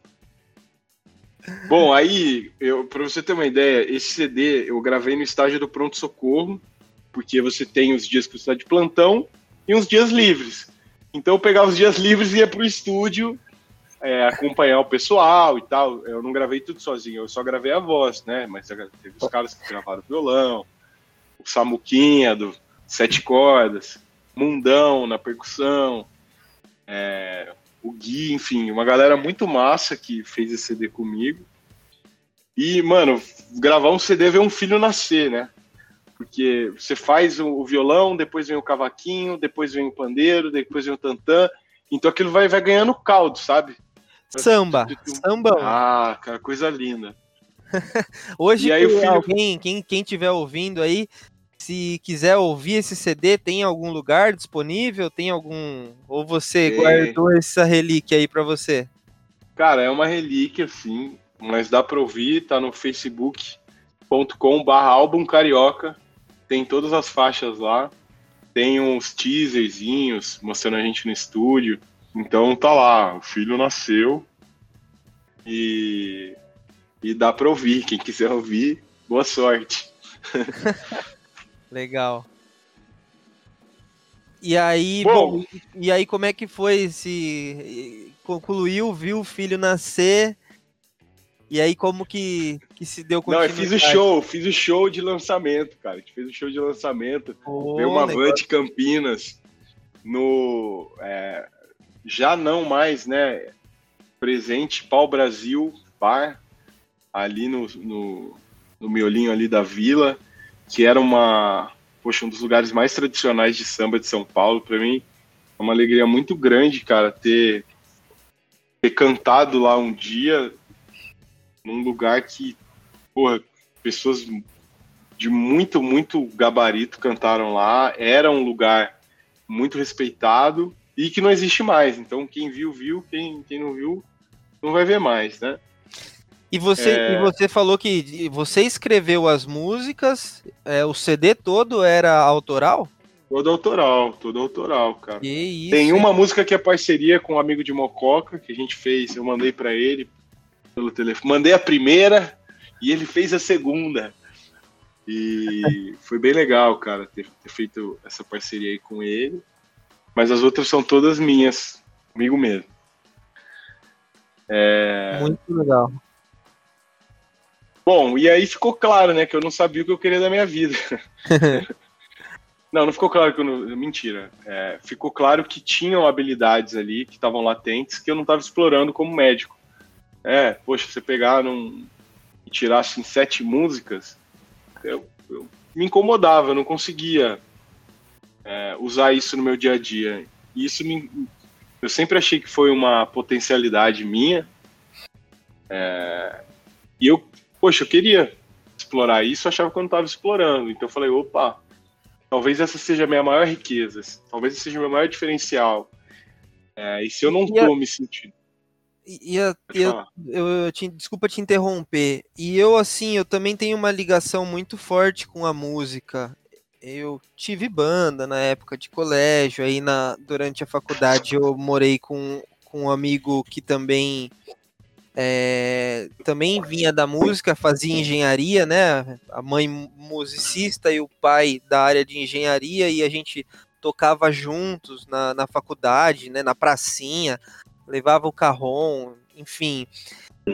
Bom, 1.67 1.93
aí, 1.93 2.51
pra 2.89 3.03
você 3.03 3.21
ter 3.21 3.33
uma 3.33 3.45
ideia, 3.45 3.89
esse 3.89 4.13
CD 4.13 4.69
eu 4.69 4.79
gravei 4.81 5.15
no 5.15 5.23
estágio 5.23 5.59
do 5.59 5.67
Pronto 5.67 5.97
Socorro, 5.97 6.61
porque 7.11 7.41
você 7.41 7.65
tem 7.65 7.93
os 7.93 8.07
dias 8.07 8.25
que 8.25 8.33
você 8.33 8.51
está 8.51 8.53
de 8.53 8.65
plantão 8.65 9.27
e 9.67 9.75
uns 9.75 9.87
dias 9.87 10.09
livres. 10.09 10.71
Então 11.13 11.35
eu 11.35 11.39
pegava 11.39 11.69
os 11.69 11.77
dias 11.77 11.97
livres 11.97 12.33
e 12.33 12.37
ia 12.37 12.47
pro 12.47 12.65
estúdio 12.65 13.37
é, 14.01 14.25
acompanhar 14.27 14.79
o 14.79 14.85
pessoal 14.85 15.57
e 15.57 15.61
tal. 15.61 16.05
Eu 16.05 16.21
não 16.21 16.33
gravei 16.33 16.59
tudo 16.59 16.81
sozinho, 16.81 17.23
eu 17.23 17.29
só 17.29 17.43
gravei 17.43 17.71
a 17.71 17.79
voz, 17.79 18.23
né? 18.25 18.47
Mas 18.47 18.67
teve 18.67 18.89
os 19.19 19.27
caras 19.29 19.53
que 19.53 19.67
gravaram 19.67 20.03
violão, 20.07 20.65
o 21.39 21.47
Samuquinha 21.49 22.35
do 22.35 22.55
Sete 22.87 23.21
Cordas, 23.21 23.97
Mundão 24.35 25.05
na 25.05 25.19
percussão, 25.19 26.05
é, 26.87 27.53
o 27.83 27.91
Gui, 27.91 28.33
enfim, 28.33 28.71
uma 28.71 28.85
galera 28.85 29.17
muito 29.17 29.45
massa 29.45 29.97
que 29.97 30.23
fez 30.23 30.51
esse 30.51 30.63
CD 30.63 30.87
comigo. 30.87 31.45
E, 32.55 32.81
mano, 32.81 33.21
gravar 33.59 33.91
um 33.91 33.99
CD 33.99 34.27
é 34.27 34.29
ver 34.31 34.39
um 34.39 34.49
filho 34.49 34.79
nascer, 34.79 35.29
né? 35.29 35.49
Porque 36.15 36.71
você 36.77 36.95
faz 36.95 37.39
o 37.39 37.65
violão, 37.65 38.15
depois 38.15 38.47
vem 38.47 38.55
o 38.55 38.61
cavaquinho, 38.61 39.37
depois 39.37 39.73
vem 39.73 39.87
o 39.87 39.91
pandeiro, 39.91 40.49
depois 40.49 40.85
vem 40.85 40.93
o 40.93 40.97
tantã. 40.97 41.49
Então 41.91 42.09
aquilo 42.09 42.31
vai, 42.31 42.47
vai 42.47 42.61
ganhando 42.61 42.93
caldo, 42.93 43.37
sabe? 43.37 43.75
Samba. 44.29 44.87
Samba. 45.05 45.57
Ah, 45.59 46.17
cara, 46.21 46.39
coisa 46.39 46.69
linda. 46.69 47.13
Hoje, 48.39 48.69
filho... 48.71 49.09
alguém, 49.09 49.59
quem, 49.59 49.81
quem 49.81 50.03
tiver 50.03 50.31
ouvindo 50.31 50.81
aí, 50.81 51.07
se 51.63 51.99
quiser 52.03 52.35
ouvir 52.35 52.73
esse 52.73 52.93
CD, 52.95 53.37
tem 53.37 53.61
algum 53.63 53.89
lugar 53.89 54.33
disponível? 54.33 55.09
Tem 55.09 55.29
algum. 55.29 55.93
Ou 56.07 56.25
você 56.25 56.71
guardou 56.71 57.31
essa 57.31 57.63
relíquia 57.63 58.17
aí 58.17 58.27
para 58.27 58.43
você? 58.43 58.89
Cara, 59.55 59.81
é 59.81 59.89
uma 59.89 60.05
relíquia, 60.05 60.67
sim, 60.67 61.17
mas 61.39 61.69
dá 61.69 61.81
para 61.81 62.01
ouvir, 62.01 62.41
tá 62.41 62.59
no 62.59 62.73
facebook.com/barra 62.73 64.87
álbum 64.87 65.25
carioca. 65.25 65.95
Tem 66.49 66.65
todas 66.65 66.91
as 66.91 67.07
faixas 67.07 67.59
lá. 67.59 67.89
Tem 68.53 68.81
uns 68.81 69.13
teaserzinhos 69.13 70.39
mostrando 70.41 70.75
a 70.77 70.81
gente 70.81 71.05
no 71.05 71.13
estúdio. 71.13 71.79
Então 72.13 72.57
tá 72.57 72.73
lá, 72.73 73.15
o 73.15 73.21
filho 73.21 73.57
nasceu 73.57 74.25
e, 75.45 76.35
e 77.01 77.13
dá 77.13 77.31
para 77.31 77.47
ouvir. 77.47 77.85
Quem 77.85 77.97
quiser 77.97 78.29
ouvir, 78.31 78.83
boa 79.07 79.23
sorte. 79.23 79.89
Legal. 81.73 82.23
E 84.39 84.55
aí, 84.55 85.03
bom, 85.03 85.39
bom, 85.39 85.45
e 85.73 85.91
aí 85.91 86.05
como 86.05 86.25
é 86.25 86.33
que 86.33 86.45
foi 86.45 86.81
esse 86.81 88.13
concluiu, 88.23 88.93
viu 88.93 89.19
o 89.19 89.23
filho 89.23 89.57
nascer? 89.57 90.37
E 91.49 91.59
aí 91.59 91.75
como 91.75 92.05
que, 92.05 92.59
que 92.75 92.85
se 92.85 93.03
deu 93.03 93.23
Não, 93.25 93.43
eu 93.43 93.49
fiz 93.49 93.71
o 93.71 93.79
show, 93.79 94.21
fiz 94.21 94.45
o 94.45 94.51
show 94.51 94.87
de 94.87 95.01
lançamento, 95.01 95.77
cara. 95.77 95.95
A 95.95 95.99
gente 95.99 96.13
fez 96.13 96.27
o 96.27 96.33
show 96.33 96.49
de 96.49 96.59
lançamento. 96.59 97.35
Oh, 97.45 97.75
Veio 97.75 97.89
uma 97.89 98.05
van 98.05 98.33
de 98.33 98.45
Campinas 98.45 99.41
no 100.03 100.91
é, 100.99 101.47
já 102.05 102.35
não 102.35 102.65
mais, 102.65 103.07
né, 103.07 103.47
presente 104.19 104.83
Pau 104.83 105.07
Brasil 105.07 105.73
Bar 105.99 106.39
ali 107.11 107.47
no, 107.47 107.67
no, 107.75 108.37
no 108.79 108.89
miolinho 108.89 109.31
ali 109.31 109.47
da 109.47 109.63
vila 109.63 110.19
que 110.73 110.87
era 110.87 110.99
uma, 110.99 111.71
poxa, 112.01 112.25
um 112.25 112.29
dos 112.29 112.41
lugares 112.41 112.71
mais 112.71 112.91
tradicionais 112.95 113.55
de 113.55 113.63
samba 113.63 113.99
de 113.99 114.07
São 114.07 114.25
Paulo. 114.25 114.59
Para 114.59 114.79
mim, 114.79 115.03
é 115.59 115.61
uma 115.61 115.71
alegria 115.71 116.07
muito 116.07 116.35
grande, 116.35 116.79
cara, 116.79 117.11
ter, 117.11 117.63
ter 118.81 118.89
cantado 118.89 119.59
lá 119.59 119.77
um 119.77 119.93
dia 119.93 120.51
num 121.63 121.83
lugar 121.83 122.23
que, 122.23 122.57
porra, 123.13 123.39
pessoas 123.83 124.25
de 125.15 125.29
muito, 125.29 125.81
muito 125.81 126.25
gabarito 126.33 126.97
cantaram 126.97 127.53
lá. 127.53 127.93
Era 127.95 128.31
um 128.31 128.43
lugar 128.43 128.99
muito 129.47 129.77
respeitado 129.77 130.75
e 130.97 131.11
que 131.11 131.21
não 131.21 131.29
existe 131.29 131.61
mais. 131.61 131.99
Então, 131.99 132.25
quem 132.25 132.49
viu, 132.49 132.73
viu. 132.73 133.05
Quem, 133.11 133.43
quem 133.43 133.59
não 133.59 133.75
viu, 133.75 134.03
não 134.59 134.71
vai 134.71 134.85
ver 134.85 134.99
mais, 134.99 135.39
né? 135.39 135.59
E 136.53 136.59
você, 136.59 136.91
é... 136.91 137.13
e 137.13 137.19
você 137.19 137.47
falou 137.47 137.79
que 137.79 138.29
você 138.29 138.61
escreveu 138.61 139.27
as 139.27 139.43
músicas, 139.43 140.43
é, 140.63 140.85
o 140.85 140.93
CD 140.93 141.33
todo 141.33 141.83
era 141.83 142.15
autoral? 142.19 142.87
Todo 143.27 143.49
autoral, 143.49 144.13
todo 144.13 144.39
autoral, 144.39 144.93
cara. 144.93 145.19
Isso, 145.23 145.71
Tem 145.71 145.91
uma 145.91 146.13
música 146.13 146.45
que 146.45 146.53
é 146.53 146.57
parceria 146.59 147.19
com 147.19 147.33
um 147.33 147.39
amigo 147.39 147.63
de 147.63 147.73
Mococa, 147.73 148.37
que 148.37 148.51
a 148.51 148.55
gente 148.55 148.75
fez, 148.75 149.15
eu 149.15 149.23
mandei 149.23 149.51
para 149.51 149.73
ele 149.73 150.07
pelo 150.75 150.91
telefone. 150.91 151.33
Mandei 151.33 151.53
a 151.53 151.57
primeira 151.59 152.37
e 152.79 152.91
ele 152.91 153.07
fez 153.07 153.33
a 153.33 153.39
segunda. 153.39 154.13
E 155.07 155.95
foi 156.01 156.19
bem 156.19 156.33
legal, 156.33 156.77
cara, 156.77 157.07
ter, 157.07 157.25
ter 157.41 157.49
feito 157.49 157.97
essa 158.05 158.23
parceria 158.23 158.69
aí 158.69 158.77
com 158.77 159.01
ele. 159.01 159.41
Mas 160.15 160.29
as 160.29 160.43
outras 160.43 160.67
são 160.67 160.83
todas 160.83 161.17
minhas, 161.17 161.83
comigo 162.13 162.37
mesmo. 162.37 162.69
É... 164.47 165.17
Muito 165.19 165.39
legal. 165.49 165.91
Bom, 167.85 168.17
e 168.17 168.29
aí 168.29 168.45
ficou 168.47 168.73
claro, 168.73 169.13
né, 169.13 169.25
que 169.25 169.35
eu 169.35 169.41
não 169.41 169.51
sabia 169.51 169.81
o 169.81 169.85
que 169.85 169.91
eu 169.91 169.97
queria 169.97 170.19
da 170.19 170.29
minha 170.29 170.45
vida. 170.45 170.77
não, 172.71 172.85
não 172.85 172.93
ficou 172.93 173.09
claro 173.09 173.33
que 173.33 173.41
eu 173.41 173.45
não. 173.45 173.75
Mentira. 173.75 174.31
É, 174.45 174.79
ficou 174.83 175.11
claro 175.11 175.43
que 175.43 175.59
tinham 175.59 176.07
habilidades 176.07 176.75
ali 176.75 177.05
que 177.05 177.13
estavam 177.13 177.41
latentes 177.41 177.99
que 177.99 178.09
eu 178.09 178.15
não 178.15 178.21
estava 178.21 178.39
explorando 178.39 178.93
como 178.93 179.13
médico. 179.13 179.57
É, 180.23 180.53
poxa, 180.53 180.87
você 180.87 181.01
pegar 181.01 181.43
num, 181.43 181.85
e 182.47 182.49
tirar 182.49 182.79
assim 182.79 183.03
sete 183.03 183.43
músicas, 183.43 184.17
eu, 184.83 185.05
eu 185.29 185.47
me 185.75 185.85
incomodava, 185.85 186.51
eu 186.51 186.55
não 186.55 186.63
conseguia 186.63 187.37
é, 188.45 188.75
usar 188.79 189.11
isso 189.11 189.35
no 189.35 189.43
meu 189.43 189.57
dia 189.57 189.73
a 189.73 189.77
dia. 189.77 190.25
E 190.55 190.63
isso 190.63 190.85
me, 190.85 191.09
eu 191.81 191.89
sempre 191.89 192.17
achei 192.17 192.39
que 192.39 192.49
foi 192.49 192.71
uma 192.71 193.05
potencialidade 193.05 194.05
minha. 194.05 194.47
É, 195.69 196.43
e 196.99 197.07
eu 197.07 197.21
poxa, 197.63 197.85
eu 197.85 197.87
queria 197.87 198.35
explorar 198.77 199.23
isso, 199.23 199.47
eu 199.47 199.49
achava 199.49 199.71
que 199.71 199.77
eu 199.77 199.83
não 199.83 199.87
estava 199.87 200.05
explorando. 200.05 200.69
Então 200.69 200.85
eu 200.85 200.91
falei, 200.91 201.09
opa, 201.09 201.57
talvez 202.29 202.59
essa 202.59 202.77
seja 202.77 203.05
a 203.05 203.07
minha 203.07 203.23
maior 203.23 203.47
riqueza, 203.47 204.01
talvez 204.29 204.53
esse 204.53 204.63
seja 204.63 204.79
o 204.79 204.81
meu 204.81 204.89
maior 204.89 205.07
diferencial. 205.07 205.89
É, 206.75 207.05
e 207.05 207.09
se 207.09 207.25
eu 207.25 207.31
não 207.31 207.45
estou 207.45 207.73
me 207.73 207.87
sentindo. 207.87 208.33
E, 209.07 209.37
eu, 209.37 209.55
eu, 209.73 210.05
eu 210.27 210.71
te, 210.73 210.89
desculpa 210.89 211.29
te 211.29 211.39
interromper. 211.39 212.25
E 212.37 212.59
eu, 212.59 212.75
assim, 212.75 213.15
eu 213.15 213.23
também 213.23 213.55
tenho 213.55 213.77
uma 213.77 213.91
ligação 213.91 214.45
muito 214.45 214.77
forte 214.77 215.25
com 215.25 215.45
a 215.45 215.53
música. 215.53 216.35
Eu 216.81 217.21
tive 217.33 217.69
banda 217.69 218.27
na 218.27 218.39
época 218.39 218.77
de 218.77 218.89
colégio, 218.89 219.63
aí 219.63 219.79
na, 219.79 220.17
durante 220.19 220.65
a 220.65 220.67
faculdade 220.67 221.35
eu 221.35 221.55
morei 221.55 221.97
com, 221.97 222.43
com 222.65 222.83
um 222.83 222.91
amigo 222.91 223.41
que 223.45 223.61
também 223.61 224.29
é, 225.15 226.09
também 226.23 226.61
vinha 226.61 226.91
da 226.91 227.05
música, 227.05 227.55
fazia 227.55 227.99
engenharia, 227.99 228.65
né? 228.65 229.19
A 229.29 229.41
mãe 229.41 229.67
musicista 229.67 230.91
e 230.91 230.99
o 230.99 231.07
pai 231.07 231.61
da 231.69 231.81
área 231.81 232.03
de 232.03 232.17
engenharia, 232.17 232.89
e 232.89 233.03
a 233.03 233.09
gente 233.09 233.45
tocava 233.79 234.31
juntos 234.31 235.05
na, 235.05 235.33
na 235.33 235.45
faculdade, 235.45 236.29
né? 236.29 236.41
Na 236.41 236.55
pracinha, 236.55 237.39
levava 237.87 238.27
o 238.27 238.31
carrom, 238.31 239.13
enfim. 239.35 239.85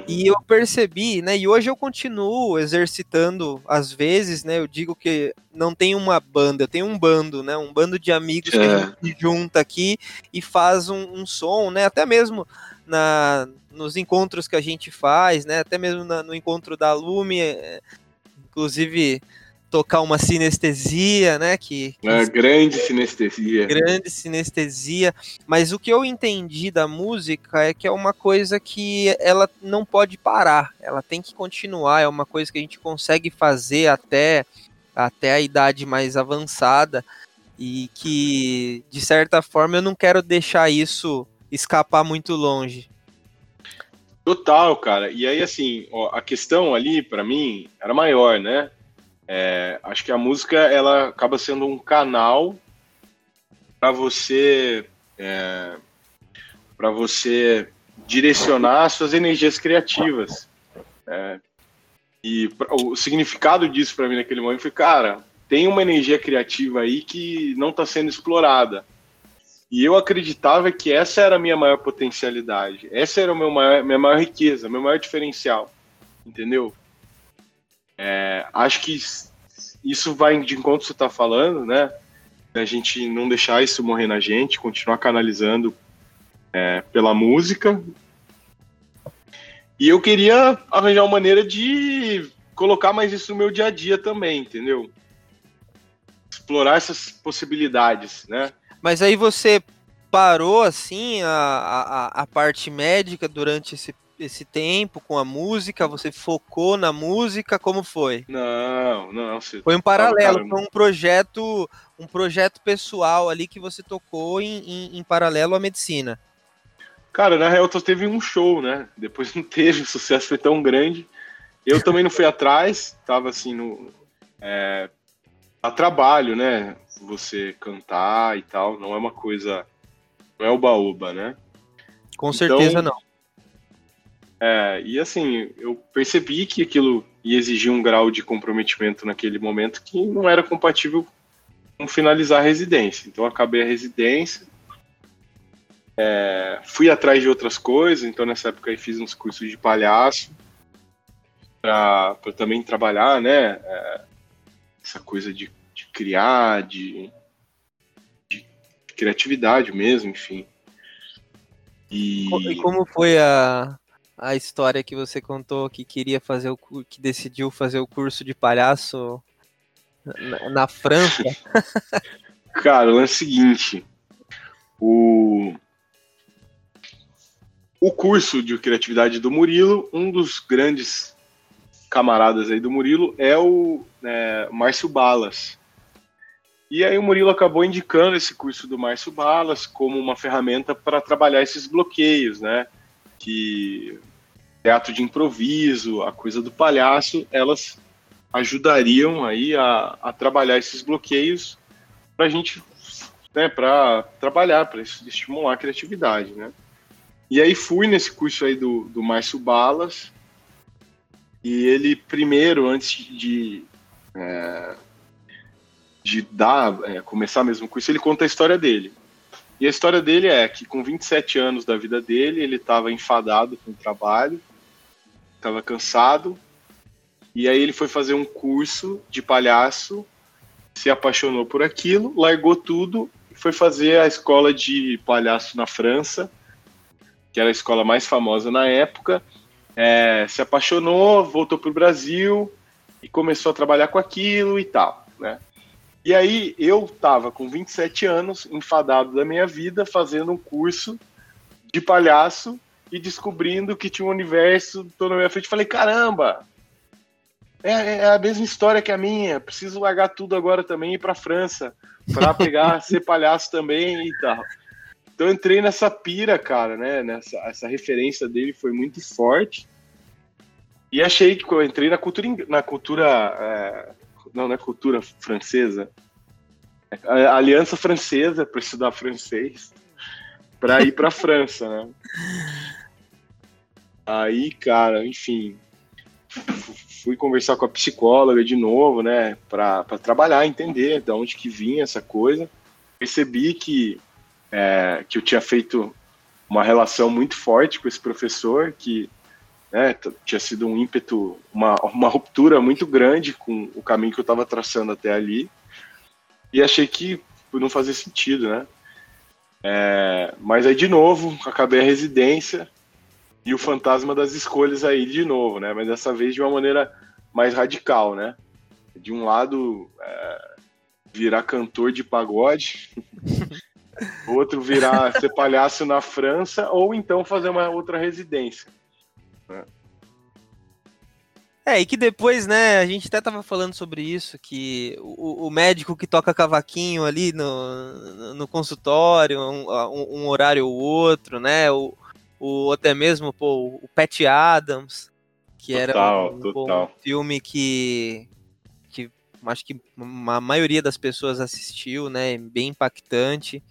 E 0.08 0.28
eu 0.28 0.40
percebi, 0.42 1.22
né? 1.22 1.36
E 1.36 1.48
hoje 1.48 1.70
eu 1.70 1.76
continuo 1.76 2.60
exercitando 2.60 3.62
às 3.68 3.92
vezes, 3.92 4.44
né? 4.44 4.60
Eu 4.60 4.68
digo 4.68 4.96
que 4.96 5.34
não 5.54 5.74
tem 5.74 5.96
uma 5.96 6.20
banda, 6.20 6.64
eu 6.64 6.68
tenho 6.68 6.86
um 6.86 6.98
bando, 6.98 7.42
né? 7.42 7.58
Um 7.58 7.74
bando 7.74 7.98
de 7.98 8.12
amigos 8.12 8.54
é. 8.54 8.58
que 8.58 8.60
a 8.60 8.78
é. 8.78 8.80
gente 9.04 9.20
junta 9.20 9.60
aqui 9.60 9.98
e 10.32 10.42
faz 10.42 10.90
um, 10.90 11.14
um 11.14 11.26
som, 11.26 11.72
né? 11.72 11.86
Até 11.86 12.06
mesmo 12.06 12.46
na, 12.90 13.48
nos 13.72 13.96
encontros 13.96 14.48
que 14.48 14.56
a 14.56 14.62
gente 14.62 14.92
faz, 14.92 15.46
né? 15.46 15.60
Até 15.60 15.78
mesmo 15.78 16.04
na, 16.04 16.24
no 16.24 16.34
encontro 16.34 16.76
da 16.76 16.92
Lume, 16.94 17.40
é, 17.40 17.80
inclusive 18.50 19.22
tocar 19.70 20.02
uma 20.02 20.18
sinestesia, 20.18 21.38
né? 21.38 21.56
Que, 21.56 21.96
que 22.02 22.10
é, 22.10 22.26
grande 22.26 22.78
sinestesia. 22.78 23.68
Grande 23.68 24.10
sinestesia. 24.10 25.14
Mas 25.46 25.72
o 25.72 25.80
que 25.80 25.94
eu 25.94 26.04
entendi 26.04 26.72
da 26.72 26.88
música 26.88 27.64
é 27.64 27.74
que 27.74 27.88
é 27.88 27.92
uma 27.92 28.12
coisa 28.12 28.60
que 28.60 29.16
ela 29.20 29.50
não 29.62 29.86
pode 29.86 30.18
parar, 30.18 30.74
ela 30.82 31.02
tem 31.02 31.22
que 31.22 31.34
continuar. 31.34 32.02
É 32.02 32.08
uma 32.08 32.26
coisa 32.26 32.52
que 32.52 32.58
a 32.58 32.62
gente 32.62 32.80
consegue 32.80 33.30
fazer 33.30 33.88
até 33.88 34.46
até 34.96 35.34
a 35.34 35.40
idade 35.40 35.86
mais 35.86 36.18
avançada 36.18 37.06
e 37.58 37.90
que 37.94 38.84
de 38.90 39.00
certa 39.00 39.42
forma 39.42 39.78
eu 39.78 39.82
não 39.82 39.96
quero 39.96 40.22
deixar 40.22 40.70
isso 40.70 41.26
escapar 41.52 42.04
muito 42.04 42.36
longe. 42.36 42.90
Total, 44.24 44.76
cara. 44.78 45.10
E 45.10 45.26
aí, 45.26 45.42
assim, 45.42 45.88
ó, 45.92 46.16
a 46.16 46.22
questão 46.22 46.76
ali, 46.76 47.02
para 47.02 47.24
mim, 47.24 47.68
era 47.82 47.94
maior, 47.94 48.40
né? 48.40 48.70
É, 49.28 49.80
acho 49.84 50.04
que 50.04 50.12
a 50.12 50.18
música, 50.18 50.58
ela 50.58 51.10
acaba 51.10 51.38
sendo 51.38 51.66
um 51.66 51.78
canal 51.78 52.56
para 53.80 53.92
você, 53.92 54.86
é, 55.18 55.76
para 56.78 56.92
você 56.92 57.70
direcionar 58.06 58.90
suas 58.90 59.14
energias 59.14 59.58
criativas. 59.58 60.48
É, 61.08 61.40
e 62.24 62.50
o 62.72 62.96
significado 62.96 63.70
disso 63.70 63.96
para 63.96 64.08
mim 64.08 64.18
naquele 64.18 64.42
momento 64.42 64.62
foi, 64.62 64.72
cara, 64.72 65.24
tem 65.48 65.68
uma 65.68 65.82
energia 65.82 66.20
criativa 66.20 66.82
aí 66.82 67.02
que 67.02 67.56
não 67.56 67.70
está 67.70 67.86
sendo 67.86 68.10
explorada. 68.10 68.86
E 69.72 69.84
eu 69.86 69.96
acreditava 69.96 70.72
que 70.72 70.92
essa 70.92 71.22
era 71.22 71.36
a 71.36 71.40
minha 71.40 71.56
maior 71.56 71.78
potencialidade, 71.78 72.90
essa 72.92 73.22
era 73.22 73.32
a 73.32 73.36
meu 73.36 73.52
maior, 73.52 73.84
minha 73.84 74.00
maior 74.00 74.20
riqueza, 74.20 74.68
meu 74.68 74.82
maior 74.82 74.98
diferencial, 74.98 75.72
entendeu? 76.26 76.74
É, 77.96 78.48
acho 78.52 78.82
que 78.82 79.00
isso 79.84 80.16
vai 80.16 80.42
de 80.42 80.56
encontro 80.56 80.80
que 80.80 80.86
você 80.88 80.94
está 80.94 81.10
falando, 81.10 81.66
né? 81.66 81.92
A 82.54 82.66
gente 82.66 83.08
não 83.08 83.30
deixar 83.30 83.62
isso 83.62 83.84
morrer 83.84 84.08
na 84.08 84.20
gente, 84.20 84.60
continuar 84.60 84.98
canalizando 84.98 85.76
é, 86.52 86.82
pela 86.92 87.14
música. 87.14 87.82
E 89.80 89.88
eu 89.88 90.02
queria 90.02 90.58
arranjar 90.72 91.04
uma 91.04 91.12
maneira 91.12 91.46
de 91.46 92.30
colocar 92.56 92.92
mais 92.92 93.14
isso 93.14 93.32
no 93.32 93.38
meu 93.38 93.52
dia 93.52 93.68
a 93.68 93.70
dia 93.70 93.98
também, 93.98 94.42
entendeu? 94.42 94.90
Explorar 96.30 96.76
essas 96.76 97.12
possibilidades, 97.12 98.26
né? 98.28 98.52
Mas 98.82 99.02
aí 99.02 99.16
você 99.16 99.62
parou 100.10 100.64
assim 100.64 101.22
a, 101.22 101.30
a, 101.30 102.22
a 102.22 102.28
parte 102.28 102.72
médica 102.72 103.28
durante 103.28 103.76
esse, 103.76 103.94
esse 104.20 104.46
tempo 104.46 105.00
com 105.00 105.18
a 105.18 105.26
música? 105.26 105.88
Você 105.88 106.12
focou 106.12 106.78
na 106.78 106.92
música? 106.92 107.60
Como 107.60 107.84
foi? 107.84 108.26
Não, 108.28 109.12
não. 109.12 109.40
Foi 109.64 109.76
um 109.76 109.82
paralelo, 109.82 110.48
foi 110.48 110.62
um 110.62 110.68
projeto, 110.68 111.70
um 111.98 112.08
projeto 112.08 112.62
pessoal 112.62 113.30
ali 113.30 113.48
que 113.48 113.60
você 113.60 113.84
tocou 113.84 114.42
em, 114.42 114.60
em, 114.60 114.98
em 114.98 115.04
paralelo 115.04 115.56
à 115.56 115.60
medicina. 115.60 116.20
Cara, 117.12 117.38
na 117.38 117.50
real, 117.50 117.70
só 117.72 117.82
teve 117.82 118.08
um 118.08 118.22
show, 118.22 118.62
né? 118.62 118.88
Depois 118.96 119.34
não 119.34 119.44
teve, 119.44 119.82
o 119.84 119.86
sucesso 119.86 120.28
foi 120.28 120.38
tão 120.38 120.62
grande. 120.62 121.08
Eu 121.66 121.84
também 121.84 122.04
não 122.04 122.10
fui 122.10 122.26
atrás, 122.26 122.98
tava 123.06 123.30
assim 123.30 123.54
no. 123.54 123.92
É, 124.42 124.90
a 125.62 125.70
trabalho, 125.70 126.36
né? 126.36 126.76
Você 127.06 127.56
cantar 127.60 128.38
e 128.38 128.42
tal, 128.42 128.80
não 128.80 128.94
é 128.94 128.98
uma 128.98 129.12
coisa. 129.12 129.66
Não 130.38 130.46
é 130.46 130.52
o 130.52 130.58
baúba, 130.58 131.14
né? 131.14 131.36
Com 132.18 132.32
certeza 132.32 132.80
então, 132.80 132.84
não. 132.84 133.10
É, 134.40 134.82
e 134.86 135.00
assim, 135.00 135.50
eu 135.58 135.76
percebi 135.94 136.46
que 136.46 136.62
aquilo 136.62 137.06
ia 137.24 137.38
exigir 137.38 137.72
um 137.72 137.82
grau 137.82 138.10
de 138.10 138.24
comprometimento 138.24 139.06
naquele 139.06 139.38
momento 139.38 139.84
que 139.84 140.06
não 140.06 140.30
era 140.30 140.42
compatível 140.42 141.06
com 141.78 141.88
finalizar 141.88 142.40
a 142.40 142.44
residência. 142.44 143.10
Então 143.10 143.26
acabei 143.26 143.62
a 143.62 143.66
residência, 143.66 144.48
é, 145.98 146.60
fui 146.64 146.90
atrás 146.90 147.22
de 147.22 147.28
outras 147.28 147.58
coisas, 147.58 148.06
então 148.06 148.26
nessa 148.26 148.50
época 148.50 148.72
aí 148.72 148.78
fiz 148.78 149.00
uns 149.00 149.14
cursos 149.14 149.50
de 149.50 149.58
palhaço 149.58 150.32
para 151.62 152.16
também 152.38 152.64
trabalhar, 152.64 153.22
né? 153.22 153.60
É, 153.62 154.02
essa 154.82 155.02
coisa 155.02 155.34
de 155.34 155.50
de 155.50 155.59
criar, 155.94 156.64
de, 156.64 157.12
de 158.30 158.46
criatividade 158.96 159.72
mesmo, 159.72 160.12
enfim. 160.12 160.46
E... 161.92 162.28
e 162.52 162.56
como 162.58 162.86
foi 162.86 163.18
a, 163.18 163.78
a 164.18 164.36
história 164.36 164.84
que 164.84 164.96
você 164.96 165.20
contou 165.20 165.70
que 165.70 165.84
queria 165.84 166.20
fazer 166.20 166.50
o 166.50 166.58
que 166.88 167.02
decidiu 167.02 167.50
fazer 167.50 167.80
o 167.80 167.88
curso 167.88 168.24
de 168.24 168.34
palhaço 168.34 169.22
na, 170.06 170.50
na 170.50 170.68
França? 170.68 171.24
Cara, 172.54 172.92
o 172.92 172.96
lance 172.96 173.24
é 173.24 173.28
o 173.28 173.30
seguinte, 173.30 173.86
o 174.80 175.56
o 177.82 177.92
curso 177.92 178.44
de 178.44 178.58
criatividade 178.58 179.20
do 179.20 179.32
Murilo, 179.32 179.90
um 179.94 180.12
dos 180.12 180.40
grandes 180.40 181.16
camaradas 181.90 182.52
aí 182.52 182.60
do 182.60 182.70
Murilo 182.70 183.16
é 183.18 183.38
o 183.38 183.86
é, 184.04 184.50
Márcio 184.52 184.90
Balas. 184.90 185.58
E 186.70 186.84
aí 186.84 186.98
o 186.98 187.04
Murilo 187.04 187.30
acabou 187.30 187.66
indicando 187.66 188.16
esse 188.16 188.34
curso 188.34 188.68
do 188.68 188.78
Márcio 188.78 189.12
Balas 189.12 189.66
como 189.66 189.98
uma 189.98 190.16
ferramenta 190.16 190.76
para 190.76 191.02
trabalhar 191.02 191.42
esses 191.42 191.66
bloqueios, 191.66 192.40
né? 192.40 192.68
que 193.20 194.00
teatro 194.64 194.94
de 194.94 195.04
improviso, 195.04 196.02
a 196.02 196.12
coisa 196.12 196.42
do 196.42 196.50
palhaço, 196.50 197.28
elas 197.32 197.78
ajudariam 198.32 199.26
aí 199.26 199.56
a, 199.56 199.98
a 200.02 200.14
trabalhar 200.14 200.58
esses 200.58 200.82
bloqueios 200.82 201.58
para 202.16 202.26
a 202.26 202.30
gente, 202.30 202.64
né, 203.34 203.50
para 203.50 204.04
trabalhar, 204.20 204.66
para 204.66 204.82
estimular 204.82 205.54
a 205.54 205.58
criatividade, 205.58 206.32
né? 206.34 206.52
E 207.32 207.42
aí 207.42 207.54
fui 207.54 207.88
nesse 207.88 208.12
curso 208.12 208.44
aí 208.44 208.56
do, 208.56 208.86
do 208.86 209.04
Márcio 209.04 209.40
Balas, 209.40 210.12
e 211.44 211.66
ele 211.68 211.96
primeiro, 211.96 212.68
antes 212.68 213.06
de, 213.06 213.64
é, 214.16 214.76
de 216.04 216.22
dar, 216.22 216.78
é, 216.86 217.02
começar 217.02 217.44
mesmo 217.44 217.66
o 217.66 217.70
curso, 217.70 217.92
ele 217.92 218.00
conta 218.00 218.26
a 218.26 218.28
história 218.28 218.58
dele. 218.58 218.94
E 219.60 219.68
a 219.68 219.70
história 219.70 220.02
dele 220.02 220.28
é 220.28 220.48
que 220.48 220.66
com 220.66 220.84
27 220.84 221.38
anos 221.38 221.66
da 221.66 221.76
vida 221.76 222.02
dele, 222.02 222.42
ele 222.42 222.56
estava 222.56 222.92
enfadado 222.92 223.58
com 223.58 223.72
o 223.72 223.76
trabalho, 223.76 224.40
estava 225.36 225.62
cansado, 225.62 226.40
e 227.36 227.48
aí 227.48 227.62
ele 227.62 227.74
foi 227.74 227.88
fazer 227.88 228.14
um 228.14 228.26
curso 228.26 229.02
de 229.10 229.22
palhaço, 229.22 230.06
se 230.74 230.90
apaixonou 230.90 231.46
por 231.46 231.62
aquilo, 231.62 232.14
largou 232.20 232.56
tudo 232.56 233.10
e 233.30 233.36
foi 233.36 233.52
fazer 233.52 234.00
a 234.00 234.08
escola 234.08 234.54
de 234.54 234.98
palhaço 235.06 235.58
na 235.58 235.68
França, 235.68 236.32
que 237.32 237.40
era 237.40 237.50
a 237.50 237.52
escola 237.52 237.84
mais 237.84 238.08
famosa 238.08 238.50
na 238.50 238.68
época. 238.68 239.22
É, 239.76 240.26
se 240.28 240.42
apaixonou, 240.42 241.24
voltou 241.24 241.58
para 241.58 241.70
o 241.70 241.74
Brasil 241.74 242.52
e 243.04 243.08
começou 243.08 243.52
a 243.52 243.56
trabalhar 243.56 243.90
com 243.90 243.98
aquilo 243.98 244.60
e 244.60 244.66
tal, 244.66 245.06
né? 245.20 245.40
E 246.10 246.16
aí 246.16 246.56
eu 246.58 246.86
estava 246.86 247.32
com 247.32 247.48
27 247.48 248.08
anos, 248.08 248.48
enfadado 248.50 249.14
da 249.14 249.24
minha 249.24 249.46
vida, 249.46 249.86
fazendo 249.86 250.32
um 250.32 250.38
curso 250.38 251.00
de 251.72 251.80
palhaço 251.80 252.60
e 252.92 253.00
descobrindo 253.00 253.78
que 253.78 253.92
tinha 253.92 254.08
um 254.08 254.10
universo 254.10 254.92
todo 254.98 255.12
na 255.12 255.18
minha 255.18 255.30
frente. 255.30 255.48
Falei, 255.48 255.68
caramba, 255.68 256.44
é, 257.62 257.98
é, 257.98 258.06
a 258.10 258.18
mesma 258.18 258.44
história 258.44 258.82
que 258.82 258.92
a 258.92 258.98
minha. 258.98 259.40
Preciso 259.40 259.80
largar 259.80 260.10
tudo 260.10 260.36
agora 260.36 260.64
também 260.64 260.94
e 260.94 260.96
ir 260.96 260.98
para 260.98 261.14
França 261.14 261.76
para 262.12 262.34
pegar 262.34 262.82
ser 262.82 263.02
palhaço 263.06 263.52
também 263.52 264.08
e 264.08 264.18
tal. 264.20 264.44
Então 265.14 265.30
entrei 265.30 265.62
nessa 265.62 265.92
pira, 265.92 266.40
cara, 266.40 266.76
né? 266.76 267.04
Nessa 267.04 267.38
essa 267.42 267.68
referência 267.68 268.28
dele 268.28 268.52
foi 268.52 268.72
muito 268.72 269.00
forte. 269.16 269.70
E 270.92 271.04
achei 271.04 271.36
que 271.36 271.54
eu 271.54 271.62
entrei 271.62 271.88
na 271.88 272.00
cultura 272.00 272.28
na 272.48 272.64
cultura 272.64 273.06
é, 273.40 273.99
não, 274.34 274.48
não 274.48 274.56
é 274.56 274.58
cultura 274.58 275.02
francesa. 275.02 275.90
É 276.92 277.28
Aliança 277.28 277.78
Francesa 277.78 278.46
para 278.46 278.60
estudar 278.60 278.92
francês 278.92 279.72
para 280.60 280.82
ir 280.82 280.92
para 280.92 281.10
França, 281.10 281.70
né? 281.70 281.90
Aí, 284.06 284.52
cara, 284.52 285.06
enfim, 285.06 285.56
fui 287.04 287.16
conversar 287.16 287.56
com 287.56 287.66
a 287.66 287.70
psicóloga 287.70 288.44
de 288.44 288.56
novo, 288.56 289.02
né, 289.02 289.38
para 289.48 289.84
trabalhar, 290.02 290.46
entender 290.46 291.02
de 291.02 291.12
onde 291.12 291.36
que 291.36 291.48
vinha 291.48 291.84
essa 291.84 292.02
coisa. 292.02 292.50
Percebi 292.98 293.54
que, 293.54 294.02
é, 294.52 295.06
que 295.08 295.18
eu 295.18 295.22
tinha 295.22 295.40
feito 295.40 295.96
uma 296.50 296.64
relação 296.64 297.10
muito 297.10 297.36
forte 297.36 297.80
com 297.80 297.88
esse 297.88 298.00
professor, 298.00 298.74
que 298.78 299.10
né, 299.72 299.96
tinha 300.26 300.40
sido 300.40 300.68
um 300.68 300.78
ímpeto, 300.78 301.38
uma, 301.54 301.76
uma 301.76 302.10
ruptura 302.10 302.60
muito 302.60 302.86
grande 302.88 303.34
com 303.34 303.70
o 303.76 303.84
caminho 303.84 304.14
que 304.14 304.20
eu 304.20 304.24
estava 304.24 304.46
traçando 304.46 304.92
até 304.92 305.14
ali, 305.14 305.50
e 306.52 306.62
achei 306.62 306.88
que 306.88 307.22
não 307.54 307.70
fazia 307.70 307.94
sentido, 307.94 308.50
né? 308.50 308.68
É, 309.64 310.34
mas 310.40 310.66
aí, 310.66 310.74
de 310.74 310.88
novo, 310.88 311.38
acabei 311.46 311.80
a 311.80 311.84
residência, 311.84 312.70
e 313.46 313.54
o 313.54 313.58
fantasma 313.58 314.14
das 314.14 314.34
escolhas 314.34 314.84
aí 314.84 315.06
de 315.06 315.26
novo, 315.26 315.60
né? 315.60 315.74
Mas 315.74 315.88
dessa 315.88 316.14
vez 316.14 316.34
de 316.34 316.42
uma 316.42 316.52
maneira 316.52 316.94
mais 317.34 317.54
radical, 317.54 318.16
né? 318.16 318.36
De 318.96 319.12
um 319.12 319.26
lado, 319.26 319.90
é, 320.02 320.56
virar 321.12 321.44
cantor 321.44 321.92
de 321.92 322.04
pagode, 322.04 322.90
outro 324.28 324.62
virar 324.62 325.12
ser 325.20 325.34
palhaço 325.34 325.86
na 325.86 326.02
França, 326.02 326.70
ou 326.70 326.94
então 326.94 327.24
fazer 327.24 327.50
uma 327.50 327.70
outra 327.70 327.98
residência. 327.98 328.68
Né? 329.50 329.66
É, 331.66 331.80
e 331.80 331.86
que 331.86 331.98
depois, 331.98 332.48
né, 332.48 332.80
a 332.80 332.86
gente 332.86 333.08
até 333.08 333.22
tava 333.22 333.44
falando 333.44 333.76
sobre 333.76 334.02
isso, 334.02 334.40
que 334.40 334.98
o, 335.02 335.46
o 335.46 335.52
médico 335.52 335.96
que 335.96 336.08
toca 336.08 336.34
cavaquinho 336.34 337.06
ali 337.06 337.32
no, 337.32 338.34
no 338.34 338.48
consultório, 338.48 339.40
um, 339.40 339.66
um, 340.22 340.28
horário 340.28 340.66
ou 340.66 340.74
outro, 340.74 341.40
né, 341.40 341.70
o, 341.70 341.96
o 342.40 342.72
até 342.72 342.94
mesmo 342.96 343.32
pô, 343.32 343.80
o 343.84 343.90
Pat 343.94 344.22
Adams, 344.22 345.12
que 345.60 345.74
total, 345.74 346.26
era 346.26 346.36
um, 346.36 346.40
total. 346.40 346.86
um 346.86 347.02
filme 347.02 347.40
que, 347.40 348.28
que 348.90 349.12
acho 349.46 349.64
que 349.64 349.80
a 350.28 350.42
maioria 350.42 350.82
das 350.82 350.98
pessoas 350.98 351.40
assistiu, 351.40 352.10
né? 352.10 352.38
Bem 352.38 352.70
impactante. 352.70 353.62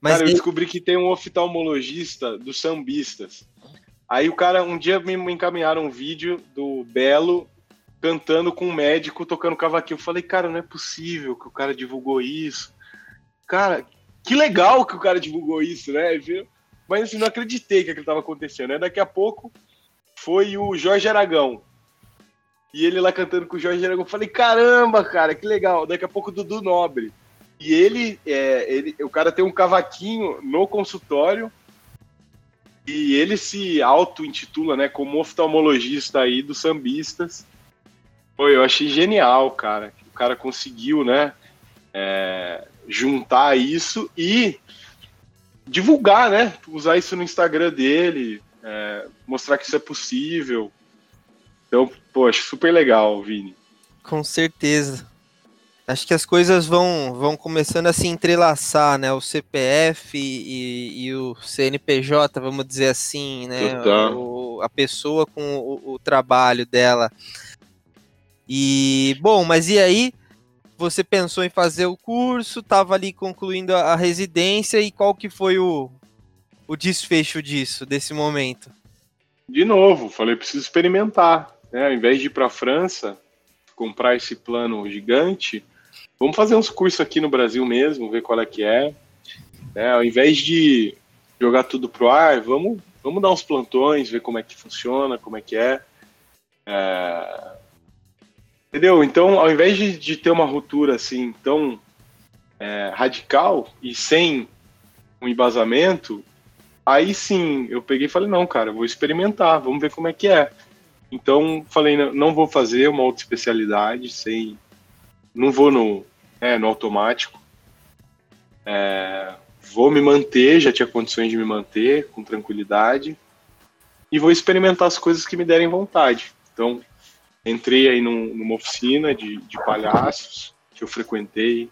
Mas 0.00 0.14
cara, 0.14 0.24
eu 0.24 0.32
descobri 0.32 0.66
que 0.66 0.80
tem 0.80 0.96
um 0.96 1.08
oftalmologista 1.08 2.36
dos 2.38 2.60
sambistas. 2.60 3.46
Aí 4.08 4.28
o 4.28 4.34
cara, 4.34 4.62
um 4.62 4.78
dia 4.78 5.00
me 5.00 5.14
encaminharam 5.32 5.86
um 5.86 5.90
vídeo 5.90 6.40
do 6.54 6.84
Belo 6.84 7.48
cantando 8.00 8.52
com 8.52 8.68
um 8.68 8.72
médico 8.72 9.26
tocando 9.26 9.56
cavaquinho. 9.56 9.98
Eu 9.98 10.02
falei, 10.02 10.22
cara, 10.22 10.48
não 10.48 10.58
é 10.58 10.62
possível 10.62 11.34
que 11.34 11.48
o 11.48 11.50
cara 11.50 11.74
divulgou 11.74 12.20
isso. 12.20 12.72
Cara, 13.48 13.84
que 14.22 14.34
legal 14.34 14.86
que 14.86 14.94
o 14.94 15.00
cara 15.00 15.18
divulgou 15.18 15.60
isso, 15.60 15.92
né? 15.92 16.10
Mas 16.88 17.02
assim, 17.02 17.18
não 17.18 17.26
acreditei 17.26 17.82
que 17.82 17.90
aquilo 17.90 18.02
estava 18.02 18.20
acontecendo. 18.20 18.72
Aí 18.72 18.78
daqui 18.78 19.00
a 19.00 19.06
pouco 19.06 19.52
foi 20.16 20.56
o 20.56 20.76
Jorge 20.76 21.08
Aragão. 21.08 21.62
E 22.72 22.84
ele 22.84 23.00
lá 23.00 23.10
cantando 23.10 23.46
com 23.46 23.56
o 23.56 23.58
Jorge 23.60 23.84
Aragão. 23.84 24.04
Falei, 24.04 24.28
caramba, 24.28 25.02
cara, 25.02 25.34
que 25.34 25.46
legal. 25.46 25.84
Daqui 25.84 26.04
a 26.04 26.08
pouco 26.08 26.30
o 26.30 26.32
Dudu 26.32 26.62
Nobre. 26.62 27.12
E 27.58 27.72
ele, 27.72 28.20
é, 28.26 28.72
ele, 28.72 28.94
o 29.02 29.08
cara 29.08 29.32
tem 29.32 29.44
um 29.44 29.50
cavaquinho 29.50 30.40
no 30.42 30.68
consultório 30.68 31.50
e 32.86 33.14
ele 33.14 33.36
se 33.36 33.82
auto-intitula, 33.82 34.76
né, 34.76 34.88
como 34.88 35.18
oftalmologista 35.18 36.20
aí 36.20 36.42
dos 36.42 36.58
sambistas. 36.58 37.44
Pô, 38.36 38.48
eu 38.48 38.62
achei 38.62 38.88
genial, 38.88 39.50
cara. 39.50 39.92
O 40.08 40.12
cara 40.12 40.36
conseguiu, 40.36 41.04
né, 41.04 41.32
é, 41.92 42.66
juntar 42.88 43.56
isso 43.56 44.10
e 44.16 44.58
divulgar, 45.66 46.30
né? 46.30 46.54
Usar 46.68 46.96
isso 46.96 47.16
no 47.16 47.22
Instagram 47.22 47.72
dele, 47.72 48.42
é, 48.62 49.06
mostrar 49.26 49.58
que 49.58 49.64
isso 49.64 49.76
é 49.76 49.80
possível. 49.80 50.70
Então, 51.66 51.90
poxa, 52.12 52.42
super 52.42 52.72
legal, 52.72 53.22
Vini. 53.22 53.56
Com 54.02 54.22
certeza. 54.22 55.06
Acho 55.86 56.06
que 56.06 56.14
as 56.14 56.26
coisas 56.26 56.66
vão, 56.66 57.14
vão 57.14 57.36
começando 57.36 57.86
a 57.86 57.92
se 57.92 58.08
entrelaçar, 58.08 58.98
né? 58.98 59.12
O 59.12 59.20
CPF 59.20 60.18
e, 60.18 61.06
e 61.06 61.14
o 61.14 61.36
CNPJ, 61.36 62.40
vamos 62.40 62.66
dizer 62.66 62.88
assim, 62.88 63.46
né? 63.46 63.80
O, 64.12 64.60
a 64.62 64.68
pessoa 64.68 65.24
com 65.26 65.58
o, 65.58 65.94
o 65.94 65.98
trabalho 65.98 66.66
dela. 66.66 67.10
E, 68.48 69.16
bom, 69.20 69.44
mas 69.44 69.68
e 69.68 69.78
aí? 69.78 70.12
você 70.76 71.02
pensou 71.02 71.42
em 71.42 71.50
fazer 71.50 71.86
o 71.86 71.96
curso, 71.96 72.60
estava 72.60 72.94
ali 72.94 73.12
concluindo 73.12 73.74
a 73.74 73.96
residência 73.96 74.80
e 74.80 74.90
qual 74.90 75.14
que 75.14 75.30
foi 75.30 75.58
o, 75.58 75.90
o 76.68 76.76
desfecho 76.76 77.42
disso, 77.42 77.86
desse 77.86 78.12
momento? 78.12 78.70
De 79.48 79.64
novo, 79.64 80.08
falei, 80.08 80.36
preciso 80.36 80.62
experimentar. 80.62 81.54
Né? 81.72 81.86
Ao 81.86 81.92
invés 81.92 82.20
de 82.20 82.26
ir 82.26 82.30
para 82.30 82.46
a 82.46 82.50
França, 82.50 83.18
comprar 83.74 84.16
esse 84.16 84.36
plano 84.36 84.88
gigante, 84.90 85.64
vamos 86.18 86.36
fazer 86.36 86.54
uns 86.54 86.70
cursos 86.70 87.00
aqui 87.00 87.20
no 87.20 87.28
Brasil 87.28 87.64
mesmo, 87.64 88.10
ver 88.10 88.22
qual 88.22 88.40
é 88.40 88.46
que 88.46 88.62
é. 88.62 88.94
Né? 89.74 89.92
Ao 89.92 90.04
invés 90.04 90.38
de 90.38 90.94
jogar 91.40 91.64
tudo 91.64 91.88
pro 91.88 92.08
ar, 92.08 92.40
vamos, 92.40 92.78
vamos 93.02 93.22
dar 93.22 93.30
uns 93.30 93.42
plantões, 93.42 94.10
ver 94.10 94.20
como 94.20 94.38
é 94.38 94.42
que 94.42 94.56
funciona, 94.56 95.18
como 95.18 95.36
é 95.36 95.40
que 95.40 95.56
é. 95.56 95.80
é 96.66 97.56
Entendeu? 98.68 99.02
Então, 99.02 99.38
ao 99.38 99.50
invés 99.50 99.76
de, 99.76 99.96
de 99.96 100.16
ter 100.16 100.30
uma 100.30 100.44
ruptura 100.44 100.96
assim 100.96 101.32
tão 101.42 101.78
é, 102.58 102.90
radical 102.94 103.68
e 103.82 103.94
sem 103.94 104.48
um 105.20 105.28
embasamento, 105.28 106.22
aí 106.84 107.14
sim 107.14 107.66
eu 107.70 107.80
peguei 107.80 108.06
e 108.06 108.10
falei: 108.10 108.28
não, 108.28 108.46
cara, 108.46 108.72
vou 108.72 108.84
experimentar, 108.84 109.60
vamos 109.60 109.80
ver 109.80 109.90
como 109.90 110.08
é 110.08 110.12
que 110.12 110.28
é. 110.28 110.50
Então, 111.10 111.64
falei: 111.68 111.96
não 112.12 112.34
vou 112.34 112.46
fazer 112.46 112.88
uma 112.88 113.02
outra 113.02 113.22
especialidade, 113.22 114.10
sem. 114.10 114.58
Não 115.36 115.52
vou 115.52 115.70
no, 115.70 116.02
é, 116.40 116.58
no 116.58 116.66
automático. 116.66 117.38
É, 118.64 119.34
vou 119.60 119.90
me 119.90 120.00
manter, 120.00 120.58
já 120.60 120.72
tinha 120.72 120.86
condições 120.88 121.30
de 121.30 121.36
me 121.36 121.44
manter 121.44 122.08
com 122.08 122.24
tranquilidade. 122.24 123.18
E 124.10 124.18
vou 124.18 124.32
experimentar 124.32 124.88
as 124.88 124.96
coisas 124.96 125.26
que 125.26 125.36
me 125.36 125.44
derem 125.44 125.68
vontade. 125.68 126.32
Então, 126.54 126.80
entrei 127.44 127.86
aí 127.86 128.00
num, 128.00 128.34
numa 128.34 128.54
oficina 128.54 129.14
de, 129.14 129.36
de 129.36 129.62
palhaços 129.62 130.54
que 130.74 130.82
eu 130.82 130.88
frequentei 130.88 131.68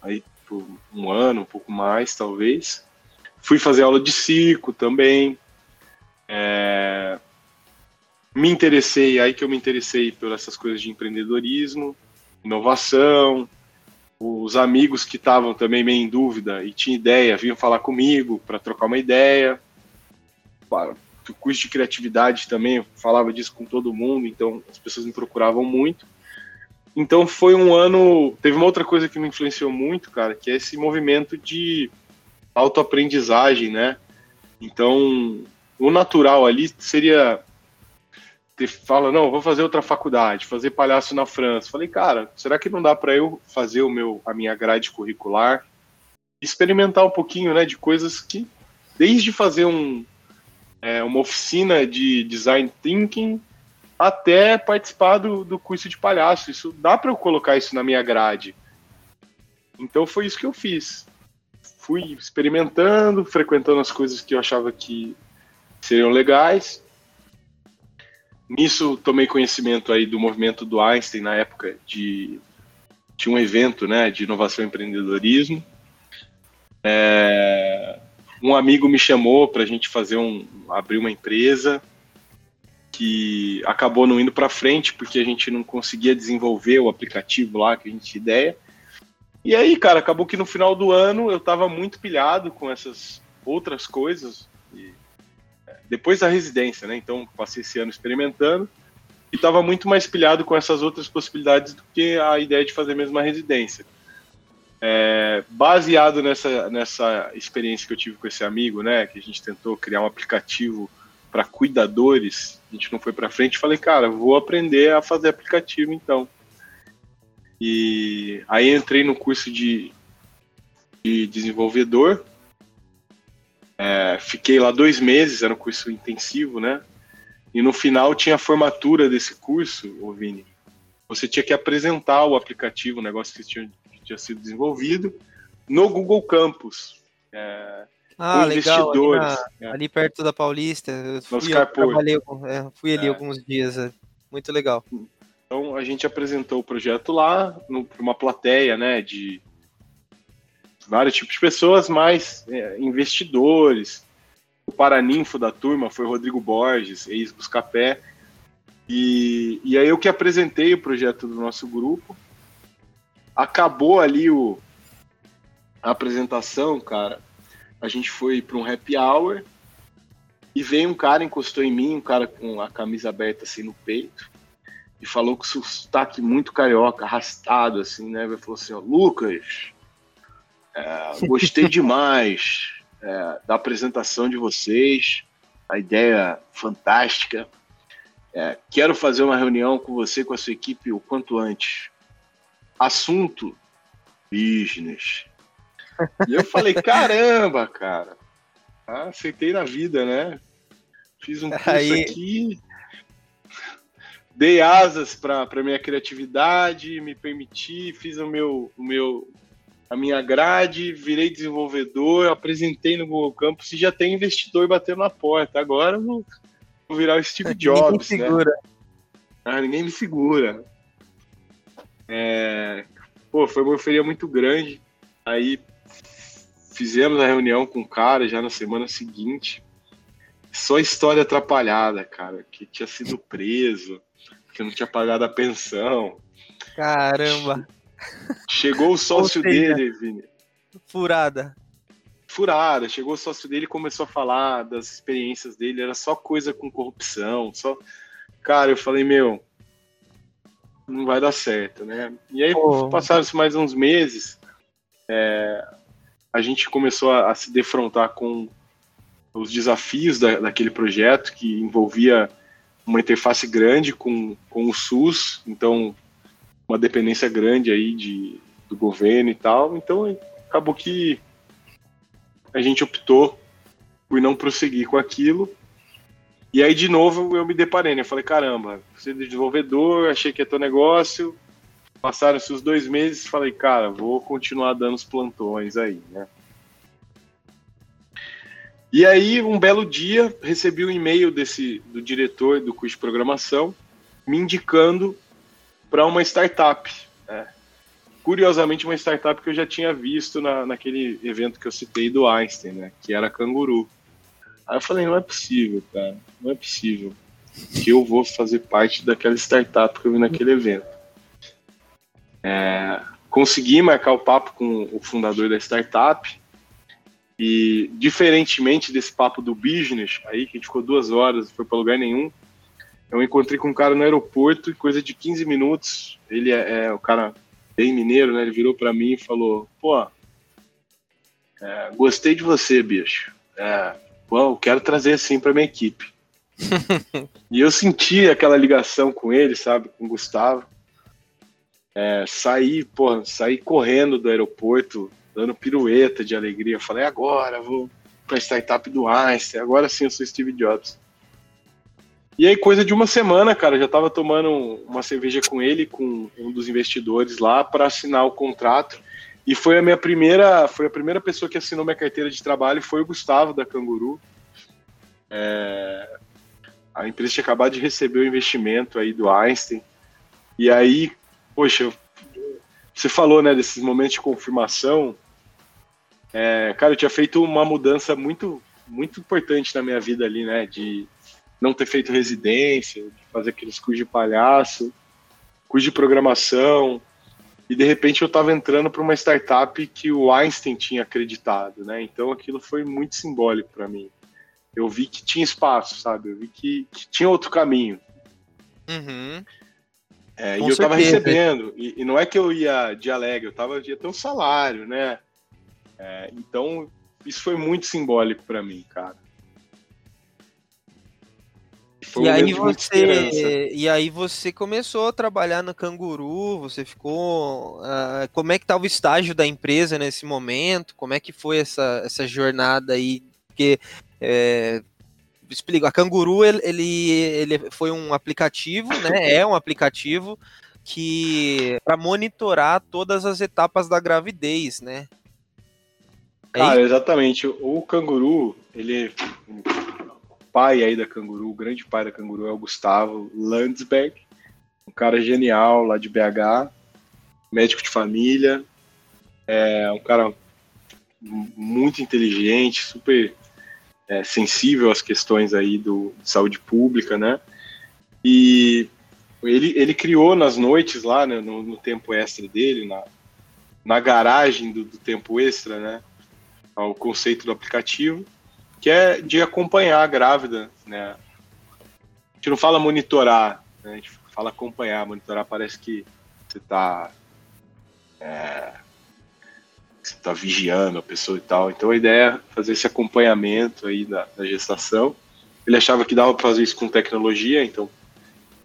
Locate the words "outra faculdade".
39.62-40.46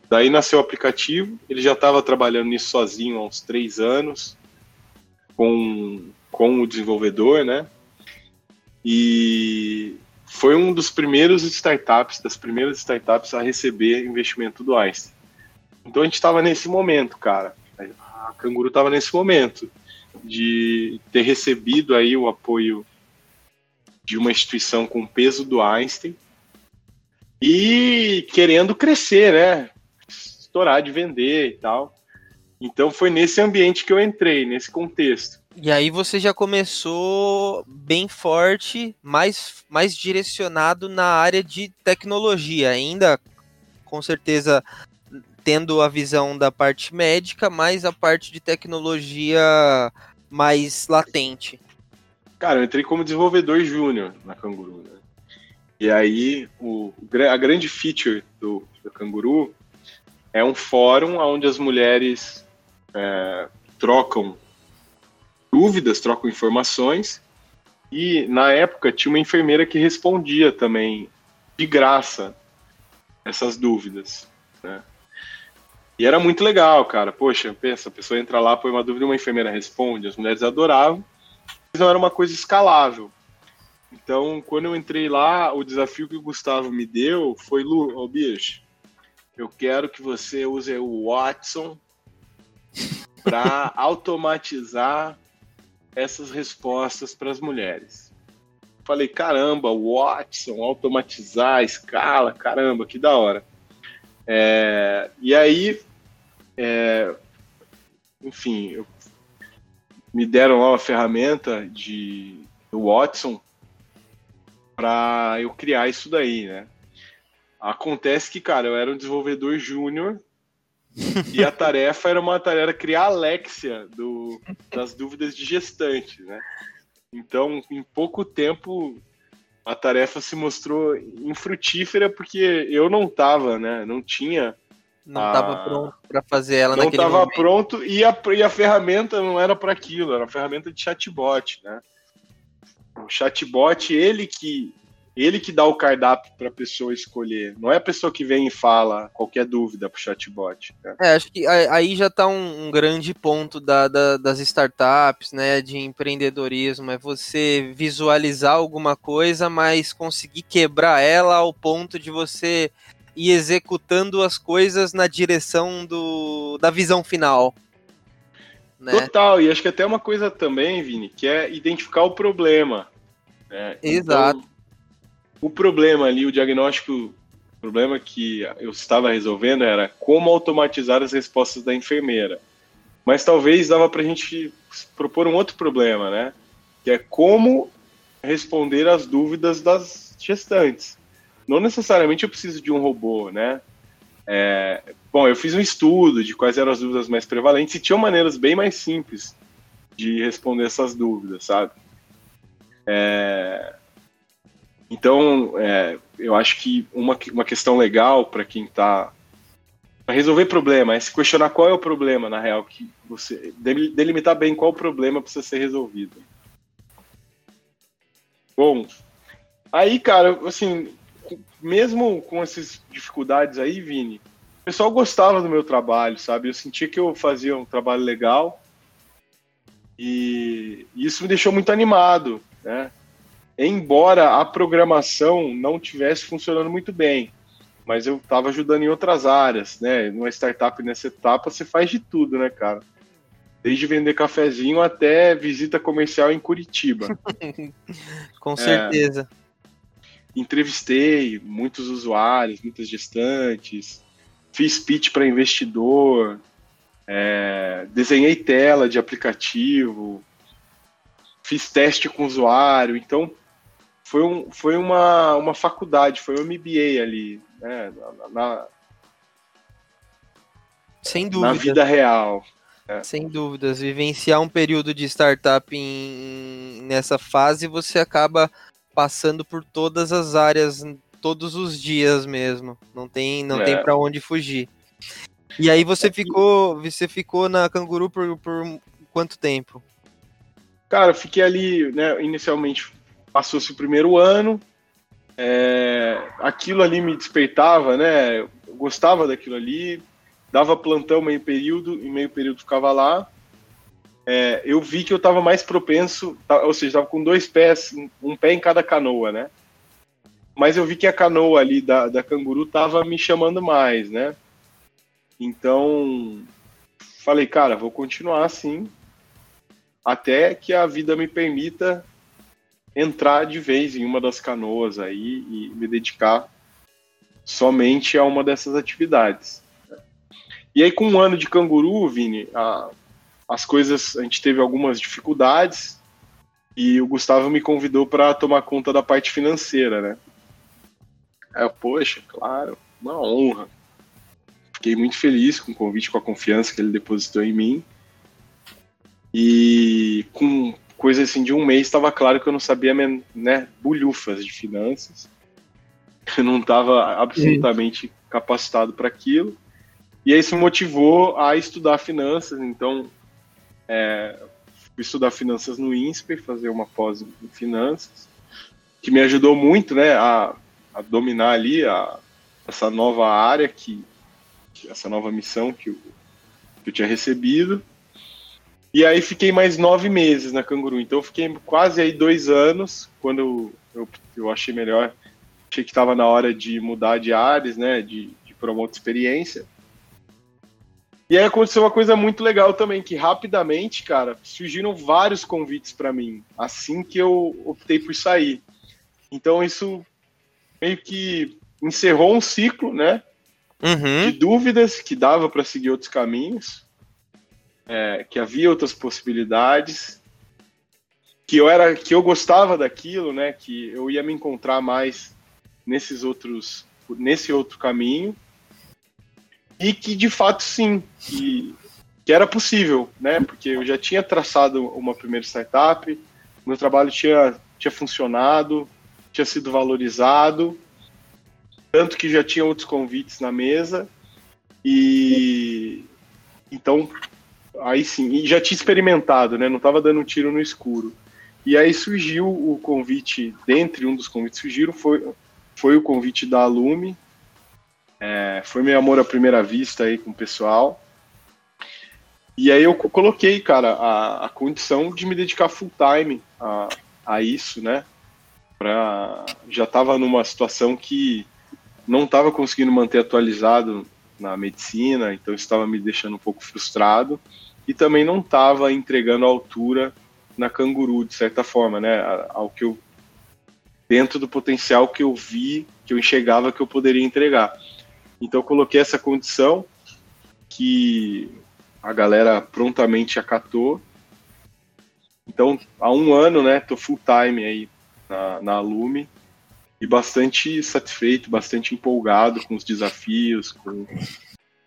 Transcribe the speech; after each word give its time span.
daí 0.10 0.32
nasceu 0.32 0.58
o 0.58 0.62
aplicativo. 0.64 1.38
Ele 1.48 1.62
já 1.62 1.74
estava 1.74 2.02
trabalhando 2.02 2.48
nisso 2.48 2.70
sozinho 2.70 3.20
há 3.20 3.26
uns 3.28 3.40
três 3.40 3.80
anos 3.80 4.36
com, 5.36 6.10
com 6.32 6.60
o 6.60 6.66
desenvolvedor, 6.66 7.46
né? 7.46 7.68
E 8.84 9.96
foi 10.28 10.56
um 10.56 10.74
dos 10.74 10.92
primeiros 10.92 11.44
startups, 11.44 12.20
das 12.20 12.36
primeiras 12.36 12.78
startups 12.80 13.34
a 13.34 13.42
receber 13.42 14.06
investimento 14.06 14.64
do 14.64 14.76
Einstein. 14.76 15.14
Então 15.86 16.02
a 16.02 16.06
gente 16.06 16.16
estava 16.16 16.42
nesse 16.42 16.68
momento, 16.68 17.18
cara. 17.18 17.56
A 17.80 18.34
Canguru 18.38 18.68
estava 18.68 18.90
nesse 18.90 19.14
momento 19.14 19.72
de 20.24 21.00
ter 21.12 21.22
recebido 21.22 21.96
aí 21.96 22.18
o 22.18 22.28
apoio 22.28 22.86
de 24.04 24.18
uma 24.18 24.32
instituição 24.32 24.86
com 24.86 25.06
peso 25.06 25.46
do 25.46 25.62
Einstein 25.62 26.16
e 27.42 28.28
querendo 28.32 28.76
crescer, 28.76 29.34
né? 29.34 29.70
Estourar 30.08 30.82
de 30.82 30.92
vender 30.92 31.48
e 31.48 31.58
tal. 31.58 31.96
Então 32.60 32.92
foi 32.92 33.10
nesse 33.10 33.40
ambiente 33.40 33.86
que 33.86 33.94
eu 33.94 34.00
entrei, 34.00 34.46
nesse 34.46 34.70
contexto. 34.70 35.40
E 35.60 35.72
aí 35.72 35.90
você 35.90 36.20
já 36.20 36.36
começou 36.36 37.66
bem 37.66 38.08
forte, 38.08 38.96
mais, 39.02 39.66
mais 39.68 39.98
direcionado 39.98 40.88
na 40.88 41.06
área 41.06 41.44
de 41.44 41.70
tecnologia, 41.84 42.70
ainda 42.70 43.20
com 43.84 44.00
certeza 44.00 44.64
tendo 45.44 45.82
a 45.82 45.90
visão 45.90 46.38
da 46.38 46.52
parte 46.52 46.94
médica, 46.94 47.50
mas 47.50 47.86
a 47.86 47.92
parte 47.92 48.32
de 48.32 48.40
tecnologia 48.40 49.42
mais 50.30 50.88
latente. 50.88 51.60
Cara, 52.38 52.60
eu 52.60 52.64
entrei 52.64 52.84
como 52.84 53.04
desenvolvedor 53.04 53.62
júnior 53.62 54.14
na 54.24 54.36
Canguru, 54.36 54.84
né? 54.84 55.00
E 55.80 55.90
aí 55.90 56.48
o, 56.60 56.94
a 57.32 57.38
grande 57.38 57.68
feature 57.68 58.24
do, 58.40 58.64
do 58.84 58.92
Canguru 58.92 59.56
é 60.32 60.44
um 60.44 60.54
fórum 60.54 61.18
onde 61.18 61.48
as 61.48 61.58
mulheres 61.58 62.46
é, 62.94 63.48
trocam 63.80 64.38
dúvidas, 65.58 66.00
trocam 66.00 66.30
informações. 66.30 67.20
E 67.92 68.28
na 68.28 68.52
época 68.52 68.92
tinha 68.92 69.12
uma 69.12 69.20
enfermeira 69.20 69.66
que 69.66 69.80
respondia 69.80 70.52
também 70.52 71.10
de 71.58 71.66
graça 71.66 72.36
essas 73.26 73.58
dúvidas. 73.58 74.28
Né? 74.62 74.84
E 75.98 76.06
era 76.06 76.20
muito 76.20 76.44
legal, 76.44 76.86
cara. 76.86 77.12
Poxa, 77.12 77.56
pensa, 77.60 77.90
a 77.90 77.92
pessoa 77.92 78.20
entra 78.20 78.40
lá, 78.40 78.56
põe 78.56 78.70
uma 78.70 78.84
dúvida 78.84 79.04
e 79.04 79.08
uma 79.08 79.16
enfermeira 79.16 79.50
responde. 79.50 80.08
As 80.08 80.16
mulheres 80.16 80.44
adoravam, 80.44 81.04
mas 81.74 81.80
não 81.80 81.90
era 81.90 81.98
uma 81.98 82.12
coisa 82.12 82.34
escalável. 82.34 83.10
Então, 83.92 84.44
quando 84.46 84.66
eu 84.66 84.76
entrei 84.76 85.10
lá, 85.10 85.52
o 85.54 85.64
desafio 85.64 86.08
que 86.08 86.16
o 86.16 86.22
Gustavo 86.22 86.72
me 86.72 86.86
deu 86.86 87.36
foi: 87.48 87.64
Lu, 87.64 87.98
oh, 87.98 88.08
bicho, 88.08 88.62
eu 89.36 89.50
quero 89.50 89.90
que 89.90 90.04
você 90.04 90.46
use 90.46 90.78
o 90.78 91.10
Watson 91.10 91.78
para 93.24 93.72
automatizar 93.76 95.18
essas 95.96 96.32
respostas 96.32 97.16
para 97.16 97.32
as 97.32 97.40
mulheres. 97.40 98.12
Falei, 98.84 99.08
caramba, 99.08 99.70
Watson, 99.74 100.64
automatizar, 100.64 101.64
escala, 101.64 102.32
caramba, 102.32 102.86
que 102.86 102.98
da 102.98 103.18
hora. 103.18 103.44
É, 104.26 105.10
e 105.22 105.36
aí, 105.36 105.82
é, 106.56 107.14
enfim, 108.24 108.72
eu, 108.72 108.88
me 110.14 110.26
deram 110.26 110.60
lá 110.60 110.70
uma 110.70 110.80
ferramenta 110.80 111.68
de 111.68 112.42
Watson 112.72 113.42
para 114.76 115.38
eu 115.42 115.50
criar 115.50 115.90
isso 115.90 116.10
daí, 116.10 116.46
né? 116.46 116.68
Acontece 117.60 118.32
que, 118.32 118.40
cara, 118.40 118.68
eu 118.68 118.76
era 118.76 118.92
um 118.92 118.98
desenvolvedor 118.98 119.58
júnior 119.58 120.22
e 121.34 121.44
a 121.44 121.52
tarefa 121.52 122.10
era 122.10 122.20
uma 122.20 122.40
tarefa 122.40 122.74
criar 122.74 123.04
a 123.04 123.08
Alexia 123.08 123.88
do, 123.96 124.42
das 124.74 124.94
dúvidas 124.94 125.36
de 125.36 125.46
gestante, 125.46 126.24
né? 126.24 126.40
Então, 127.14 127.62
em 127.72 127.84
pouco 127.84 128.26
tempo, 128.26 129.00
a 129.64 129.76
tarefa 129.76 130.20
se 130.20 130.36
mostrou 130.36 130.96
infrutífera 130.96 132.10
porque 132.10 132.68
eu 132.70 132.90
não 132.90 133.08
tava, 133.08 133.60
né? 133.60 133.86
Não 133.86 134.02
tinha. 134.02 134.56
Não 135.06 135.26
estava 135.28 135.64
pronto 135.64 135.96
para 136.08 136.22
fazer 136.24 136.58
ela 136.58 136.76
não 136.76 136.84
naquele 136.86 137.02
Não 137.02 137.10
estava 137.10 137.28
pronto 137.32 137.84
e 137.84 138.04
a, 138.04 138.18
e 138.36 138.44
a 138.44 138.50
ferramenta 138.50 139.22
não 139.22 139.40
era 139.40 139.56
para 139.56 139.72
aquilo, 139.72 140.14
era 140.14 140.24
uma 140.24 140.32
ferramenta 140.32 140.72
de 140.72 140.82
chatbot, 140.82 141.62
né? 141.64 141.82
O 142.98 143.08
chatbot, 143.08 143.94
ele 143.94 144.28
que 144.28 144.74
ele 145.18 145.40
que 145.40 145.52
dá 145.52 145.66
o 145.66 145.74
cardápio 145.74 146.32
para 146.38 146.50
a 146.50 146.52
pessoa 146.52 146.94
escolher. 146.94 147.56
Não 147.58 147.72
é 147.72 147.78
a 147.78 147.82
pessoa 147.82 148.12
que 148.12 148.24
vem 148.24 148.46
e 148.46 148.52
fala 148.52 149.10
qualquer 149.14 149.46
dúvida 149.46 149.90
para 149.90 149.98
o 149.98 150.00
chatbot. 150.00 150.76
Né? 150.84 150.96
É, 151.02 151.16
acho 151.16 151.32
que 151.32 151.48
aí 151.48 151.96
já 151.96 152.06
está 152.06 152.28
um, 152.28 152.68
um, 152.68 152.72
grande 152.72 153.16
ponto 153.16 153.60
da, 153.60 153.88
da, 153.88 154.18
das 154.18 154.40
startups, 154.40 155.34
né, 155.34 155.60
de 155.60 155.78
empreendedorismo. 155.78 156.92
É 156.92 156.98
você 156.98 157.72
visualizar 157.74 158.54
alguma 158.54 158.96
coisa, 158.96 159.50
mas 159.50 159.92
conseguir 159.92 160.44
quebrar 160.44 161.02
ela 161.02 161.36
ao 161.36 161.52
ponto 161.52 161.98
de 161.98 162.12
você 162.12 162.72
ir 163.16 163.32
executando 163.32 164.22
as 164.22 164.38
coisas 164.38 164.94
na 164.94 165.08
direção 165.08 165.84
do, 165.84 166.60
da 166.62 166.70
visão 166.70 167.04
final. 167.04 167.56
Né? 168.80 168.92
Total, 168.92 169.42
e 169.42 169.50
acho 169.50 169.64
que 169.64 169.68
até 169.68 169.84
uma 169.84 170.00
coisa 170.00 170.30
também, 170.30 170.84
Vini, 170.84 171.10
que 171.10 171.26
é 171.26 171.52
identificar 171.52 172.04
o 172.04 172.12
problema. 172.12 172.88
Né? 173.50 173.78
Exato. 173.82 174.40
Então, 174.40 174.57
o 175.42 175.50
problema 175.50 176.06
ali, 176.06 176.26
o 176.26 176.32
diagnóstico, 176.32 176.92
o 176.94 177.62
problema 177.62 178.00
que 178.00 178.42
eu 178.60 178.72
estava 178.72 179.12
resolvendo 179.12 179.64
era 179.64 179.88
como 179.88 180.30
automatizar 180.30 181.02
as 181.04 181.12
respostas 181.12 181.64
da 181.64 181.74
enfermeira. 181.74 182.40
Mas 183.06 183.24
talvez 183.24 183.70
dava 183.70 183.90
para 183.90 184.02
a 184.02 184.06
gente 184.06 184.54
propor 184.96 185.28
um 185.28 185.34
outro 185.34 185.56
problema, 185.56 186.12
né? 186.12 186.34
Que 186.84 186.92
é 186.92 186.98
como 186.98 187.72
responder 188.22 188.88
às 188.88 189.06
dúvidas 189.06 189.62
das 189.62 190.16
gestantes. 190.20 190.98
Não 191.48 191.60
necessariamente 191.60 192.24
eu 192.24 192.30
preciso 192.30 192.62
de 192.62 192.72
um 192.72 192.80
robô, 192.80 193.32
né? 193.32 193.62
É, 194.26 194.84
bom, 195.12 195.26
eu 195.28 195.36
fiz 195.36 195.54
um 195.54 195.60
estudo 195.60 196.22
de 196.22 196.36
quais 196.36 196.58
eram 196.58 196.72
as 196.72 196.80
dúvidas 196.80 197.08
mais 197.08 197.26
prevalentes 197.26 197.76
e 197.76 197.80
tinham 197.80 197.98
maneiras 197.98 198.36
bem 198.36 198.56
mais 198.56 198.76
simples 198.76 199.34
de 199.96 200.22
responder 200.22 200.66
essas 200.66 200.94
dúvidas, 200.94 201.46
sabe? 201.46 201.72
É, 202.86 203.74
então, 204.90 205.54
é, 205.58 205.98
eu 206.18 206.34
acho 206.36 206.60
que 206.60 206.88
uma, 206.94 207.18
uma 207.32 207.44
questão 207.44 207.78
legal 207.78 208.26
para 208.26 208.46
quem 208.46 208.66
está 208.66 209.12
para 210.06 210.16
resolver 210.16 210.46
problema 210.46 210.96
é 210.96 211.00
se 211.02 211.14
questionar 211.14 211.50
qual 211.50 211.68
é 211.68 211.74
o 211.74 211.78
problema 211.78 212.30
na 212.30 212.40
real 212.40 212.64
que 212.64 212.90
você 213.10 213.54
delimitar 213.58 214.38
bem 214.38 214.56
qual 214.56 214.72
problema 214.72 215.22
precisa 215.22 215.46
ser 215.46 215.58
resolvido. 215.58 216.24
Bom, 218.56 218.88
aí, 219.70 220.00
cara, 220.00 220.40
assim, 220.48 220.94
mesmo 221.62 222.22
com 222.22 222.42
essas 222.42 222.82
dificuldades 222.90 223.60
aí, 223.60 223.82
Vini, 223.82 224.22
o 224.62 224.64
pessoal 224.64 224.90
gostava 224.90 225.42
do 225.42 225.50
meu 225.50 225.64
trabalho, 225.64 226.18
sabe? 226.18 226.48
Eu 226.48 226.54
sentia 226.54 226.88
que 226.88 227.00
eu 227.00 227.14
fazia 227.14 227.58
um 227.58 227.66
trabalho 227.66 228.02
legal 228.02 228.62
e 230.00 230.88
isso 230.96 231.22
me 231.24 231.28
deixou 231.28 231.52
muito 231.52 231.70
animado, 231.70 232.42
né? 232.64 232.92
Embora 233.58 234.40
a 234.40 234.46
programação 234.46 235.54
não 235.54 235.80
tivesse 235.80 236.26
funcionando 236.26 236.70
muito 236.70 236.94
bem, 236.94 237.32
mas 237.86 238.06
eu 238.06 238.18
estava 238.18 238.50
ajudando 238.50 238.84
em 238.84 238.90
outras 238.90 239.26
áreas, 239.26 239.80
né? 239.80 240.12
Numa 240.12 240.30
startup 240.30 240.84
nessa 240.84 241.08
etapa 241.08 241.50
você 241.50 241.66
faz 241.66 241.90
de 241.90 242.00
tudo, 242.00 242.38
né, 242.38 242.50
cara? 242.50 242.82
Desde 243.64 243.88
vender 243.88 244.14
cafezinho 244.14 244.82
até 244.82 245.34
visita 245.34 245.80
comercial 245.80 246.32
em 246.32 246.40
Curitiba. 246.40 247.18
Com 248.40 248.56
certeza. 248.56 249.28
É, 249.32 250.40
entrevistei 250.40 251.40
muitos 251.44 251.88
usuários, 251.88 252.62
muitas 252.62 252.88
gestantes, 252.88 254.04
fiz 254.52 254.78
pitch 254.78 255.12
para 255.12 255.26
investidor, 255.26 256.40
é, 257.08 257.88
desenhei 257.92 258.36
tela 258.36 258.88
de 258.88 259.00
aplicativo, 259.00 260.24
fiz 261.42 261.72
teste 261.72 262.10
com 262.10 262.26
usuário, 262.26 262.96
então 262.98 263.32
foi, 264.08 264.24
um, 264.24 264.50
foi 264.50 264.78
uma, 264.78 265.36
uma 265.36 265.54
faculdade, 265.54 266.22
foi 266.22 266.40
um 266.40 266.46
MBA 266.46 267.02
ali, 267.04 267.42
né? 267.60 267.92
Na, 267.92 268.30
na, 268.30 268.66
Sem 271.04 271.28
dúvida. 271.28 271.54
Na 271.54 271.60
vida 271.60 271.84
real. 271.84 272.42
É. 272.88 273.04
Sem 273.04 273.28
dúvidas. 273.28 273.82
Vivenciar 273.82 274.40
um 274.40 274.48
período 274.48 274.94
de 274.94 275.04
startup 275.10 275.76
em, 275.76 276.82
nessa 276.84 277.18
fase, 277.18 277.68
você 277.68 278.00
acaba 278.00 278.50
passando 278.96 279.44
por 279.44 279.62
todas 279.62 280.14
as 280.14 280.36
áreas, 280.36 280.86
todos 281.22 281.56
os 281.56 281.78
dias 281.78 282.26
mesmo. 282.26 282.78
Não 282.96 283.10
tem, 283.10 283.44
não 283.44 283.60
é. 283.60 283.66
tem 283.66 283.84
para 283.84 283.98
onde 283.98 284.22
fugir. 284.22 284.70
E 285.60 285.70
aí 285.70 285.84
você 285.84 286.10
ficou, 286.10 286.82
você 286.82 287.10
ficou 287.10 287.50
na 287.50 287.68
Canguru 287.68 288.10
por, 288.10 288.38
por 288.38 288.80
quanto 289.12 289.38
tempo? 289.38 289.84
Cara, 290.88 291.12
eu 291.12 291.16
fiquei 291.16 291.44
ali, 291.44 291.92
né, 291.92 292.24
inicialmente 292.24 292.96
passou-se 293.38 293.72
o 293.72 293.76
primeiro 293.76 294.18
ano, 294.18 294.60
é, 295.38 296.20
aquilo 296.40 296.82
ali 296.82 297.00
me 297.00 297.16
despertava, 297.16 297.96
né? 297.96 298.40
Eu 298.40 298.50
gostava 298.70 299.28
daquilo 299.28 299.56
ali, 299.56 300.02
dava 300.52 300.76
plantão 300.76 301.22
meio 301.22 301.40
período, 301.40 302.04
e 302.04 302.10
meio 302.10 302.32
período 302.32 302.62
ficava 302.62 302.92
lá. 302.92 303.30
É, 304.26 304.64
eu 304.66 304.82
vi 304.82 305.04
que 305.04 305.14
eu 305.14 305.18
estava 305.18 305.40
mais 305.40 305.62
propenso, 305.62 306.36
ou 306.64 306.74
seja, 306.74 306.88
estava 306.88 307.06
com 307.06 307.24
dois 307.24 307.46
pés, 307.46 307.94
um 308.24 308.36
pé 308.36 308.54
em 308.54 308.60
cada 308.60 308.82
canoa, 308.82 309.32
né? 309.32 309.52
Mas 310.56 310.76
eu 310.76 310.84
vi 310.84 310.96
que 310.96 311.06
a 311.06 311.14
canoa 311.14 311.60
ali 311.60 311.80
da, 311.80 312.08
da 312.08 312.24
canguru 312.24 312.64
estava 312.64 313.06
me 313.06 313.20
chamando 313.20 313.62
mais, 313.62 314.10
né? 314.10 314.36
Então, 315.40 316.42
falei, 317.20 317.46
cara, 317.46 317.76
vou 317.76 317.92
continuar 317.92 318.46
assim, 318.46 318.90
até 320.04 320.56
que 320.56 320.74
a 320.74 320.88
vida 320.88 321.16
me 321.16 321.28
permita 321.28 322.04
entrar 322.98 323.46
de 323.46 323.60
vez 323.60 323.96
em 323.96 324.04
uma 324.04 324.20
das 324.20 324.42
canoas 324.42 324.98
aí 324.98 325.46
e 325.48 325.72
me 325.76 325.88
dedicar 325.88 326.52
somente 327.46 328.18
a 328.18 328.24
uma 328.24 328.44
dessas 328.44 328.74
atividades. 328.74 329.62
E 330.74 330.82
aí, 330.82 330.92
com 330.92 331.08
um 331.08 331.20
ano 331.20 331.38
de 331.38 331.48
canguru, 331.48 332.10
Vini, 332.10 332.50
a, 332.56 332.90
as 333.48 333.66
coisas, 333.66 334.18
a 334.18 334.24
gente 334.24 334.42
teve 334.42 334.60
algumas 334.60 335.00
dificuldades 335.00 336.02
e 336.76 337.00
o 337.00 337.08
Gustavo 337.08 337.52
me 337.52 337.62
convidou 337.62 338.08
para 338.08 338.34
tomar 338.34 338.64
conta 338.64 338.92
da 338.92 339.04
parte 339.04 339.30
financeira, 339.30 340.02
né? 340.02 340.18
Aí 341.54 341.64
eu, 341.64 341.70
poxa, 341.70 342.22
claro, 342.28 342.76
uma 343.00 343.20
honra. 343.22 343.68
Fiquei 344.74 344.96
muito 344.96 345.16
feliz 345.16 345.60
com 345.60 345.72
o 345.72 345.76
convite, 345.76 346.10
com 346.10 346.18
a 346.18 346.22
confiança 346.22 346.74
que 346.74 346.82
ele 346.82 346.92
depositou 346.92 347.44
em 347.44 347.54
mim. 347.54 347.84
E 349.32 350.26
com 350.34 350.74
coisa 350.98 351.24
assim 351.24 351.44
de 351.44 351.54
um 351.54 351.66
mês, 351.66 351.88
estava 351.88 352.12
claro 352.12 352.40
que 352.40 352.48
eu 352.48 352.54
não 352.54 352.60
sabia, 352.60 352.94
né, 353.36 353.68
bulhufas 353.82 354.44
de 354.44 354.52
finanças. 354.52 355.30
Eu 356.38 356.44
não 356.44 356.60
estava 356.60 357.22
absolutamente 357.22 358.12
capacitado 358.30 358.92
para 358.92 359.08
aquilo. 359.08 359.58
E 360.26 360.34
aí 360.34 360.40
isso 360.40 360.56
me 360.56 360.62
motivou 360.62 361.38
a 361.38 361.56
estudar 361.56 361.98
finanças. 362.00 362.60
Então, 362.60 363.10
é, 363.88 364.38
fui 364.94 365.04
estudar 365.04 365.32
finanças 365.32 365.78
no 365.78 365.94
INSPER, 365.94 366.44
fazer 366.44 366.70
uma 366.70 366.86
pós 366.86 367.22
em 367.22 367.48
finanças, 367.48 368.28
que 369.02 369.10
me 369.10 369.22
ajudou 369.22 369.56
muito, 369.56 369.96
né, 369.96 370.14
a, 370.14 370.54
a 370.94 371.02
dominar 371.02 371.52
ali 371.52 371.86
a, 371.86 372.20
essa 372.68 372.90
nova 372.90 373.30
área 373.30 373.68
que, 373.70 374.04
essa 374.90 375.08
nova 375.08 375.32
missão 375.32 375.72
que 375.72 375.92
eu, 375.92 375.98
que 376.84 376.90
eu 376.90 376.94
tinha 376.94 377.08
recebido. 377.08 377.82
E 378.98 379.06
aí 379.06 379.22
fiquei 379.22 379.52
mais 379.52 379.78
nove 379.78 380.10
meses 380.10 380.52
na 380.52 380.64
Canguru. 380.64 381.00
Então 381.00 381.22
fiquei 381.22 381.56
quase 381.68 382.02
aí 382.02 382.12
dois 382.12 382.50
anos, 382.50 383.08
quando 383.22 383.72
eu, 383.94 384.10
eu 384.36 384.50
achei 384.50 384.74
melhor, 384.74 385.14
achei 385.70 385.84
que 385.84 385.92
estava 385.92 386.16
na 386.16 386.26
hora 386.26 386.52
de 386.52 386.80
mudar 386.80 387.20
de 387.20 387.32
áreas, 387.32 387.78
né, 387.78 388.02
de, 388.02 388.32
de 388.44 388.56
promover 388.56 388.90
experiência. 388.90 389.68
E 391.30 391.38
aí 391.38 391.44
aconteceu 391.44 391.84
uma 391.84 391.92
coisa 391.92 392.16
muito 392.16 392.44
legal 392.44 392.74
também, 392.74 393.04
que 393.04 393.16
rapidamente, 393.16 394.02
cara, 394.02 394.36
surgiram 394.42 394.96
vários 394.96 395.46
convites 395.46 395.92
para 395.92 396.12
mim, 396.12 396.44
assim 396.58 397.04
que 397.04 397.20
eu 397.20 397.56
optei 397.66 398.00
por 398.00 398.16
sair. 398.16 398.64
Então 399.32 399.64
isso 399.64 400.04
meio 400.82 400.98
que 400.98 401.56
encerrou 401.84 402.36
um 402.36 402.42
ciclo, 402.42 402.92
né, 402.92 403.22
uhum. 403.80 404.32
de 404.32 404.40
dúvidas 404.40 405.00
que 405.00 405.16
dava 405.16 405.48
para 405.48 405.64
seguir 405.64 405.92
outros 405.92 406.10
caminhos 406.10 406.87
é, 407.88 408.26
que 408.30 408.40
havia 408.40 408.70
outras 408.70 408.94
possibilidades. 408.94 410.22
que 411.46 411.58
eu 411.58 411.70
era 411.70 411.96
que 411.96 412.14
eu 412.14 412.22
gostava 412.22 412.78
daquilo, 412.78 413.32
né? 413.32 413.54
Que 413.54 413.90
eu 413.90 414.12
ia 414.12 414.22
me 414.22 414.34
encontrar 414.34 414.82
mais 414.82 415.36
nesses 415.86 416.24
outros 416.24 416.86
nesse 417.10 417.54
outro 417.54 417.80
caminho 417.80 418.36
e 419.80 419.94
que 419.94 420.14
de 420.16 420.30
fato 420.30 420.62
sim 420.62 421.02
que, 421.20 421.74
que 422.26 422.34
era 422.34 422.46
possível, 422.46 423.10
né? 423.20 423.40
Porque 423.40 423.70
eu 423.70 423.86
já 423.86 423.98
tinha 423.98 424.22
traçado 424.22 424.86
uma 424.88 425.16
primeira 425.16 425.46
startup, 425.46 426.20
meu 426.66 426.78
trabalho 426.78 427.10
tinha 427.10 427.56
tinha 427.80 427.92
funcionado, 427.92 428.90
tinha 429.32 429.46
sido 429.46 429.72
valorizado, 429.72 430.78
tanto 431.92 432.18
que 432.18 432.30
já 432.30 432.44
tinha 432.44 432.66
outros 432.66 432.86
convites 432.86 433.40
na 433.40 433.52
mesa 433.52 434.10
e 434.84 436.04
então 436.72 437.10
aí 437.82 438.04
sim, 438.04 438.30
e 438.32 438.48
já 438.48 438.60
tinha 438.60 438.76
experimentado, 438.76 439.58
né? 439.58 439.70
Não 439.70 439.78
estava 439.78 440.02
dando 440.02 440.20
um 440.20 440.24
tiro 440.24 440.52
no 440.52 440.62
escuro. 440.62 441.14
E 441.66 441.78
aí 441.78 441.94
surgiu 441.94 442.48
o 442.48 442.80
convite, 442.82 443.54
dentre 443.66 444.06
um 444.06 444.16
dos 444.16 444.28
convites 444.28 444.60
que 444.60 444.68
surgiram, 444.68 444.94
foi, 444.94 445.28
foi 445.76 445.98
o 445.98 446.02
convite 446.02 446.46
da 446.46 446.62
Alume. 446.62 447.16
É, 448.20 448.62
foi 448.64 448.82
meu 448.82 448.98
amor 448.98 449.20
à 449.20 449.26
primeira 449.26 449.62
vista 449.62 450.06
aí 450.06 450.18
com 450.18 450.32
o 450.32 450.34
pessoal. 450.34 451.04
E 452.58 452.72
aí 452.72 452.84
eu 452.84 452.96
coloquei, 452.96 453.60
cara, 453.60 453.94
a, 453.94 454.46
a 454.46 454.50
condição 454.50 455.14
de 455.14 455.26
me 455.26 455.36
dedicar 455.36 455.70
full 455.70 455.92
time 455.98 456.42
a, 456.60 456.90
a 457.26 457.42
isso, 457.42 457.84
né? 457.84 458.04
Pra, 458.80 459.46
já 459.70 459.84
estava 459.84 460.18
numa 460.18 460.44
situação 460.44 460.96
que 460.96 461.46
não 462.08 462.24
estava 462.24 462.52
conseguindo 462.52 462.92
manter 462.92 463.20
atualizado 463.20 464.08
na 464.40 464.56
medicina, 464.56 465.34
então 465.34 465.54
estava 465.54 465.86
me 465.86 466.00
deixando 466.00 466.36
um 466.36 466.40
pouco 466.40 466.64
frustrado 466.64 467.40
e 467.88 467.94
também 467.94 468.26
não 468.26 468.40
estava 468.40 468.92
entregando 468.92 469.46
a 469.46 469.50
altura 469.50 470.14
na 470.58 470.70
Canguru, 470.70 471.24
de 471.24 471.34
certa 471.34 471.64
forma, 471.64 472.00
né? 472.02 472.20
Ao 472.50 472.70
que 472.70 472.84
eu 472.84 472.98
dentro 474.10 474.40
do 474.40 474.48
potencial 474.48 475.08
que 475.08 475.24
eu 475.24 475.36
vi, 475.36 475.86
que 476.06 476.14
eu 476.14 476.20
enxergava 476.20 476.72
que 476.72 476.82
eu 476.82 476.88
poderia 476.88 477.24
entregar. 477.24 477.74
Então 478.40 478.60
eu 478.60 478.64
coloquei 478.64 479.02
essa 479.02 479.20
condição 479.20 479.86
que 480.70 481.50
a 482.02 482.14
galera 482.14 482.62
prontamente 482.62 483.40
acatou. 483.40 484.02
Então, 485.48 485.80
há 486.00 486.12
um 486.12 486.34
ano, 486.34 486.62
né, 486.62 486.80
tô 486.80 486.96
full 486.96 487.20
time 487.26 487.66
aí 487.66 487.90
na, 488.30 488.62
na 488.62 488.80
Lume 488.80 489.28
e 490.00 490.06
bastante 490.06 490.82
satisfeito, 490.84 491.50
bastante 491.50 491.94
empolgado 491.94 492.62
com 492.66 492.76
os 492.76 492.84
desafios, 492.84 493.72
com, 493.72 494.06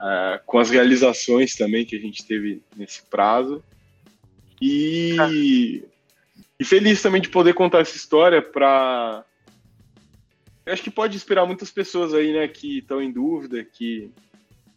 uh, 0.01 0.41
com 0.47 0.59
as 0.59 0.71
realizações 0.71 1.55
também 1.55 1.85
que 1.85 1.95
a 1.95 2.01
gente 2.01 2.25
teve 2.25 2.63
nesse 2.77 3.03
prazo. 3.03 3.63
E, 4.61 5.85
e 6.59 6.65
feliz 6.65 7.01
também 7.01 7.21
de 7.21 7.29
poder 7.29 7.55
contar 7.55 7.81
essa 7.81 7.97
história 7.97 8.43
para. 8.43 9.25
Acho 10.67 10.83
que 10.83 10.91
pode 10.91 11.17
inspirar 11.17 11.47
muitas 11.47 11.71
pessoas 11.71 12.15
aí, 12.15 12.33
né, 12.33 12.47
que 12.47 12.79
estão 12.79 13.03
em 13.03 13.11
dúvida, 13.11 13.65
que. 13.65 14.11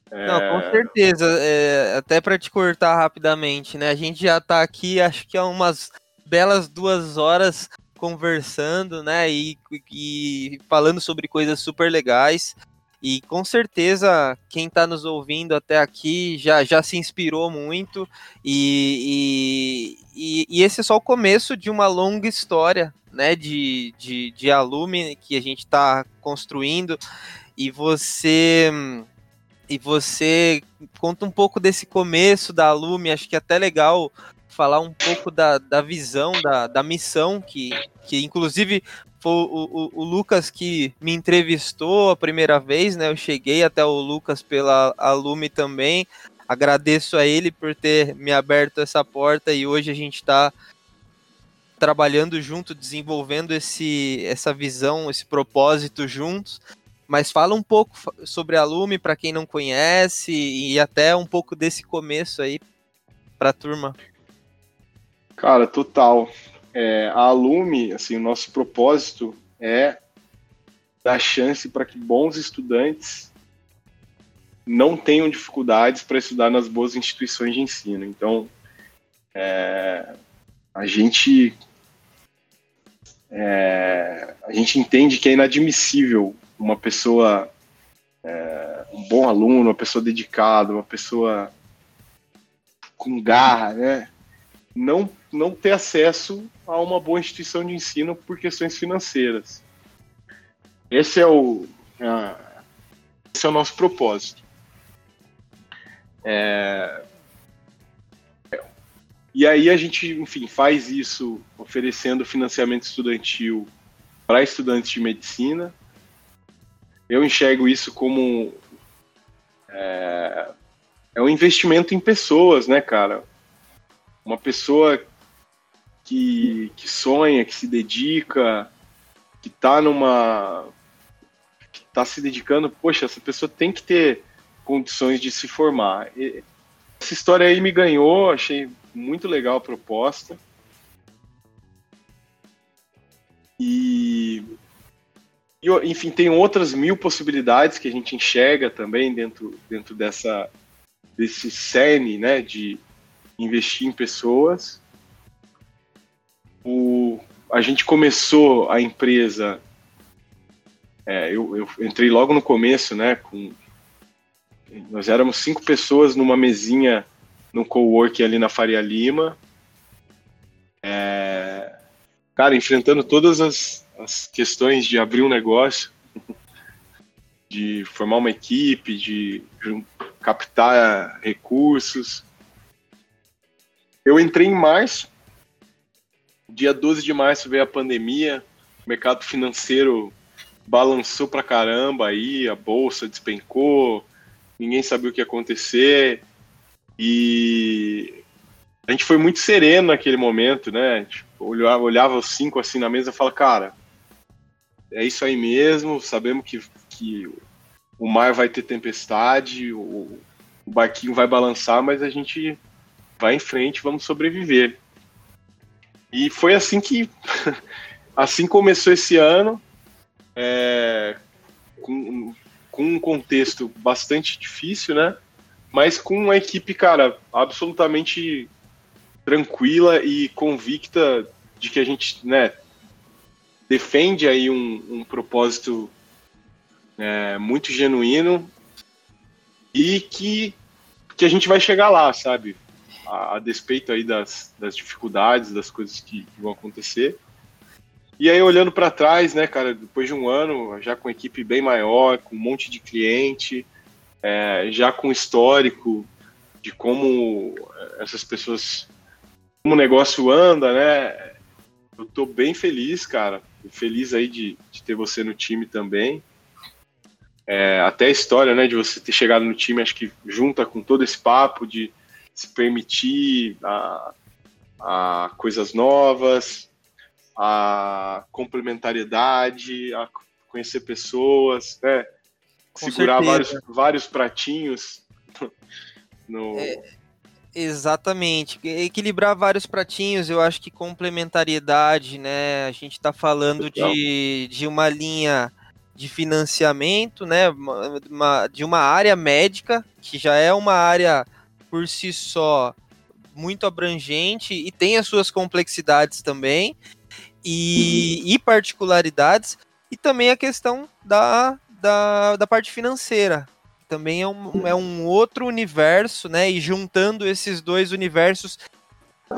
É... 0.10 0.28
Não, 0.28 0.62
com 0.62 0.72
certeza. 0.72 1.26
É, 1.40 1.96
até 1.98 2.22
para 2.22 2.38
te 2.38 2.50
cortar 2.50 2.96
rapidamente, 2.96 3.78
né? 3.78 3.90
A 3.90 3.96
gente 3.96 4.22
já 4.22 4.38
está 4.38 4.62
aqui, 4.62 5.02
acho 5.02 5.28
que 5.28 5.38
há 5.38 5.46
umas 5.46 5.92
belas 6.26 6.70
duas 6.70 7.18
horas 7.18 7.70
conversando, 7.98 9.04
né? 9.04 9.30
E, 9.30 9.58
e 9.92 10.60
falando 10.70 11.02
sobre 11.02 11.28
coisas 11.28 11.60
super 11.60 11.92
legais. 11.92 12.56
E 13.04 13.20
com 13.20 13.44
certeza 13.44 14.38
quem 14.48 14.68
está 14.68 14.88
nos 14.88 15.04
ouvindo 15.04 15.54
até 15.54 15.78
aqui 15.78 16.38
já, 16.38 16.64
já 16.64 16.82
se 16.82 16.96
inspirou 16.96 17.52
muito. 17.52 18.08
E, 18.46 19.98
e, 20.16 20.48
e, 20.50 20.64
esse 20.64 20.80
é 20.80 20.84
só 20.84 20.96
o 20.96 21.02
começo 21.02 21.58
de 21.58 21.70
uma 21.70 21.86
longa 21.86 22.30
história 22.30 22.94
né, 23.12 23.36
de, 23.36 23.94
de, 23.98 24.32
de 24.32 24.50
alume 24.50 25.18
que 25.18 25.36
a 25.36 25.42
gente 25.42 25.60
está 25.60 26.06
construindo. 26.22 26.98
E 27.58 27.70
você. 27.70 28.72
E 29.68 29.78
você 29.78 30.62
conta 31.00 31.26
um 31.26 31.32
pouco 31.32 31.60
desse 31.60 31.86
começo 31.86 32.52
da 32.52 32.68
Alume, 32.68 33.12
acho 33.12 33.28
que 33.30 33.36
é 33.36 33.38
até 33.38 33.58
legal 33.58 34.12
falar 34.48 34.82
um 34.82 34.94
pouco 34.94 35.32
da, 35.32 35.58
da 35.58 35.82
visão, 35.82 36.34
da, 36.44 36.68
da 36.68 36.84
missão, 36.84 37.42
que, 37.42 37.72
que 38.06 38.24
inclusive 38.24 38.84
foi 39.24 39.32
o, 39.32 39.70
o, 39.72 40.02
o, 40.02 40.04
Lucas 40.04 40.50
que 40.50 40.94
me 41.00 41.14
entrevistou 41.14 42.12
a 42.12 42.16
primeira 42.16 42.60
vez, 42.60 42.98
né? 42.98 43.10
Eu 43.10 43.16
cheguei 43.16 43.64
até 43.64 43.84
o 43.86 44.02
Lucas 44.02 44.42
pela 44.42 44.94
Alume 44.98 45.48
também. 45.48 46.06
Agradeço 46.46 47.16
a 47.16 47.26
ele 47.26 47.50
por 47.50 47.74
ter 47.74 48.14
me 48.16 48.34
aberto 48.34 48.82
essa 48.82 49.02
porta 49.02 49.54
e 49.54 49.66
hoje 49.66 49.90
a 49.90 49.94
gente 49.94 50.16
está 50.16 50.52
trabalhando 51.80 52.42
junto, 52.42 52.76
desenvolvendo 52.76 53.54
esse, 53.54 54.22
essa 54.26 54.54
visão, 54.54 55.10
esse 55.10 55.26
propósito 55.26 56.06
juntos. 56.06 56.60
Mas 57.08 57.32
fala 57.32 57.56
um 57.56 57.64
pouco 57.64 57.96
sobre 58.26 58.58
a 58.58 58.66
Lume 58.66 58.98
para 58.98 59.16
quem 59.16 59.32
não 59.32 59.46
conhece 59.46 60.34
e 60.34 60.78
até 60.78 61.16
um 61.16 61.26
pouco 61.26 61.56
desse 61.56 61.82
começo 61.82 62.42
aí 62.42 62.60
para 63.40 63.52
a 63.52 63.54
turma. 63.54 63.96
Cara, 65.38 65.66
total. 65.66 66.30
É, 66.74 67.08
a 67.14 67.20
Alume, 67.20 67.94
assim, 67.94 68.16
o 68.16 68.22
nosso 68.22 68.52
propósito 68.52 69.36
é 69.60 69.98
dar 71.04 71.20
chance 71.20 71.70
para 71.70 71.86
que 71.86 71.98
bons 71.98 72.38
estudantes 72.38 73.32
não 74.66 74.96
tenham 74.96 75.30
dificuldades 75.30 76.04
para 76.04 76.18
estudar 76.18 76.50
nas 76.50 76.68
boas 76.68 76.96
instituições 76.96 77.54
de 77.54 77.62
ensino. 77.62 78.06
Então, 78.06 78.50
é, 79.36 80.16
a 80.74 80.86
gente 80.86 81.54
é, 83.30 84.36
a 84.44 84.54
gente 84.54 84.80
entende 84.80 85.18
que 85.18 85.30
é 85.30 85.34
inadmissível 85.34 86.36
uma 86.58 86.78
pessoa 86.78 87.52
é, 88.24 88.86
um 88.94 89.08
bom 89.08 89.28
aluno, 89.28 89.70
uma 89.70 89.76
pessoa 89.76 90.04
dedicada, 90.04 90.72
uma 90.72 90.84
pessoa 90.84 91.52
com 92.96 93.22
garra, 93.22 93.74
né, 93.74 94.10
não 94.76 95.10
não 95.32 95.52
ter 95.52 95.72
acesso 95.72 96.48
a 96.66 96.80
uma 96.80 97.00
boa 97.00 97.20
instituição 97.20 97.66
de 97.66 97.74
ensino 97.74 98.16
por 98.16 98.38
questões 98.38 98.78
financeiras. 98.78 99.64
Esse 100.92 101.20
é 101.20 101.26
o, 101.26 101.68
esse 103.34 103.46
é 103.46 103.50
o 103.50 103.52
nosso 103.52 103.76
propósito. 103.76 104.44
É, 106.24 107.04
e 109.34 109.48
aí 109.48 109.70
a 109.70 109.76
gente, 109.76 110.14
enfim, 110.14 110.48
faz 110.48 110.90
isso 110.90 111.42
oferecendo 111.58 112.24
financiamento 112.24 112.84
estudantil 112.84 113.68
para 114.28 114.44
estudantes 114.44 114.92
de 114.92 115.00
medicina. 115.00 115.74
Eu 117.10 117.24
enxergo 117.24 117.68
isso 117.68 117.92
como 117.92 118.54
é, 119.70 120.50
é 121.16 121.22
um 121.22 121.28
investimento 121.28 121.96
em 121.96 122.00
pessoas, 122.00 122.68
né, 122.68 122.80
cara? 122.80 123.24
Uma 124.26 124.38
pessoa 124.38 125.04
que, 126.04 126.72
que 126.76 126.90
sonha, 126.90 127.46
que 127.46 127.54
se 127.54 127.68
dedica, 127.68 128.70
que 129.42 129.50
está 129.50 129.82
numa. 129.82 130.66
que 131.72 131.82
está 131.82 132.06
se 132.06 132.22
dedicando, 132.22 132.70
poxa, 132.70 133.06
essa 133.06 133.20
pessoa 133.20 133.50
tem 133.50 133.72
que 133.72 133.84
ter 133.84 134.24
condições 134.64 135.20
de 135.20 135.32
se 135.32 135.48
formar. 135.48 136.12
E 136.16 136.44
essa 137.00 137.14
história 137.14 137.46
aí 137.48 137.60
me 137.60 137.72
ganhou, 137.72 138.32
achei 138.32 138.70
muito 138.94 139.28
legal 139.28 139.58
a 139.58 139.62
proposta. 139.62 140.38
E, 143.60 144.44
e, 145.62 145.70
enfim, 145.84 146.10
tem 146.10 146.30
outras 146.30 146.74
mil 146.74 146.98
possibilidades 146.98 147.78
que 147.78 147.88
a 147.88 147.92
gente 147.92 148.16
enxerga 148.16 148.70
também 148.70 149.14
dentro, 149.14 149.58
dentro 149.70 149.96
dessa, 149.96 150.50
desse 151.18 151.52
cerne 151.52 152.18
né, 152.18 152.42
de 152.42 152.80
investir 153.44 153.88
em 153.88 153.92
pessoas 153.92 154.82
o, 156.64 157.20
a 157.52 157.62
gente 157.62 157.84
começou 157.84 158.72
a 158.72 158.80
empresa. 158.80 159.60
É, 161.06 161.30
eu, 161.30 161.58
eu, 161.58 161.86
entrei 161.86 162.10
logo 162.10 162.34
no 162.34 162.42
começo, 162.42 162.96
né? 162.96 163.16
Com, 163.16 163.52
nós 164.90 165.10
éramos 165.10 165.38
cinco 165.38 165.62
pessoas 165.64 166.16
numa 166.16 166.38
mesinha 166.38 167.06
no 167.52 167.66
coworking 167.66 168.24
ali 168.24 168.40
na 168.40 168.50
Faria 168.50 168.82
Lima. 168.82 169.38
É, 170.82 171.76
cara, 172.34 172.56
enfrentando 172.56 173.04
todas 173.04 173.42
as, 173.42 173.86
as 174.00 174.28
questões 174.28 174.86
de 174.86 174.98
abrir 174.98 175.22
um 175.22 175.30
negócio, 175.30 175.92
de 177.50 177.84
formar 177.86 178.18
uma 178.18 178.32
equipe, 178.32 178.98
de 178.98 179.44
captar 180.22 181.20
recursos. 181.22 182.24
Eu 184.06 184.20
entrei 184.20 184.48
em 184.48 184.54
março 184.54 185.12
Dia 186.54 186.72
12 186.72 187.02
de 187.02 187.14
março 187.14 187.50
veio 187.50 187.64
a 187.64 187.68
pandemia, 187.68 188.44
o 188.86 188.90
mercado 188.90 189.24
financeiro 189.24 190.14
balançou 190.68 191.28
pra 191.28 191.42
caramba 191.42 192.08
aí, 192.08 192.48
a 192.48 192.56
bolsa 192.56 193.08
despencou, 193.08 194.06
ninguém 194.60 194.84
sabia 194.84 195.10
o 195.10 195.14
que 195.14 195.20
ia 195.20 195.26
acontecer. 195.26 196.22
E, 197.00 198.24
a 198.86 198.92
gente 198.92 199.04
foi 199.04 199.18
muito 199.18 199.40
sereno 199.40 199.88
naquele 199.88 200.16
momento, 200.16 200.72
né? 200.72 201.06
Tipo, 201.06 201.46
olhava, 201.46 201.82
olhava 201.82 202.18
os 202.18 202.28
cinco 202.28 202.60
assim 202.60 202.78
na 202.78 202.90
mesa 202.90 203.10
e 203.10 203.14
falava, 203.14 203.36
cara, 203.36 203.74
é 204.92 205.04
isso 205.04 205.26
aí 205.26 205.36
mesmo, 205.36 206.00
sabemos 206.00 206.46
que, 206.46 206.62
que 206.90 207.28
o 207.98 208.08
mar 208.08 208.32
vai 208.32 208.48
ter 208.48 208.62
tempestade, 208.62 209.74
o, 209.74 210.20
o 210.66 210.72
barquinho 210.72 211.16
vai 211.16 211.26
balançar, 211.26 211.82
mas 211.82 212.04
a 212.04 212.10
gente 212.12 212.60
vai 213.24 213.36
em 213.36 213.40
frente, 213.40 213.82
vamos 213.82 214.04
sobreviver. 214.04 214.78
E 216.12 216.30
foi 216.30 216.54
assim 216.54 216.82
que 216.82 217.10
assim 218.14 218.46
começou 218.46 218.92
esse 218.92 219.16
ano, 219.16 219.62
é, 220.36 221.16
com, 221.82 222.36
com 222.70 222.84
um 222.84 223.00
contexto 223.00 223.72
bastante 223.78 224.38
difícil, 224.38 224.94
né? 224.96 225.16
Mas 225.72 225.98
com 225.98 226.18
uma 226.18 226.36
equipe, 226.36 226.74
cara, 226.74 227.18
absolutamente 227.32 228.50
tranquila 229.24 230.04
e 230.04 230.28
convicta 230.28 231.26
de 231.58 231.70
que 231.70 231.80
a 231.80 231.86
gente, 231.86 232.20
né, 232.28 232.52
defende 233.70 234.28
aí 234.28 234.50
um, 234.50 234.84
um 234.90 235.04
propósito 235.06 235.90
é, 236.98 237.38
muito 237.38 237.72
genuíno 237.72 238.52
e 239.74 240.02
que, 240.02 240.54
que 241.16 241.24
a 241.24 241.30
gente 241.30 241.48
vai 241.48 241.62
chegar 241.62 241.90
lá, 241.90 242.12
sabe? 242.12 242.58
A, 243.06 243.38
a 243.38 243.40
despeito 243.40 243.92
aí 243.92 244.04
das, 244.04 244.54
das 244.58 244.76
dificuldades, 244.76 245.52
das 245.52 245.70
coisas 245.70 246.00
que, 246.00 246.24
que 246.24 246.42
vão 246.42 246.52
acontecer. 246.52 247.18
E 248.20 248.30
aí, 248.30 248.42
olhando 248.42 248.72
para 248.72 248.92
trás, 248.92 249.34
né, 249.34 249.48
cara, 249.48 249.74
depois 249.74 250.08
de 250.08 250.14
um 250.14 250.30
ano, 250.30 250.80
já 250.82 250.96
com 250.96 251.10
equipe 251.10 251.44
bem 251.44 251.62
maior, 251.62 252.18
com 252.20 252.36
um 252.36 252.40
monte 252.40 252.70
de 252.70 252.80
cliente, 252.80 253.66
é, 254.22 254.70
já 254.72 254.92
com 254.92 255.12
histórico 255.12 256.06
de 256.62 256.72
como 256.72 257.56
essas 258.00 258.24
pessoas, 258.24 258.88
como 259.62 259.76
o 259.76 259.78
negócio 259.78 260.32
anda, 260.32 260.72
né, 260.74 261.34
eu 261.98 262.06
tô 262.06 262.26
bem 262.26 262.54
feliz, 262.54 263.06
cara. 263.06 263.42
Feliz 263.70 264.14
aí 264.14 264.28
de, 264.28 264.58
de 264.72 264.84
ter 264.84 264.96
você 264.96 265.24
no 265.24 265.34
time 265.34 265.66
também. 265.66 266.22
É, 267.46 267.82
até 267.82 268.06
a 268.06 268.10
história, 268.10 268.56
né, 268.56 268.68
de 268.68 268.76
você 268.76 269.00
ter 269.00 269.12
chegado 269.12 269.44
no 269.44 269.54
time, 269.54 269.82
acho 269.82 269.96
que 269.96 270.12
junta 270.26 270.66
com 270.66 270.82
todo 270.82 271.04
esse 271.04 271.18
papo 271.18 271.68
de 271.68 271.92
se 272.34 272.48
permitir 272.48 273.58
a, 273.64 274.14
a 274.80 275.32
coisas 275.38 275.74
novas, 275.74 276.70
a 277.38 278.24
complementariedade, 278.32 279.94
a 279.94 280.10
conhecer 280.48 280.82
pessoas, 280.82 281.80
né? 281.82 282.06
Com 282.72 282.92
segurar 282.92 283.22
vários, 283.22 283.56
vários 283.68 284.08
pratinhos 284.08 285.04
no. 286.28 286.58
É, 286.58 286.82
exatamente. 287.54 288.60
Equilibrar 288.64 289.36
vários 289.36 289.66
pratinhos, 289.66 290.30
eu 290.30 290.42
acho 290.42 290.60
que 290.62 290.72
complementariedade, 290.72 292.18
né? 292.18 292.66
A 292.68 292.72
gente 292.72 292.94
está 292.94 293.14
falando 293.14 293.70
de, 293.70 294.48
de 294.50 294.68
uma 294.68 294.90
linha 294.90 295.52
de 295.96 296.10
financiamento, 296.10 297.26
né? 297.26 297.50
Uma, 297.50 298.48
de 298.48 298.64
uma 298.64 298.80
área 298.80 299.16
médica, 299.16 299.86
que 300.02 300.18
já 300.18 300.36
é 300.36 300.52
uma 300.52 300.74
área 300.74 301.26
por 301.74 301.88
si 301.88 302.14
só 302.14 302.76
muito 303.34 303.66
abrangente 303.66 304.54
e 304.54 304.72
tem 304.72 304.96
as 304.96 305.08
suas 305.08 305.32
complexidades 305.32 306.22
também 306.22 306.78
e, 307.44 308.22
e 308.32 308.38
particularidades, 308.38 309.58
e 309.90 309.98
também 309.98 310.30
a 310.30 310.38
questão 310.38 310.88
da, 311.04 311.58
da, 311.82 312.36
da 312.36 312.46
parte 312.46 312.72
financeira. 312.72 313.48
Também 313.90 314.22
é 314.22 314.28
um, 314.28 314.68
é 314.68 314.76
um 314.76 315.08
outro 315.08 315.48
universo, 315.48 316.30
né? 316.30 316.48
E 316.48 316.62
juntando 316.62 317.28
esses 317.28 317.60
dois 317.60 317.92
universos 317.92 318.60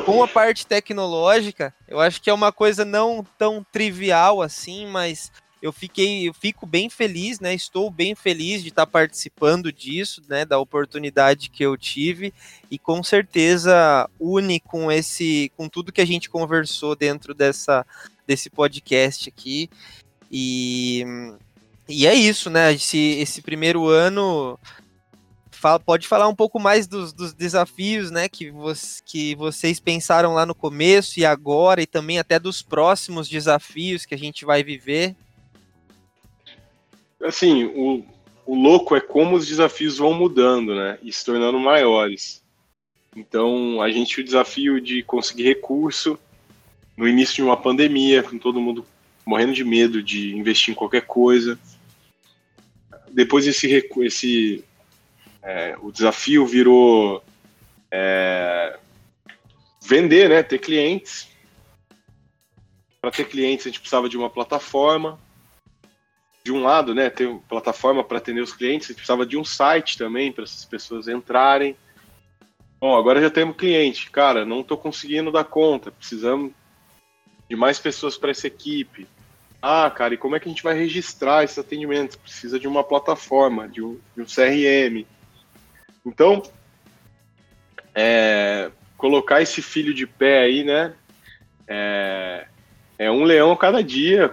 com 0.05 0.21
a 0.21 0.27
parte 0.27 0.67
tecnológica, 0.67 1.73
eu 1.87 2.01
acho 2.01 2.21
que 2.21 2.29
é 2.29 2.33
uma 2.33 2.51
coisa 2.51 2.83
não 2.83 3.25
tão 3.37 3.65
trivial 3.71 4.41
assim, 4.41 4.85
mas 4.87 5.31
eu 5.65 5.71
fiquei, 5.71 6.29
eu 6.29 6.33
fico 6.33 6.67
bem 6.67 6.91
feliz, 6.91 7.39
né? 7.39 7.55
Estou 7.55 7.89
bem 7.89 8.13
feliz 8.13 8.61
de 8.61 8.69
estar 8.69 8.85
participando 8.85 9.73
disso, 9.73 10.21
né? 10.29 10.45
Da 10.45 10.59
oportunidade 10.59 11.49
que 11.49 11.63
eu 11.63 11.75
tive 11.75 12.31
e 12.69 12.77
com 12.77 13.01
certeza 13.03 14.07
une 14.19 14.59
com 14.59 14.91
esse, 14.91 15.51
com 15.57 15.67
tudo 15.67 15.91
que 15.91 16.01
a 16.01 16.05
gente 16.05 16.29
conversou 16.29 16.95
dentro 16.95 17.33
dessa 17.33 17.83
desse 18.27 18.47
podcast 18.47 19.27
aqui 19.27 19.67
e 20.31 21.03
e 21.89 22.05
é 22.05 22.13
isso, 22.13 22.47
né? 22.51 22.73
Esse, 22.73 22.97
esse 22.97 23.41
primeiro 23.41 23.87
ano 23.87 24.59
fala, 25.49 25.79
pode 25.79 26.07
falar 26.07 26.27
um 26.27 26.35
pouco 26.35 26.59
mais 26.59 26.85
dos, 26.85 27.11
dos 27.11 27.33
desafios, 27.33 28.11
né, 28.11 28.29
que, 28.29 28.53
que 29.03 29.33
vocês 29.35 29.79
pensaram 29.79 30.33
lá 30.33 30.45
no 30.45 30.53
começo 30.53 31.19
e 31.19 31.25
agora, 31.25 31.81
e 31.81 31.87
também 31.87 32.19
até 32.19 32.37
dos 32.39 32.61
próximos 32.61 33.27
desafios 33.27 34.05
que 34.05 34.13
a 34.13 34.17
gente 34.17 34.45
vai 34.45 34.63
viver 34.63 35.15
assim, 37.25 37.65
o, 37.65 38.05
o 38.45 38.55
louco 38.55 38.95
é 38.95 39.01
como 39.01 39.35
os 39.35 39.47
desafios 39.47 39.97
vão 39.97 40.13
mudando, 40.13 40.75
né? 40.75 40.97
E 41.01 41.11
se 41.11 41.25
tornando 41.25 41.59
maiores. 41.59 42.43
Então, 43.15 43.81
a 43.81 43.89
gente 43.89 44.19
o 44.19 44.23
desafio 44.23 44.79
de 44.79 45.01
conseguir 45.03 45.43
recurso 45.43 46.19
no 46.95 47.07
início 47.07 47.35
de 47.35 47.43
uma 47.43 47.57
pandemia, 47.57 48.23
com 48.23 48.37
todo 48.37 48.61
mundo 48.61 48.85
morrendo 49.25 49.53
de 49.53 49.63
medo 49.63 50.03
de 50.03 50.35
investir 50.35 50.71
em 50.71 50.75
qualquer 50.75 51.01
coisa. 51.01 51.57
Depois 53.11 53.47
esse, 53.47 53.89
esse 54.01 54.63
é, 55.41 55.75
o 55.81 55.91
desafio 55.91 56.45
virou 56.45 57.23
é, 57.89 58.77
vender, 59.81 60.29
né? 60.29 60.43
Ter 60.43 60.59
clientes. 60.59 61.27
Para 63.01 63.11
ter 63.11 63.25
clientes 63.25 63.65
a 63.65 63.69
gente 63.69 63.79
precisava 63.79 64.09
de 64.09 64.17
uma 64.17 64.29
plataforma 64.29 65.19
de 66.45 66.51
um 66.51 66.61
lado, 66.61 66.93
né, 66.93 67.09
ter 67.09 67.25
uma 67.25 67.39
plataforma 67.39 68.03
para 68.03 68.19
atender 68.19 68.41
os 68.41 68.53
clientes, 68.53 68.91
precisava 68.91 69.25
de 69.25 69.35
um 69.35 69.43
site 69.43 69.97
também 69.97 70.31
para 70.31 70.43
essas 70.43 70.63
pessoas 70.63 71.07
entrarem. 71.07 71.75
Bom, 72.79 72.95
agora 72.95 73.19
já 73.19 73.31
temos 73.31 73.55
cliente. 73.55 74.11
Cara, 74.11 74.45
não 74.45 74.61
estou 74.61 74.77
conseguindo 74.77 75.31
dar 75.31 75.45
conta, 75.45 75.91
precisamos 75.91 76.51
de 77.49 77.55
mais 77.55 77.79
pessoas 77.79 78.15
para 78.15 78.29
essa 78.29 78.45
equipe. 78.45 79.07
Ah, 79.59 79.89
cara, 79.89 80.13
e 80.13 80.17
como 80.17 80.35
é 80.35 80.39
que 80.39 80.47
a 80.47 80.51
gente 80.51 80.61
vai 80.61 80.77
registrar 80.77 81.43
esses 81.43 81.57
atendimentos? 81.57 82.15
Precisa 82.15 82.59
de 82.59 82.67
uma 82.67 82.83
plataforma, 82.83 83.67
de 83.67 83.81
um, 83.81 83.99
de 84.15 84.21
um 84.21 84.25
CRM. 84.25 85.03
Então, 86.05 86.43
é, 87.95 88.69
colocar 88.95 89.41
esse 89.41 89.63
filho 89.63 89.95
de 89.95 90.05
pé 90.05 90.41
aí, 90.43 90.63
né? 90.63 90.93
É, 91.67 92.45
é 92.99 93.09
um 93.09 93.23
leão 93.23 93.51
a 93.51 93.57
cada 93.57 93.83
dia, 93.83 94.31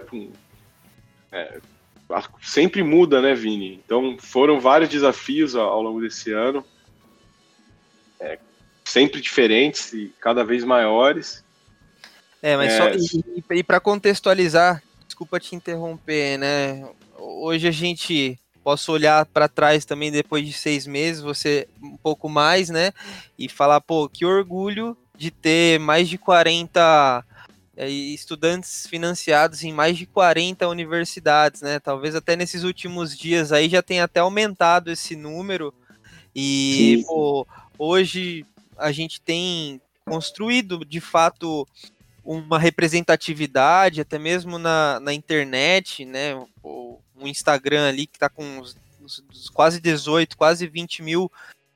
é, 1.32 1.59
sempre 2.40 2.82
muda, 2.82 3.20
né, 3.20 3.34
Vini? 3.34 3.80
Então 3.84 4.16
foram 4.18 4.60
vários 4.60 4.89
desafios 4.89 5.55
ao 5.55 5.82
longo 5.82 6.01
desse 6.01 6.32
ano, 6.32 6.64
é, 8.20 8.39
sempre 8.84 9.20
diferentes 9.20 9.93
e 9.93 10.12
cada 10.20 10.44
vez 10.44 10.64
maiores. 10.64 11.44
É, 12.43 12.56
mas 12.56 12.72
é... 12.72 12.76
só 12.76 12.90
e, 12.90 13.44
e 13.59 13.62
para 13.62 13.80
contextualizar, 13.80 14.82
desculpa 15.06 15.40
te 15.40 15.55
interromper, 15.55 16.39
né? 16.39 16.89
Hoje 17.18 17.68
a 17.68 17.72
gente 17.72 18.39
posso 18.64 18.93
olhar 18.93 19.26
para 19.26 19.48
trás 19.48 19.84
também 19.84 20.10
depois 20.10 20.47
de 20.47 20.52
seis 20.52 20.86
meses, 20.86 21.20
você 21.20 21.68
um 21.82 21.97
pouco 21.97 22.28
mais, 22.28 22.70
né? 22.70 22.93
E 23.39 23.48
falar, 23.48 23.80
pô, 23.80 24.09
que 24.09 24.24
orgulho 24.24 24.97
de 25.16 25.30
ter 25.30 25.78
mais 25.78 26.09
de 26.09 26.18
40 26.18 26.80
é, 26.80 27.31
estudantes 27.88 28.86
financiados 28.86 29.62
em 29.62 29.72
mais 29.72 29.96
de 29.96 30.06
40 30.06 30.68
universidades, 30.68 31.62
né? 31.62 31.78
Talvez 31.78 32.14
até 32.14 32.36
nesses 32.36 32.64
últimos 32.64 33.16
dias 33.16 33.52
aí 33.52 33.68
já 33.68 33.82
tenha 33.82 34.04
até 34.04 34.20
aumentado 34.20 34.90
esse 34.90 35.16
número. 35.16 35.72
E 36.34 37.04
pô, 37.06 37.46
hoje 37.78 38.46
a 38.76 38.90
gente 38.92 39.20
tem 39.20 39.80
construído 40.04 40.84
de 40.84 41.00
fato 41.00 41.66
uma 42.24 42.59
representatividade, 42.59 44.00
até 44.00 44.18
mesmo 44.18 44.59
na, 44.59 45.00
na 45.00 45.12
internet, 45.12 46.04
né? 46.04 46.34
O, 46.62 46.98
o 47.16 47.26
Instagram 47.26 47.88
ali 47.88 48.06
que 48.06 48.16
está 48.16 48.28
com 48.28 48.44
uns, 48.44 48.76
uns 49.00 49.48
quase 49.50 49.80
18, 49.80 50.36
quase 50.36 50.66
20 50.66 51.02
mil 51.02 51.30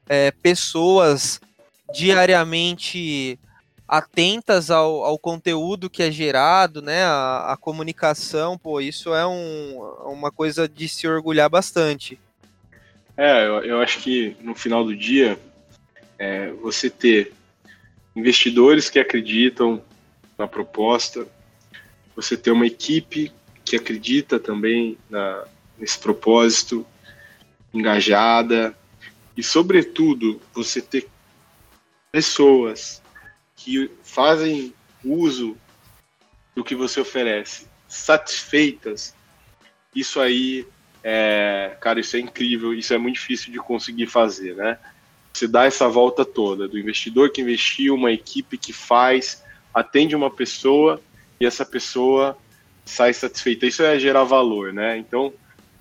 é, 0.08 0.30
pessoas 0.30 1.40
diariamente 1.92 3.38
atentas 3.88 4.70
ao, 4.70 5.04
ao 5.04 5.18
conteúdo 5.18 5.88
que 5.88 6.02
é 6.02 6.10
gerado, 6.10 6.82
né? 6.82 7.04
A, 7.04 7.52
a 7.52 7.56
comunicação, 7.56 8.58
pô, 8.58 8.80
isso 8.80 9.14
é 9.14 9.26
um, 9.26 9.78
uma 10.06 10.30
coisa 10.32 10.68
de 10.68 10.88
se 10.88 11.06
orgulhar 11.06 11.48
bastante. 11.48 12.18
É, 13.16 13.46
eu, 13.46 13.64
eu 13.64 13.80
acho 13.80 14.00
que 14.00 14.36
no 14.40 14.54
final 14.54 14.84
do 14.84 14.94
dia, 14.94 15.38
é, 16.18 16.50
você 16.62 16.90
ter 16.90 17.32
investidores 18.14 18.90
que 18.90 18.98
acreditam 18.98 19.82
na 20.36 20.46
proposta, 20.46 21.26
você 22.14 22.36
ter 22.36 22.50
uma 22.50 22.66
equipe 22.66 23.32
que 23.64 23.76
acredita 23.76 24.38
também 24.38 24.98
na, 25.08 25.44
nesse 25.78 25.98
propósito, 25.98 26.86
engajada, 27.72 28.76
e 29.36 29.42
sobretudo 29.42 30.40
você 30.54 30.80
ter 30.80 31.08
pessoas 32.10 33.02
que 33.66 33.90
fazem 34.04 34.72
uso 35.04 35.56
do 36.54 36.62
que 36.62 36.76
você 36.76 37.00
oferece, 37.00 37.66
satisfeitas, 37.88 39.12
isso 39.92 40.20
aí, 40.20 40.64
é, 41.02 41.76
cara, 41.80 41.98
isso 41.98 42.16
é 42.16 42.20
incrível, 42.20 42.72
isso 42.72 42.94
é 42.94 42.98
muito 42.98 43.16
difícil 43.16 43.52
de 43.52 43.58
conseguir 43.58 44.06
fazer, 44.06 44.54
né? 44.54 44.78
Você 45.34 45.48
dá 45.48 45.64
essa 45.64 45.88
volta 45.88 46.24
toda 46.24 46.68
do 46.68 46.78
investidor 46.78 47.30
que 47.30 47.42
investiu, 47.42 47.96
uma 47.96 48.12
equipe 48.12 48.56
que 48.56 48.72
faz, 48.72 49.42
atende 49.74 50.14
uma 50.14 50.30
pessoa 50.30 51.02
e 51.40 51.44
essa 51.44 51.64
pessoa 51.64 52.38
sai 52.84 53.12
satisfeita. 53.12 53.66
Isso 53.66 53.82
é 53.82 53.98
gerar 53.98 54.22
valor, 54.22 54.72
né? 54.72 54.96
Então, 54.96 55.34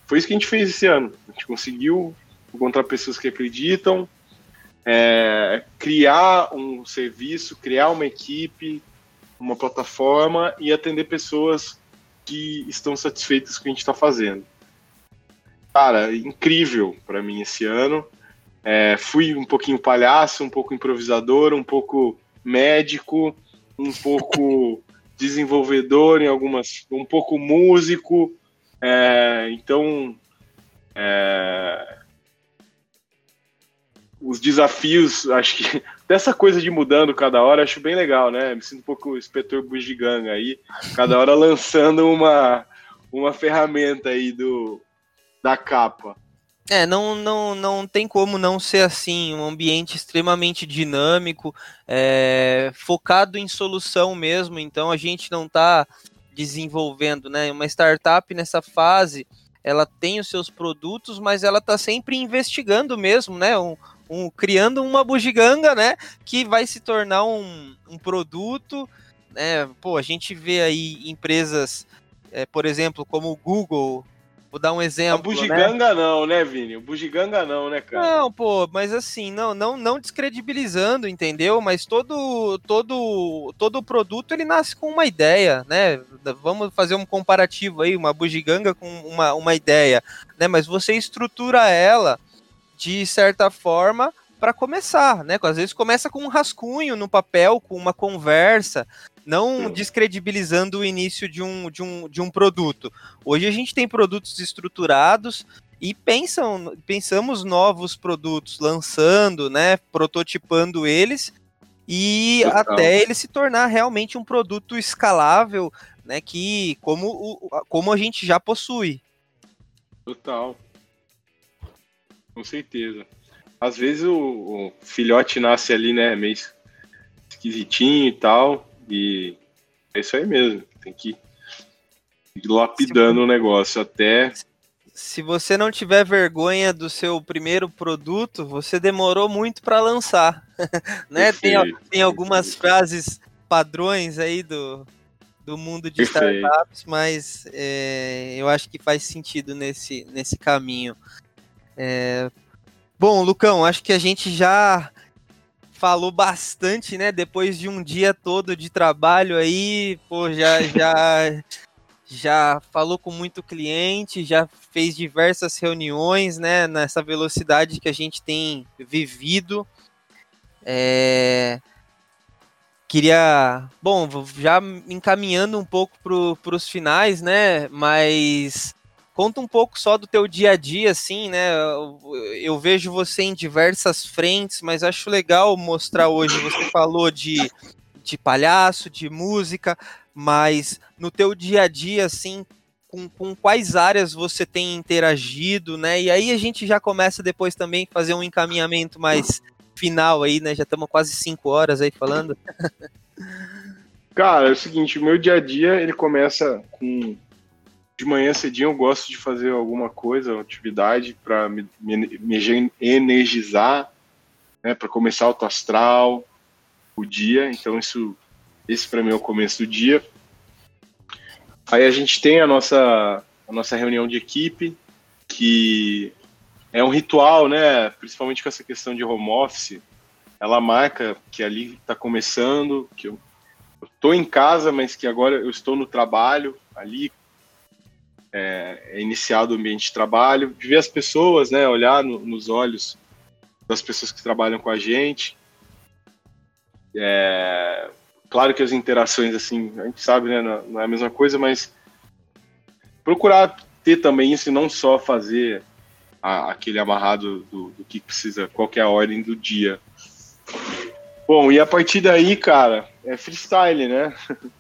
foi 0.07 0.17
isso 0.17 0.25
que 0.25 0.33
a 0.33 0.37
gente 0.37 0.47
fez 0.47 0.71
esse 0.71 0.87
ano. 0.87 1.13
A 1.29 1.31
gente 1.33 1.45
conseguiu 1.45 2.15
encontrar 2.51 2.83
pessoas 2.83 3.19
que 3.19 3.27
acreditam, 3.27 4.09
é, 4.85 5.63
criar 5.79 6.53
um 6.53 6.85
serviço, 6.85 7.55
criar 7.55 7.89
uma 7.89 8.05
equipe, 8.05 8.81
uma 9.39 9.55
plataforma 9.55 10.53
e 10.59 10.71
atender 10.71 11.05
pessoas 11.05 11.79
que 12.23 12.65
estão 12.69 12.95
satisfeitas 12.95 13.57
com 13.57 13.61
o 13.61 13.63
que 13.63 13.69
a 13.69 13.71
gente 13.71 13.79
está 13.79 13.93
fazendo. 13.93 14.45
Cara, 15.73 16.15
incrível 16.15 16.95
para 17.05 17.21
mim 17.21 17.41
esse 17.41 17.65
ano. 17.65 18.05
É, 18.63 18.95
fui 18.97 19.35
um 19.35 19.43
pouquinho 19.43 19.77
palhaço, 19.77 20.43
um 20.43 20.49
pouco 20.49 20.73
improvisador, 20.73 21.53
um 21.53 21.63
pouco 21.63 22.17
médico, 22.43 23.35
um 23.77 23.91
pouco 23.91 24.81
desenvolvedor 25.17 26.21
em 26.21 26.27
algumas, 26.27 26.85
um 26.91 27.05
pouco 27.05 27.37
músico. 27.37 28.33
É, 28.81 29.49
então, 29.51 30.15
é, 30.95 31.99
os 34.25 34.39
desafios, 34.39 35.29
acho 35.29 35.57
que 35.57 35.83
dessa 36.09 36.33
coisa 36.33 36.59
de 36.59 36.71
mudando 36.71 37.13
cada 37.13 37.43
hora, 37.43 37.61
acho 37.61 37.79
bem 37.79 37.95
legal, 37.95 38.31
né? 38.31 38.55
Me 38.55 38.61
sinto 38.61 38.79
um 38.79 38.83
pouco 38.83 39.15
inspetor 39.15 39.61
bugiganga 39.61 40.31
aí, 40.31 40.59
cada 40.95 41.19
hora 41.19 41.35
lançando 41.35 42.09
uma, 42.09 42.65
uma 43.11 43.31
ferramenta 43.31 44.09
aí 44.09 44.31
do, 44.31 44.81
da 45.43 45.55
capa. 45.55 46.15
É, 46.67 46.87
não, 46.87 47.13
não, 47.13 47.53
não 47.53 47.85
tem 47.85 48.07
como 48.07 48.39
não 48.39 48.59
ser 48.59 48.83
assim, 48.83 49.35
um 49.35 49.45
ambiente 49.47 49.95
extremamente 49.95 50.65
dinâmico, 50.65 51.53
é, 51.87 52.71
focado 52.73 53.37
em 53.37 53.47
solução 53.47 54.15
mesmo, 54.15 54.57
então 54.57 54.89
a 54.89 54.97
gente 54.97 55.31
não 55.31 55.45
está 55.45 55.85
desenvolvendo, 56.33 57.29
né? 57.29 57.51
Uma 57.51 57.67
startup 57.67 58.33
nessa 58.33 58.63
fase, 58.63 59.27
ela 59.63 59.85
tem 59.85 60.19
os 60.19 60.27
seus 60.27 60.49
produtos, 60.49 61.19
mas 61.19 61.43
ela 61.43 61.59
está 61.59 61.77
sempre 61.77 62.17
investigando 62.17 62.97
mesmo, 62.97 63.37
né? 63.37 63.55
Um, 63.59 63.77
um, 64.09 64.29
criando 64.29 64.83
uma 64.83 65.03
bugiganga, 65.03 65.75
né? 65.75 65.95
Que 66.23 66.45
vai 66.45 66.65
se 66.65 66.79
tornar 66.79 67.23
um, 67.25 67.75
um 67.89 67.97
produto. 67.97 68.87
Né? 69.31 69.67
Pô, 69.81 69.97
a 69.97 70.01
gente 70.01 70.33
vê 70.33 70.61
aí 70.61 71.09
empresas, 71.09 71.85
é, 72.31 72.45
por 72.45 72.65
exemplo, 72.65 73.05
como 73.05 73.31
o 73.31 73.35
Google. 73.35 74.05
Vou 74.51 74.59
dar 74.59 74.71
um 74.71 74.81
exemplo. 74.81 75.19
A 75.19 75.21
bugiganga 75.21 75.93
né? 75.93 76.01
não, 76.01 76.25
né, 76.25 76.45
Vini? 76.45 76.77
O 76.77 76.81
bugiganga 76.81 77.45
não, 77.45 77.69
né, 77.69 77.81
cara? 77.81 78.19
Não, 78.19 78.31
pô, 78.31 78.69
mas 78.71 78.93
assim, 78.93 79.29
não, 79.29 79.53
não, 79.53 79.75
não 79.75 79.99
descredibilizando, 79.99 81.09
entendeu? 81.09 81.59
Mas 81.59 81.85
todo, 81.85 82.57
todo, 82.59 83.53
todo 83.57 83.83
produto 83.83 84.31
ele 84.31 84.45
nasce 84.45 84.73
com 84.73 84.87
uma 84.87 85.05
ideia, 85.05 85.65
né? 85.67 85.99
Vamos 86.41 86.73
fazer 86.73 86.95
um 86.95 87.05
comparativo 87.05 87.81
aí, 87.81 87.97
uma 87.97 88.13
bugiganga 88.13 88.73
com 88.73 88.87
uma, 89.01 89.33
uma 89.33 89.53
ideia, 89.53 90.01
né? 90.39 90.47
Mas 90.47 90.65
você 90.65 90.93
estrutura 90.93 91.67
ela 91.69 92.17
de 92.77 93.05
certa 93.05 93.49
forma, 93.49 94.13
para 94.39 94.53
começar, 94.53 95.23
né? 95.23 95.37
Às 95.41 95.57
vezes 95.57 95.73
começa 95.73 96.09
com 96.09 96.23
um 96.23 96.27
rascunho 96.27 96.95
no 96.95 97.07
papel, 97.07 97.59
com 97.59 97.75
uma 97.75 97.93
conversa, 97.93 98.87
não 99.25 99.71
descredibilizando 99.71 100.79
o 100.79 100.85
início 100.85 101.27
de 101.27 101.41
um, 101.41 101.69
de 101.71 101.81
um, 101.81 102.07
de 102.07 102.21
um 102.21 102.29
produto. 102.29 102.91
Hoje 103.23 103.47
a 103.47 103.51
gente 103.51 103.73
tem 103.73 103.87
produtos 103.87 104.37
estruturados 104.39 105.45
e 105.81 105.93
pensam, 105.93 106.77
pensamos 106.85 107.43
novos 107.43 107.95
produtos, 107.95 108.59
lançando, 108.59 109.49
né? 109.49 109.77
Prototipando 109.91 110.85
eles 110.85 111.33
e 111.87 112.41
Total. 112.43 112.59
até 112.59 113.01
ele 113.01 113.13
se 113.13 113.27
tornar 113.27 113.67
realmente 113.67 114.17
um 114.17 114.23
produto 114.23 114.77
escalável, 114.77 115.71
né? 116.03 116.21
Que 116.21 116.77
como, 116.81 117.49
como 117.67 117.91
a 117.91 117.97
gente 117.97 118.25
já 118.25 118.39
possui. 118.39 119.01
Total. 120.03 120.55
Com 122.35 122.43
certeza. 122.43 123.07
Às 123.59 123.77
vezes 123.77 124.03
o, 124.03 124.13
o 124.13 124.73
filhote 124.81 125.39
nasce 125.39 125.73
ali, 125.73 125.93
né, 125.93 126.15
meio 126.15 126.35
esquisitinho 127.29 128.09
e 128.09 128.11
tal, 128.11 128.69
e 128.89 129.37
é 129.93 130.01
isso 130.01 130.15
aí 130.17 130.25
mesmo. 130.25 130.61
Tem 130.81 130.93
que 130.93 131.15
ir 132.35 132.47
lapidando 132.47 133.21
o 133.21 133.27
negócio 133.27 133.81
até. 133.81 134.33
Se 134.93 135.21
você 135.21 135.57
não 135.57 135.71
tiver 135.71 136.05
vergonha 136.05 136.73
do 136.73 136.89
seu 136.89 137.21
primeiro 137.21 137.69
produto, 137.69 138.45
você 138.45 138.79
demorou 138.79 139.27
muito 139.27 139.61
para 139.61 139.81
lançar, 139.81 140.45
né? 141.09 141.31
Perfeito, 141.31 141.61
tem, 141.61 141.75
tem 141.89 142.01
algumas 142.01 142.47
perfeito. 142.47 142.61
frases 142.61 143.21
padrões 143.47 144.19
aí 144.19 144.43
do, 144.43 144.85
do 145.45 145.57
mundo 145.57 145.89
de 145.89 145.97
perfeito. 145.97 146.45
startups, 146.45 146.85
mas 146.85 147.47
é, 147.53 148.35
eu 148.37 148.49
acho 148.49 148.69
que 148.69 148.77
faz 148.77 149.03
sentido 149.03 149.55
nesse, 149.55 150.05
nesse 150.11 150.37
caminho. 150.37 150.95
É... 151.77 152.31
Bom, 152.97 153.23
Lucão, 153.23 153.65
acho 153.65 153.83
que 153.83 153.91
a 153.91 153.99
gente 153.99 154.31
já 154.31 154.91
falou 155.71 156.11
bastante, 156.11 156.97
né? 156.97 157.11
Depois 157.11 157.59
de 157.59 157.67
um 157.67 157.83
dia 157.83 158.13
todo 158.13 158.55
de 158.55 158.69
trabalho 158.69 159.37
aí, 159.37 159.99
pô, 160.07 160.31
já, 160.31 160.61
já, 160.63 161.43
já 162.07 162.61
falou 162.71 162.97
com 162.97 163.11
muito 163.11 163.43
cliente, 163.43 164.23
já 164.23 164.47
fez 164.71 164.95
diversas 164.95 165.57
reuniões, 165.57 166.37
né? 166.37 166.67
Nessa 166.67 167.03
velocidade 167.03 167.79
que 167.79 167.89
a 167.89 167.93
gente 167.93 168.21
tem 168.21 168.65
vivido. 168.79 169.67
É... 170.65 171.59
Queria, 172.87 173.67
bom, 173.81 174.07
já 174.37 174.61
encaminhando 174.87 175.59
um 175.59 175.65
pouco 175.65 175.97
para 176.41 176.55
os 176.55 176.69
finais, 176.69 177.21
né? 177.21 177.67
Mas 177.67 178.73
Conta 179.15 179.39
um 179.39 179.47
pouco 179.47 179.79
só 179.79 179.97
do 179.97 180.05
teu 180.05 180.27
dia 180.27 180.51
a 180.51 180.55
dia, 180.57 180.91
assim, 180.91 181.29
né? 181.29 181.51
Eu, 182.41 182.59
vejo 182.59 182.91
você 182.91 183.23
em 183.23 183.33
diversas 183.33 184.05
frentes, 184.05 184.61
mas 184.61 184.83
acho 184.83 185.09
legal 185.09 185.55
mostrar 185.55 186.09
hoje. 186.09 186.37
Você 186.41 186.69
falou 186.69 187.09
de, 187.09 187.49
de 188.03 188.17
palhaço, 188.17 188.89
de 188.89 189.09
música, 189.09 189.77
mas 190.13 190.81
no 190.99 191.09
teu 191.09 191.33
dia 191.33 191.61
a 191.61 191.67
dia, 191.69 192.05
assim, 192.05 192.45
com, 192.89 193.07
com, 193.07 193.33
quais 193.33 193.77
áreas 193.77 194.11
você 194.11 194.45
tem 194.45 194.75
interagido, 194.75 195.77
né? 195.77 196.01
E 196.01 196.11
aí 196.11 196.29
a 196.31 196.37
gente 196.37 196.67
já 196.67 196.77
começa 196.77 197.23
depois 197.23 197.55
também 197.55 197.87
fazer 197.89 198.13
um 198.13 198.23
encaminhamento 198.23 198.99
mais 198.99 199.41
final 199.75 200.23
aí, 200.23 200.41
né? 200.41 200.53
Já 200.53 200.63
estamos 200.63 200.89
quase 200.89 201.13
cinco 201.13 201.47
horas 201.47 201.79
aí 201.79 201.89
falando. 201.89 202.37
Cara, 204.13 204.49
é 204.49 204.51
o 204.51 204.55
seguinte, 204.57 204.99
o 204.99 205.03
meu 205.05 205.17
dia 205.17 205.35
a 205.35 205.39
dia 205.39 205.75
ele 205.75 205.93
começa 205.93 206.61
com 206.71 207.15
de 207.97 208.05
manhã 208.05 208.33
cedinho 208.33 208.69
eu 208.69 208.73
gosto 208.73 209.07
de 209.07 209.17
fazer 209.17 209.51
alguma 209.51 209.89
coisa, 209.89 210.39
atividade 210.39 211.17
para 211.23 211.47
me, 211.47 211.67
me, 211.79 212.19
me, 212.19 212.71
energizar, 212.79 213.91
né, 214.61 214.75
para 214.75 214.89
começar 214.89 215.29
o 215.29 215.45
astral, 215.45 216.23
o 216.95 217.05
dia. 217.05 217.49
Então 217.49 217.79
isso, 217.79 218.15
esse 218.67 218.87
para 218.87 219.01
mim 219.01 219.11
é 219.11 219.15
o 219.15 219.19
começo 219.19 219.63
do 219.63 219.67
dia. 219.67 220.03
Aí 221.71 221.85
a 221.85 221.91
gente 221.91 222.21
tem 222.21 222.41
a 222.41 222.47
nossa 222.47 223.23
a 223.47 223.53
nossa 223.53 223.75
reunião 223.75 224.07
de 224.07 224.17
equipe, 224.17 224.75
que 225.27 226.11
é 226.73 226.83
um 226.83 226.89
ritual, 226.89 227.47
né? 227.47 227.91
Principalmente 227.91 228.41
com 228.41 228.49
essa 228.49 228.63
questão 228.63 228.95
de 228.95 229.03
home 229.03 229.29
office, 229.29 229.79
ela 230.39 230.59
marca 230.59 231.15
que 231.31 231.43
ali 231.43 231.75
está 231.75 231.95
começando, 231.95 232.89
que 232.95 233.07
eu 233.07 233.19
estou 233.83 234.13
em 234.13 234.25
casa, 234.25 234.71
mas 234.71 234.95
que 234.95 235.05
agora 235.05 235.35
eu 235.35 235.49
estou 235.49 235.75
no 235.75 235.85
trabalho 235.85 236.57
ali 236.75 237.11
é, 238.37 238.81
é 238.91 239.01
iniciado 239.01 239.53
o 239.53 239.57
ambiente 239.57 239.85
de 239.85 239.93
trabalho, 239.93 240.53
de 240.59 240.67
ver 240.67 240.77
as 240.77 240.89
pessoas, 240.89 241.49
né, 241.49 241.65
olhar 241.69 242.03
no, 242.03 242.19
nos 242.19 242.49
olhos 242.49 242.97
das 243.65 243.81
pessoas 243.81 244.11
que 244.11 244.21
trabalham 244.21 244.59
com 244.59 244.69
a 244.69 244.77
gente. 244.77 245.37
É, 246.93 247.89
claro 248.29 248.53
que 248.53 248.61
as 248.61 248.73
interações, 248.73 249.33
assim, 249.33 249.71
a 249.79 249.85
gente 249.85 250.01
sabe, 250.01 250.27
né, 250.27 250.41
não 250.67 250.81
é 250.81 250.83
a 250.83 250.87
mesma 250.87 251.09
coisa, 251.09 251.39
mas 251.39 251.73
procurar 253.05 253.55
ter 253.85 253.97
também 253.97 254.33
isso 254.33 254.49
e 254.49 254.51
não 254.51 254.69
só 254.69 254.99
fazer 254.99 255.63
a, 256.21 256.51
aquele 256.51 256.77
amarrado 256.77 257.45
do, 257.49 257.69
do, 257.69 257.85
que 257.85 258.01
precisa, 258.01 258.49
qual 258.49 258.67
que 258.67 258.81
é 258.81 258.83
a 258.83 258.89
ordem 258.89 259.21
do 259.21 259.33
dia. 259.33 259.79
Bom, 261.25 261.53
e 261.53 261.57
a 261.57 261.65
partir 261.65 262.01
daí, 262.01 262.35
cara, 262.35 262.89
é 263.05 263.15
freestyle, 263.15 263.87
né? 263.87 264.13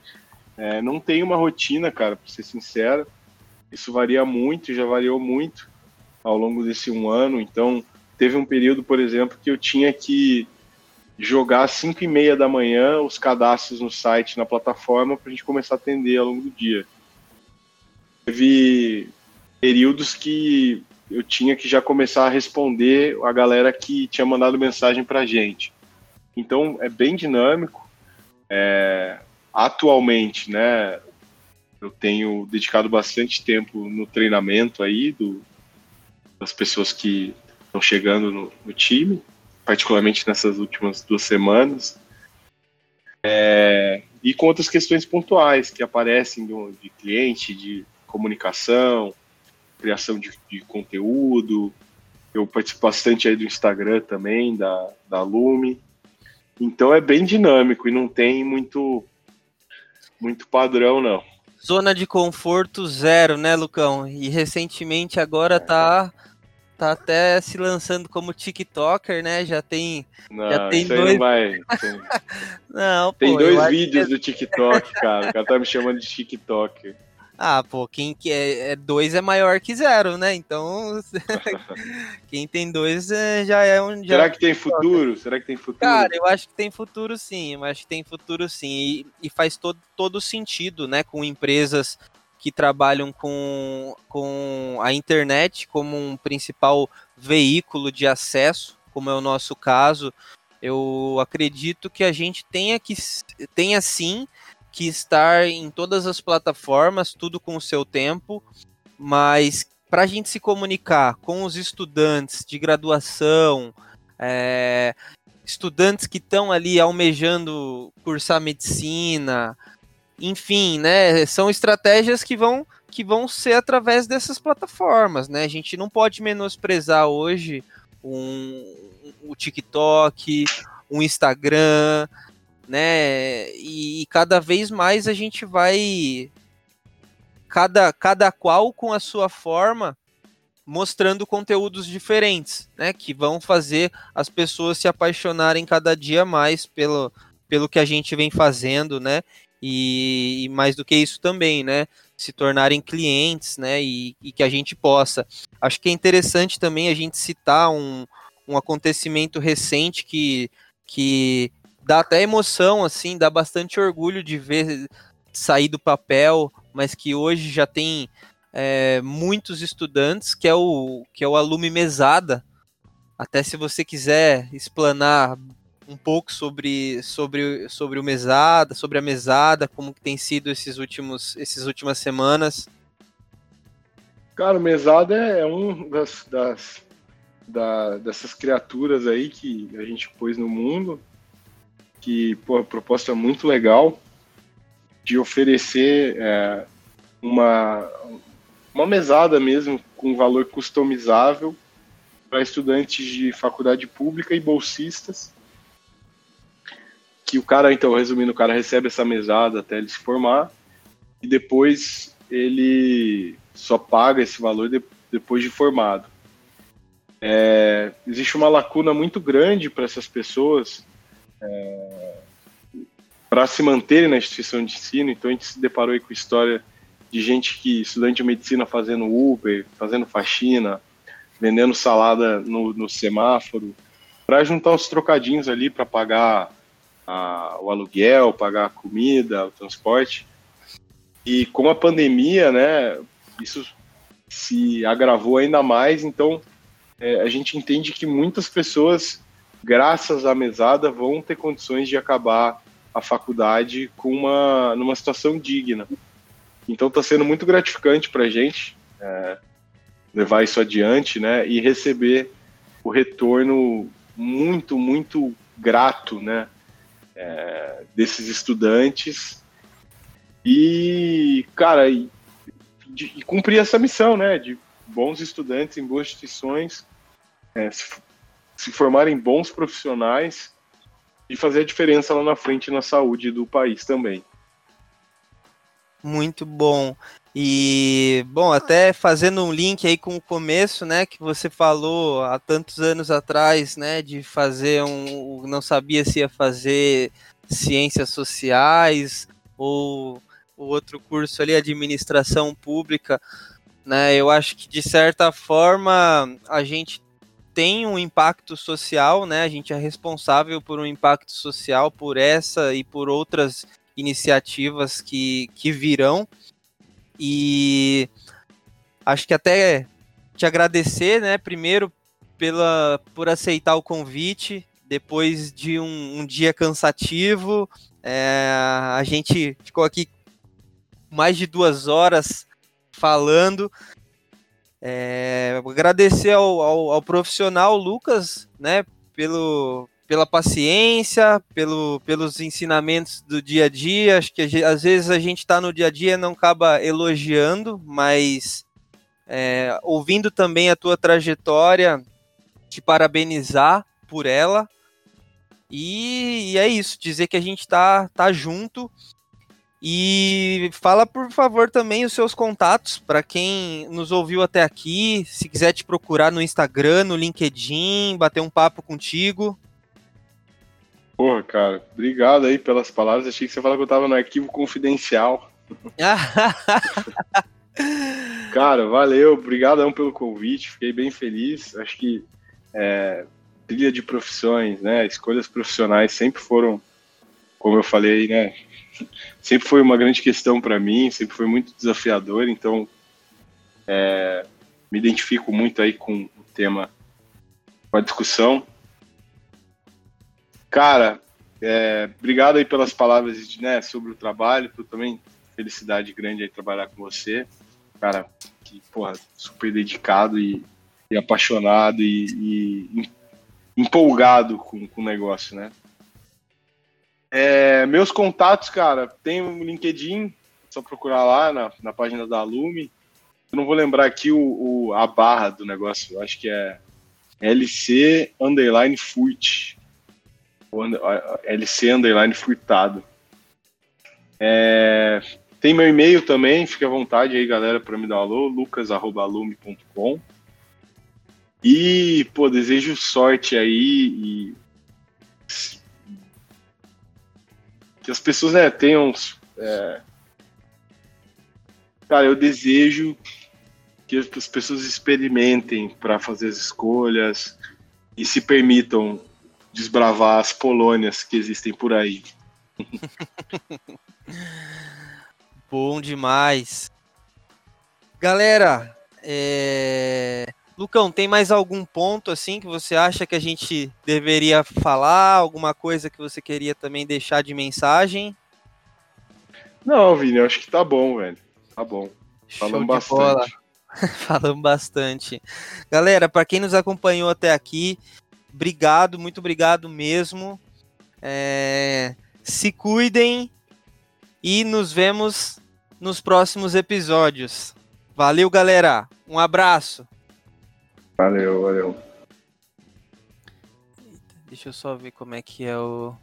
É, 0.57 0.81
não 0.81 1.01
tem 1.01 1.21
uma 1.21 1.35
rotina, 1.35 1.91
cara, 1.91 2.15
pra 2.15 2.31
ser 2.31 2.41
sincero. 2.41 3.05
Isso 3.71 3.91
varia 3.91 4.23
muito, 4.25 4.73
já 4.73 4.85
variou 4.85 5.19
muito 5.19 5.69
ao 6.23 6.37
longo 6.37 6.63
desse 6.63 6.89
um 6.89 7.09
ano. 7.09 7.39
Então, 7.39 7.83
teve 8.17 8.35
um 8.35 8.45
período, 8.45 8.83
por 8.83 8.99
exemplo, 8.99 9.37
que 9.41 9.49
eu 9.49 9.57
tinha 9.57 9.91
que 9.91 10.47
jogar 11.17 11.63
às 11.63 11.71
5 11.71 12.03
e 12.03 12.07
meia 12.07 12.35
da 12.35 12.47
manhã 12.47 12.99
os 12.99 13.17
cadastros 13.17 13.79
no 13.79 13.89
site, 13.89 14.37
na 14.37 14.45
plataforma, 14.45 15.15
para 15.15 15.29
a 15.29 15.31
gente 15.31 15.43
começar 15.43 15.75
a 15.75 15.77
atender 15.77 16.17
ao 16.17 16.25
longo 16.25 16.41
do 16.41 16.51
dia. 16.51 16.85
Teve 18.25 19.09
períodos 19.61 20.13
que 20.13 20.83
eu 21.09 21.23
tinha 21.23 21.55
que 21.55 21.67
já 21.67 21.81
começar 21.81 22.25
a 22.25 22.29
responder 22.29 23.17
a 23.23 23.31
galera 23.31 23.71
que 23.71 24.07
tinha 24.07 24.25
mandado 24.25 24.57
mensagem 24.57 25.03
para 25.03 25.21
a 25.21 25.25
gente. 25.25 25.71
Então 26.35 26.77
é 26.81 26.89
bem 26.89 27.15
dinâmico. 27.15 27.87
É, 28.49 29.19
atualmente, 29.53 30.51
né, 30.51 30.99
eu 31.81 31.91
tenho 31.91 32.47
dedicado 32.49 32.89
bastante 32.89 33.43
tempo 33.43 33.89
no 33.89 34.05
treinamento 34.05 34.81
aí 34.81 35.11
do, 35.11 35.41
das 36.39 36.51
pessoas 36.53 36.91
que 36.91 37.33
estão 37.65 37.81
chegando 37.81 38.31
no, 38.31 38.51
no 38.65 38.73
time 38.73 39.21
particularmente 39.65 40.25
nessas 40.27 40.59
últimas 40.59 41.01
duas 41.01 41.23
semanas, 41.23 41.99
é, 43.23 44.03
e 44.23 44.33
com 44.33 44.45
outras 44.45 44.69
questões 44.69 45.03
pontuais 45.03 45.71
que 45.71 45.81
aparecem 45.81 46.45
do, 46.45 46.71
de 46.79 46.89
cliente, 46.91 47.55
de 47.55 47.83
comunicação, 48.05 49.13
criação 49.79 50.19
de, 50.19 50.31
de, 50.49 50.61
conteúdo. 50.61 51.73
Eu 52.31 52.45
participo 52.45 52.81
bastante 52.81 53.27
aí 53.27 53.35
do 53.35 53.43
Instagram 53.43 54.01
também, 54.01 54.55
da, 54.55 54.93
da 55.09 55.23
Lume. 55.23 55.81
Então 56.61 56.93
é 56.93 57.01
bem 57.01 57.25
dinâmico 57.25 57.89
e 57.89 57.91
não 57.91 58.07
tem 58.07 58.43
muito, 58.43 59.03
muito 60.21 60.47
padrão, 60.47 61.01
não. 61.01 61.23
Zona 61.65 61.95
de 61.95 62.05
conforto 62.05 62.85
zero, 62.87 63.37
né, 63.37 63.55
Lucão? 63.55 64.07
E 64.07 64.29
recentemente 64.29 65.19
agora 65.19 65.59
tá 65.59 66.13
tá 66.77 66.91
até 66.91 67.39
se 67.41 67.57
lançando 67.57 68.09
como 68.09 68.33
TikToker, 68.33 69.23
né? 69.23 69.45
Já 69.45 69.61
tem. 69.61 70.05
Não, 70.29 70.51
já 70.51 70.69
tem 70.69 70.85
dois. 70.85 71.13
Não, 71.13 71.17
vai. 71.17 71.51
Tem, 71.79 72.01
não 72.69 73.13
tem 73.13 73.31
pô, 73.31 73.39
dois 73.39 73.67
vídeos 73.69 74.05
que... 74.05 74.11
do 74.11 74.19
TikTok, 74.19 74.93
cara. 74.93 75.29
O 75.29 75.33
cara 75.33 75.45
tá 75.45 75.59
me 75.59 75.65
chamando 75.65 75.99
de 75.99 76.07
TikToker. 76.07 76.95
Ah, 77.37 77.63
pô, 77.63 77.87
quem 77.87 78.13
que 78.13 78.31
é, 78.31 78.71
é, 78.71 78.75
dois 78.75 79.13
é 79.13 79.21
maior 79.21 79.59
que 79.59 79.75
zero, 79.75 80.17
né? 80.17 80.33
Então, 80.33 80.99
quem 82.27 82.47
tem 82.47 82.71
dois 82.71 83.11
é, 83.11 83.43
já 83.45 83.63
é 83.63 83.81
um. 83.81 84.03
Já 84.03 84.15
Será 84.15 84.29
que 84.29 84.39
tem 84.39 84.53
futuro? 84.53 85.17
Será 85.17 85.39
que 85.39 85.45
tem 85.45 85.57
futuro? 85.57 85.79
Cara, 85.79 86.09
eu 86.13 86.25
acho 86.25 86.47
que 86.47 86.53
tem 86.53 86.71
futuro 86.71 87.17
sim. 87.17 87.53
Eu 87.55 87.63
acho 87.63 87.81
que 87.81 87.87
tem 87.87 88.03
futuro 88.03 88.47
sim. 88.47 88.67
E, 88.67 89.07
e 89.23 89.29
faz 89.29 89.57
todo, 89.57 89.79
todo 89.95 90.21
sentido, 90.21 90.87
né? 90.87 91.03
Com 91.03 91.23
empresas 91.23 91.99
que 92.39 92.51
trabalham 92.51 93.11
com, 93.11 93.95
com 94.07 94.79
a 94.81 94.93
internet 94.93 95.67
como 95.67 95.97
um 95.97 96.15
principal 96.15 96.89
veículo 97.17 97.91
de 97.91 98.05
acesso, 98.05 98.77
como 98.93 99.09
é 99.09 99.13
o 99.13 99.21
nosso 99.21 99.55
caso, 99.55 100.13
eu 100.61 101.17
acredito 101.19 101.89
que 101.89 102.03
a 102.03 102.11
gente 102.11 102.45
tenha 102.45 102.79
que 102.79 102.95
tenha 103.53 103.81
sim 103.81 104.27
que 104.75 104.89
estar 104.89 105.47
em 105.47 105.71
todas 105.71 106.05
as 106.05 106.19
plataformas, 106.19 107.13
tudo 107.13 107.39
com 107.39 107.55
o 107.55 107.61
seu 107.61 107.85
tempo, 107.85 108.43
mas 108.99 109.65
para 109.89 110.01
a 110.01 110.05
gente 110.05 110.27
se 110.27 110.37
comunicar 110.37 111.15
com 111.15 111.45
os 111.45 111.55
estudantes 111.55 112.43
de 112.45 112.59
graduação, 112.59 113.73
é, 114.19 114.93
estudantes 115.45 116.07
que 116.07 116.17
estão 116.17 116.51
ali 116.51 116.77
almejando 116.77 117.89
cursar 118.03 118.41
medicina, 118.41 119.57
enfim, 120.19 120.77
né, 120.77 121.25
são 121.25 121.49
estratégias 121.49 122.21
que 122.21 122.35
vão 122.35 122.67
que 122.91 123.03
vão 123.03 123.29
ser 123.29 123.53
através 123.53 124.07
dessas 124.07 124.39
plataformas, 124.39 125.27
né? 125.27 125.43
A 125.43 125.49
gente 125.49 125.75
não 125.75 125.89
pode 125.89 126.21
menosprezar 126.21 127.07
hoje 127.07 127.61
um, 128.01 128.75
o 129.23 129.35
TikTok, 129.35 130.45
o 130.89 131.01
Instagram, 131.01 132.07
né? 132.67 133.49
E, 133.51 134.05
cada 134.09 134.39
vez 134.39 134.71
mais 134.71 135.07
a 135.07 135.13
gente 135.13 135.45
vai 135.45 136.31
cada 137.47 137.93
cada 137.93 138.31
qual 138.31 138.73
com 138.73 138.91
a 138.91 138.99
sua 138.99 139.29
forma 139.29 139.97
mostrando 140.65 141.27
conteúdos 141.27 141.85
diferentes, 141.85 142.67
né, 142.75 142.91
que 142.91 143.13
vão 143.13 143.39
fazer 143.39 143.91
as 144.15 144.29
pessoas 144.29 144.79
se 144.79 144.87
apaixonarem 144.87 145.63
cada 145.63 145.95
dia 145.95 146.25
mais 146.25 146.65
pelo, 146.65 147.13
pelo 147.47 147.69
que 147.69 147.77
a 147.77 147.85
gente 147.85 148.15
vem 148.15 148.31
fazendo, 148.31 148.99
né, 148.99 149.21
e, 149.61 150.43
e, 150.43 150.49
mais 150.49 150.75
do 150.75 150.85
que 150.85 150.95
isso 150.95 151.19
também, 151.19 151.63
né? 151.63 151.87
Se 152.15 152.31
tornarem 152.31 152.79
clientes, 152.79 153.57
né? 153.57 153.81
E, 153.81 154.15
e, 154.21 154.31
que 154.31 154.43
a 154.43 154.49
gente 154.49 154.75
possa. 154.75 155.25
Acho 155.59 155.81
que 155.81 155.89
é 155.89 155.91
interessante 155.91 156.59
também 156.59 156.87
a 156.87 156.93
gente 156.93 157.17
citar 157.17 157.71
um, 157.71 158.05
um 158.47 158.55
acontecimento 158.55 159.39
recente 159.39 160.05
que, 160.05 160.51
que 160.85 161.51
dá 161.85 161.99
até 161.99 162.21
emoção, 162.21 162.83
assim, 162.83 163.17
dá 163.17 163.29
bastante 163.29 163.79
orgulho 163.79 164.23
de 164.23 164.37
ver 164.37 164.87
sair 165.31 165.67
do 165.67 165.77
papel, 165.77 166.51
mas 166.73 166.95
que 166.95 167.13
hoje 167.13 167.49
já 167.49 167.67
tem 167.67 168.09
é, 168.51 169.01
muitos 169.01 169.61
estudantes, 169.61 170.33
que 170.33 170.47
é 170.47 170.55
o 170.55 171.05
que 171.13 171.23
é 171.23 171.27
o 171.27 171.35
Alume 171.35 171.69
Mesada. 171.69 172.43
Até 173.17 173.43
se 173.43 173.55
você 173.55 173.85
quiser 173.85 174.49
explanar 174.51 175.37
um 175.87 175.95
pouco 175.95 176.33
sobre, 176.33 177.01
sobre, 177.03 177.69
sobre 177.69 177.99
o 177.99 178.03
mesada, 178.03 178.73
sobre 178.73 178.97
a 178.97 179.01
mesada, 179.01 179.67
como 179.67 179.93
que 179.93 180.01
tem 180.01 180.17
sido 180.17 180.49
esses 180.49 180.79
últimos, 180.79 181.35
esses 181.37 181.67
últimas 181.67 181.99
semanas. 181.99 182.67
Cara, 184.33 184.57
o 184.57 184.61
mesada 184.61 185.15
é, 185.15 185.45
um 185.45 185.87
das, 185.87 186.25
das 186.29 186.83
da, 187.47 187.97
dessas 187.97 188.33
criaturas 188.33 189.05
aí 189.05 189.29
que 189.29 189.69
a 189.77 189.85
gente 189.85 190.09
pôs 190.17 190.37
no 190.37 190.49
mundo, 190.49 190.99
que 192.05 192.35
pô, 192.45 192.57
a 192.59 192.63
proposta 192.63 193.11
é 193.11 193.15
muito 193.15 193.47
legal 193.47 193.99
de 195.03 195.17
oferecer 195.17 196.15
é, 196.19 196.63
uma, 197.19 197.91
uma 198.71 198.85
mesada 198.85 199.39
mesmo 199.39 199.81
com 199.97 200.15
valor 200.15 200.45
customizável 200.45 201.55
para 202.29 202.43
estudantes 202.43 203.03
de 203.07 203.31
faculdade 203.31 203.87
pública 203.87 204.35
e 204.35 204.39
bolsistas 204.39 205.33
que 207.25 207.39
o 207.39 207.43
cara, 207.43 207.73
então, 207.73 207.95
resumindo, 207.95 208.31
o 208.31 208.35
cara 208.35 208.53
recebe 208.53 208.85
essa 208.85 209.03
mesada 209.03 209.61
até 209.61 209.79
ele 209.79 209.89
se 209.89 209.97
formar 209.97 210.51
e 211.23 211.27
depois 211.27 212.15
ele 212.29 213.35
só 213.51 213.79
paga 213.79 214.21
esse 214.21 214.39
valor 214.39 214.69
de, 214.69 214.79
depois 215.11 215.41
de 215.41 215.49
formado. 215.49 216.05
É, 217.19 217.93
existe 218.05 218.37
uma 218.37 218.47
lacuna 218.47 218.93
muito 218.93 219.19
grande 219.19 219.71
para 219.71 219.85
essas 219.85 220.07
pessoas 220.07 220.85
é, 221.41 222.15
para 223.29 223.47
se 223.47 223.61
manterem 223.61 224.09
na 224.09 224.17
instituição 224.17 224.63
de 224.63 224.75
ensino, 224.75 225.09
então 225.09 225.29
a 225.29 225.33
gente 225.33 225.45
se 225.45 225.59
deparou 225.59 225.99
com 225.99 226.13
história 226.13 226.63
de 227.11 227.21
gente 227.21 227.59
que, 227.59 227.81
estudante 227.81 228.17
de 228.17 228.23
medicina 228.23 228.65
fazendo 228.65 229.05
Uber, 229.05 229.65
fazendo 229.77 230.05
faxina, 230.05 230.81
vendendo 231.39 231.73
salada 231.73 232.39
no, 232.39 232.73
no 232.73 232.89
semáforo, 232.89 233.75
para 234.25 234.43
juntar 234.43 234.71
uns 234.71 234.87
trocadinhos 234.87 235.47
ali 235.47 235.69
para 235.69 235.85
pagar 235.85 236.51
a, 237.05 237.57
o 237.61 237.69
aluguel, 237.69 238.33
pagar 238.33 238.65
a 238.65 238.69
comida, 238.69 239.45
o 239.45 239.51
transporte. 239.51 240.25
E 241.25 241.45
com 241.47 241.69
a 241.69 241.75
pandemia, 241.75 242.51
né, 242.51 242.99
isso 243.41 243.65
se 244.27 244.85
agravou 244.85 245.37
ainda 245.37 245.61
mais, 245.61 246.03
então 246.03 246.41
é, 246.99 247.21
a 247.21 247.27
gente 247.27 247.57
entende 247.57 247.91
que 247.91 248.05
muitas 248.05 248.49
pessoas, 248.49 249.21
graças 249.65 250.27
à 250.27 250.35
mesada, 250.35 250.91
vão 250.91 251.23
ter 251.23 251.35
condições 251.35 251.89
de 251.89 251.97
acabar 251.97 252.61
a 252.93 253.01
faculdade 253.01 253.91
com 253.97 254.13
uma 254.13 254.75
numa 254.75 254.95
situação 254.95 255.39
digna. 255.39 255.87
Então 256.69 256.87
está 256.87 257.01
sendo 257.01 257.25
muito 257.25 257.47
gratificante 257.47 258.09
para 258.11 258.25
a 258.25 258.29
gente 258.29 258.77
é, 259.01 259.37
levar 260.13 260.43
isso 260.43 260.61
adiante, 260.61 261.19
né, 261.19 261.47
e 261.47 261.59
receber 261.59 262.31
o 262.83 262.91
retorno 262.91 263.89
muito, 264.15 264.77
muito 264.77 265.33
grato, 265.57 266.21
né, 266.21 266.47
é, 267.15 267.83
desses 267.95 268.27
estudantes 268.27 269.43
e, 270.45 271.43
cara, 271.55 271.89
e, 271.89 272.07
de, 272.87 273.11
e, 273.15 273.23
cumprir 273.23 273.57
essa 273.57 273.79
missão, 273.79 274.15
né, 274.15 274.37
de 274.37 274.59
bons 274.85 275.19
estudantes 275.21 275.77
em 275.79 275.85
boas 275.85 276.07
instituições, 276.07 276.85
é, 277.55 277.69
se, 278.55 278.71
formarem 278.71 279.17
bons 279.17 279.51
profissionais 279.51 280.53
e 281.29 281.35
fazer 281.35 281.61
a 281.61 281.65
diferença 281.65 282.13
lá 282.13 282.23
na 282.23 282.35
frente 282.35 282.71
na 282.71 282.81
saúde 282.81 283.31
do 283.31 283.45
país 283.45 283.83
também. 283.83 284.23
Muito 286.03 286.45
bom. 286.45 286.95
E, 287.33 288.23
bom, 288.29 288.53
até 288.53 288.93
fazendo 288.93 289.43
um 289.43 289.51
link 289.51 289.85
aí 289.87 289.97
com 289.97 290.15
o 290.15 290.21
começo, 290.21 290.85
né, 290.85 291.05
que 291.05 291.19
você 291.19 291.49
falou 291.49 292.23
há 292.23 292.39
tantos 292.39 292.79
anos 292.79 293.09
atrás, 293.11 293.75
né, 293.75 294.01
de 294.01 294.21
fazer 294.23 294.83
um. 294.83 295.41
Não 295.47 295.61
sabia 295.61 296.05
se 296.05 296.19
ia 296.19 296.29
fazer 296.29 297.11
ciências 297.49 298.09
sociais 298.09 299.27
ou 299.57 300.21
o 300.55 300.65
outro 300.65 300.99
curso 300.99 301.41
ali, 301.41 301.53
administração 301.55 302.55
pública, 302.55 303.21
né, 303.85 304.15
eu 304.15 304.29
acho 304.29 304.55
que 304.55 304.69
de 304.69 304.81
certa 304.81 305.31
forma 305.31 306.37
a 306.47 306.63
gente 306.63 307.01
tem 307.55 307.87
um 307.87 307.97
impacto 307.97 308.57
social, 308.57 309.25
né? 309.25 309.43
A 309.43 309.47
gente 309.47 309.71
é 309.71 309.77
responsável 309.77 310.61
por 310.61 310.77
um 310.77 310.85
impacto 310.85 311.31
social, 311.31 311.89
por 311.89 312.17
essa 312.17 312.73
e 312.75 312.83
por 312.83 313.07
outras 313.07 313.65
iniciativas 313.95 314.99
que, 314.99 315.49
que 315.55 315.71
virão. 315.71 316.27
E 317.17 318.09
acho 319.05 319.25
que 319.25 319.33
até 319.33 319.87
te 320.35 320.45
agradecer, 320.45 321.21
né? 321.21 321.37
Primeiro 321.37 321.91
pela 322.37 322.99
por 323.13 323.29
aceitar 323.29 323.75
o 323.75 323.81
convite 323.81 324.67
depois 324.85 325.53
de 325.53 325.79
um, 325.79 326.19
um 326.19 326.25
dia 326.25 326.53
cansativo. 326.53 327.69
É, 328.03 328.51
a 328.97 329.03
gente 329.05 329.57
ficou 329.63 329.85
aqui 329.85 330.09
mais 331.09 331.37
de 331.37 331.47
duas 331.47 331.87
horas 331.87 332.45
falando. 332.91 333.71
É, 334.87 335.63
agradecer 335.65 336.33
ao, 336.33 336.61
ao, 336.61 336.91
ao, 336.91 337.01
profissional 337.01 337.75
Lucas, 337.75 338.47
né, 338.59 338.85
pelo, 339.15 339.89
pela 340.07 340.27
paciência, 340.27 341.41
pelo, 341.55 341.99
pelos 342.05 342.39
ensinamentos 342.39 343.23
do 343.27 343.41
dia 343.41 343.65
a 343.65 343.69
dia. 343.69 344.19
Acho 344.19 344.31
que 344.31 344.43
às 344.63 344.83
vezes 344.83 345.09
a 345.09 345.17
gente 345.17 345.39
está 345.39 345.59
no 345.59 345.73
dia 345.73 345.87
a 345.87 345.89
dia 345.89 346.13
e 346.13 346.17
não 346.17 346.33
acaba 346.33 346.83
elogiando, 346.83 347.81
mas 347.83 348.63
é, 349.25 349.79
ouvindo 349.81 350.29
também 350.29 350.69
a 350.69 350.75
tua 350.75 350.95
trajetória, 350.95 351.99
te 352.69 352.79
parabenizar 352.79 353.83
por 354.07 354.27
ela. 354.27 354.69
E, 355.71 356.51
e 356.51 356.57
é 356.59 356.67
isso, 356.67 356.99
dizer 356.99 357.25
que 357.25 357.37
a 357.37 357.41
gente 357.41 357.67
tá, 357.67 358.07
tá 358.13 358.31
junto. 358.31 358.91
E 359.81 360.69
fala, 360.73 361.05
por 361.05 361.31
favor, 361.31 361.69
também 361.69 362.05
os 362.05 362.13
seus 362.13 362.33
contatos 362.33 362.97
para 362.97 363.21
quem 363.21 363.87
nos 363.89 364.11
ouviu 364.11 364.41
até 364.41 364.63
aqui. 364.63 365.25
Se 365.27 365.47
quiser 365.47 365.73
te 365.73 365.83
procurar 365.83 366.31
no 366.31 366.41
Instagram, 366.41 367.03
no 367.03 367.15
LinkedIn, 367.15 368.17
bater 368.17 368.41
um 368.41 368.49
papo 368.49 368.81
contigo. 368.81 369.57
Porra, 371.15 371.43
cara, 371.43 371.85
obrigado 371.93 372.45
aí 372.45 372.57
pelas 372.57 372.91
palavras. 372.91 373.27
Achei 373.27 373.47
que 373.47 373.53
você 373.53 373.61
falava 373.61 373.77
que 373.77 373.83
eu 373.83 373.87
tava 373.87 374.07
no 374.07 374.15
arquivo 374.15 374.47
confidencial. 374.47 375.51
cara, 378.53 378.87
valeu, 378.87 379.33
obrigadão 379.33 379.91
pelo 379.91 380.11
convite, 380.11 380.71
fiquei 380.71 380.91
bem 380.91 381.11
feliz. 381.11 381.75
Acho 381.77 381.97
que 381.97 382.23
é, 382.73 383.25
trilha 383.67 383.91
de 383.91 384.01
profissões, 384.01 384.81
né? 384.81 385.05
Escolhas 385.05 385.47
profissionais 385.47 386.11
sempre 386.11 386.41
foram, 386.41 386.81
como 387.57 387.77
eu 387.77 387.83
falei, 387.83 388.27
né? 388.27 388.53
Sempre 389.41 389.67
foi 389.67 389.81
uma 389.81 389.97
grande 389.97 390.21
questão 390.21 390.59
para 390.61 390.79
mim, 390.79 391.11
sempre 391.11 391.35
foi 391.35 391.45
muito 391.45 391.73
desafiador. 391.75 392.47
Então, 392.47 392.87
é, 393.87 394.45
me 394.91 394.99
identifico 394.99 395.51
muito 395.51 395.81
aí 395.81 395.93
com 395.93 396.23
o 396.23 396.43
tema, 396.53 396.89
com 397.91 397.97
a 397.97 398.01
discussão. 398.01 398.65
Cara, 400.69 401.19
é, 401.61 402.09
obrigado 402.19 402.57
aí 402.57 402.65
pelas 402.65 402.93
palavras 402.93 403.57
né, 403.57 403.81
sobre 403.81 404.11
o 404.11 404.15
trabalho. 404.15 404.71
Tu 404.75 404.83
também 404.83 405.19
felicidade 405.55 406.13
grande 406.13 406.43
aí 406.43 406.49
trabalhar 406.49 406.87
com 406.87 407.03
você, 407.03 407.47
cara. 407.99 408.25
Que 408.63 408.81
porra, 408.91 409.13
super 409.37 409.71
dedicado 409.71 410.39
e, 410.39 410.65
e 411.09 411.15
apaixonado 411.15 412.01
e, 412.01 412.25
e 412.25 413.09
empolgado 413.77 414.57
com, 414.57 414.87
com 414.87 415.01
o 415.01 415.05
negócio, 415.05 415.55
né? 415.55 415.71
É, 417.31 417.85
meus 417.85 418.11
contatos, 418.11 418.69
cara, 418.69 419.07
tem 419.23 419.41
o 419.41 419.45
um 419.45 419.63
LinkedIn, 419.63 420.33
só 420.69 420.81
procurar 420.81 421.23
lá 421.23 421.53
na, 421.53 421.71
na 421.81 421.93
página 421.93 422.27
da 422.27 422.43
Lume. 422.43 422.91
Eu 423.51 423.57
não 423.57 423.65
vou 423.65 423.75
lembrar 423.75 424.05
aqui 424.05 424.31
o, 424.31 424.39
o, 424.39 424.93
a 424.93 425.07
barra 425.07 425.49
do 425.49 425.65
negócio, 425.65 426.15
eu 426.15 426.21
acho 426.21 426.39
que 426.39 426.49
é 426.49 426.79
LC 427.41 428.31
underline 428.39 428.97
furt. 428.97 429.75
LC 431.45 431.91
underline 431.91 432.33
furtado. 432.33 433.03
É, 434.39 435.21
tem 435.61 435.73
meu 435.73 435.87
e-mail 435.87 436.21
também, 436.21 436.67
fique 436.67 436.83
à 436.83 436.89
vontade 436.89 437.35
aí, 437.35 437.47
galera, 437.47 437.79
para 437.79 437.97
me 437.97 438.07
dar 438.07 438.17
um 438.17 438.19
alô, 438.19 438.47
lucas.alume.com. 438.47 440.19
E, 441.63 442.27
pô, 442.33 442.49
desejo 442.49 442.95
sorte 442.95 443.57
aí 443.57 443.71
e 443.71 444.55
que 448.05 448.11
as 448.11 448.19
pessoas 448.19 448.53
né, 448.53 448.69
tenham. 448.69 449.11
É... 449.57 450.01
Cara, 452.07 452.25
eu 452.27 452.35
desejo 452.35 453.17
que 454.07 454.15
as 454.15 454.47
pessoas 454.47 454.83
experimentem 454.83 455.89
para 455.89 456.19
fazer 456.19 456.49
as 456.49 456.57
escolhas 456.57 457.57
e 458.15 458.23
se 458.23 458.39
permitam 458.39 459.19
desbravar 459.73 460.39
as 460.39 460.53
colônias 460.53 461.23
que 461.23 461.35
existem 461.35 461.73
por 461.73 461.91
aí. 461.91 462.23
Bom 465.69 465.99
demais. 465.99 466.91
Galera, 468.19 468.95
é... 469.23 470.45
Lucão, 470.77 471.09
tem 471.09 471.27
mais 471.27 471.51
algum 471.51 471.85
ponto 471.85 472.31
assim 472.31 472.59
que 472.59 472.67
você 472.67 472.95
acha 472.95 473.25
que 473.25 473.35
a 473.35 473.39
gente 473.39 473.91
deveria 474.05 474.63
falar? 474.63 475.35
Alguma 475.35 475.73
coisa 475.73 476.09
que 476.09 476.17
você 476.17 476.41
queria 476.41 476.75
também 476.75 477.05
deixar 477.05 477.41
de 477.41 477.53
mensagem? 477.53 478.35
Não, 479.85 480.15
Vini, 480.15 480.37
eu 480.37 480.45
acho 480.45 480.59
que 480.59 480.69
tá 480.69 480.83
bom, 480.83 481.17
velho. 481.17 481.37
Tá 481.73 481.83
bom. 481.83 482.09
Falamos 482.47 482.87
bastante. 482.87 483.57
Falamos 484.27 484.61
bastante. 484.61 485.41
Galera, 485.89 486.27
para 486.27 486.43
quem 486.43 486.59
nos 486.59 486.73
acompanhou 486.73 487.29
até 487.29 487.53
aqui, 487.53 487.97
obrigado, 488.53 489.17
muito 489.17 489.37
obrigado 489.37 489.87
mesmo. 489.87 490.59
É... 491.21 492.15
Se 492.43 492.71
cuidem 492.71 493.49
e 494.43 494.63
nos 494.63 494.91
vemos 494.91 495.59
nos 495.99 496.19
próximos 496.19 496.75
episódios. 496.75 497.73
Valeu, 498.15 498.49
galera. 498.49 499.07
Um 499.27 499.39
abraço. 499.39 500.05
Valeu, 501.17 501.61
valeu. 501.61 501.97
Deixa 504.47 504.69
eu 504.69 504.73
só 504.73 504.95
ver 504.95 505.11
como 505.11 505.33
é 505.35 505.41
que 505.41 505.65
é 505.65 505.77
o. 505.77 506.15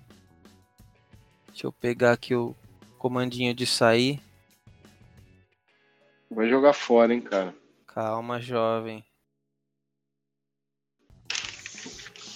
Deixa 1.49 1.67
eu 1.67 1.73
pegar 1.73 2.13
aqui 2.13 2.35
o 2.35 2.55
comandinho 2.99 3.55
de 3.55 3.67
sair. 3.67 4.21
Vai 6.31 6.49
jogar 6.49 6.73
fora, 6.73 7.13
hein, 7.13 7.21
cara. 7.21 7.55
Calma, 7.87 8.41
jovem. 8.41 9.05